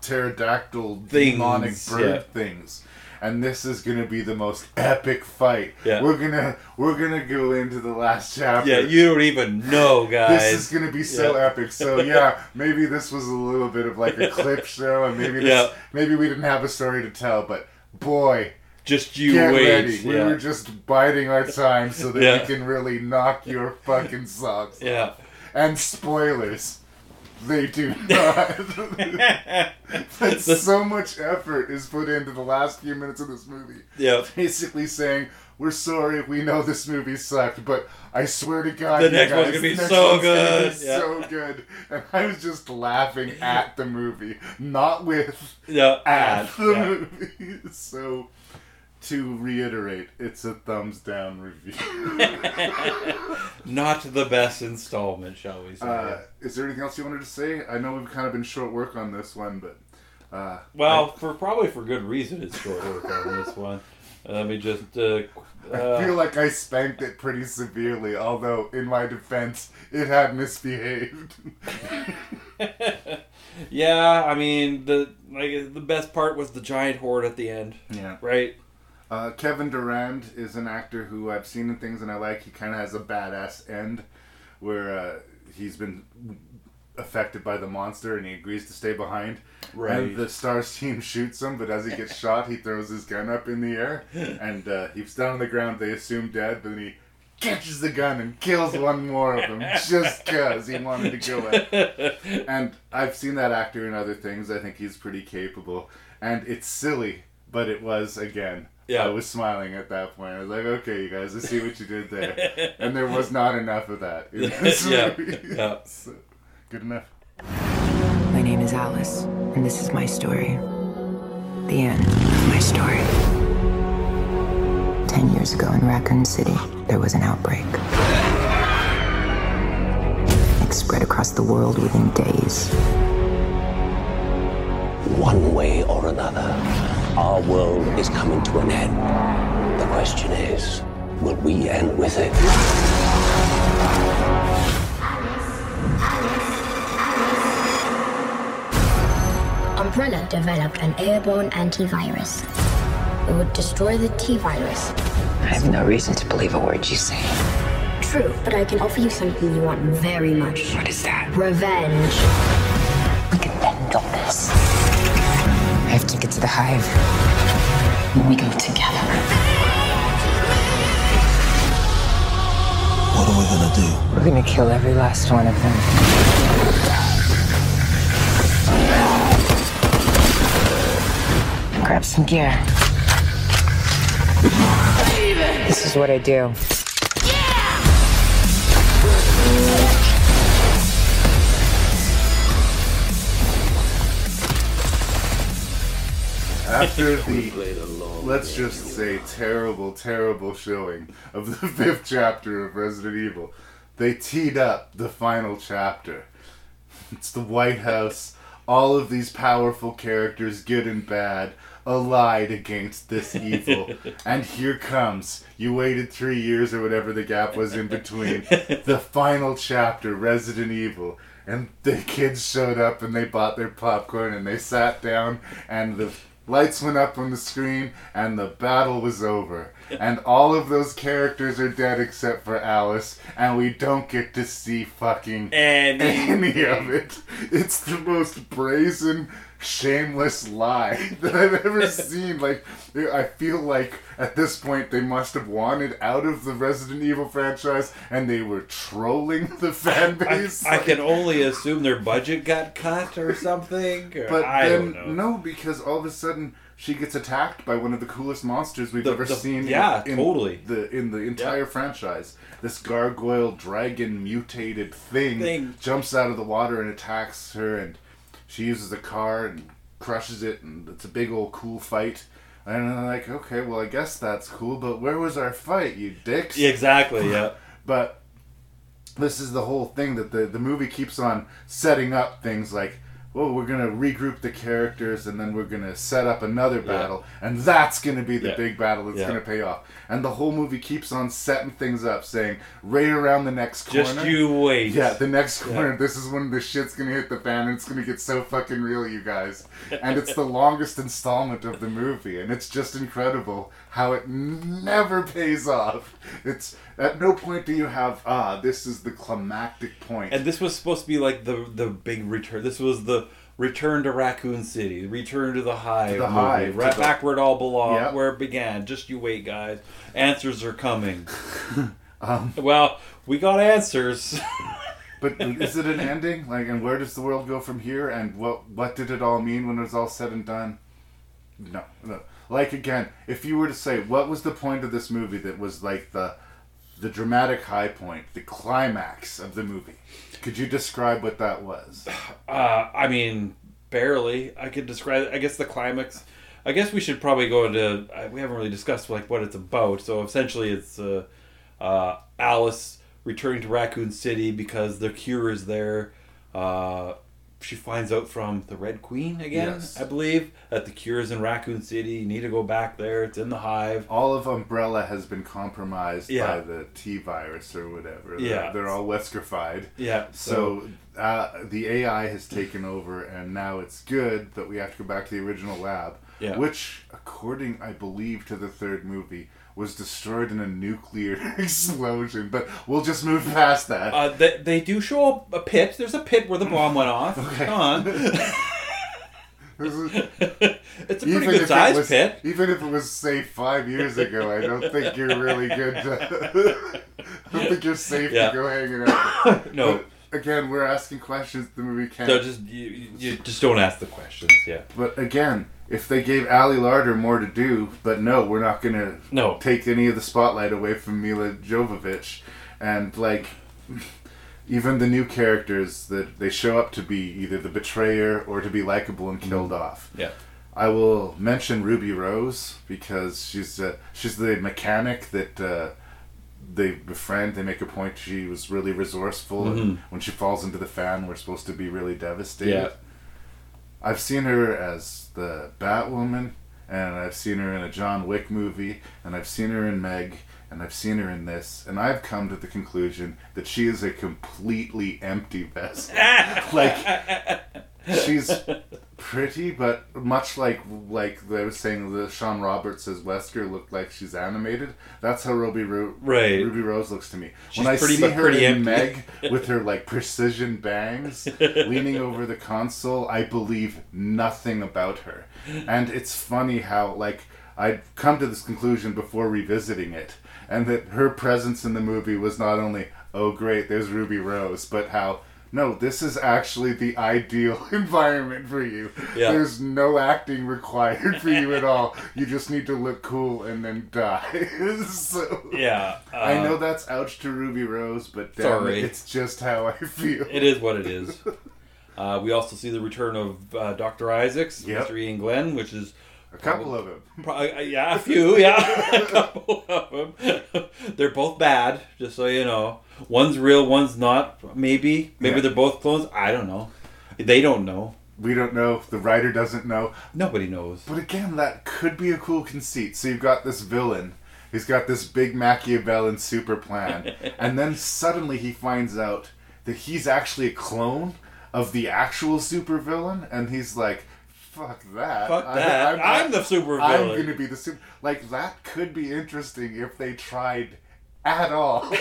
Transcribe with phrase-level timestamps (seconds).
[0.00, 2.20] pterodactyl Things, demonic bird yeah.
[2.32, 2.84] things.
[3.20, 5.72] And this is gonna be the most epic fight.
[5.82, 6.02] Yeah.
[6.02, 8.68] We're gonna we're gonna go into the last chapter.
[8.70, 10.40] Yeah, you don't even know, guys.
[10.52, 11.46] This is gonna be so Yeah.
[11.46, 11.72] epic.
[11.72, 15.40] So yeah, maybe this was a little bit of like a clip show, and maybe
[15.40, 15.70] this, Yeah.
[15.94, 17.66] maybe we didn't have a story to tell, but
[17.98, 18.52] boy,
[18.84, 19.68] Just you get wait.
[19.68, 20.02] ready.
[20.04, 20.26] We yeah.
[20.26, 22.40] were just biding our time so that Yeah.
[22.40, 24.76] we can really knock your fucking socks.
[24.76, 24.82] off.
[24.82, 25.12] Yeah.
[25.54, 26.80] And spoilers.
[27.46, 28.56] They do not.
[30.18, 33.82] but so much effort is put into the last few minutes of this movie.
[33.98, 34.24] Yeah.
[34.34, 35.28] Basically saying,
[35.58, 39.46] we're sorry, we know this movie sucked, but I swear to God, The next one's
[39.48, 40.98] gonna be so gonna be good." Yeah.
[40.98, 41.64] So good.
[41.90, 46.84] And I was just laughing at the movie, not with, Yeah, at at, the yeah.
[46.84, 47.60] movie.
[47.72, 48.28] So,
[49.04, 51.72] to reiterate, it's a thumbs down review.
[53.64, 55.86] Not the best installment, shall we say?
[55.86, 57.66] Uh, is there anything else you wanted to say?
[57.66, 59.78] I know we've kind of been short work on this one, but
[60.36, 63.80] uh, well, for probably for good reason, it's short work on this one.
[64.26, 64.96] Let me just.
[64.96, 65.22] Uh,
[65.72, 68.16] uh, I feel like I spanked it pretty severely.
[68.16, 71.34] Although, in my defense, it had misbehaved.
[73.70, 77.74] yeah, I mean the like the best part was the giant horde at the end.
[77.90, 78.16] Yeah.
[78.20, 78.56] Right.
[79.10, 82.42] Uh, Kevin Durand is an actor who I've seen in things and I like.
[82.42, 84.02] He kind of has a badass end
[84.60, 85.18] where uh,
[85.56, 86.04] he's been
[86.96, 89.38] affected by the monster and he agrees to stay behind.
[89.74, 89.98] Right.
[89.98, 93.28] And the Stars team shoots him, but as he gets shot, he throws his gun
[93.28, 95.78] up in the air and uh, he's down on the ground.
[95.78, 96.94] They assume dead, but then he
[97.40, 101.46] catches the gun and kills one more of them just because he wanted to kill
[101.52, 102.18] it.
[102.48, 104.50] And I've seen that actor in other things.
[104.50, 105.90] I think he's pretty capable.
[106.22, 109.04] And it's silly, but it was, again, Yeah.
[109.04, 110.34] I was smiling at that point.
[110.34, 112.74] I was like, okay, you guys, I see what you did there.
[112.78, 115.38] and there was not enough of that in this Yeah, movie.
[115.54, 115.78] yeah.
[115.86, 116.14] So,
[116.68, 117.04] good enough.
[118.32, 119.22] My name is Alice,
[119.54, 120.56] and this is my story.
[121.68, 122.98] The end of my story.
[125.08, 126.54] Ten years ago in Raccoon City,
[126.88, 127.64] there was an outbreak.
[130.62, 132.68] It spread across the world within days.
[135.18, 136.52] One way or another,
[137.16, 139.80] our world is coming to an end.
[139.80, 140.82] The question is,
[141.20, 142.32] will we end with it?
[149.78, 152.42] Umbrella developed an airborne antivirus.
[153.28, 154.90] It would destroy the T virus.
[154.90, 157.22] I have no reason to believe a word you say.
[158.02, 160.74] True, but I can offer you something you want very much.
[160.74, 161.30] What is that?
[161.36, 162.14] Revenge.
[163.32, 164.73] We can end all this.
[165.94, 166.84] I have to get to the hive.
[168.28, 168.98] We go together.
[173.14, 173.86] What are we gonna do?
[174.12, 175.72] We're gonna kill every last one of them.
[181.84, 182.50] Grab some gear.
[185.68, 186.52] This is what I do.
[196.74, 197.52] After the,
[198.24, 203.54] let's just say, terrible, terrible showing of the fifth chapter of Resident Evil,
[203.96, 206.24] they teed up the final chapter.
[207.12, 208.34] It's the White House,
[208.66, 211.52] all of these powerful characters, good and bad,
[211.86, 213.94] allied against this evil.
[214.26, 218.40] and here comes, you waited three years or whatever the gap was in between,
[218.84, 221.20] the final chapter, Resident Evil.
[221.46, 225.38] And the kids showed up and they bought their popcorn and they sat down
[225.68, 226.10] and the
[226.46, 229.72] lights went up on the screen and the battle was over.
[229.90, 234.44] And all of those characters are dead except for Alice, and we don't get to
[234.44, 236.04] see fucking Any.
[236.04, 237.20] any of it.
[237.52, 239.28] It's the most brazen,
[239.64, 242.38] shameless lie that I've ever seen.
[242.38, 242.64] Like,
[242.96, 247.28] I feel like at this point they must have wanted out of the Resident Evil
[247.28, 250.64] franchise and they were trolling the fan I, base.
[250.64, 254.16] I can only assume their budget got cut or something.
[254.16, 255.30] or But I then don't know.
[255.32, 258.92] no, because all of a sudden she gets attacked by one of the coolest monsters
[258.92, 259.66] we've The- ever the- seen.
[259.66, 260.56] yeah, in, totally.
[260.66, 265.74] The in the entire franchise, this gargoyle dragon mutated thing, Thing.
[265.80, 267.96] jumps out of the water and attacks her, and
[268.54, 269.68] she uses a car and
[269.98, 272.24] crushes it, and it's a big old cool fight.
[272.64, 276.14] And I'm like, okay, well, I guess that's cool, but where was our fight, you
[276.22, 276.56] dicks?
[276.56, 277.54] Yeah, exactly, yeah.
[277.86, 278.22] but
[279.18, 283.00] this is the whole thing that the, the movie keeps on setting up things like
[283.34, 286.80] well we're going to regroup the characters and then we're going to set up another
[286.80, 288.56] battle and that's going to be the Yeah.
[288.56, 289.28] big battle that's Yeah.
[289.28, 293.08] going to pay off and the whole movie keeps on setting things up saying right
[293.08, 294.92] around the next corner Just you wait.
[294.92, 295.72] yeah the next Yeah.
[295.74, 298.06] corner this is when the shit's going to hit the fan and it's going to
[298.06, 299.66] get so fucking real you guys
[300.02, 305.22] and it's the longest installment of the movie and it's just incredible how it never
[305.22, 310.04] pays off it's at no point do you have ah this is the climactic point.
[310.04, 312.62] point And this was supposed to be like the the big return.
[312.62, 313.23] This was the
[313.56, 317.22] return to Raccoon City, return to the Hive, the movie, Hive, right to the- back
[317.22, 318.14] where it all belonged, Yep.
[318.14, 318.86] where it began.
[318.86, 319.78] Just you wait, guys.
[320.14, 321.26] Answers are coming.
[322.20, 324.40] Um, well, we got answers.
[325.20, 328.34] but is it an ending like and where does the world go from here and
[328.36, 330.78] what what did it all mean when it was all said and done
[331.58, 335.10] no no like again if you were to say what was the point of this
[335.10, 336.34] movie that was like the
[337.00, 339.96] the dramatic high point the climax of the movie
[340.44, 342.06] could you describe what that was
[342.46, 343.56] Uh, I mean,
[343.88, 344.52] barely.
[344.58, 345.30] I could describe.
[345.32, 346.22] I guess the climax.
[346.66, 348.06] I guess we should probably go into.
[348.30, 350.02] We haven't really discussed like what it's about.
[350.02, 351.24] So essentially, it's uh,
[351.80, 356.12] uh, Alice returning to Raccoon City because the cure is there.
[356.54, 357.14] Uh,
[357.64, 359.98] she finds out from the Red Queen again, Yes.
[360.00, 362.10] I believe, that the cure is in Raccoon City.
[362.12, 363.24] You need to go back there.
[363.24, 364.06] It's in the hive.
[364.10, 366.46] all of Umbrella has been compromised Yeah.
[366.46, 368.36] by the T virus or whatever.
[368.38, 368.48] Yeah.
[368.64, 369.86] They're, they're all Weskerfied.
[369.96, 374.96] Yeah, So, uh, the AI has taken over, and now it's good, that we have
[374.96, 376.16] to go back to the original lab.
[376.40, 376.58] Yeah.
[376.58, 382.48] Which, according, I believe, to the third movie, was destroyed in a nuclear explosion.
[382.48, 384.12] But we'll just move past that.
[384.14, 385.96] Uh, they, they do show a pit.
[385.98, 387.36] There's a pit where the bomb went off.
[387.56, 388.04] Come on.
[389.78, 392.38] it's a pretty good it size was- pit.
[392.44, 395.94] Even if it was, say, five years ago, I don't think you're really good.
[395.94, 397.02] To,
[397.52, 398.50] I don't think you're safe Yeah.
[398.50, 399.74] to go hanging out.
[399.74, 400.04] No.
[400.30, 402.28] But again, we're asking questions the movie can't.
[402.28, 404.52] No, just you, you just don't ask the questions.
[404.66, 404.82] Yeah.
[404.96, 408.94] But again, if they gave Ali Larter more to do, but no, we're not going
[408.94, 409.58] to No.
[409.58, 412.40] take any of the spotlight away from Milla Jovovich.
[412.80, 413.46] And, like,
[414.68, 418.70] even the new characters that they show up to be either the betrayer or to
[418.70, 420.10] be likable and killed off.
[420.16, 420.30] Yeah.
[420.76, 425.90] I will mention Ruby Rose because she's uh, she's the mechanic that uh,
[426.74, 427.54] they befriend.
[427.54, 429.98] They make a point she was really resourceful, and Mhm.
[430.08, 432.72] when she falls into the fan, we're supposed to be really devastated.
[432.72, 432.88] Yeah.
[434.02, 436.52] I've seen her as the Batwoman,
[436.88, 440.38] and I've seen her in a John Wick movie, and I've seen her in Meg,
[440.70, 444.02] and I've seen her in this, and I've come to the conclusion that she is
[444.02, 446.14] a completely empty vessel.
[446.72, 446.96] like
[448.24, 448.50] she's
[449.16, 454.10] pretty, but much like like I was saying, the Shawn Roberts as Wesker looked like
[454.10, 454.94] she's animated.
[455.20, 456.62] That's how Ruby Ro- Right.
[456.62, 457.50] Ruby Rose looks to me.
[457.70, 459.22] She's when I pretty, see her pretty in empty.
[459.42, 465.46] Meg with her like precision bangs, leaning over the console, I believe nothing about her.
[465.86, 467.42] And it's funny how like
[467.76, 470.34] I'd come to this conclusion before revisiting it,
[470.68, 474.84] and that her presence in the movie was not only oh great, there's Ruby Rose,
[474.84, 475.40] but how.
[475.74, 479.10] No, this is actually the ideal environment for you.
[479.36, 479.50] Yeah.
[479.50, 482.16] There's no acting required for you at all.
[482.36, 484.68] You just need to look cool and then die.
[485.08, 489.00] so Yeah, I uh, know that's ouch to Ruby Rose, but Sorry.
[489.00, 490.46] it, it's just how I feel.
[490.48, 491.42] It is what it is.
[492.16, 494.30] Uh, we also see the return of uh, Dr.
[494.30, 495.08] Isaacs, Yep.
[495.08, 495.20] Mr.
[495.20, 496.12] Iain Glen, which is
[496.54, 497.22] A couple of them.
[497.42, 500.10] Probably, yeah, a few, yeah, a couple of
[500.72, 500.84] them.
[501.16, 503.00] They're both bad, just so you know.
[503.28, 504.76] One's real, one's not.
[504.76, 505.62] Maybe, maybe Yeah.
[505.62, 506.28] they're both clones.
[506.32, 506.90] I don't know.
[507.38, 508.14] They don't know.
[508.38, 509.02] We don't know.
[509.10, 510.12] The writer doesn't know.
[510.32, 511.02] Nobody knows.
[511.06, 513.16] But again, that could be a cool conceit.
[513.16, 514.34] So you've got this villain.
[514.72, 517.34] He's got this big Machiavellian super plan.
[517.58, 519.50] and then suddenly he finds out
[519.84, 521.34] that he's actually a clone
[521.72, 523.46] of the actual supervillain.
[523.52, 524.24] And he's like,
[524.74, 525.48] fuck that.
[525.48, 526.18] Fuck that.
[526.24, 527.98] I'm the supervillain." I'm going to be the super.
[528.22, 530.98] Like, that could be interesting if they tried
[531.44, 532.12] at all.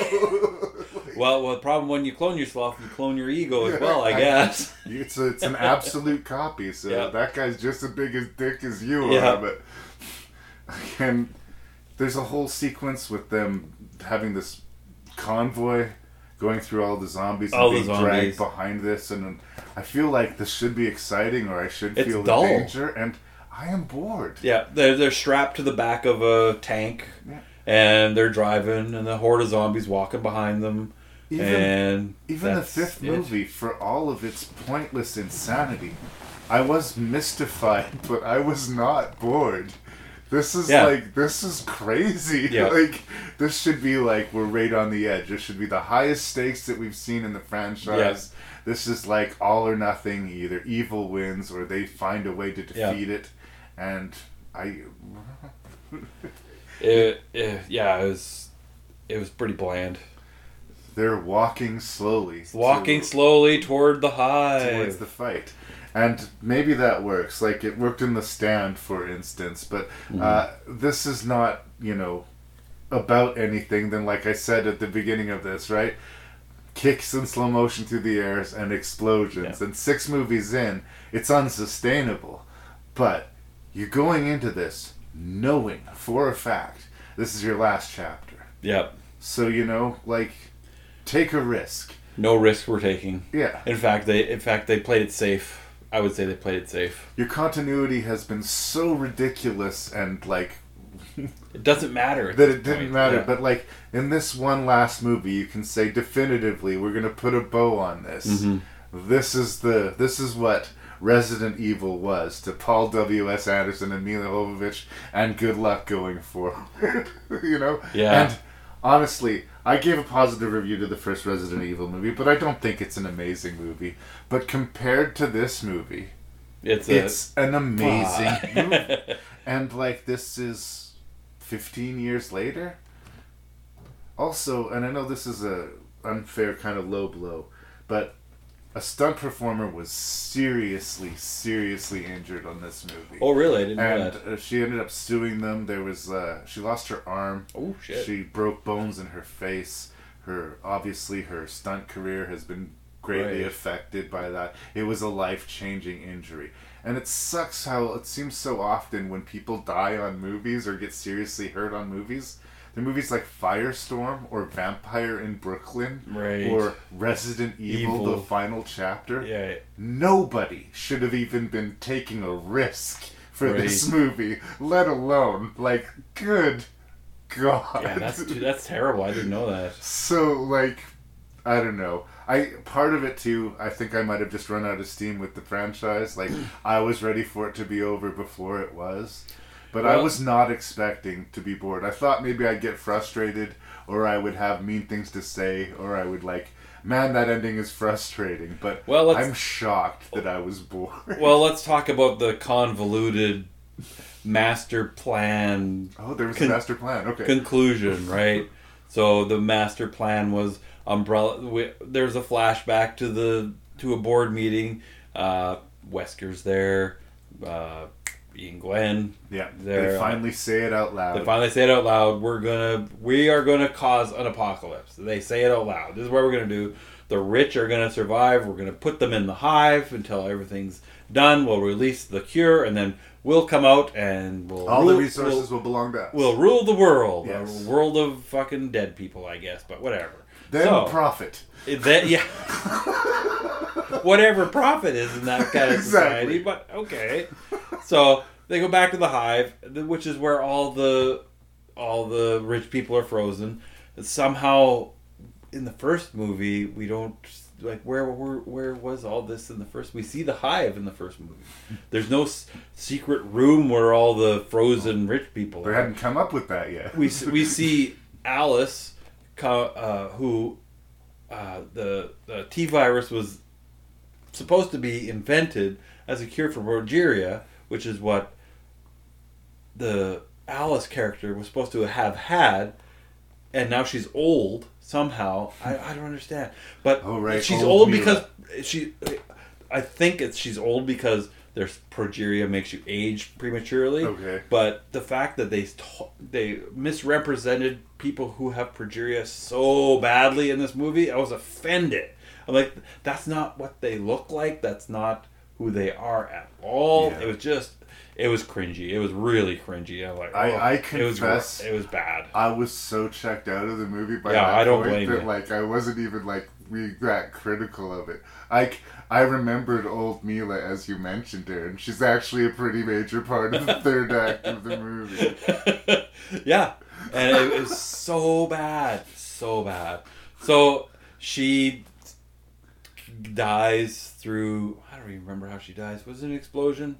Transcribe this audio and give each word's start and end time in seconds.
Well, 1.16 1.44
well, 1.44 1.52
the 1.54 1.60
problem 1.60 1.90
when 1.90 2.06
you 2.06 2.12
clone 2.14 2.40
yourself, 2.40 2.76
you 2.82 2.88
clone 2.90 3.18
your 3.18 3.30
ego 3.30 3.66
as 3.68 3.80
well, 3.80 4.02
I 4.04 4.14
guess. 4.20 4.74
It's 4.86 5.16
a, 5.20 5.28
it's 5.28 5.44
an 5.44 5.56
absolute 5.56 6.26
copy, 6.26 6.74
so 6.74 6.90
Yeah. 6.90 7.08
that 7.10 7.36
guy's 7.36 7.62
just 7.62 7.84
as 7.84 7.92
big 7.92 8.16
as 8.16 8.30
dick 8.36 8.64
as 8.64 8.84
you 8.84 9.12
Yeah. 9.14 9.34
are. 9.36 9.38
But 9.38 9.62
and 11.00 11.32
there's 11.98 12.16
a 12.16 12.24
whole 12.24 12.48
sequence 12.48 13.12
with 13.12 13.30
them 13.30 13.74
having 14.04 14.34
this 14.34 14.62
convoy 15.18 15.90
going 16.39 16.60
through 16.60 16.84
all 16.84 16.97
the 16.97 17.07
zombies 17.07 17.53
All 17.53 17.69
and 17.76 17.77
the 17.85 17.88
being 17.91 17.99
dragged 18.01 18.35
zombies. 18.35 18.38
behind 18.38 18.81
this, 18.81 19.11
and 19.11 19.39
I 19.77 19.81
feel 19.81 20.10
like 20.10 20.38
this 20.38 20.49
should 20.53 20.76
be 20.76 20.88
exciting, 20.88 21.47
or 21.47 21.60
I 21.61 21.68
should 21.69 21.97
It's 21.97 22.07
feel 22.10 22.23
dull. 22.23 22.43
the 22.43 22.47
danger. 22.49 22.89
And 22.89 23.15
I 23.55 23.68
am 23.68 23.84
bored. 23.84 24.38
Yeah, 24.41 24.65
they're 24.73 24.97
they're 24.97 25.11
strapped 25.11 25.55
to 25.57 25.64
the 25.64 25.73
back 25.73 26.05
of 26.05 26.22
a 26.22 26.55
tank, 26.60 27.05
Yeah. 27.27 27.39
and 27.65 28.18
they're 28.18 28.30
driving, 28.30 28.93
and 28.93 29.05
the 29.07 29.18
horde 29.18 29.41
of 29.41 29.49
zombies 29.49 29.88
walking 29.88 30.22
behind 30.22 30.64
them, 30.64 30.91
Even, 31.30 31.45
and 31.45 32.14
even 32.27 32.55
the 32.55 32.61
fifth 32.64 33.03
it. 33.03 33.07
movie, 33.07 33.45
for 33.45 33.76
all 33.77 34.10
of 34.10 34.23
its 34.23 34.43
pointless 34.43 35.15
insanity, 35.18 35.95
I 36.49 36.61
was 36.61 36.97
mystified, 36.97 38.01
but 38.07 38.23
I 38.23 38.39
was 38.39 38.69
not 38.69 39.19
bored. 39.19 39.72
This 40.34 40.55
is 40.55 40.68
Yeah. 40.69 40.85
like 40.88 41.14
this 41.14 41.43
is 41.43 41.61
crazy. 41.68 42.49
Yeah. 42.51 42.68
Like 42.69 43.03
this 43.38 43.61
should 43.61 43.84
be 43.84 43.97
like 43.97 44.34
we're 44.34 44.45
right 44.45 44.73
on 44.73 44.89
the 44.89 45.07
edge. 45.07 45.27
This 45.27 45.41
should 45.41 45.60
be 45.60 45.68
the 45.68 45.80
highest 45.80 46.27
stakes 46.30 46.65
that 46.65 46.77
we've 46.80 46.95
seen 46.95 47.23
in 47.23 47.34
the 47.34 47.39
franchise. 47.39 48.34
This 48.65 48.88
is 48.88 49.05
like 49.05 49.35
all 49.39 49.68
or 49.68 49.76
nothing. 49.76 50.30
Either 50.30 50.61
evil 50.64 51.07
wins 51.10 51.51
or 51.51 51.65
they 51.65 51.85
find 51.85 52.26
a 52.26 52.31
way 52.31 52.51
to 52.51 52.61
Yeah. 52.73 52.91
defeat 52.93 53.10
it. 53.10 53.30
And 53.77 54.14
I 54.55 54.77
It, 56.81 57.22
it- 57.34 57.61
yeah, 57.69 57.97
it 57.99 58.07
was 58.07 58.49
it 59.10 59.18
was 59.19 59.30
pretty 59.30 59.53
bland. 59.53 59.97
they're 60.95 61.18
walking 61.19 61.80
slowly. 61.80 62.43
Walking 62.53 63.01
to- 63.01 63.05
slowly 63.05 63.60
toward 63.61 64.01
the 64.01 64.11
hive. 64.11 64.72
towards 64.72 64.97
the 64.97 65.05
fight. 65.05 65.53
And 65.94 66.28
maybe 66.41 66.74
that 66.74 67.03
works. 67.03 67.41
Like 67.41 67.64
it 67.64 67.78
worked 67.78 68.02
in 68.02 68.14
the 68.14 68.22
stand, 68.22 68.78
for 68.78 69.07
instance. 69.07 69.64
But 69.64 69.90
uh, 70.20 70.52
this 70.68 71.06
is 71.06 71.26
not, 71.26 71.64
you 71.80 71.95
know, 71.95 72.26
about 72.91 73.38
anything. 73.38 73.90
Then, 73.90 74.06
like 74.06 74.26
I 74.26 74.34
said 74.34 74.65
at 74.68 74.80
the 74.80 74.88
beginning 74.88 75.30
of 75.30 75.44
this, 75.44 75.70
right? 75.70 75.94
Kicks 76.74 77.14
in 77.14 77.28
slow 77.28 77.52
motion 77.52 77.86
through 77.86 77.99
the 77.99 78.20
airs 78.20 78.53
and 78.53 78.74
explosions. 78.74 79.61
And 79.61 79.76
six 79.76 80.10
movies 80.10 80.53
in, 80.53 80.84
it's 81.11 81.30
unsustainable. 81.30 82.45
But 82.95 83.30
you're 83.74 83.88
going 83.88 84.28
into 84.28 84.49
this 84.49 84.94
knowing 85.14 85.82
for 85.94 86.30
a 86.30 86.36
fact 86.36 86.88
this 87.15 87.36
is 87.36 87.44
your 87.44 87.57
last 87.57 87.94
chapter. 87.94 88.36
Yep. 88.61 88.95
So 89.20 89.48
you 89.48 89.65
know, 89.65 89.98
like, 90.06 90.32
take 91.06 91.34
a 91.34 91.41
risk. 91.41 91.94
No 92.18 92.36
risk 92.36 92.68
we're 92.68 92.80
taking. 92.80 93.24
Yeah. 93.32 93.61
In 93.65 93.78
fact, 93.78 94.06
they 94.06 94.28
in 94.30 94.40
fact 94.40 94.68
they 94.68 94.80
played 94.80 95.02
it 95.02 95.11
safe. 95.11 95.60
I 95.94 96.02
would 96.02 96.14
say 96.15 96.26
they 96.26 96.34
played 96.36 96.56
it 96.56 96.70
safe. 96.70 97.07
Your 97.15 97.28
continuity 97.28 98.02
has 98.02 98.26
been 98.26 98.44
so 98.44 98.91
ridiculous 98.94 99.91
and 99.94 100.26
like 100.26 100.53
It 101.15 101.64
doesn't 101.64 101.94
matter 101.94 102.34
that 102.34 102.49
it 102.49 102.64
didn't 102.64 102.80
point. 102.80 102.91
matter. 102.91 103.15
Yeah. 103.18 103.24
But 103.26 103.41
like 103.41 103.68
in 103.94 104.10
this 104.10 104.34
one 104.36 104.65
last 104.65 105.03
movie, 105.03 105.34
you 105.34 105.45
can 105.45 105.64
say 105.64 105.91
definitively, 105.91 106.76
we're 106.78 106.94
gonna 106.94 107.10
put 107.10 107.34
a 107.36 107.41
bow 107.41 107.78
on 107.80 108.03
this. 108.03 108.26
Mhm. 108.26 108.61
This 108.91 109.36
is 109.36 109.60
the 109.60 109.94
this 109.98 110.20
is 110.20 110.36
what 110.36 110.70
Resident 110.99 111.60
Evil 111.60 111.99
was 111.99 112.41
to 112.41 112.52
Paul 112.53 112.88
W. 112.88 113.32
S. 113.32 113.48
Anderson 113.48 113.91
and 113.91 114.03
Milla 114.06 114.26
Jovovich, 114.26 114.86
and 115.11 115.38
good 115.38 115.57
luck 115.57 115.86
going 115.86 116.20
forward. 116.22 116.65
you 117.44 117.60
know. 117.60 117.82
Yeah. 117.94 118.24
And 118.24 118.38
honestly, 118.84 119.45
I 119.65 119.77
gave 119.77 119.98
a 119.98 120.03
positive 120.03 120.52
review 120.52 120.77
to 120.77 120.88
the 120.88 120.98
first 120.98 121.26
Resident 121.26 121.64
Evil 121.64 121.88
movie, 121.88 122.11
but 122.11 122.27
I 122.27 122.35
don't 122.35 122.60
think 122.61 122.81
it's 122.81 122.98
an 122.98 123.06
amazing 123.06 123.56
movie. 123.57 123.95
But 124.30 124.48
compared 124.48 125.15
to 125.18 125.27
this 125.27 125.64
movie, 125.64 126.10
It's 126.64 126.90
a- 126.90 127.06
it's 127.06 127.34
an 127.38 127.56
amazing 127.56 128.56
movie. 128.69 128.98
And 129.45 129.72
like 129.73 130.06
this 130.06 130.38
is 130.38 130.94
15 131.40 131.99
years 131.99 132.31
later. 132.31 132.77
Also, 134.18 134.69
and 134.69 134.85
I 134.85 134.91
know 134.91 135.06
this 135.06 135.26
is 135.26 135.44
a 135.44 135.69
unfair 136.03 136.53
kind 136.56 136.77
of 136.77 136.90
low 136.90 137.07
blow, 137.07 137.45
but 137.88 138.15
a 138.76 138.82
stunt 138.82 139.18
performer 139.18 139.68
was 139.70 139.90
seriously, 139.91 141.12
seriously 141.16 142.06
injured 142.06 142.45
on 142.45 142.62
this 142.62 142.86
movie. 142.86 143.20
Oh, 143.22 143.32
really? 143.32 143.58
I 143.62 143.68
didn't 143.68 143.78
know 143.78 143.84
and, 143.84 144.14
that. 144.14 144.28
uh, 144.28 144.38
she 144.38 144.62
ended 144.64 144.80
up 144.80 144.90
suing 144.90 145.40
them. 145.41 145.66
There 145.66 145.84
was 145.84 146.10
uh, 146.12 146.45
she 146.45 146.60
lost 146.60 146.88
her 146.90 147.08
arm. 147.08 147.45
Oh 147.56 147.76
shit! 147.82 148.06
She 148.06 148.24
broke 148.24 148.64
bones 148.64 149.00
in 149.00 149.08
her 149.08 149.22
face. 149.24 149.91
Her 150.22 150.58
obviously 150.64 151.24
her 151.24 151.45
stunt 151.48 151.88
career 151.88 152.26
has 152.28 152.44
been 152.44 152.72
greatly 153.02 153.40
Right. 153.41 153.48
affected 153.48 154.10
by 154.10 154.30
that. 154.30 154.56
It 154.74 154.84
was 154.84 155.02
a 155.02 155.10
life 155.10 155.48
changing 155.48 156.02
injury. 156.04 156.52
And 156.86 156.98
it 156.98 157.08
sucks 157.08 157.66
how 157.66 157.94
it 157.94 158.06
seems 158.06 158.36
so 158.36 158.62
often 158.62 159.10
when 159.10 159.22
people 159.22 159.58
die 159.58 159.98
on 159.98 160.20
movies 160.20 160.68
or 160.68 160.76
get 160.78 160.94
seriously 160.94 161.50
hurt 161.50 161.74
on 161.74 161.90
movies. 161.90 162.38
The 162.76 162.82
movies 162.82 163.12
like 163.12 163.26
Firestorm 163.28 164.26
or 164.32 164.45
Vampire 164.45 165.20
in 165.20 165.36
Brooklyn 165.36 166.02
Right. 166.08 166.48
or 166.50 166.74
Resident 166.91 167.60
Evil, 167.60 167.95
Evil. 168.02 168.06
the 168.16 168.18
final 168.24 168.64
chapter. 168.64 169.24
Yeah. 169.26 169.56
Nobody 169.78 170.70
should 170.74 171.02
have 171.04 171.14
even 171.14 171.48
been 171.48 171.78
taking 171.80 172.24
a 172.24 172.32
risk 172.32 173.04
for 173.32 173.54
this 173.54 173.88
movie, 173.91 174.40
let 174.60 174.88
alone 174.88 175.52
like 175.58 175.88
good 176.16 176.66
god. 177.36 177.82
Yeah, 177.84 178.00
that's 178.00 178.24
that's 178.26 178.66
terrible. 178.66 179.04
I 179.04 179.12
didn't 179.14 179.30
know 179.30 179.50
that. 179.52 179.76
So 179.76 180.34
like, 180.41 180.80
I 181.45 181.58
don't 181.58 181.78
know. 181.78 182.06
I 182.28 182.54
part 182.66 182.94
of 182.94 183.04
it 183.04 183.18
too. 183.18 183.56
I 183.60 183.70
think 183.70 183.94
I 183.94 184.02
might 184.02 184.20
have 184.20 184.32
just 184.32 184.50
run 184.50 184.66
out 184.66 184.80
of 184.80 184.88
steam 184.88 185.20
with 185.20 185.36
the 185.36 185.41
franchise. 185.41 186.16
Like 186.18 186.32
I 186.66 186.80
was 186.80 187.04
ready 187.04 187.24
for 187.24 187.48
it 187.50 187.56
to 187.56 187.66
be 187.66 187.82
over 187.84 188.10
before 188.10 188.62
it 188.62 188.74
was, 188.74 189.26
but 189.74 189.86
I 189.86 189.98
was 189.98 190.22
not 190.22 190.52
expecting 190.52 191.26
to 191.34 191.41
be 191.41 191.56
bored. 191.56 191.84
I 191.84 191.90
thought 191.90 192.24
maybe 192.24 192.48
I'd 192.48 192.62
get 192.62 192.78
frustrated, 192.78 193.56
or 193.88 194.08
I 194.08 194.18
would 194.18 194.36
have 194.36 194.64
mean 194.64 194.86
things 194.86 195.12
to 195.12 195.22
say, 195.22 195.72
or 195.78 195.98
I 195.98 196.06
would 196.06 196.24
like, 196.24 196.50
man, 196.84 197.14
that 197.14 197.28
ending 197.28 197.58
is 197.58 197.72
frustrating. 197.72 198.58
But 198.62 198.88
Well, 198.88 199.16
I'm 199.16 199.34
shocked 199.34 200.12
that 200.14 200.28
I 200.28 200.38
was 200.38 200.60
bored. 200.60 201.18
Well, 201.20 201.40
let's 201.41 201.64
talk 201.64 201.90
about 201.90 202.20
the 202.20 202.36
convoluted 202.36 203.48
master 204.24 204.86
plan. 204.86 205.90
Oh, 205.98 206.14
there 206.14 206.28
was 206.28 206.40
a 206.40 206.48
master 206.48 206.76
plan. 206.76 207.08
Okay. 207.08 207.26
Conclusion, 207.26 208.08
right? 208.10 208.50
so 208.90 209.26
the 209.26 209.41
master 209.41 209.88
plan 209.88 210.32
was 210.32 210.60
umbrella. 210.86 211.41
We, 211.41 211.72
there's 211.82 212.16
a 212.16 212.22
flashback 212.22 212.98
to 212.98 213.08
the 213.10 213.54
to 213.80 213.94
a 213.94 213.98
board 213.98 214.32
meeting. 214.32 214.84
Uh, 215.16 215.58
Wesker's 215.90 216.44
there. 216.44 217.00
Uh, 217.44 217.88
Iain 218.38 218.60
Glen. 218.60 219.14
Yeah, 219.30 219.49
they 219.60 219.95
uh, 219.95 219.99
finally 219.99 220.31
say 220.31 220.61
it 220.64 220.73
out 220.73 220.95
loud. 220.95 221.19
They 221.19 221.26
finally 221.26 221.49
say 221.49 221.64
it 221.64 221.69
out 221.69 221.84
loud. 221.84 222.22
We're 222.22 222.39
gonna, 222.39 222.88
we 223.01 223.30
are 223.30 223.43
gonna 223.43 223.69
cause 223.69 224.11
an 224.11 224.27
apocalypse. 224.27 224.95
They 224.95 225.19
say 225.19 225.43
it 225.43 225.51
out 225.51 225.65
loud. 225.65 225.95
This 225.95 226.05
is 226.05 226.10
what 226.10 226.23
we're 226.23 226.31
gonna 226.31 226.47
do. 226.47 226.76
The 227.07 227.19
rich 227.19 227.55
are 227.57 227.68
gonna 227.68 227.91
survive. 227.91 228.45
We're 228.45 228.55
gonna 228.55 228.72
put 228.72 228.99
them 228.99 229.14
in 229.14 229.27
the 229.27 229.35
hive 229.35 229.93
until 229.93 230.27
everything's 230.27 230.81
done. 231.11 231.45
We'll 231.45 231.61
release 231.61 232.05
the 232.05 232.22
cure, 232.22 232.64
and 232.64 232.76
then 232.76 232.97
we'll 233.23 233.45
come 233.47 233.65
out 233.65 233.95
and 233.95 234.49
we'll 234.49 234.68
All 234.68 234.85
the 234.85 234.95
resources 234.95 235.49
we'll, 235.49 235.60
will 235.60 235.64
belong 235.64 235.91
to 235.93 236.01
us. 236.03 236.14
We'll 236.14 236.38
rule 236.38 236.64
the 236.64 236.73
world. 236.73 237.27
Yes. 237.27 237.65
A 237.65 237.69
world 237.69 237.97
of 237.97 238.23
fucking 238.23 238.72
dead 238.72 238.95
people, 238.95 239.26
I 239.26 239.38
guess. 239.38 239.64
But 239.68 239.81
whatever. 239.81 240.23
Then 240.54 240.66
So, 240.68 240.86
profit. 240.86 241.44
it- 241.68 241.82
That 241.84 242.08
yeah. 242.08 242.22
Whatever 244.04 244.46
profit 244.48 244.96
is 244.96 245.16
in 245.18 245.26
that 245.26 245.52
kind 245.52 245.70
of 245.70 245.76
Exactly. 245.76 246.40
society, 246.40 246.40
but 246.40 246.70
okay. 246.74 247.28
So 247.86 248.24
they 248.48 248.60
go 248.60 248.68
back 248.68 248.92
to 248.92 248.98
the 248.98 249.08
hive, 249.08 249.54
which 249.72 250.06
is 250.08 250.18
where 250.18 250.42
all 250.42 250.72
the 250.72 251.24
all 251.76 252.06
the 252.08 252.42
rich 252.44 252.70
people 252.70 252.98
are 252.98 253.04
frozen. 253.04 253.62
Somehow, 254.02 254.90
in 255.52 255.66
the 255.66 255.72
first 255.72 256.14
movie, 256.16 256.66
we 256.66 256.88
don't 256.88 257.16
like 257.62 257.82
where 257.84 258.06
where 258.06 258.38
where 258.40 258.74
was 258.76 259.06
all 259.06 259.22
this 259.22 259.50
in 259.50 259.60
the 259.60 259.66
first? 259.66 259.94
We 259.94 260.04
see 260.04 260.24
the 260.24 260.34
hive 260.34 260.76
in 260.76 260.86
the 260.86 260.92
first 260.92 261.20
movie. 261.20 261.34
There's 261.92 262.10
no 262.10 262.24
s- 262.24 262.48
secret 262.76 263.22
room 263.24 263.70
where 263.70 263.94
all 263.94 264.16
the 264.16 264.42
frozen 264.50 265.08
rich 265.08 265.34
people 265.34 265.64
They 265.64 265.70
are 265.72 265.76
hadn't 265.76 265.96
come 265.96 266.18
up 266.18 266.34
with 266.34 266.48
that 266.50 266.72
yet. 266.72 266.98
we 266.98 267.10
we 267.32 267.46
see 267.46 267.96
Alice, 268.26 268.93
uh, 269.41 270.10
who 270.10 270.57
uh, 271.30 271.61
the 271.73 272.11
the 272.26 272.45
T 272.49 272.65
virus 272.65 273.10
was 273.10 273.39
supposed 274.31 274.72
to 274.72 274.77
be 274.77 275.10
invented 275.10 275.77
as 276.07 276.22
a 276.22 276.26
cure 276.26 276.51
for 276.51 276.61
progeria, 276.61 277.41
which 277.68 277.85
is 277.85 277.99
what 277.99 278.34
the 279.76 280.22
Alice 280.47 280.88
character 280.88 281.34
was 281.34 281.47
supposed 281.47 281.72
to 281.72 281.81
have 281.81 282.15
had, 282.15 282.73
and 283.53 283.69
now 283.69 283.84
she's 283.84 284.07
old 284.14 284.68
somehow. 284.80 285.51
I, 285.64 285.77
I 285.77 285.93
don't 285.93 286.05
understand, 286.05 286.51
but 286.84 287.01
Oh, 287.03 287.19
right, 287.19 287.43
she's 287.43 287.64
old 287.64 287.81
old 287.81 287.91
because 287.91 288.23
she. 288.64 288.93
I 289.72 289.81
think 289.81 290.22
it's 290.22 290.38
she's 290.38 290.57
old 290.57 290.85
because 290.85 291.30
there's 291.54 291.80
progeria 291.92 292.50
makes 292.50 292.74
you 292.74 292.82
age 292.88 293.38
prematurely. 293.38 294.04
Okay. 294.04 294.42
But 294.50 294.86
the 294.92 295.02
fact 295.02 295.38
that 295.38 295.50
they 295.50 295.64
t- 295.64 296.10
they 296.20 296.60
misrepresented 296.74 297.80
people 297.98 298.32
who 298.32 298.52
have 298.52 298.74
progeria 298.74 299.26
so 299.26 300.00
badly 300.00 300.50
in 300.50 300.60
this 300.60 300.74
movie, 300.76 301.12
I 301.12 301.18
was 301.18 301.32
offended. 301.32 302.10
I'm 302.48 302.56
like, 302.56 302.74
that's 303.04 303.28
not 303.28 303.58
what 303.60 303.82
they 303.82 303.98
look 303.98 304.32
like. 304.32 304.62
That's 304.62 304.90
not 304.90 305.28
who 305.58 305.72
they 305.72 305.92
are 305.92 306.28
at 306.28 306.50
all. 306.62 307.12
Yeah. 307.12 307.22
It 307.22 307.28
was 307.28 307.38
just 307.38 307.74
it 308.16 308.28
was 308.28 308.44
cringy. 308.44 308.90
It 308.90 309.00
was 309.00 309.12
really 309.12 309.58
cringy. 309.58 310.08
I'm 310.08 310.18
like, 310.18 310.32
oh, 310.34 310.38
I, 310.38 310.48
I 310.48 310.84
oh, 310.94 310.98
it 310.98 311.04
was, 311.04 311.20
confess, 311.20 311.62
it 311.62 311.74
was 311.74 311.86
bad. 311.86 312.28
I 312.34 312.52
was 312.52 312.72
so 312.72 313.10
checked 313.10 313.48
out 313.48 313.68
of 313.68 313.80
the 313.80 313.88
movie 313.88 314.18
by 314.18 314.34
Yeah, 314.34 314.46
that 314.46 314.54
I 314.56 314.64
don't 314.64 314.84
point 314.84 314.90
blame 314.90 315.10
that 315.10 315.22
you. 315.22 315.28
like 315.28 315.52
I 315.52 315.62
wasn't 315.64 316.00
even 316.00 316.26
like 316.26 316.50
really 316.70 316.96
that 317.02 317.32
critical 317.32 317.98
of 317.98 318.10
it. 318.10 318.22
I 318.52 318.72
I 319.14 319.22
remembered 319.22 319.85
old 319.85 320.23
Milla 320.23 320.60
as 320.60 320.90
you 320.90 320.98
mentioned 320.98 321.48
her, 321.48 321.68
and 321.68 321.80
she's 321.80 322.02
actually 322.02 322.48
a 322.48 322.49
pretty 322.49 322.81
major 322.81 323.22
part 323.22 323.53
of 323.53 323.68
the 323.68 323.76
third 323.76 324.11
act 324.11 324.48
of 324.48 324.64
the 324.64 324.76
movie. 324.76 326.07
yeah, 326.45 326.73
and 327.14 327.38
it 327.38 327.60
was 327.60 327.80
so 327.80 328.48
bad, 328.48 329.06
so 329.15 329.64
bad. 329.64 329.99
So 330.41 330.90
she 331.19 331.85
dies 333.22 334.15
through. 334.18 334.81
I 334.91 334.98
don't 334.98 335.10
even 335.10 335.22
remember 335.22 335.48
how 335.48 335.60
she 335.60 335.73
dies. 335.73 336.07
Was 336.07 336.23
it 336.23 336.30
an 336.30 336.35
explosion? 336.35 336.98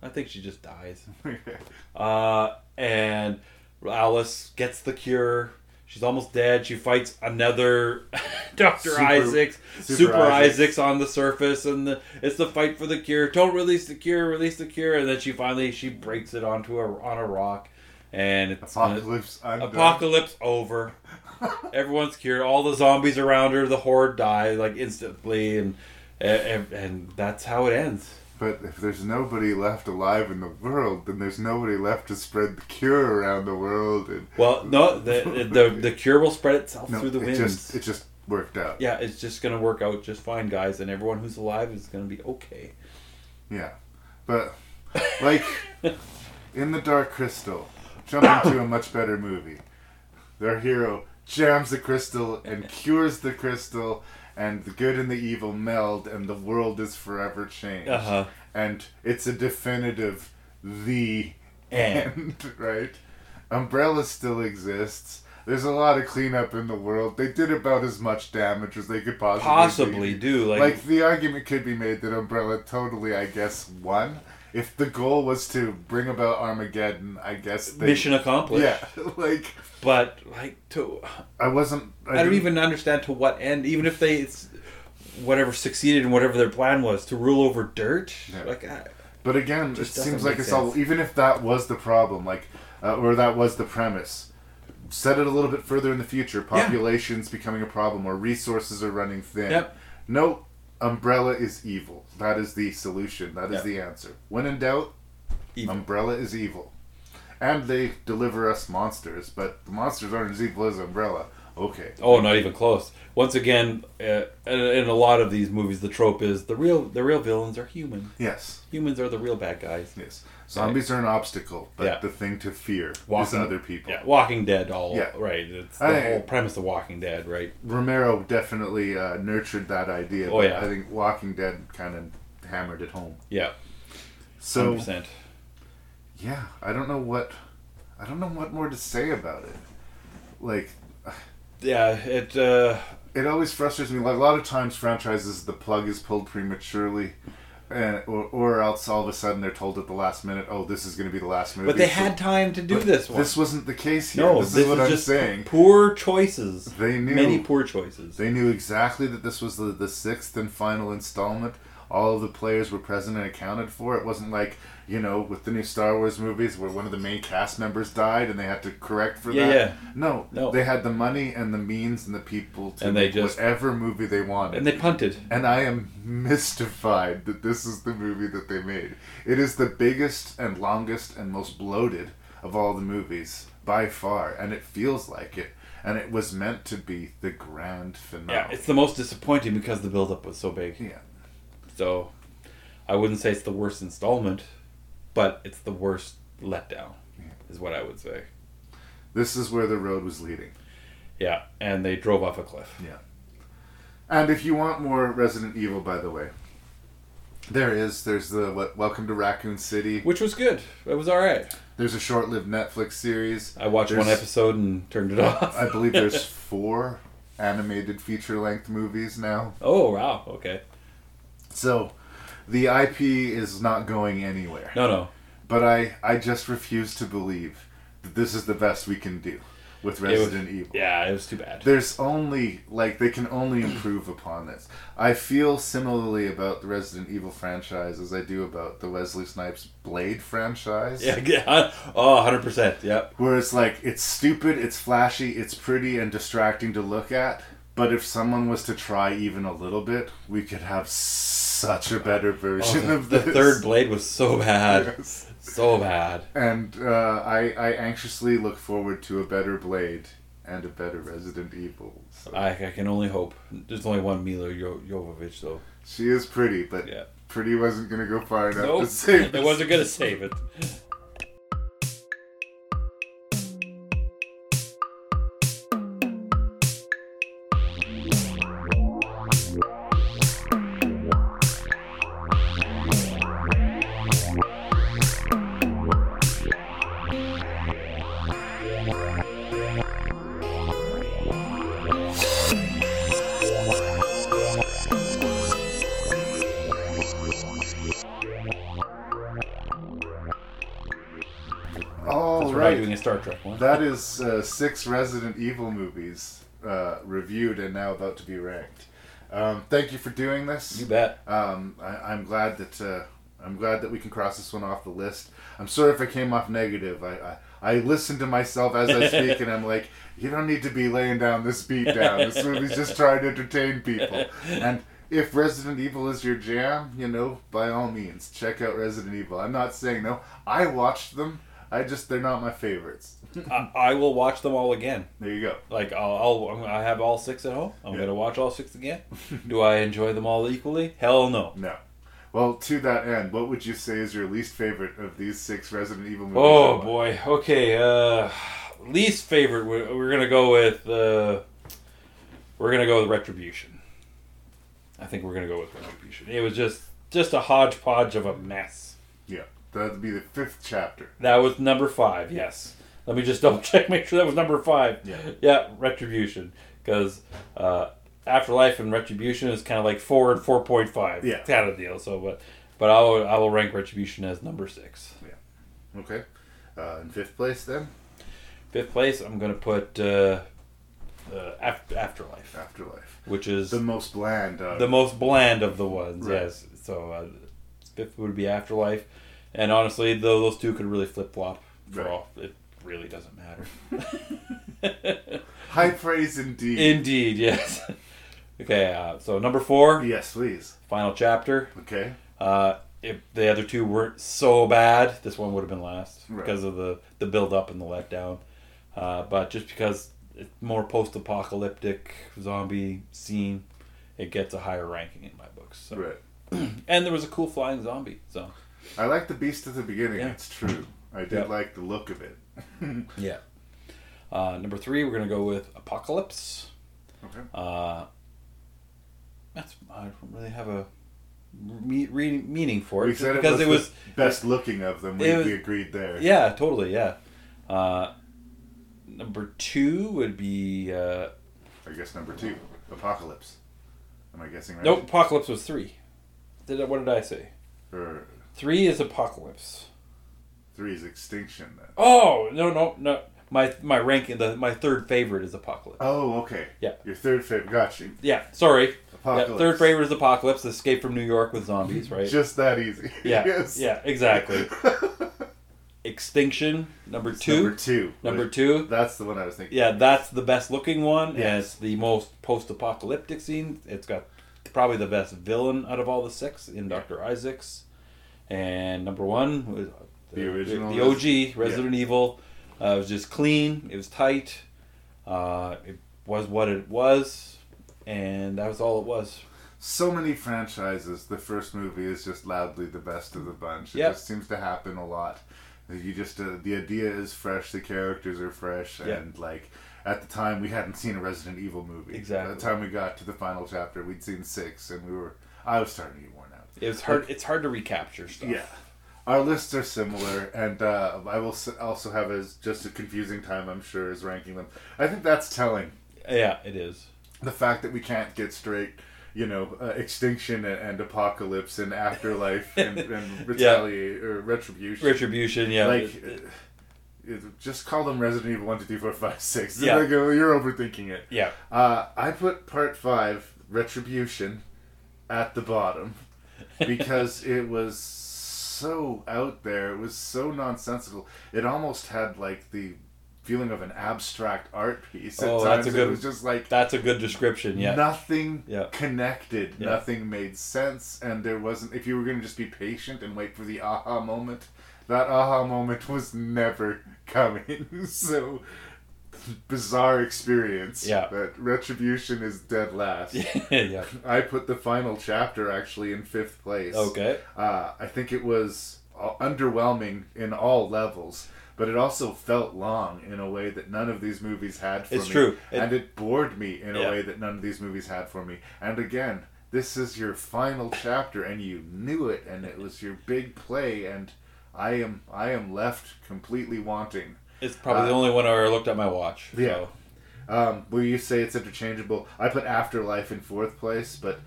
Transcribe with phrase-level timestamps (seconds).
[0.00, 1.04] I think she just dies.
[1.96, 3.40] uh, and
[3.84, 5.54] Alice gets the cure.
[5.88, 6.66] She's almost dead.
[6.66, 8.02] She fights another
[8.56, 10.54] Doctor Isaacs, Super Super, Isaacs.
[10.60, 10.78] Isaacs.
[10.78, 13.30] on the surface, and the, it's the fight for the cure.
[13.30, 14.28] Don't release the cure.
[14.28, 17.70] Release the cure, and then she finally she breaks it onto a on a rock,
[18.12, 19.68] and it's uh, Apocalypse undone.
[19.70, 20.92] apocalypse over.
[21.72, 22.42] Everyone's cured.
[22.42, 25.74] All the zombies around her, the horde die like instantly, and
[26.20, 28.12] and, and that's how it ends.
[28.38, 32.56] But if there's nobody left alive in the world, then there's nobody left to spread
[32.56, 34.08] the cure around the world.
[34.08, 37.38] And Well, no, the the, the cure will spread itself no, through the it winds.
[37.38, 38.80] just it just worked out.
[38.80, 42.04] yeah, it's just gonna work out just fine, guys, and everyone who's alive is gonna
[42.04, 42.72] be okay.
[43.50, 43.70] Yeah,
[44.26, 44.54] but
[45.20, 45.44] like
[46.54, 47.68] in the Dark Crystal,
[48.06, 49.58] jump into a much better movie.
[50.38, 54.02] Their hero jams the crystal and cures the crystal,
[54.38, 57.90] and the good and the evil meld, and the world is forever changed.
[57.90, 58.24] Uh-huh.
[58.54, 60.32] And it's a definitive
[60.62, 61.32] the
[61.70, 62.36] End.
[62.58, 62.92] right?
[63.50, 65.22] Umbrella still exists.
[65.44, 67.16] There's a lot of cleanup in the world.
[67.16, 71.02] They did about as much damage as they could possibly Possibly do, like- like the
[71.02, 74.20] argument could be made that Umbrella totally, I guess, won.
[74.52, 78.64] If the goal was to bring about Armageddon, I guess they, Mission accomplished.
[78.64, 79.44] Yeah, like
[79.82, 81.02] But like to,
[81.38, 81.92] I wasn't.
[82.06, 83.66] I, don't didn't- even understand to what end.
[83.66, 84.26] Even if they,
[85.22, 88.14] whatever succeeded in whatever their plan was to rule over dirt.
[88.46, 88.84] Like, I,
[89.22, 90.76] But again, it Just seems like it's all.
[90.78, 92.46] Even if that was the problem, like,
[92.82, 94.32] uh, or that was the premise,
[94.88, 96.40] set it a little bit further in the future.
[96.40, 99.50] Population's becoming a problem, or resources are running thin.
[99.50, 99.76] Yep.
[100.08, 100.46] No,
[100.80, 102.04] Umbrella is evil.
[102.18, 103.34] That is the solution.
[103.34, 104.16] That is the answer.
[104.28, 104.94] When in doubt,
[105.68, 106.72] Umbrella is evil,
[107.40, 109.30] and they deliver us monsters.
[109.30, 111.26] But the monsters aren't as evil as Umbrella.
[111.56, 111.92] Okay.
[112.00, 112.92] Oh, not even close.
[113.16, 117.02] Once again, uh, in a lot of these movies, the trope is the real the
[117.02, 118.12] real villains are human.
[118.18, 118.62] Yes.
[118.70, 119.92] Humans are the real bad guys.
[119.96, 120.22] Yes.
[120.48, 121.98] Zombies are an obstacle, but Yeah.
[122.00, 123.92] the thing to fear Walking, is other people.
[123.92, 124.70] Yeah, Walking Dead.
[124.70, 125.10] All Yeah.
[125.16, 125.44] right.
[125.46, 127.52] It's the I- whole premise of Walking Dead, right?
[127.62, 130.30] Romero definitely uh, nurtured that idea.
[130.30, 130.58] Oh, but yeah.
[130.60, 133.16] I think Walking Dead kind of hammered it home.
[133.28, 133.50] Yeah.
[134.40, 135.04] So 100%.
[136.18, 137.32] yeah, I don't know what
[138.00, 139.56] I don't know what more to say about it.
[140.40, 140.70] Like
[141.60, 142.78] Yeah, it uh,
[143.14, 143.98] it always frustrates me.
[144.00, 147.14] Like a lot of times, franchises the plug is pulled prematurely.
[147.70, 150.64] And, or, or else all of a sudden they're told at the last minute, "Oh,
[150.64, 153.10] this is going to be the last movie." But they had time to do this
[153.10, 153.18] one.
[153.18, 154.24] This wasn't the case here.
[154.24, 155.44] No, this, this is what I'm just saying.
[155.44, 156.64] poor choices.
[156.64, 158.16] They knew Many poor choices.
[158.16, 161.54] They knew exactly that this was the, the sixth and final installment.
[161.90, 163.96] All of the players were present and accounted for.
[163.96, 164.56] It wasn't like
[164.86, 167.90] you know with the new Star Wars movies where one of the main cast members
[167.92, 169.54] died and they had to correct for Yeah, that.
[169.54, 169.72] yeah.
[169.94, 170.50] No, No.
[170.50, 173.36] they had the money and the means and the people to And they make just-
[173.38, 174.58] whatever movie they wanted.
[174.58, 175.16] And they punted.
[175.30, 178.94] And I am mystified that this is the movie that they made.
[179.26, 182.10] It is the biggest and longest and most bloated
[182.42, 185.50] of all the movies by far, and it feels like it.
[185.84, 188.32] And it was meant to be the grand finale.
[188.32, 190.78] Yeah, it's the most disappointing because the build-up was so big.
[190.80, 190.98] Yeah.
[191.78, 192.10] So,
[192.88, 194.42] I wouldn't say it's the worst installment,
[195.14, 196.94] but it's the worst letdown,
[197.48, 198.24] is what I would say.
[199.14, 200.50] This is where the road was leading.
[201.20, 202.82] Yeah, and they drove off a cliff.
[202.84, 202.96] Yeah.
[204.10, 206.30] And if you want more Resident Evil, by the way,
[207.48, 208.02] there is.
[208.02, 210.60] There's the Welcome to Raccoon City, which was good.
[210.84, 211.46] It was all right.
[211.76, 213.56] There's a short-lived Netflix series.
[213.56, 215.56] I watched one episode and turned it off.
[215.56, 216.98] I believe there's four
[217.38, 219.54] animated feature-length movies now.
[219.62, 220.24] Oh wow!
[220.26, 220.62] Okay.
[221.58, 221.92] So,
[222.46, 224.70] the IP is not going anywhere.
[224.76, 225.08] No, no.
[225.48, 227.66] But I, I just refuse to believe
[228.02, 229.40] that this is the best we can do
[229.82, 230.70] with It was- Resident Evil.
[230.74, 231.62] Yeah, it was too bad.
[231.62, 234.68] There's only like they can only improve upon this.
[234.96, 239.66] I feel similarly about the Resident Evil franchise as I do about the Wesley Snipes
[239.84, 241.04] Blade franchise.
[241.04, 241.72] Yeah, yeah.
[241.94, 242.76] Oh, 100 percent.
[242.82, 243.14] Yep.
[243.18, 247.42] Where it's like it's stupid, it's flashy, it's pretty and distracting to look at.
[247.78, 252.00] But if someone was to try even a little bit, we could have such a
[252.00, 255.30] better version Oh, of the third blade was so bad, Yes.
[255.40, 256.24] so bad.
[256.34, 260.06] And uh, I, I anxiously look forward to a better Blade
[260.44, 261.92] and a better Resident Evil.
[262.10, 262.32] So.
[262.34, 263.34] I, I can only hope.
[263.52, 265.60] There's only one Milla jo- Jovovich, though.
[265.84, 267.04] She is pretty, but Yeah.
[267.28, 269.44] Pretty wasn't gonna go far enough Nope, to save it us.
[269.44, 270.32] wasn't gonna save it.
[302.06, 302.68] All That's right.
[302.70, 302.76] right.
[302.76, 303.58] doing a Star Trek one.
[303.58, 308.86] That is uh, six Resident Evil movies uh, reviewed and now about to be ranked.
[309.30, 310.80] Um, thank you for doing this.
[310.80, 311.20] You bet.
[311.26, 313.04] Um, I, I'm glad that uh,
[313.44, 315.30] I'm glad that we can cross this one off the list.
[315.58, 317.02] I'm sorry if I came off negative.
[317.04, 319.88] I I, I listen to myself as I speak, and I'm like,
[320.18, 322.18] you don't need to be laying down this beat down.
[322.20, 324.26] This movie's just trying to entertain people.
[324.48, 329.14] And if Resident Evil is your jam, you know, by all means, check out Resident
[329.14, 329.40] Evil.
[329.40, 330.20] I'm not saying no.
[330.46, 331.40] I watched them.
[331.70, 333.16] I just they're not my favorites.
[333.50, 335.06] I, I will watch them all again.
[335.20, 335.56] There you go.
[335.70, 336.16] Like I'll,
[336.48, 337.72] I'll I have all six at home.
[337.84, 338.00] I'm Yeah.
[338.00, 339.00] gonna watch all six again.
[339.46, 340.94] Do I enjoy them all equally?
[340.98, 341.52] Hell no.
[341.56, 341.76] No.
[342.32, 345.72] Well, to that end, what would you say is your least favorite of these six
[345.72, 346.42] Resident Evil movies?
[346.42, 347.18] Oh boy.
[347.26, 347.76] Okay.
[347.76, 348.30] Uh,
[348.86, 349.64] least favorite.
[349.66, 350.88] We're, we're gonna go with.
[350.88, 351.40] Uh,
[352.58, 353.78] we're gonna go with Retribution.
[354.98, 356.28] I think we're gonna go with Retribution.
[356.28, 358.87] It was just just a hodgepodge of a mess.
[359.72, 361.10] That'd be the fifth chapter.
[361.20, 362.32] That was number five.
[362.32, 362.74] Yes.
[363.06, 365.00] Let me just double check, make sure that was number five.
[365.04, 365.16] Yeah.
[365.40, 366.52] Yeah, Retribution,
[366.84, 367.22] because
[367.56, 367.90] uh,
[368.26, 371.24] Afterlife and Retribution is kind of like four and four point five.
[371.24, 371.42] Yeah.
[371.42, 371.98] kind of deal.
[371.98, 372.40] So, but
[372.78, 375.14] but I will I will rank Retribution as number six.
[375.22, 376.00] Yeah.
[376.00, 376.22] Okay.
[376.76, 377.88] Uh, in fifth place, then
[378.70, 380.40] Fifth place, I'm gonna put uh,
[381.34, 382.54] uh, Af- Afterlife.
[382.56, 384.60] Afterlife, which is the most bland.
[384.60, 386.26] Of, the most bland of the ones.
[386.26, 386.42] Right.
[386.42, 386.66] Yes.
[386.82, 387.26] So uh,
[387.96, 389.06] fifth would be Afterlife,
[389.54, 392.10] and honestly, though those two could really flip flop for Right.
[392.10, 392.28] all.
[392.36, 392.54] It
[392.84, 393.66] really doesn't matter.
[395.70, 396.78] High praise indeed.
[396.78, 397.80] Indeed, yes.
[398.60, 400.04] okay, uh, so number four.
[400.04, 400.74] Yes, please.
[400.88, 401.68] Final chapter.
[401.80, 402.14] Okay.
[402.40, 406.44] Uh, if the other two weren't so bad, this one would have been last Right.
[406.44, 408.38] because of the the build up and the letdown.
[408.96, 413.64] Uh, but just because it's more post apocalyptic zombie scene,
[414.16, 415.78] it gets a higher ranking in my books.
[415.78, 415.96] So.
[415.96, 416.16] Right.
[416.88, 418.20] and there was a cool flying zombie.
[418.30, 418.50] So
[418.96, 420.20] I like the beast at the beginning.
[420.20, 420.28] Yeah.
[420.28, 420.86] It's true.
[421.14, 421.48] I did Yep.
[421.48, 422.36] like the look of it.
[423.18, 423.38] yeah.
[424.30, 426.70] Uh, number three, we're gonna go with Apocalypse.
[427.24, 427.40] Okay.
[427.54, 428.06] Uh,
[429.54, 430.86] that's I don't really have a
[431.58, 435.00] me- re- meaning for it We said it because was, it was best looking of
[435.00, 435.18] them.
[435.18, 436.20] We, was- we agreed there.
[436.20, 436.92] Yeah, totally.
[436.92, 437.14] Yeah.
[437.68, 438.12] Uh,
[439.06, 441.28] number two would be uh,
[441.86, 442.54] I guess number two,
[442.92, 443.56] Apocalypse.
[444.34, 444.84] Am I guessing right?
[444.84, 445.04] nope.
[445.04, 445.94] Apocalypse was three.
[446.66, 447.48] Did I, what did I say?
[447.92, 448.26] Or
[448.58, 449.86] Three is Apocalypse.
[450.74, 451.86] three is Extinction then.
[451.96, 453.20] Oh no no no!
[453.50, 455.98] My my ranking the my third favorite is Apocalypse.
[456.00, 456.66] Oh, okay.
[456.80, 456.94] Yeah.
[457.04, 457.70] Your third favorite.
[457.70, 458.10] Got you.
[458.20, 458.96] Yeah, sorry.
[459.14, 459.50] Apocalypse.
[459.50, 460.64] Yeah, third favorite is Apocalypse.
[460.64, 462.28] Escape from New York with zombies, right?
[462.28, 463.12] Just that easy.
[463.22, 463.78] yeah, yes.
[463.78, 464.68] yeah, exactly.
[466.04, 467.54] Extinction number two.
[467.62, 468.12] Number two.
[468.22, 468.86] Number two.
[468.86, 469.76] That's the one I was thinking.
[469.76, 471.36] Yeah, that's the best looking one.
[471.36, 471.64] Yes.
[471.64, 473.80] it's the most post-apocalyptic scene.
[473.86, 474.24] It's got
[474.72, 477.84] probably the best villain out of all the six in Doctor Isaacs.
[478.50, 479.88] And number one was
[480.32, 481.02] The original the,
[481.52, 482.40] OG Resident Evil.
[482.80, 483.88] Uh, it was just clean.
[483.92, 484.60] It was tight.
[485.26, 487.56] Uh, it was what it was,
[488.06, 489.40] and that was all it was.
[489.78, 491.24] So many franchises.
[491.24, 493.94] The first movie is just loudly the best of the bunch.
[493.94, 494.12] It Yep.
[494.12, 495.40] just seems to happen a lot.
[495.90, 497.72] You just uh, the idea is fresh.
[497.72, 499.08] The characters are fresh, Yep.
[499.20, 499.70] and like
[500.04, 502.14] at the time we hadn't seen a Resident Evil movie.
[502.16, 502.48] Exactly.
[502.48, 505.36] By the time we got to the final chapter, we'd seen six, and we were.
[505.66, 506.37] I was starting to
[506.80, 506.86] get worn out.
[506.86, 507.26] It was hard.
[507.30, 508.48] It's hard to recapture stuff.
[508.48, 508.62] Yeah.
[509.26, 513.68] Our lists are similar, and uh, I will also have as just a confusing time,
[513.68, 514.68] I'm sure, as ranking them.
[514.98, 515.92] I think that's telling.
[516.28, 517.06] Yeah, it is.
[517.42, 518.92] The fact that we can't get straight,
[519.34, 525.06] you know, uh, extinction and, and apocalypse and afterlife and, and retaliate or retribution.
[525.06, 525.86] Retribution, yeah.
[525.86, 526.42] Like, uh, it-
[527.60, 529.82] just call them Resident Evil 1, 2, 3, 4, 5, 6.
[529.82, 529.96] Yeah.
[529.96, 531.24] Like, uh, you're overthinking it.
[531.28, 531.50] Yeah.
[531.70, 534.62] Uh, I put part 5, Retribution,
[535.28, 536.14] at the bottom
[536.78, 539.92] because it was so out there.
[539.92, 541.26] It was so nonsensical.
[541.52, 542.94] It almost had like the
[543.42, 545.42] feeling of an abstract art piece.
[545.42, 545.84] At Oh, times.
[545.84, 546.08] that's a good.
[546.08, 547.78] It was just like that's a good description.
[547.78, 547.94] Yeah.
[547.94, 548.86] nothing Yeah.
[548.92, 549.74] connected.
[549.78, 549.90] Yeah.
[549.90, 551.94] Nothing made sense, and there wasn't.
[551.94, 554.66] If you were going to just be patient and wait for the aha moment,
[555.08, 557.86] that aha moment was never coming.
[558.06, 558.60] so.
[559.68, 561.06] Bizarre experience.
[561.06, 561.28] Yeah.
[561.28, 563.34] That Retribution is dead last.
[563.70, 564.04] yeah.
[564.24, 566.94] I put the final chapter actually in fifth place.
[566.94, 567.38] Okay.
[567.56, 573.20] Uh, I think it was uh, underwhelming in all levels, but it also felt long
[573.26, 575.32] in a way that none of these movies had for It's me.
[575.32, 575.56] true.
[575.70, 577.08] It- and it bored me in Yeah.
[577.08, 578.58] a way that none of these movies had for me.
[578.80, 583.18] And again, this is your final chapter, and you knew it, and it was your
[583.26, 584.32] big play, and
[584.74, 587.36] I am I am left completely wanting.
[587.60, 589.50] It's probably the Uh, only one where I looked at my watch.
[589.56, 589.74] yeah.
[589.74, 589.88] so.
[590.50, 594.40] Um, where you say it's interchangeable, I put Afterlife in fourth place, but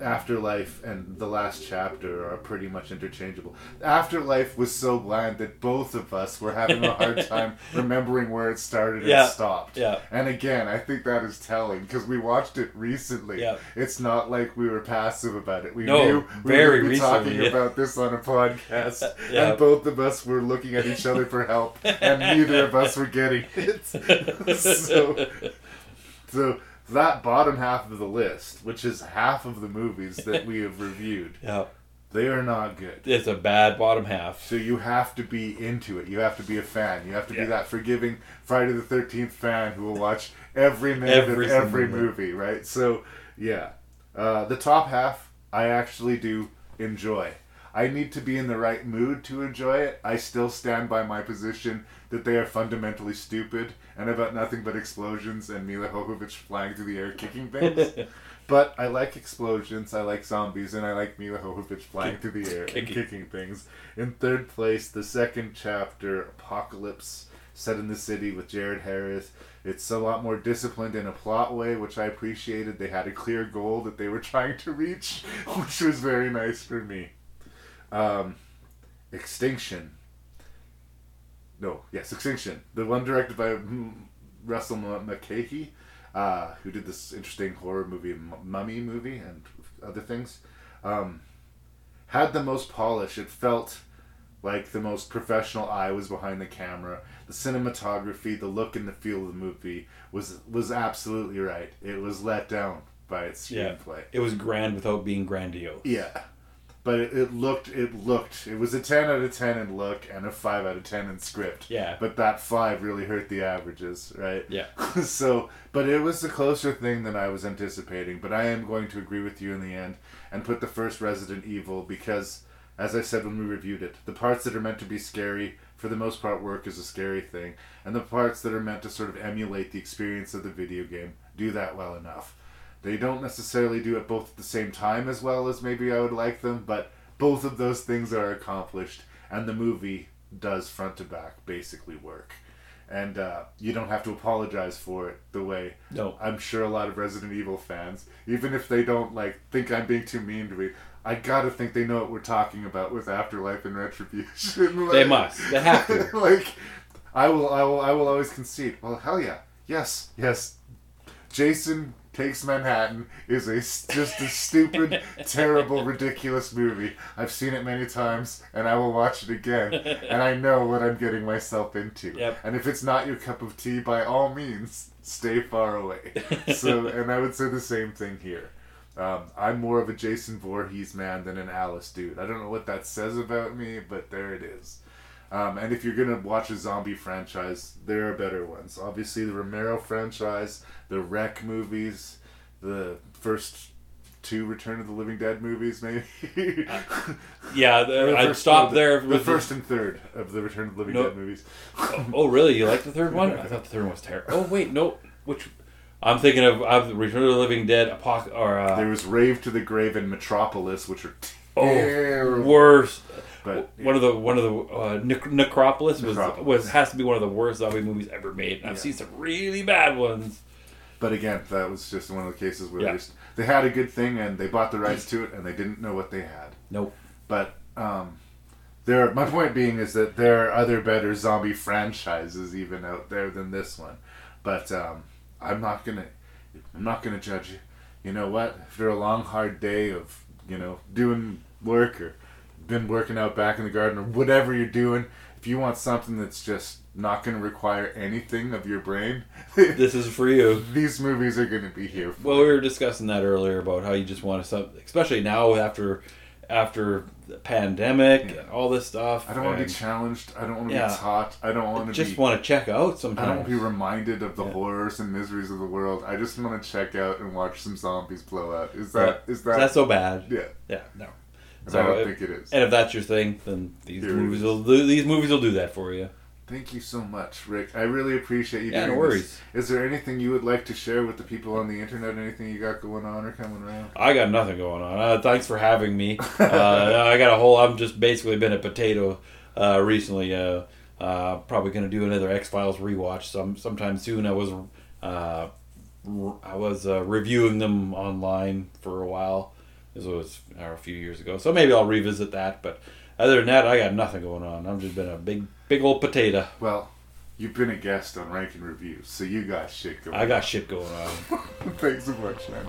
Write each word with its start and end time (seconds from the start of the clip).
Afterlife 0.00 0.82
and 0.84 1.18
the 1.18 1.26
last 1.26 1.64
chapter 1.68 2.28
are 2.28 2.36
pretty 2.36 2.66
much 2.68 2.90
interchangeable. 2.90 3.54
Afterlife 3.82 4.58
was 4.58 4.74
so 4.74 4.98
bland 4.98 5.38
that 5.38 5.60
both 5.60 5.94
of 5.94 6.12
us 6.12 6.40
were 6.40 6.52
having 6.52 6.84
a 6.84 6.92
hard 6.94 7.24
time 7.28 7.56
remembering 7.72 8.30
where 8.30 8.50
it 8.50 8.58
started 8.58 9.04
Yeah. 9.04 9.24
and 9.24 9.32
stopped. 9.32 9.76
Yeah. 9.76 10.00
And 10.10 10.28
again, 10.28 10.68
I 10.68 10.78
think 10.78 11.04
that 11.04 11.22
is 11.24 11.38
telling 11.38 11.80
because 11.82 12.06
we 12.06 12.18
watched 12.18 12.58
it 12.58 12.70
recently. 12.74 13.40
Yeah. 13.40 13.58
It's 13.76 14.00
not 14.00 14.30
like 14.30 14.56
we 14.56 14.68
were 14.68 14.80
passive 14.80 15.34
about 15.36 15.64
it. 15.64 15.74
We 15.74 15.84
No, 15.84 16.04
knew 16.04 16.24
we 16.42 16.50
very 16.50 16.88
be 16.88 16.98
talking 16.98 17.34
yeah. 17.40 17.48
about 17.48 17.76
this 17.76 17.96
on 17.96 18.12
a 18.14 18.18
podcast, 18.18 19.02
Yeah. 19.32 19.50
and 19.50 19.58
both 19.58 19.86
of 19.86 20.00
us 20.00 20.26
were 20.26 20.42
looking 20.42 20.74
at 20.74 20.86
each 20.86 21.06
other 21.06 21.24
for 21.26 21.46
help, 21.46 21.78
and 21.84 22.20
neither 22.20 22.64
of 22.66 22.74
us 22.74 22.96
were 22.96 23.06
getting 23.06 23.44
it. 23.56 23.84
so, 23.86 25.26
so 26.28 26.60
that 26.90 27.22
bottom 27.22 27.56
half 27.56 27.90
of 27.90 27.98
the 27.98 28.06
list, 28.06 28.64
which 28.64 28.84
is 28.84 29.00
half 29.00 29.44
of 29.44 29.60
the 29.60 29.68
movies 29.68 30.16
that 30.18 30.44
we 30.46 30.60
have 30.60 30.80
reviewed, 30.80 31.38
Yeah. 31.42 31.64
they 32.12 32.28
are 32.28 32.42
not 32.42 32.76
good. 32.76 33.00
It's 33.04 33.26
a 33.26 33.34
bad 33.34 33.78
bottom 33.78 34.04
half. 34.04 34.42
So 34.42 34.56
you 34.56 34.76
have 34.78 35.14
to 35.16 35.22
be 35.22 35.58
into 35.64 35.98
it. 35.98 36.08
You 36.08 36.18
have 36.20 36.36
to 36.36 36.42
be 36.42 36.58
a 36.58 36.62
fan. 36.62 37.06
You 37.06 37.12
have 37.14 37.26
to 37.28 37.34
Yeah. 37.34 37.40
be 37.40 37.46
that 37.46 37.66
forgiving 37.66 38.18
Friday 38.44 38.72
the 38.72 38.82
Thirteenth 38.82 39.32
fan 39.32 39.72
who 39.72 39.84
will 39.84 39.96
watch 39.98 40.32
every 40.54 40.94
minute 40.94 41.28
Every 41.28 41.46
of 41.46 41.52
every 41.52 41.84
single 41.84 42.00
movie. 42.02 42.32
Right. 42.32 42.66
So 42.66 43.04
yeah, 43.36 43.70
uh, 44.14 44.44
the 44.44 44.56
top 44.56 44.88
half 44.88 45.30
I 45.52 45.68
actually 45.68 46.18
do 46.18 46.50
enjoy. 46.78 47.32
I 47.76 47.88
need 47.88 48.12
to 48.12 48.20
be 48.20 48.36
in 48.38 48.46
the 48.46 48.56
right 48.56 48.86
mood 48.86 49.24
to 49.24 49.42
enjoy 49.42 49.78
it. 49.78 49.98
I 50.04 50.16
still 50.16 50.48
stand 50.50 50.88
by 50.88 51.02
my 51.02 51.22
position 51.22 51.86
that 52.14 52.24
they 52.24 52.36
are 52.36 52.46
fundamentally 52.46 53.12
stupid 53.12 53.72
and 53.98 54.08
about 54.08 54.32
nothing 54.32 54.62
but 54.62 54.76
explosions 54.76 55.50
and 55.50 55.66
Milla 55.66 55.88
Jovovich 55.88 56.30
flying 56.30 56.72
through 56.72 56.84
the 56.84 56.96
air 56.96 57.10
kicking 57.10 57.48
things. 57.48 57.92
but 58.46 58.72
I 58.78 58.86
like 58.86 59.16
explosions, 59.16 59.92
I 59.92 60.02
like 60.02 60.24
zombies, 60.24 60.74
and 60.74 60.86
I 60.86 60.92
like 60.92 61.18
Milla 61.18 61.40
Jovovich 61.40 61.80
flying 61.82 62.18
through 62.18 62.44
the 62.44 62.54
air 62.54 62.62
and 62.66 62.70
Kicking. 62.72 62.94
kicking 62.94 63.26
things. 63.26 63.66
In 63.96 64.12
third 64.12 64.46
place, 64.48 64.88
the 64.88 65.02
second 65.02 65.54
chapter, 65.56 66.22
Apocalypse, 66.22 67.26
set 67.52 67.80
in 67.80 67.88
the 67.88 67.96
city 67.96 68.30
with 68.30 68.46
Jared 68.46 68.82
Harris. 68.82 69.32
It's 69.64 69.90
a 69.90 69.98
lot 69.98 70.22
more 70.22 70.36
disciplined 70.36 70.94
in 70.94 71.08
a 71.08 71.12
plot 71.12 71.52
way, 71.52 71.74
which 71.74 71.98
I 71.98 72.04
appreciated. 72.04 72.78
They 72.78 72.90
had 72.90 73.08
a 73.08 73.12
clear 73.12 73.44
goal 73.44 73.80
that 73.80 73.98
they 73.98 74.06
were 74.06 74.20
trying 74.32 74.56
to 74.58 74.70
reach, 74.70 75.22
which 75.56 75.80
was 75.80 75.98
very 75.98 76.30
nice 76.30 76.62
for 76.62 76.80
me. 76.80 77.08
Um, 77.90 78.36
Extinction. 79.10 79.90
No, 81.60 81.82
yes, 81.92 82.12
Extinction. 82.12 82.62
The 82.74 82.84
one 82.84 83.04
directed 83.04 83.36
by 83.36 83.50
mm, 83.50 83.92
Russell 84.44 84.76
Mulcahy, 84.76 85.72
uh, 86.14 86.54
who 86.62 86.70
did 86.70 86.84
this 86.86 87.12
interesting 87.12 87.54
horror 87.54 87.86
movie, 87.86 88.14
Mummy 88.44 88.80
movie, 88.80 89.18
and 89.18 89.42
other 89.82 90.00
things. 90.00 90.40
Um, 90.82 91.20
had 92.08 92.32
the 92.32 92.42
most 92.42 92.68
polish. 92.68 93.18
It 93.18 93.28
felt 93.28 93.80
like 94.42 94.72
the 94.72 94.80
most 94.80 95.08
professional 95.08 95.68
eye 95.70 95.90
was 95.90 96.08
behind 96.08 96.40
the 96.40 96.46
camera. 96.46 97.00
The 97.26 97.32
cinematography, 97.32 98.38
the 98.38 98.46
look 98.46 98.76
and 98.76 98.86
the 98.86 98.92
feel 98.92 99.22
of 99.22 99.28
the 99.28 99.32
movie 99.32 99.88
was 100.12 100.40
was 100.50 100.70
absolutely 100.70 101.38
right. 101.38 101.72
It 101.82 102.00
was 102.00 102.22
let 102.22 102.48
down 102.48 102.82
by 103.08 103.24
its 103.24 103.50
Yeah. 103.50 103.74
screenplay. 103.76 104.04
It 104.12 104.20
was 104.20 104.34
grand 104.34 104.74
without 104.74 105.04
being 105.04 105.24
grandiose. 105.24 105.80
Yeah. 105.84 106.24
But 106.84 107.00
it, 107.00 107.12
it 107.14 107.34
looked, 107.34 107.68
it 107.68 107.94
looked, 108.06 108.46
it 108.46 108.58
was 108.58 108.74
a 108.74 108.80
10 108.80 109.04
out 109.04 109.22
of 109.22 109.32
10 109.32 109.58
in 109.58 109.76
look 109.76 110.06
and 110.12 110.26
a 110.26 110.30
5 110.30 110.66
out 110.66 110.76
of 110.76 110.84
10 110.84 111.08
in 111.08 111.18
script. 111.18 111.70
Yeah. 111.70 111.96
But 111.98 112.16
that 112.16 112.40
5 112.40 112.82
really 112.82 113.06
hurt 113.06 113.30
the 113.30 113.42
averages, 113.42 114.12
right? 114.16 114.44
Yeah. 114.50 114.66
so, 115.02 115.48
but 115.72 115.88
it 115.88 116.02
was 116.02 116.22
a 116.22 116.28
closer 116.28 116.74
thing 116.74 117.02
than 117.02 117.16
I 117.16 117.28
was 117.28 117.46
anticipating. 117.46 118.18
But 118.18 118.34
I 118.34 118.44
am 118.44 118.66
going 118.66 118.88
to 118.88 118.98
agree 118.98 119.22
with 119.22 119.40
you 119.40 119.54
in 119.54 119.62
the 119.62 119.74
end 119.74 119.96
and 120.30 120.44
put 120.44 120.60
the 120.60 120.66
first 120.66 121.00
Resident 121.00 121.46
Evil 121.46 121.82
because, 121.82 122.42
as 122.76 122.94
I 122.94 123.00
said 123.00 123.24
when 123.24 123.38
we 123.38 123.46
reviewed 123.46 123.82
it, 123.82 123.94
the 124.04 124.12
parts 124.12 124.44
that 124.44 124.54
are 124.54 124.60
meant 124.60 124.78
to 124.80 124.84
be 124.84 124.98
scary, 124.98 125.56
for 125.78 125.88
the 125.88 125.96
most 125.96 126.20
part, 126.20 126.42
work 126.42 126.66
as 126.66 126.76
a 126.76 126.84
scary 126.84 127.22
thing. 127.22 127.54
And 127.86 127.96
the 127.96 128.00
parts 128.00 128.42
that 128.42 128.52
are 128.52 128.60
meant 128.60 128.82
to 128.82 128.90
sort 128.90 129.08
of 129.08 129.16
emulate 129.16 129.72
the 129.72 129.78
experience 129.78 130.34
of 130.34 130.42
the 130.42 130.50
video 130.50 130.84
game 130.84 131.14
do 131.34 131.50
that 131.52 131.78
well 131.78 131.96
enough. 131.96 132.34
They 132.84 132.98
don't 132.98 133.22
necessarily 133.22 133.80
do 133.80 133.96
it 133.96 134.06
both 134.06 134.30
at 134.30 134.36
the 134.36 134.42
same 134.42 134.70
time 134.70 135.08
as 135.08 135.22
well 135.22 135.48
as 135.48 135.62
maybe 135.62 135.90
I 135.90 136.00
would 136.00 136.12
like 136.12 136.42
them, 136.42 136.64
but 136.66 136.92
both 137.16 137.42
of 137.42 137.56
those 137.56 137.80
things 137.80 138.12
are 138.12 138.30
accomplished, 138.30 139.02
and 139.30 139.48
the 139.48 139.54
movie 139.54 140.08
does 140.38 140.68
front 140.68 140.98
to 140.98 141.04
back 141.04 141.44
basically 141.46 141.96
work. 141.96 142.34
And 142.90 143.16
uh, 143.16 143.44
you 143.58 143.72
don't 143.72 143.88
have 143.88 144.02
to 144.04 144.10
apologize 144.10 144.76
for 144.76 145.08
it 145.08 145.18
the 145.32 145.42
way 145.42 145.74
No. 145.90 146.16
I'm 146.20 146.38
sure 146.38 146.62
a 146.62 146.68
lot 146.68 146.88
of 146.88 146.98
Resident 146.98 147.32
Evil 147.32 147.56
fans, 147.56 148.04
even 148.26 148.52
if 148.52 148.68
they 148.68 148.84
don't 148.84 149.14
like 149.14 149.40
think 149.50 149.72
I'm 149.72 149.86
being 149.86 150.04
too 150.04 150.20
mean 150.20 150.48
to 150.50 150.54
me, 150.54 150.70
I 151.06 151.14
gotta 151.14 151.50
think 151.50 151.72
they 151.72 151.86
know 151.86 152.00
what 152.00 152.10
we're 152.10 152.20
talking 152.20 152.66
about 152.66 152.92
with 152.92 153.08
Afterlife 153.08 153.64
and 153.64 153.76
Retribution. 153.76 154.88
They 154.92 155.04
must. 155.04 155.40
They 155.50 155.60
have 155.60 155.86
to. 155.86 156.10
like, 156.18 156.46
I 157.14 157.28
will, 157.28 157.48
I 157.48 157.62
will, 157.62 157.80
I 157.80 157.92
will 157.92 158.08
always 158.08 158.30
concede. 158.30 158.76
Well, 158.82 158.96
hell 158.96 159.18
yeah, 159.18 159.38
yes, 159.66 160.10
yes. 160.18 160.56
Jason 161.34 161.94
Takes 162.12 162.44
Manhattan 162.44 163.08
is 163.26 163.48
a 163.48 163.56
just 163.92 164.20
a 164.20 164.28
stupid, 164.28 165.02
terrible, 165.26 165.84
ridiculous 165.84 166.54
movie. 166.54 166.92
I've 167.16 167.32
seen 167.32 167.54
it 167.54 167.64
many 167.64 167.86
times, 167.86 168.44
and 168.52 168.68
I 168.68 168.76
will 168.76 168.92
watch 168.92 169.24
it 169.24 169.30
again, 169.30 169.74
and 169.74 170.22
I 170.22 170.36
know 170.36 170.64
what 170.64 170.80
I'm 170.80 170.96
getting 170.96 171.24
myself 171.24 171.74
into. 171.74 172.12
Yep. 172.16 172.38
And 172.44 172.54
if 172.54 172.68
it's 172.68 172.84
not 172.84 173.08
your 173.08 173.16
cup 173.16 173.42
of 173.42 173.56
tea, 173.56 173.80
by 173.80 174.04
all 174.04 174.32
means, 174.32 174.90
stay 175.02 175.40
far 175.40 175.76
away. 175.76 176.12
so, 176.54 176.86
and 176.86 177.10
I 177.10 177.18
would 177.18 177.34
say 177.34 177.48
the 177.48 177.60
same 177.60 177.90
thing 177.90 178.20
here. 178.22 178.50
Um, 178.96 179.24
I'm 179.36 179.60
more 179.60 179.80
of 179.80 179.88
a 179.88 179.92
Jason 179.92 180.38
Voorhees 180.38 180.94
man 180.94 181.24
than 181.24 181.36
an 181.36 181.50
Alice 181.50 181.90
dude. 181.90 182.20
I 182.20 182.28
don't 182.28 182.38
know 182.38 182.48
what 182.48 182.66
that 182.66 182.86
says 182.86 183.18
about 183.18 183.56
me, 183.56 183.80
but 183.80 184.08
there 184.08 184.34
it 184.34 184.44
is. 184.44 184.78
Um, 185.32 185.58
and 185.58 185.72
if 185.72 185.84
you're 185.84 185.94
gonna 185.96 186.18
watch 186.18 186.50
a 186.50 186.56
zombie 186.56 186.94
franchise, 186.94 187.74
there 187.86 188.10
are 188.10 188.14
better 188.14 188.44
ones. 188.46 188.78
Obviously, 188.80 189.24
the 189.24 189.32
Romero 189.32 189.78
franchise, 189.78 190.64
the 190.88 191.00
Rec 191.00 191.42
movies, 191.42 192.18
the 192.62 192.96
first 193.12 193.70
two 194.22 194.46
Return 194.46 194.80
of 194.80 194.86
the 194.86 194.92
Living 194.92 195.18
Dead 195.18 195.42
movies, 195.42 195.82
maybe. 195.82 196.02
Yeah, 197.54 197.84
the- 197.84 198.16
I'd 198.16 198.36
stop 198.36 198.70
the- 198.70 198.74
there 198.76 199.00
The, 199.00 199.08
with 199.08 199.24
the- 199.24 199.32
first 199.32 199.50
and 199.50 199.64
third 199.64 200.00
of 200.14 200.32
the 200.32 200.40
Return 200.42 200.68
of 200.68 200.74
the 200.74 200.80
Living 200.80 200.94
No. 200.94 201.02
Dead 201.04 201.16
movies. 201.16 201.44
oh, 201.78 202.06
oh, 202.14 202.26
really? 202.26 202.56
You 202.56 202.66
like 202.66 202.82
the 202.84 202.92
third 202.92 203.12
one? 203.14 203.32
I 203.38 203.44
thought 203.44 203.64
the 203.64 203.70
third 203.70 203.82
one 203.82 203.90
was 203.90 204.00
terrible. 204.00 204.32
Oh 204.34 204.42
wait, 204.42 204.72
no. 204.72 204.98
Which 205.24 205.48
I'm 206.02 206.18
thinking 206.18 206.44
of, 206.44 206.62
of 206.62 206.96
Return 206.96 207.22
of 207.22 207.30
the 207.30 207.36
Living 207.38 207.66
Dead, 207.66 207.88
Apoc 207.90 208.32
or 208.34 208.58
uh, 208.58 208.76
There 208.76 208.88
was 208.88 209.04
Rave 209.04 209.42
to 209.42 209.50
the 209.50 209.60
Grave 209.60 209.96
and 209.96 210.08
Metropolis, 210.10 210.88
which 210.88 211.04
are 211.04 211.14
oh 211.56 211.64
terrible. 211.66 212.42
worst. 212.44 213.02
But 213.44 213.70
one 213.78 213.94
of 213.94 214.00
the 214.02 214.14
one 214.16 214.38
of 214.38 214.42
the 214.44 214.74
uh, 214.74 215.00
Nec- 215.04 215.30
Necropolis 215.30 216.00
was 216.02 216.16
was 216.38 216.68
has 216.70 216.90
to 216.90 216.96
be 216.96 217.04
one 217.04 217.14
of 217.14 217.20
the 217.20 217.28
worst 217.28 217.58
zombie 217.60 217.82
movies 217.82 218.08
ever 218.08 218.32
made. 218.34 218.60
And 218.62 218.70
I've 218.70 218.76
Yeah. 218.76 218.82
seen 218.82 218.92
some 218.94 219.08
really 219.16 219.62
bad 219.62 219.96
ones. 219.96 220.40
But 220.98 221.12
again, 221.12 221.42
that 221.50 221.70
was 221.70 221.90
just 221.90 222.10
one 222.10 222.26
of 222.26 222.32
the 222.32 222.38
cases 222.38 222.70
where 222.70 222.80
Yeah. 222.82 222.92
they, 222.92 222.96
just, 222.98 223.12
they 223.36 223.44
had 223.44 223.64
a 223.66 223.70
good 223.70 223.90
thing 223.90 224.18
and 224.18 224.38
they 224.38 224.46
bought 224.46 224.70
the 224.72 224.78
rights 224.78 225.04
to 225.10 225.22
it 225.24 225.34
and 225.34 225.44
they 225.44 225.52
didn't 225.52 225.80
know 225.80 225.92
what 225.94 226.10
they 226.10 226.22
had. 226.22 226.56
Nope. 226.70 226.94
But 227.28 227.54
um, 227.76 228.16
there, 228.86 229.12
my 229.12 229.26
point 229.26 229.52
being 229.54 229.78
is 229.78 229.92
that 229.92 230.16
there 230.16 230.46
are 230.48 230.52
other 230.52 230.80
better 230.80 231.14
zombie 231.14 231.52
franchises 231.52 232.56
even 232.56 232.84
out 232.84 233.10
there 233.10 233.28
than 233.28 233.50
this 233.50 233.78
one. 233.78 233.98
But 234.42 234.72
um, 234.72 235.02
I'm 235.42 235.60
not 235.60 235.84
gonna, 235.84 236.06
I'm 236.74 236.84
not 236.84 237.02
gonna 237.02 237.20
judge 237.20 237.50
you. 237.50 237.58
You 238.02 238.12
know 238.12 238.28
what? 238.30 238.58
After 238.60 238.88
a 238.88 238.94
long 238.98 239.24
hard 239.24 239.60
day 239.60 239.90
of 239.90 240.24
you 240.48 240.56
know 240.58 240.80
doing 240.92 241.42
work 241.62 242.00
or 242.00 242.14
been 242.66 242.88
working 242.88 243.18
out 243.18 243.34
back 243.36 243.58
in 243.58 243.64
the 243.64 243.70
garden 243.70 243.98
or 243.98 244.02
whatever 244.02 244.54
you're 244.54 244.66
doing, 244.66 245.06
if 245.38 245.46
you 245.46 245.58
want 245.58 245.76
something 245.76 246.16
that's 246.18 246.42
just 246.44 246.78
not 246.94 247.22
going 247.24 247.36
to 247.36 247.42
require 247.42 247.88
anything 247.96 248.54
of 248.54 248.66
your 248.66 248.80
brain, 248.80 249.24
This 249.56 249.94
is 249.94 250.06
for 250.08 250.28
you. 250.28 250.64
these 250.72 251.00
movies 251.00 251.38
are 251.38 251.46
going 251.46 251.62
to 251.62 251.74
be 251.74 251.86
here. 251.86 252.12
For 252.12 252.28
Well, 252.28 252.38
we 252.38 252.44
were 252.46 252.60
discussing 252.60 253.08
that 253.08 253.24
earlier 253.24 253.58
about 253.58 253.82
how 253.82 253.92
you 253.92 254.04
just 254.04 254.22
want 254.22 254.44
to, 254.44 254.68
especially 254.84 255.20
now 255.22 255.54
after 255.54 256.02
after 256.50 257.04
the 257.26 257.36
pandemic 257.38 258.36
and 258.38 258.50
all 258.50 258.68
this 258.68 258.86
stuff. 258.86 259.28
I 259.30 259.32
don't 259.32 259.44
want 259.44 259.58
to 259.58 259.64
be 259.64 259.70
challenged. 259.70 260.30
I 260.38 260.42
don't 260.46 260.56
want 260.56 260.68
to 260.68 260.74
Yeah. 260.74 260.88
be 260.88 260.94
taught. 260.94 261.36
I 261.42 261.52
don't 261.52 261.72
want 261.72 261.86
to 261.86 261.92
just 261.94 262.16
be, 262.16 262.16
want 262.22 262.36
to 262.38 262.46
check 262.46 262.68
out 262.68 262.98
Sometimes 262.98 263.18
I 263.24 263.28
don't 263.28 263.36
want 263.38 263.48
to 263.48 263.56
be 263.56 263.62
reminded 263.62 264.22
of 264.22 264.36
the 264.36 264.44
horrors 264.44 265.00
and 265.00 265.10
miseries 265.10 265.50
of 265.50 265.58
the 265.58 265.64
world. 265.64 266.04
I 266.06 266.16
just 266.16 266.38
want 266.38 266.62
to 266.62 266.70
check 266.70 266.94
out 266.94 267.20
and 267.20 267.34
watch 267.34 267.62
some 267.62 267.78
zombies 267.78 268.20
blow 268.22 268.54
out. 268.54 268.74
Is 268.74 268.92
that 268.92 269.22
Yeah. 269.26 269.32
is 269.32 269.42
that 269.44 269.62
Is 269.62 269.72
so 269.72 269.86
bad? 269.86 270.24
Yeah. 270.30 270.40
Yeah, 270.68 270.80
no. 270.98 271.06
And 271.66 271.74
I 271.76 271.82
don't 271.86 271.98
if- 271.98 272.18
think 272.18 272.30
it 272.30 272.42
is. 272.42 272.52
And 272.52 272.62
if 272.64 272.70
that's 272.70 272.92
your 272.94 273.02
thing, 273.02 273.40
then 273.44 273.74
these 273.86 274.02
Here 274.04 274.12
movies 274.12 274.42
will 274.42 274.62
do, 274.62 274.86
these 274.86 275.04
movies 275.06 275.30
will 275.30 275.40
do 275.40 275.52
that 275.52 275.72
for 275.74 275.92
you. 275.92 276.08
Thank 276.46 276.74
you 276.74 276.80
so 276.80 277.00
much, 277.00 277.46
Rick. 277.48 277.70
I 277.74 277.82
really 277.82 278.16
appreciate 278.18 278.64
you 278.64 278.72
Yeah, 278.72 278.84
doing 278.88 278.98
no 279.00 279.10
this. 279.10 279.40
Is 279.54 279.68
there 279.70 279.86
anything 279.86 280.20
you 280.20 280.30
would 280.32 280.44
like 280.44 280.66
to 280.66 280.74
share 280.74 281.02
with 281.06 281.16
the 281.16 281.22
people 281.22 281.56
on 281.56 281.68
the 281.68 281.80
internet? 281.80 282.18
Anything 282.18 282.50
you 282.52 282.58
got 282.60 282.82
going 282.82 283.06
on 283.06 283.24
or 283.24 283.32
coming 283.32 283.62
around? 283.62 283.88
I 283.96 284.12
got 284.12 284.28
nothing 284.30 284.58
going 284.58 284.82
on. 284.82 284.98
Uh, 284.98 285.22
thanks 285.22 285.46
for 285.46 285.56
having 285.56 285.96
me. 285.96 286.18
Uh, 286.38 287.04
I 287.06 287.16
got 287.16 287.32
a 287.32 287.36
whole. 287.36 287.56
I'm 287.56 287.78
just 287.78 287.98
basically 287.98 288.36
been 288.36 288.52
a 288.52 288.58
potato 288.58 289.20
uh, 289.56 289.80
recently. 289.82 290.34
Uh, 290.34 290.64
uh, 291.00 291.36
probably 291.38 291.70
gonna 291.70 291.88
do 291.88 292.04
another 292.04 292.30
X 292.30 292.50
Files 292.50 292.76
rewatch 292.76 293.22
some 293.22 293.56
sometime 293.56 293.96
soon. 293.96 294.26
I 294.26 294.32
was 294.32 294.50
uh, 295.02 295.48
r- 296.06 296.36
I 296.42 296.56
was 296.56 296.86
uh, 296.86 297.02
reviewing 297.04 297.58
them 297.58 297.94
online 297.94 298.68
for 298.82 299.02
a 299.02 299.06
while. 299.06 299.53
This 299.94 300.04
was 300.04 300.40
uh, 300.58 300.72
a 300.72 300.76
few 300.76 300.94
years 300.94 301.20
ago, 301.20 301.38
so 301.38 301.52
maybe 301.52 301.72
I'll 301.72 301.86
revisit 301.86 302.32
that. 302.32 302.62
But 302.62 302.80
other 303.18 303.36
than 303.36 303.46
that, 303.46 303.66
I 303.66 303.78
got 303.78 303.94
nothing 303.94 304.22
going 304.22 304.42
on. 304.42 304.66
I've 304.66 304.80
just 304.80 304.94
been 304.94 305.08
a 305.08 305.16
big 305.16 305.46
big 305.68 305.82
old 305.82 306.00
potato. 306.00 306.46
Well, 306.58 306.90
you've 307.38 307.54
been 307.54 307.70
a 307.70 307.76
guest 307.76 308.18
on 308.18 308.30
Ranking 308.30 308.62
Reviews, 308.62 309.08
so 309.08 309.24
you 309.24 309.44
got 309.44 309.70
shit 309.70 310.04
going. 310.04 310.16
I 310.16 310.26
got 310.26 310.36
on. 310.36 310.42
shit 310.42 310.68
going 310.68 310.92
on. 310.92 311.08
Thanks 311.78 312.04
so 312.04 312.14
much, 312.16 312.48
man. 312.48 312.66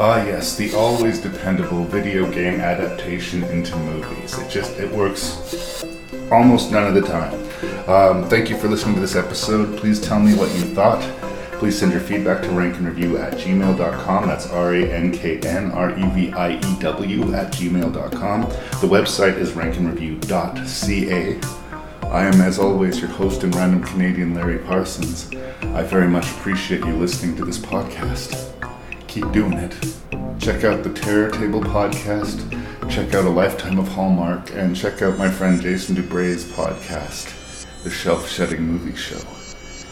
Ah, 0.00 0.24
yes, 0.24 0.54
the 0.54 0.72
always 0.74 1.20
dependable 1.20 1.82
video 1.82 2.30
game 2.30 2.60
adaptation 2.60 3.42
into 3.42 3.76
movies. 3.78 4.38
It 4.38 4.48
just 4.48 4.78
it 4.78 4.88
works 4.92 5.84
almost 6.30 6.70
none 6.70 6.86
of 6.86 6.94
the 6.94 7.02
time. 7.02 7.34
Um, 7.88 8.28
thank 8.28 8.48
you 8.48 8.56
for 8.56 8.68
listening 8.68 8.94
to 8.94 9.00
this 9.00 9.16
episode. 9.16 9.76
Please 9.76 10.00
tell 10.00 10.20
me 10.20 10.36
what 10.36 10.54
you 10.54 10.60
thought. 10.72 11.02
Please 11.54 11.76
send 11.76 11.90
your 11.90 12.00
feedback 12.00 12.42
to 12.42 12.48
ranknreview 12.50 13.18
at 13.18 13.32
gmail.com. 13.38 14.28
That's 14.28 14.48
R 14.48 14.76
A 14.76 14.88
N 14.88 15.10
K 15.10 15.40
N 15.40 15.72
R 15.72 15.90
E 15.90 16.06
V 16.10 16.32
I 16.32 16.50
E 16.58 16.80
W 16.80 17.34
at 17.34 17.52
gmail.com. 17.52 18.42
The 18.42 18.86
website 18.86 19.36
is 19.36 19.50
ranknreview.ca. 19.54 21.40
I 22.08 22.24
am, 22.24 22.40
as 22.40 22.60
always, 22.60 23.00
your 23.00 23.10
host 23.10 23.42
and 23.42 23.52
random 23.56 23.82
Canadian 23.82 24.32
Larry 24.32 24.58
Parsons. 24.58 25.28
I 25.74 25.82
very 25.82 26.06
much 26.06 26.30
appreciate 26.30 26.84
you 26.84 26.94
listening 26.94 27.34
to 27.34 27.44
this 27.44 27.58
podcast. 27.58 28.57
Keep 29.08 29.32
doing 29.32 29.54
it. 29.54 29.74
Check 30.38 30.64
out 30.64 30.84
the 30.84 30.92
Terror 30.92 31.30
Table 31.30 31.60
podcast, 31.60 32.38
check 32.90 33.14
out 33.14 33.24
A 33.24 33.30
Lifetime 33.30 33.78
of 33.78 33.88
Hallmark, 33.88 34.50
and 34.54 34.76
check 34.76 35.00
out 35.02 35.18
my 35.18 35.30
friend 35.30 35.60
Jason 35.60 35.96
Dubray's 35.96 36.44
podcast, 36.44 37.66
The 37.82 37.90
Shelf 37.90 38.28
Shedding 38.28 38.62
Movie 38.62 38.96
Show. 38.96 39.20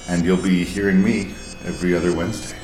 And 0.09 0.25
you'll 0.25 0.37
be 0.37 0.65
hearing 0.65 1.03
me 1.03 1.35
every 1.65 1.97
other 1.97 2.15
Wednesday. 2.15 2.57